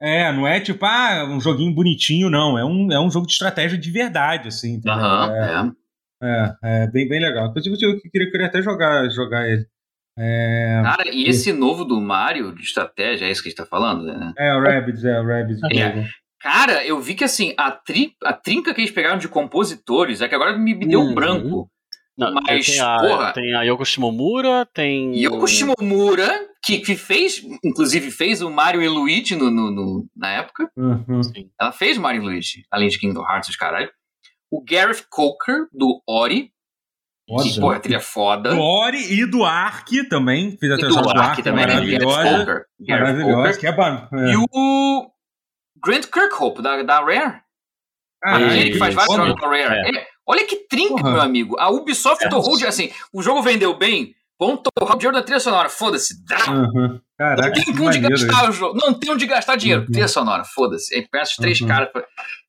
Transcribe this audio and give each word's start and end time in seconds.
É, 0.00 0.30
não 0.30 0.46
é 0.46 0.60
tipo, 0.60 0.84
ah, 0.84 1.26
um 1.28 1.40
joguinho 1.40 1.74
bonitinho, 1.74 2.28
não. 2.28 2.58
É 2.58 2.64
um, 2.64 2.92
é 2.92 3.00
um 3.00 3.10
jogo 3.10 3.26
de 3.26 3.32
estratégia 3.32 3.78
de 3.78 3.90
verdade, 3.90 4.48
assim. 4.48 4.80
Aham, 4.86 5.32
é, 5.32 5.54
é. 5.54 5.78
É, 6.20 6.56
é 6.62 6.86
bem, 6.88 7.08
bem 7.08 7.20
legal. 7.20 7.48
Inclusive, 7.48 7.76
eu 7.80 7.98
queria, 8.10 8.30
queria 8.30 8.46
até 8.46 8.60
jogar, 8.60 9.08
jogar 9.08 9.48
ele. 9.48 9.66
É... 10.18 10.82
Cara, 10.84 11.08
e 11.08 11.24
esse 11.24 11.52
novo 11.52 11.84
do 11.84 12.00
Mario 12.00 12.54
de 12.54 12.62
estratégia, 12.62 13.24
é 13.24 13.30
isso 13.30 13.42
que 13.42 13.48
a 13.48 13.50
gente 13.50 13.58
tá 13.58 13.66
falando, 13.66 14.04
né? 14.04 14.34
É, 14.36 14.54
o 14.54 14.60
Rabbids, 14.60 15.04
é, 15.04 15.20
o 15.20 15.26
Rabbids. 15.26 15.62
É. 15.72 16.08
Cara, 16.40 16.84
eu 16.86 17.00
vi 17.00 17.14
que 17.14 17.24
assim, 17.24 17.52
a, 17.56 17.70
tri, 17.70 18.14
a 18.24 18.32
trinca 18.32 18.72
que 18.72 18.80
eles 18.80 18.92
pegaram 18.92 19.18
de 19.18 19.28
compositores 19.28 20.20
é 20.20 20.28
que 20.28 20.34
agora 20.34 20.56
me, 20.56 20.74
me 20.74 20.86
deu 20.86 21.00
um 21.00 21.08
uhum. 21.08 21.14
branco. 21.14 21.70
Não, 22.16 22.32
mas, 22.32 22.66
tem 22.66 22.80
a, 22.80 22.96
porra. 22.98 23.32
Tem 23.32 23.54
a 23.54 23.62
Yoko 23.62 23.84
Shimomura, 23.84 24.66
tem. 24.66 25.16
Yoko 25.22 25.46
Shimomura, 25.46 26.28
que, 26.64 26.78
que 26.78 26.96
fez, 26.96 27.40
inclusive 27.64 28.10
fez 28.10 28.42
o 28.42 28.50
Mario 28.50 28.82
e 28.82 28.88
Luigi 28.88 29.36
no, 29.36 29.50
no, 29.50 29.70
no 29.70 30.06
na 30.16 30.32
época. 30.32 30.68
Uhum. 30.76 31.20
Ela 31.60 31.70
fez 31.70 31.96
Mario 31.96 32.22
e 32.22 32.24
Luigi, 32.24 32.64
além 32.70 32.88
de 32.88 32.98
Kingdom 32.98 33.22
Hearts, 33.22 33.50
os 33.50 33.56
caralho. 33.56 33.90
O 34.50 34.64
Gareth 34.64 35.04
Coker, 35.08 35.66
do 35.72 36.02
Ori. 36.08 36.50
Que, 37.42 37.60
porra, 37.60 37.78
trilha 37.78 38.00
foda. 38.00 38.54
Do 38.54 38.60
Ori 38.60 39.12
e 39.12 39.26
do 39.26 39.44
Ark 39.44 40.08
também. 40.08 40.56
Fez 40.56 40.72
a 40.72 40.76
trilha 40.76 41.02
do, 41.02 41.10
Ark, 41.10 41.42
também, 41.42 41.66
né? 41.66 41.74
maravilhosa. 41.74 42.64
Maravilhosa, 42.88 43.58
que 43.60 43.66
é, 43.66 43.70
é. 43.70 44.32
E 44.32 44.36
o 44.36 45.10
Grant 45.84 46.06
Kirkhope, 46.06 46.62
da, 46.62 46.82
da 46.82 47.00
Rare. 47.00 47.42
Ah, 48.24 48.40
ele 48.40 48.72
que 48.72 48.78
faz 48.78 48.94
vários 48.94 49.14
jogos 49.14 49.40
da 49.40 49.46
Rare. 49.46 49.96
É. 49.96 49.98
É, 49.98 50.06
olha 50.26 50.46
que 50.46 50.56
trinca, 50.68 51.02
meu 51.02 51.20
amigo. 51.20 51.56
A 51.58 51.70
Ubisoft 51.70 52.24
é. 52.24 52.28
torrou 52.28 52.56
de 52.56 52.66
assim, 52.66 52.90
o 53.12 53.22
jogo 53.22 53.42
vendeu 53.42 53.76
bem, 53.76 54.14
vamos 54.38 54.62
torrar 54.62 54.96
o 54.96 54.98
dinheiro 54.98 55.16
da 55.16 55.22
trilha 55.22 55.40
sonora, 55.40 55.68
foda-se. 55.68 56.14
Uhum. 56.48 57.00
Caraca, 57.16 57.48
não 57.48 57.64
tem 57.64 57.86
onde 57.86 57.98
gastar 58.00 58.48
o 58.48 58.52
jogo. 58.52 58.78
Não 58.78 58.94
tem 58.94 59.10
onde 59.10 59.26
gastar 59.26 59.56
dinheiro. 59.56 59.82
Uhum. 59.82 59.88
Trilha 59.88 60.08
sonora, 60.08 60.44
foda-se. 60.44 60.94
Aí 60.94 61.06
peça 61.08 61.32
os 61.32 61.36
três 61.36 61.60
uhum. 61.60 61.68
caras, 61.68 61.90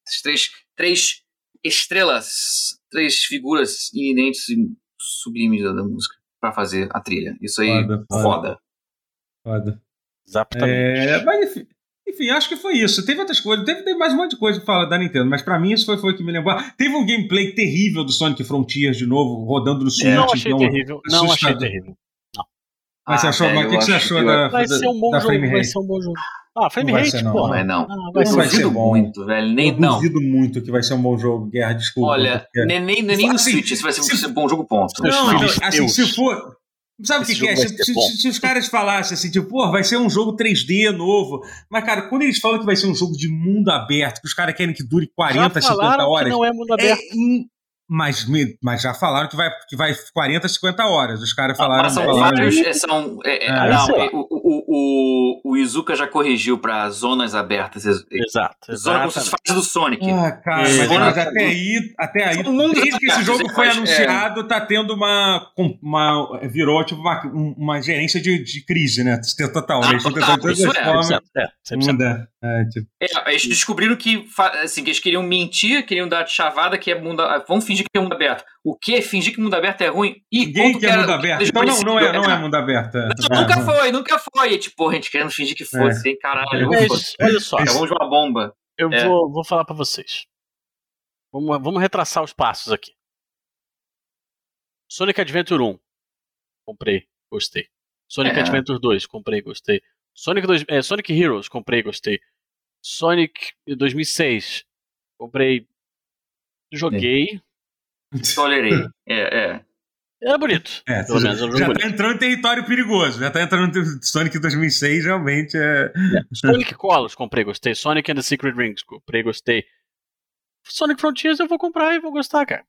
esses 0.07 0.21
três, 0.21 0.49
três 0.75 1.21
estrelas, 1.63 2.79
três 2.89 3.23
figuras 3.23 3.91
iminentes 3.93 4.47
e 4.49 4.55
sublimes 4.99 5.63
da, 5.63 5.73
da 5.73 5.83
música 5.83 6.15
pra 6.39 6.51
fazer 6.51 6.89
a 6.91 7.01
trilha. 7.01 7.37
Isso 7.41 7.61
aí, 7.61 7.85
foda. 7.85 8.05
Foda. 8.11 8.59
foda. 9.43 9.81
Exatamente. 10.27 11.09
É, 11.09 11.23
mas 11.23 11.55
enfim. 12.09 12.29
Acho 12.29 12.49
que 12.49 12.55
foi 12.55 12.73
isso. 12.73 13.05
Teve 13.05 13.19
outras 13.19 13.39
coisas, 13.39 13.65
teve, 13.65 13.83
teve 13.83 13.97
mais 13.97 14.13
um 14.13 14.17
monte 14.17 14.31
de 14.31 14.37
coisa 14.37 14.59
que 14.59 14.65
fala 14.65 14.85
da 14.85 14.97
Nintendo, 14.97 15.29
mas 15.29 15.41
para 15.41 15.59
mim 15.59 15.71
isso 15.71 15.85
foi, 15.85 15.97
foi 15.97 16.13
o 16.13 16.17
que 16.17 16.23
me 16.23 16.31
lembrou. 16.31 16.55
Teve 16.77 16.95
um 16.95 17.05
gameplay 17.05 17.53
terrível 17.53 18.03
do 18.03 18.11
Sonic 18.11 18.43
Frontiers 18.43 18.97
de 18.97 19.05
novo, 19.05 19.45
rodando 19.45 19.83
no 19.83 19.91
Switch. 19.91 20.13
Não 20.13 20.25
achei 20.25 20.51
então, 20.51 20.59
terrível. 20.59 21.01
Não 21.09 21.31
achei 21.31 21.57
terrível. 21.57 21.95
Não. 22.35 22.45
Mas, 23.07 23.25
ah, 23.25 23.29
achou, 23.29 23.47
velho, 23.47 23.59
mas 23.59 23.65
o 23.65 23.69
que, 23.69 23.77
que 23.77 23.85
você 23.85 23.93
achou 23.93 24.23
da, 24.23 24.47
vai 24.49 24.67
da, 24.67 24.77
ser 24.77 24.87
um 24.87 24.99
bom 24.99 25.19
jogo, 25.19 25.51
Vai 25.51 25.63
ser 25.63 25.79
um 25.79 25.87
bom 25.87 26.01
jogo. 26.01 26.15
Ah, 26.57 26.69
frame 26.69 26.91
rate, 26.91 27.11
ser, 27.11 27.23
não. 27.23 27.31
porra. 27.31 27.63
Não, 27.63 27.87
não. 27.87 27.95
não 27.95 28.11
vai, 28.11 28.25
ser, 28.25 28.49
ser 28.49 28.69
bom. 28.69 28.89
muito, 28.89 29.25
velho. 29.25 29.53
Nem, 29.53 29.69
eu 29.69 29.75
duvido 29.75 30.21
muito 30.21 30.61
que 30.61 30.71
vai 30.71 30.83
ser 30.83 30.93
um 30.95 31.01
bom 31.01 31.17
jogo, 31.17 31.45
Guerra, 31.45 31.73
desculpa. 31.73 32.11
Olha, 32.11 32.39
porque... 32.39 32.65
nem, 32.65 32.81
nem, 32.81 33.01
nem 33.01 33.27
no 33.27 33.35
assim, 33.35 33.51
Switch 33.51 33.71
isso 33.71 33.83
vai 33.83 33.93
ser 33.93 34.03
se, 34.03 34.25
um 34.25 34.33
bom 34.33 34.49
jogo, 34.49 34.65
ponto. 34.65 35.01
Não, 35.01 35.33
não 35.33 35.45
assim, 35.63 35.87
se 35.87 36.13
for... 36.13 36.58
Sabe 37.03 37.23
o 37.23 37.27
que, 37.27 37.35
que, 37.35 37.47
é? 37.47 37.55
Se, 37.55 37.69
se, 37.77 37.93
se, 38.21 38.27
os 38.27 38.39
caras 38.39 38.67
falassem 38.67 39.15
assim, 39.15 39.31
tipo, 39.31 39.47
pô, 39.47 39.71
vai 39.71 39.83
ser 39.83 39.97
um 39.97 40.09
jogo 40.09 40.35
3D 40.35 40.91
novo. 40.91 41.41
Mas, 41.69 41.85
cara, 41.85 42.03
quando 42.03 42.23
eles 42.23 42.39
falam 42.39 42.59
que 42.59 42.65
vai 42.65 42.75
ser 42.75 42.87
um 42.87 42.95
jogo 42.95 43.13
de 43.15 43.29
mundo 43.29 43.69
aberto, 43.69 44.19
que 44.19 44.27
os 44.27 44.33
caras 44.33 44.55
querem 44.55 44.73
que 44.73 44.83
dure 44.83 45.09
40, 45.15 45.61
50 45.61 46.07
horas. 46.07 46.31
Que 46.31 46.37
não 46.37 46.45
é 46.45 46.51
mundo 46.51 46.73
aberto. 46.73 46.99
É 47.01 47.59
mas, 47.89 48.27
mas 48.61 48.83
já 48.83 48.93
falaram 48.93 49.27
que 49.27 49.35
vai, 49.35 49.49
que 49.67 49.75
vai 49.75 49.95
40, 50.13 50.47
50 50.47 50.85
horas. 50.85 51.21
Os 51.23 51.33
caras 51.33 51.57
falaram. 51.57 51.83
Mas 51.83 51.93
são 51.93 52.03
falaram, 52.03 52.37
vários. 52.37 52.79
São, 52.79 53.19
é, 53.25 53.45
é, 53.45 53.47
é, 53.47 53.69
não, 53.69 53.87
o, 54.13 54.38
o, 54.51 54.63
o, 54.67 55.51
o 55.51 55.57
Izuka 55.57 55.95
já 55.95 56.07
corrigiu 56.07 56.57
para 56.57 56.89
zonas 56.89 57.35
abertas. 57.35 57.85
Exato. 57.85 58.75
Zona 58.75 58.99
como 59.01 59.11
se 59.11 59.29
faz 59.29 59.55
do 59.55 59.61
Sonic. 59.61 60.09
Ah, 60.09 60.31
cara, 60.31 60.63
mas, 60.63 60.87
mas, 60.87 61.17
até 61.19 61.45
aí, 61.45 61.93
até 61.99 62.23
aí 62.23 62.43
desde 62.43 62.97
que 62.97 63.05
esse 63.05 63.23
jogo 63.23 63.47
foi 63.53 63.69
anunciado, 63.69 64.47
tá 64.47 64.59
tendo 64.59 64.95
uma. 64.95 65.51
uma 65.55 66.39
virou 66.49 66.83
tipo 66.83 66.99
uma, 66.99 67.21
uma 67.57 67.81
gerência 67.81 68.19
de, 68.19 68.43
de 68.43 68.65
crise, 68.65 69.03
né? 69.03 69.21
Total. 69.53 69.83
Ah, 69.83 69.97
total, 69.99 70.37
total 70.37 70.51
isso 70.51 70.71
é. 70.71 70.83
Formas, 70.83 71.11
é, 71.11 71.19
é, 72.41 72.65
tipo. 72.65 72.87
é, 72.99 73.29
eles 73.29 73.45
descobriram 73.45 73.95
que, 73.95 74.27
assim, 74.63 74.83
que 74.83 74.89
eles 74.89 74.99
queriam 74.99 75.21
mentir, 75.21 75.85
queriam 75.85 76.07
dar 76.07 76.23
de 76.23 76.31
chavada 76.31 76.75
que 76.75 76.89
é 76.89 76.99
mundo. 76.99 77.21
Vamos 77.47 77.65
fingir 77.65 77.85
que 77.85 77.97
é 77.97 78.01
mundo 78.01 78.13
aberto. 78.13 78.43
O 78.63 78.77
que? 78.77 79.01
Fingir 79.01 79.33
que 79.33 79.41
mundo 79.41 79.53
aberto 79.53 79.81
é 79.81 79.87
ruim? 79.87 80.21
E 80.31 80.45
Ninguém 80.45 80.77
quer 80.79 80.97
mundo 80.97 81.11
aberto. 81.11 81.43
Então 81.43 81.63
não, 81.63 81.81
não, 81.81 81.99
é, 81.99 82.11
não 82.11 82.25
é 82.25 82.37
mundo 82.37 82.55
aberto. 82.55 82.97
É. 82.97 83.09
Não, 83.29 83.41
nunca 83.41 83.61
foi, 83.61 83.91
nunca 83.91 84.19
foi. 84.19 84.57
Tipo, 84.57 84.89
a 84.89 84.93
gente 84.93 85.09
querendo 85.09 85.31
fingir 85.31 85.55
que 85.55 85.65
fosse, 85.65 86.07
é. 86.07 86.11
hein, 86.11 86.17
caralho. 86.19 86.73
É, 86.73 86.87
olha 87.21 87.39
só. 87.39 87.57
Acabamos 87.57 87.87
de 87.87 87.95
uma 87.95 88.09
bomba. 88.09 88.55
Eu 88.77 88.91
é. 88.91 89.05
vou, 89.05 89.31
vou 89.31 89.45
falar 89.45 89.63
pra 89.63 89.75
vocês. 89.75 90.25
Vamos, 91.31 91.61
vamos 91.61 91.81
retraçar 91.81 92.23
os 92.23 92.33
passos 92.33 92.73
aqui. 92.73 92.93
Sonic 94.89 95.21
Adventure 95.21 95.61
1. 95.61 95.79
Comprei, 96.65 97.07
gostei. 97.31 97.67
Sonic 98.07 98.37
é. 98.37 98.41
Adventure 98.41 98.79
2, 98.79 99.05
comprei, 99.05 99.41
gostei. 99.41 99.81
Sonic, 100.15 100.47
2, 100.47 100.65
é, 100.67 100.81
Sonic 100.81 101.13
Heroes, 101.13 101.47
comprei, 101.47 101.83
gostei. 101.83 102.19
Sonic 102.81 103.53
2006, 103.67 104.65
comprei, 105.17 105.67
joguei. 106.71 107.41
Tolerei. 108.35 108.87
É, 109.07 109.53
é. 109.53 109.61
Era 110.21 110.37
bonito. 110.37 110.83
É, 110.85 111.03
pelo 111.03 111.21
menos, 111.21 111.39
já, 111.39 111.47
já 111.57 111.73
tá 111.73 111.87
entrando 111.87 112.15
em 112.15 112.17
território 112.17 112.65
perigoso. 112.65 113.19
Já 113.19 113.31
tá 113.31 113.41
entrando 113.41 113.79
em 113.79 114.01
Sonic 114.01 114.37
2006, 114.37 115.05
realmente 115.05 115.55
é. 115.55 115.85
é. 115.85 116.21
Sonic 116.33 116.75
Colors, 116.75 117.15
comprei, 117.15 117.45
gostei. 117.45 117.73
Sonic 117.73 118.11
and 118.11 118.15
the 118.15 118.21
Secret 118.21 118.53
Rings, 118.53 118.83
comprei, 118.83 119.23
gostei. 119.23 119.63
Sonic 120.65 120.99
Frontiers 120.99 121.39
eu 121.39 121.47
vou 121.47 121.57
comprar 121.57 121.95
e 121.95 121.99
vou 121.99 122.11
gostar, 122.11 122.45
cara. 122.45 122.65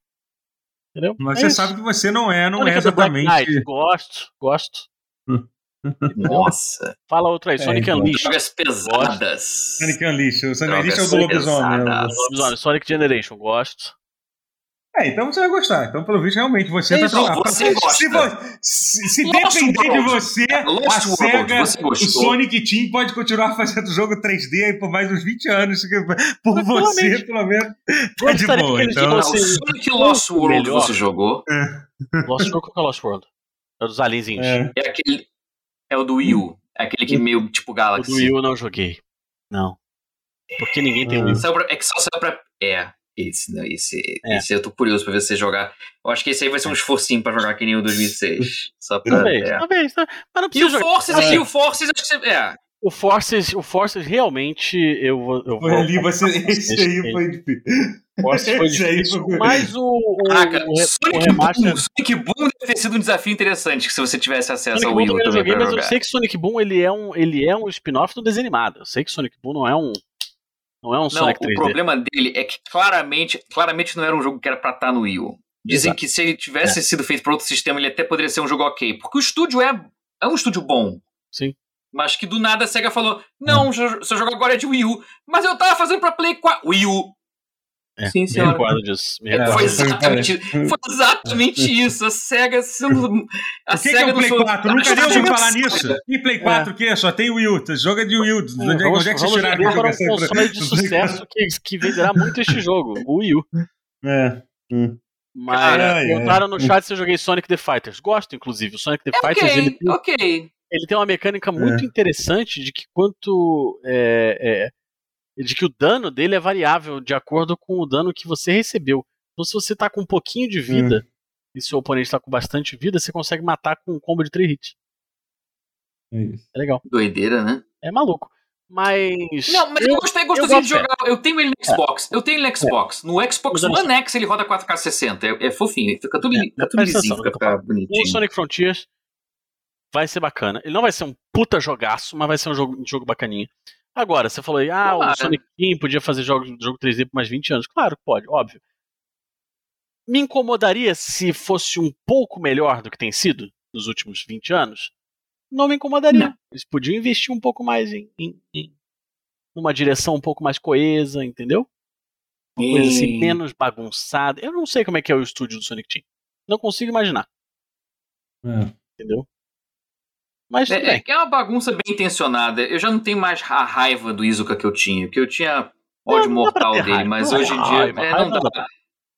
Entendeu? 0.95 1.17
Mas 1.19 1.39
é 1.39 1.41
você 1.41 1.47
isso. 1.49 1.57
sabe 1.57 1.75
que 1.75 1.81
você 1.81 2.11
não 2.11 2.31
é, 2.31 2.49
não 2.49 2.59
Sonic 2.59 2.75
é 2.75 2.79
exatamente. 2.79 3.29
Knight, 3.29 3.63
gosto, 3.63 4.33
gosto. 4.41 4.89
Nossa. 6.17 6.97
Fala 7.09 7.31
outra 7.31 7.53
aí, 7.53 7.57
é, 7.57 7.59
Sonic 7.59 7.83
então. 7.83 7.99
Unleashed. 7.99 8.23
Drogas 8.23 8.49
pesadas. 8.51 9.43
Sonic 9.79 10.05
Unleashed. 10.05 10.47
O 10.47 10.55
Sonic 10.55 10.79
Unleashed 10.79 11.01
é 11.01 11.03
o 11.03 11.09
do 11.09 11.17
lobisomem. 11.17 12.57
Sonic 12.57 12.87
Generation, 12.87 13.37
gosto. 13.37 14.00
É, 14.97 15.09
então 15.09 15.33
você 15.33 15.39
vai 15.41 15.49
gostar. 15.49 15.87
Então, 15.87 16.05
pelo 16.05 16.21
visto, 16.21 16.37
realmente, 16.37 16.69
você 16.69 16.99
tá 16.99 17.09
trocando. 17.09 17.43
Você 17.45 17.73
gosta. 17.73 18.59
Se, 18.61 19.09
se, 19.09 19.25
se 19.25 19.25
depender 19.25 19.89
World. 19.89 20.05
de 20.05 20.11
você, 20.11 20.47
Lost 20.65 20.97
a 20.97 21.01
SEGA, 21.01 21.63
o 21.63 21.95
Sonic 21.95 22.65
Team 22.65 22.91
pode 22.91 23.15
continuar 23.15 23.55
fazendo 23.57 23.91
jogo 23.93 24.21
3D 24.21 24.81
por 24.81 24.91
mais 24.91 25.11
uns 25.11 25.23
20 25.23 25.49
anos. 25.49 25.83
Por 26.43 26.57
Mas, 26.57 26.67
você, 26.67 27.25
pelo 27.25 27.47
menos, 27.47 27.75
tá 28.19 28.33
de 28.33 28.47
boa. 28.47 28.83
Então, 28.83 29.19
o 29.19 29.23
Sonic 29.23 29.91
Lost 29.91 30.31
World 30.31 30.63
melhor. 30.63 30.81
você 30.81 30.93
jogou? 30.93 31.45
É. 31.49 32.27
Lost 32.27 32.51
World, 32.51 32.73
qual 32.73 32.73
é 32.77 32.81
o 32.81 32.83
Lost 32.83 33.05
World? 33.05 33.27
É 33.81 33.85
o 33.85 33.89
dos 33.89 34.01
alienzinhos. 34.01 34.45
É. 34.45 34.73
é 34.77 34.89
aquele... 34.89 35.27
É 35.89 35.97
o 35.97 36.05
do 36.05 36.17
Wii 36.17 36.35
U. 36.35 36.59
É 36.77 36.85
aquele 36.85 37.07
que 37.07 37.17
meio 37.17 37.49
tipo 37.49 37.73
Galaxy. 37.73 38.11
O 38.11 38.15
do 38.15 38.21
Wii 38.21 38.33
U 38.33 38.37
eu 38.39 38.43
não 38.43 38.57
joguei. 38.57 38.99
Não. 39.51 39.77
Porque 40.59 40.83
ninguém 40.83 41.07
tem 41.07 41.21
é. 41.21 41.25
Wii 41.25 41.35
U. 41.35 41.61
É 41.69 41.77
que 41.77 41.85
só 41.85 41.95
saiu 41.99 42.19
pra... 42.19 42.41
É. 42.61 42.93
Esse, 43.29 43.55
né? 43.55 43.67
Esse, 43.69 44.21
é. 44.25 44.39
esse 44.39 44.53
eu 44.53 44.63
tô 44.63 44.71
curioso 44.71 45.05
pra 45.05 45.13
ver 45.13 45.21
você 45.21 45.37
jogar. 45.37 45.73
Eu 46.05 46.11
acho 46.11 46.25
que 46.25 46.31
esse 46.31 46.45
aí 46.45 46.51
vai 46.51 46.59
ser 46.59 46.69
um 46.69 46.73
esforcinho 46.73 47.23
pra 47.23 47.33
jogar 47.33 47.55
que 47.55 47.65
nem 47.65 47.77
o 47.77 47.83
2006. 47.83 48.73
Só 48.81 48.99
pra. 49.01 49.17
Talvez, 49.17 49.49
é. 49.49 49.59
talvez. 49.59 49.93
Tá. 49.93 50.07
Mas 50.35 50.43
não 50.43 50.51
precisa. 50.51 50.79
E 50.79 50.81
o 50.81 50.81
Forces 50.81 51.15
aqui, 51.17 51.39
o 51.39 51.45
Forces, 51.45 51.91
acho 51.95 52.03
que 52.03 52.21
você. 52.21 52.29
É. 52.29 52.55
O 52.83 52.91
Forces, 52.91 53.53
o 53.53 53.61
Forces 53.61 54.07
realmente 54.07 54.79
eu 54.79 55.19
vou. 55.19 55.43
Eu 55.45 55.61
foi 55.61 55.75
ali, 55.75 56.01
você, 56.01 56.25
esse 56.49 56.81
aí 56.81 57.13
foi 57.13 57.31
difícil. 57.31 57.63
Forces 58.23 58.57
foi 58.57 58.69
difícil. 58.69 59.27
Mas 59.39 59.75
o. 59.77 59.83
o, 59.83 60.17
Caraca, 60.29 60.65
o, 60.67 60.77
Sonic, 60.77 61.31
o. 61.31 61.35
Boom, 61.35 61.77
Sonic 61.77 62.15
Boom 62.15 62.49
deve 62.59 62.73
ter 62.73 62.79
sido 62.79 62.97
um 62.97 62.99
desafio 62.99 63.33
interessante 63.35 63.93
se 63.93 64.01
você 64.01 64.19
tivesse 64.19 64.51
acesso 64.51 64.81
Sonic 64.81 64.93
ao 64.93 64.97
Wii 64.97 65.11
U. 65.11 65.21
Eu 65.21 65.33
joguei, 65.33 65.57
mas 65.57 65.73
eu 65.75 65.83
sei 65.83 66.01
que 66.01 66.07
Sonic 66.07 66.39
Boom 66.39 66.59
ele 66.59 66.81
é 66.81 66.91
um, 66.91 67.15
ele 67.15 67.47
é 67.47 67.55
um 67.55 67.69
spin-off 67.69 68.15
do 68.15 68.23
desenho 68.23 68.45
animado. 68.45 68.79
Eu 68.79 68.87
sei 68.87 69.05
que 69.05 69.11
Sonic 69.11 69.37
Boom 69.43 69.53
não 69.53 69.69
é 69.69 69.77
um 69.77 69.93
não 70.83 70.95
é 70.95 70.99
um 70.99 71.03
não, 71.03 71.11
Sonic 71.11 71.41
3D. 71.41 71.53
O 71.53 71.55
problema 71.55 71.97
dele 71.97 72.33
é 72.35 72.45
que 72.45 72.59
claramente, 72.71 73.43
claramente 73.53 73.97
não 73.97 74.05
era 74.05 74.17
um 74.17 74.23
jogo 74.23 74.41
que 74.41 74.49
era 74.49 74.57
pra 74.57 74.71
estar 74.71 74.93
no 74.93 75.01
Wii 75.01 75.19
U. 75.19 75.39
Dizem 75.65 75.91
Exato. 75.91 76.01
que 76.01 76.09
se 76.09 76.23
ele 76.23 76.37
tivesse 76.37 76.79
é. 76.79 76.83
sido 76.83 77.05
feito 77.05 77.23
para 77.23 77.33
outro 77.33 77.47
sistema, 77.47 77.79
ele 77.79 77.89
até 77.89 78.03
poderia 78.03 78.31
ser 78.31 78.41
um 78.41 78.49
jogo 78.49 78.63
ok. 78.63 78.99
Porque 78.99 79.19
o 79.19 79.21
estúdio 79.21 79.61
é, 79.61 79.79
é 80.23 80.27
um 80.27 80.35
estúdio 80.35 80.63
bom. 80.63 80.99
Sim. 81.31 81.55
Mas 81.93 82.17
que 82.17 82.27
do 82.27 82.39
nada 82.39 82.65
a 82.65 82.69
SEGA 82.69 82.91
falou: 82.91 83.23
Não, 83.39 83.69
hum. 83.69 83.73
seu 83.73 84.17
jogo 84.17 84.35
agora 84.35 84.55
é 84.55 84.57
de 84.57 84.67
Wii 84.67 84.85
U. 84.85 85.05
Mas 85.27 85.45
eu 85.45 85.57
tava 85.59 85.77
fazendo 85.77 86.01
pra 86.01 86.13
Play 86.13 86.37
4. 86.37 86.67
Wii 86.67 86.87
U. 86.87 87.13
É, 88.01 88.09
Sim, 88.09 88.27
senhora. 88.27 88.53
Me 88.53 88.59
recordo 88.59 88.83
disso. 88.83 89.17
Me 89.23 89.31
recordo. 89.31 89.53
Foi, 89.53 89.65
exatamente, 89.65 90.39
foi 90.39 90.79
exatamente 90.89 91.85
isso. 91.85 92.07
A 92.07 92.11
SEGA 92.11 92.63
sendo. 92.63 93.27
A 93.67 93.75
o 93.75 93.79
que, 93.79 93.79
SEGA 93.79 94.05
que 94.05 94.11
é 94.11 94.13
o 94.13 94.17
Play 94.17 94.31
4? 94.31 94.75
Nunca 94.75 94.95
nem 94.95 95.05
ouvi 95.05 95.27
falar 95.27 95.53
nisso. 95.53 95.97
E 96.09 96.19
Play 96.19 96.39
4 96.39 96.73
o 96.73 96.77
quê? 96.77 96.97
Só 96.97 97.13
tem 97.13 97.31
Wii 97.31 97.49
U. 97.49 97.65
Joga 97.77 98.07
de 98.07 98.19
Wii 98.19 98.33
U. 98.33 98.39
Onde, 98.39 98.57
vamos, 98.57 99.07
é 99.07 99.13
que 99.13 99.21
vocês 99.21 99.33
tiraram 99.33 99.69
agora 99.69 99.89
um 99.89 100.09
console 100.09 100.49
de 100.49 100.65
sucesso 100.65 101.27
que, 101.31 101.47
que 101.63 101.79
venderá 101.79 102.13
muito 102.15 102.41
este 102.41 102.61
jogo. 102.61 102.95
O 103.07 103.19
Wii 103.19 103.35
U. 103.35 103.45
É. 104.05 104.43
Hum. 104.73 104.97
Mas 105.35 106.07
perguntaram 106.07 106.49
no 106.49 106.59
chat 106.59 106.85
se 106.85 106.93
eu 106.93 106.97
joguei 106.97 107.19
Sonic 107.19 107.47
the 107.47 107.57
Fighters. 107.57 108.01
Gosto, 108.01 108.35
inclusive. 108.35 108.77
O 108.77 108.79
Sonic 108.79 109.05
the 109.05 109.11
é 109.11 109.21
Fighters. 109.21 109.53
Okay, 109.53 109.67
ele, 109.67 109.79
ok. 109.89 110.51
Ele 110.73 110.87
tem 110.87 110.97
uma 110.97 111.07
mecânica 111.07 111.53
muito 111.53 111.83
é. 111.83 111.87
interessante 111.87 112.63
de 112.63 112.73
que 112.73 112.85
quanto. 112.93 113.81
É, 113.85 114.39
é, 114.41 114.69
de 115.45 115.55
que 115.55 115.65
o 115.65 115.75
dano 115.79 116.11
dele 116.11 116.35
é 116.35 116.41
variável 116.41 117.01
de 117.01 117.15
acordo 117.15 117.57
com 117.57 117.81
o 117.81 117.87
dano 117.87 118.13
que 118.13 118.27
você 118.27 118.53
recebeu. 118.53 119.05
Então, 119.33 119.45
se 119.45 119.53
você 119.53 119.75
tá 119.75 119.89
com 119.89 120.03
um 120.03 120.07
pouquinho 120.07 120.49
de 120.49 120.61
vida 120.61 121.07
hum. 121.07 121.11
e 121.55 121.63
seu 121.63 121.79
oponente 121.79 122.11
tá 122.11 122.21
com 122.21 122.31
bastante 122.31 122.77
vida, 122.77 122.99
você 122.99 123.13
consegue 123.13 123.43
matar 123.43 123.77
com 123.77 123.93
um 123.93 124.01
combo 124.01 124.23
de 124.23 124.31
3 124.31 124.51
hits. 124.51 124.75
É 126.13 126.23
isso. 126.23 126.49
É 126.55 126.59
legal. 126.59 126.83
Doideira, 126.85 127.43
né? 127.45 127.63
É 127.83 127.91
maluco. 127.91 128.31
Mas. 128.69 129.53
Não, 129.53 129.71
mas 129.71 129.83
eu, 129.83 129.95
eu 129.95 129.97
gostei, 129.97 130.25
gostei 130.25 130.57
eu 130.57 130.61
de 130.61 130.69
jogar. 130.69 130.97
Eu 131.05 131.17
tenho 131.17 131.41
ele 131.41 131.51
no 131.51 131.65
Xbox. 131.65 132.11
É. 132.13 132.17
Eu 132.17 132.23
tenho 132.23 132.39
ele 132.39 132.49
no 132.49 132.57
Xbox. 132.57 133.03
É. 133.03 133.07
No 133.07 133.33
Xbox 133.33 133.65
One 133.65 133.93
X 133.95 134.15
ele 134.15 134.27
roda 134.27 134.45
4K 134.45 134.77
60. 134.77 135.27
É, 135.27 135.47
é 135.47 135.51
fofinho. 135.51 135.99
Fica 136.01 136.21
tudo, 136.21 136.37
é. 136.37 136.41
fica 136.41 136.69
tudo 136.69 136.83
lisinho, 136.85 137.17
fica, 137.17 137.33
fica 137.33 137.59
bonitinho. 137.59 138.03
O 138.05 138.07
Sonic 138.07 138.33
Frontiers 138.33 138.87
vai 139.93 140.07
ser 140.07 140.21
bacana. 140.21 140.61
Ele 140.65 140.73
não 140.73 140.83
vai 140.83 140.93
ser 140.93 141.05
um 141.05 141.15
puta 141.33 141.59
jogaço, 141.59 142.17
mas 142.17 142.29
vai 142.29 142.39
ser 142.39 142.51
um 142.51 142.55
jogo, 142.55 142.81
um 142.81 142.87
jogo 142.87 143.05
bacaninha. 143.05 143.49
Agora, 143.95 144.29
você 144.29 144.43
falou 144.43 144.61
aí, 144.61 144.71
ah, 144.71 144.93
claro. 144.95 145.13
o 145.13 145.17
Sonic 145.17 145.45
Team 145.57 145.79
podia 145.79 146.01
fazer 146.01 146.23
jogo, 146.23 146.45
jogo 146.61 146.79
3D 146.79 147.07
por 147.07 147.15
mais 147.15 147.29
20 147.29 147.55
anos. 147.55 147.67
Claro 147.67 147.97
que 147.97 148.03
pode, 148.05 148.29
óbvio. 148.29 148.61
Me 150.07 150.21
incomodaria 150.21 150.95
se 150.95 151.33
fosse 151.33 151.79
um 151.79 151.93
pouco 152.07 152.41
melhor 152.41 152.83
do 152.83 152.91
que 152.91 152.99
tem 152.99 153.13
sido 153.13 153.51
nos 153.73 153.87
últimos 153.87 154.25
20 154.27 154.53
anos? 154.53 154.93
Não 155.51 155.69
me 155.69 155.75
incomodaria. 155.75 156.29
Não. 156.29 156.35
Eles 156.53 156.65
podiam 156.65 156.97
investir 156.97 157.35
um 157.35 157.41
pouco 157.41 157.65
mais 157.65 157.93
em, 157.93 158.11
em, 158.19 158.41
em 158.55 158.75
numa 159.55 159.75
direção 159.75 160.15
um 160.15 160.21
pouco 160.21 160.43
mais 160.43 160.59
coesa, 160.59 161.25
entendeu? 161.25 161.69
Uma 162.57 162.67
e... 162.67 162.71
coisa 162.73 162.89
assim 162.89 163.19
menos 163.19 163.53
bagunçada. 163.53 164.41
Eu 164.41 164.53
não 164.53 164.67
sei 164.67 164.85
como 164.85 164.97
é 164.99 165.03
que 165.03 165.11
é 165.11 165.15
o 165.15 165.23
estúdio 165.23 165.59
do 165.59 165.65
Sonic 165.65 165.89
Team. 165.89 166.05
Não 166.49 166.59
consigo 166.59 166.91
imaginar. 166.91 167.29
É. 168.45 168.75
Entendeu? 168.95 169.27
Mas 170.51 170.69
é, 170.71 170.97
é, 170.97 171.03
é 171.07 171.17
uma 171.17 171.27
bagunça 171.27 171.71
bem 171.71 171.95
intencionada. 171.95 172.63
Eu 172.63 172.79
já 172.79 172.91
não 172.91 172.99
tenho 172.99 173.19
mais 173.19 173.41
a 173.49 173.65
raiva 173.65 174.13
do 174.13 174.25
Izuka 174.25 174.57
que 174.57 174.67
eu 174.67 174.73
tinha, 174.73 175.07
porque 175.07 175.21
eu 175.21 175.29
tinha 175.29 175.71
ódio 176.05 176.29
não, 176.29 176.35
mortal 176.35 176.73
dele, 176.73 176.93
raiva. 176.93 177.09
mas 177.09 177.33
hoje 177.33 177.53
em 177.53 177.63
dia 177.63 178.05
é, 178.05 178.13
não, 178.13 178.31
dá. 178.31 178.67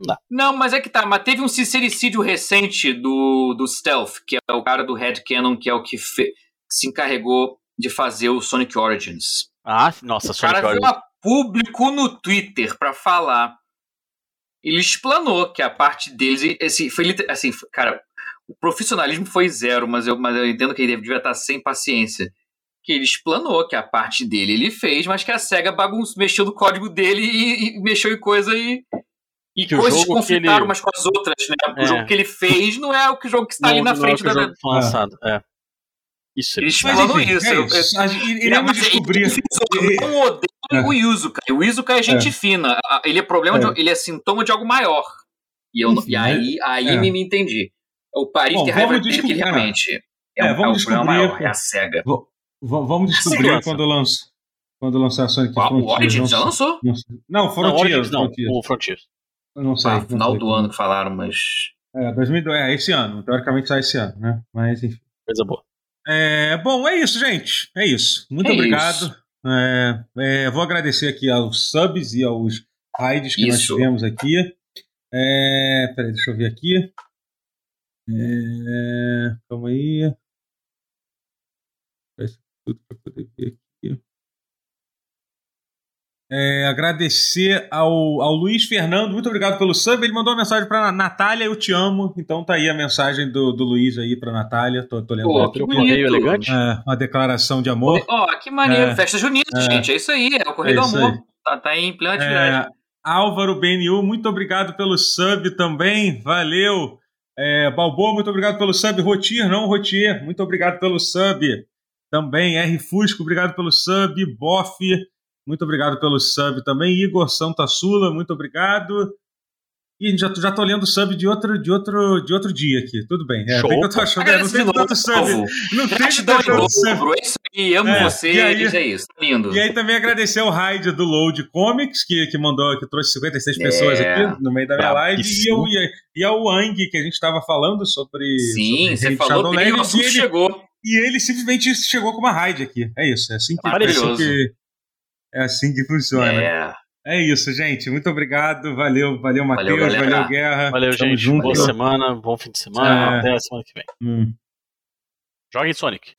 Não. 0.06 0.16
não, 0.30 0.56
mas 0.56 0.74
é 0.74 0.80
que 0.80 0.90
tá. 0.90 1.06
Mas 1.06 1.22
teve 1.22 1.40
um 1.40 1.48
sincericídio 1.48 2.20
recente 2.20 2.92
do, 2.92 3.54
do 3.56 3.66
Stealth, 3.66 4.16
que 4.26 4.36
é 4.36 4.52
o 4.52 4.62
cara 4.62 4.84
do 4.84 4.94
Red 4.94 5.22
Cannon, 5.26 5.56
que 5.56 5.70
é 5.70 5.74
o 5.74 5.82
que 5.82 5.96
fe, 5.96 6.32
se 6.68 6.88
encarregou 6.88 7.58
de 7.78 7.88
fazer 7.88 8.28
o 8.28 8.42
Sonic 8.42 8.76
Origins. 8.76 9.50
Ah, 9.64 9.92
nossa, 10.02 10.32
o 10.32 10.34
Sonic 10.34 10.60
cara 10.60 10.68
Origins. 10.68 11.02
público 11.22 11.90
no 11.90 12.20
Twitter 12.20 12.76
para 12.78 12.92
falar. 12.92 13.56
Ele 14.62 14.78
explanou 14.78 15.50
que 15.50 15.62
a 15.62 15.70
parte 15.70 16.14
deles. 16.14 16.56
Assim, 16.62 16.90
foi 16.90 17.16
assim, 17.28 17.50
cara, 17.72 18.00
o 18.52 18.56
profissionalismo 18.60 19.24
foi 19.24 19.48
zero, 19.48 19.88
mas 19.88 20.06
eu, 20.06 20.18
mas 20.18 20.36
eu 20.36 20.46
entendo 20.46 20.74
que 20.74 20.82
ele 20.82 20.96
devia 20.96 21.16
estar 21.16 21.34
sem 21.34 21.60
paciência. 21.60 22.30
Que 22.84 22.92
ele 22.92 23.04
explanou 23.04 23.66
que 23.66 23.76
a 23.76 23.82
parte 23.82 24.24
dele 24.26 24.52
ele 24.52 24.70
fez, 24.70 25.06
mas 25.06 25.24
que 25.24 25.30
a 25.30 25.38
SEGA 25.38 25.72
bagunçou, 25.72 26.16
mexeu 26.18 26.44
no 26.44 26.54
código 26.54 26.88
dele 26.88 27.22
e, 27.22 27.76
e 27.76 27.82
mexeu 27.82 28.12
em 28.12 28.20
coisa 28.20 28.56
e. 28.56 28.84
E 29.56 29.66
que 29.66 29.76
coisas 29.76 30.04
conflitaram 30.04 30.56
ele... 30.56 30.64
umas 30.64 30.80
com 30.80 30.90
as 30.94 31.04
outras, 31.04 31.34
né? 31.48 31.74
É. 31.76 31.82
O 31.82 31.86
jogo 31.86 32.06
que 32.06 32.14
ele 32.14 32.24
fez 32.24 32.78
não 32.78 32.92
é 32.92 33.10
o 33.10 33.16
que 33.16 33.26
o 33.26 33.30
jogo 33.30 33.46
que 33.46 33.54
está 33.54 33.68
não, 33.68 33.74
ali 33.74 33.84
na 33.84 33.94
frente 33.94 34.22
é 34.22 34.34
da. 34.34 34.42
Jogo 34.42 34.54
lançado. 34.64 35.16
É. 35.22 35.42
Isso, 36.34 36.58
eles 36.60 36.80
falam 36.80 37.20
isso. 37.20 37.46
É 37.46 37.60
isso. 37.60 38.00
Eu, 38.00 38.04
eu, 38.04 38.36
iremos 38.38 38.72
descobrir. 38.72 39.30
Eu 39.30 40.08
não 40.08 40.20
odeio 40.22 40.42
é. 40.72 40.80
o 40.80 40.92
Izuka. 40.92 41.40
O 41.52 41.62
Izuka 41.62 41.98
é 41.98 42.02
gente 42.02 42.28
é. 42.28 42.32
fina. 42.32 42.78
Ele 43.04 43.18
é 43.18 43.22
problema, 43.22 43.58
De, 43.58 43.80
ele 43.80 43.90
é 43.90 43.94
sintoma 43.94 44.42
de 44.42 44.50
algo 44.50 44.66
maior. 44.66 45.04
E, 45.74 45.84
eu, 45.84 45.92
Enfim, 45.92 46.10
e 46.10 46.16
aí, 46.16 46.58
aí 46.62 46.98
me, 46.98 47.10
me 47.10 47.22
entendi. 47.22 47.70
O 48.14 48.26
Paris 48.26 48.54
Bom, 48.54 48.64
tem 48.64 48.74
raiva 48.74 49.00
dele 49.00 49.22
que 49.22 49.32
realmente 49.32 50.04
é, 50.38 50.46
é, 50.46 50.54
vamos 50.54 50.72
é 50.72 50.76
descobrir, 50.76 51.04
maior, 51.04 51.42
é 51.42 51.46
a 51.46 51.54
SEGA. 51.54 52.02
Vamos 52.60 53.10
descobrir 53.10 53.62
quando 53.62 53.84
lança. 53.84 54.32
Quando 54.80 54.98
lançar 54.98 55.28
Sonic 55.28 55.54
ah, 55.56 55.68
Frontiers. 55.68 55.90
O 55.90 55.94
Origins 55.94 56.30
já 56.30 56.40
lançou? 56.40 56.80
Não, 57.28 57.50
Frontiers. 57.50 58.10
Não, 58.10 58.24
Frontiers. 58.24 58.50
o 58.50 58.62
Frontiers. 58.62 59.00
não 59.54 59.76
sei. 59.76 59.90
Ah, 59.92 59.94
não 60.00 60.08
final 60.08 60.30
sei 60.30 60.40
do 60.40 60.50
ano 60.52 60.68
que 60.68 60.74
falaram, 60.74 61.14
mas... 61.14 61.36
É, 61.94 62.12
2002, 62.12 62.56
é, 62.56 62.74
esse 62.74 62.90
ano. 62.90 63.22
Teoricamente 63.22 63.68
sai 63.68 63.80
esse 63.80 63.96
ano, 63.96 64.18
né? 64.18 64.42
Mas, 64.52 64.82
enfim. 64.82 64.98
Coisa 65.24 65.44
boa. 65.44 65.62
É, 66.08 66.56
bom, 66.58 66.88
é 66.88 66.96
isso, 66.96 67.18
gente. 67.20 67.70
É 67.76 67.86
isso. 67.86 68.26
Muito 68.28 68.50
é 68.50 68.54
obrigado. 68.54 69.04
Isso. 69.04 69.16
É, 69.46 70.04
é, 70.18 70.50
vou 70.50 70.62
agradecer 70.62 71.08
aqui 71.08 71.30
aos 71.30 71.70
subs 71.70 72.14
e 72.14 72.24
aos 72.24 72.64
raids 72.98 73.36
que 73.36 73.42
isso. 73.42 73.50
nós 73.50 73.62
tivemos 73.62 74.02
aqui. 74.02 74.52
É, 75.14 75.92
peraí, 75.94 76.12
deixa 76.12 76.30
eu 76.30 76.36
ver 76.36 76.46
aqui. 76.46 76.92
É, 78.08 79.36
calma 79.48 79.68
aí. 79.68 80.12
Tudo 82.64 82.80
para 82.88 82.96
poder 83.04 83.28
ver 83.36 83.56
aqui. 83.82 84.00
É, 86.34 86.66
agradecer 86.66 87.68
ao, 87.70 88.22
ao 88.22 88.32
Luiz 88.32 88.64
Fernando, 88.64 89.12
muito 89.12 89.26
obrigado 89.26 89.58
pelo 89.58 89.74
sub. 89.74 90.02
Ele 90.02 90.14
mandou 90.14 90.32
uma 90.32 90.38
mensagem 90.38 90.66
para 90.66 90.90
Natália, 90.90 91.44
eu 91.44 91.54
te 91.54 91.72
amo. 91.72 92.14
Então 92.16 92.42
tá 92.42 92.54
aí 92.54 92.70
a 92.70 92.74
mensagem 92.74 93.30
do, 93.30 93.52
do 93.52 93.64
Luiz 93.64 93.98
aí 93.98 94.16
para 94.16 94.32
Natália. 94.32 94.82
Tô, 94.82 95.02
tô 95.02 95.14
lendo 95.14 95.26
Pô, 95.26 95.50
que 95.52 95.60
correio 95.60 96.06
elegante. 96.06 96.50
É, 96.50 96.82
uma 96.86 96.96
declaração 96.96 97.60
de 97.60 97.68
amor. 97.68 98.02
Ó, 98.08 98.24
oh, 98.24 98.38
que 98.38 98.50
maneiro. 98.50 98.92
É, 98.92 98.96
Festa 98.96 99.18
junina, 99.18 99.44
é, 99.54 99.60
gente. 99.60 99.92
É 99.92 99.96
isso 99.96 100.10
aí. 100.10 100.30
É 100.34 100.48
o 100.48 100.54
Correio 100.54 100.78
é 100.78 100.80
do 100.80 100.86
Amor. 100.86 101.18
Tá, 101.44 101.58
tá 101.58 101.70
aí 101.70 101.84
em 101.84 101.96
plena 101.96 102.14
atividade. 102.14 102.66
É, 102.66 102.70
Álvaro 103.04 103.60
BNU, 103.60 104.02
muito 104.02 104.26
obrigado 104.26 104.74
pelo 104.74 104.96
sub 104.96 105.54
também. 105.56 106.22
Valeu. 106.22 107.01
É, 107.38 107.70
Balboa, 107.70 108.14
muito 108.14 108.28
obrigado 108.28 108.58
pelo 108.58 108.74
sub. 108.74 109.00
Rotier, 109.00 109.48
não 109.48 109.66
Rotier, 109.66 110.24
muito 110.24 110.42
obrigado 110.42 110.78
pelo 110.78 110.98
sub. 110.98 111.66
Também 112.10 112.58
R 112.58 112.78
Fusco, 112.78 113.22
obrigado 113.22 113.54
pelo 113.54 113.72
sub. 113.72 114.24
Boff, 114.36 114.76
muito 115.46 115.62
obrigado 115.62 115.98
pelo 115.98 116.20
sub 116.20 116.62
também. 116.62 116.92
Igor 117.02 117.28
Santa 117.28 117.66
Sula, 117.66 118.12
muito 118.12 118.32
obrigado. 118.32 119.12
E 120.02 120.18
já, 120.18 120.34
já 120.34 120.50
tô 120.50 120.64
lendo 120.64 120.84
sub 120.84 121.14
de 121.14 121.28
outro, 121.28 121.56
de 121.62 121.70
outro, 121.70 122.20
de 122.24 122.34
outro 122.34 122.52
dia 122.52 122.80
aqui. 122.80 123.06
Tudo 123.06 123.24
bem. 123.24 123.44
É, 123.48 123.62
bem 123.62 123.78
que 123.78 123.84
eu 123.86 123.88
tô 123.88 124.00
achando. 124.00 124.28
É, 124.28 124.38
não 124.38 124.50
tem 124.50 124.66
tanto 124.66 124.96
sub. 124.96 125.30
Não 125.72 125.86
tem 125.86 126.24
tanto 126.24 126.70
sub. 126.70 127.12
É 127.12 127.22
isso 127.22 127.38
aí, 127.56 127.76
amo 127.76 127.88
é, 127.88 128.02
você. 128.02 128.32
E 128.32 128.40
aí, 128.40 128.64
é 128.64 128.84
isso. 128.84 129.06
Lindo. 129.20 129.54
E 129.54 129.60
aí 129.60 129.72
também 129.72 129.94
agradecer 129.94 130.40
ao 130.40 130.50
Raid 130.50 130.90
do 130.90 131.04
Load 131.04 131.48
Comics, 131.52 132.04
que, 132.04 132.26
que 132.26 132.36
mandou, 132.36 132.76
que 132.80 132.88
trouxe 132.88 133.12
56 133.12 133.56
é, 133.56 133.62
pessoas 133.62 134.00
aqui 134.00 134.42
no 134.42 134.52
meio 134.52 134.66
da 134.66 134.76
minha 134.76 134.90
live. 134.90 135.22
E, 135.22 135.48
eu, 135.48 135.64
e, 135.68 135.90
e 136.16 136.24
ao 136.24 136.42
Wang, 136.42 136.74
que 136.74 136.98
a 136.98 137.02
gente 137.02 137.12
estava 137.12 137.40
falando 137.40 137.86
sobre. 137.86 138.24
Sim, 138.54 138.96
sobre 138.96 139.16
você 139.16 139.16
falou 139.16 139.52
que 139.52 139.72
o 139.72 139.80
assunto 139.80 140.10
chegou. 140.10 140.64
E 140.84 141.06
ele 141.06 141.20
simplesmente 141.20 141.72
chegou 141.76 142.10
com 142.12 142.18
uma 142.18 142.32
raid 142.32 142.60
aqui. 142.60 142.90
É 142.98 143.08
isso. 143.08 143.32
É 143.32 143.36
assim 143.36 143.54
que, 143.54 143.68
é 143.68 143.86
assim 143.86 144.16
que, 144.16 144.52
é 145.32 145.44
assim 145.44 145.72
que 145.72 145.84
funciona. 145.84 146.32
É. 146.32 146.81
É 147.04 147.20
isso, 147.20 147.52
gente. 147.52 147.90
Muito 147.90 148.08
obrigado. 148.08 148.76
Valeu, 148.76 149.20
valeu, 149.20 149.44
Matheus. 149.44 149.80
Valeu, 149.80 150.10
valeu, 150.10 150.28
Guerra. 150.28 150.70
Valeu, 150.70 150.96
Tamo 150.96 151.10
gente. 151.10 151.20
Junto. 151.20 151.42
Boa 151.42 151.54
semana, 151.56 152.14
bom 152.14 152.36
fim 152.36 152.50
de 152.50 152.58
semana. 152.58 153.16
É... 153.16 153.18
Até 153.18 153.32
a 153.32 153.40
semana 153.40 153.64
que 153.64 153.72
vem. 153.74 153.84
Hum. 154.00 154.34
Jogue 155.52 155.74
Sonic. 155.74 156.14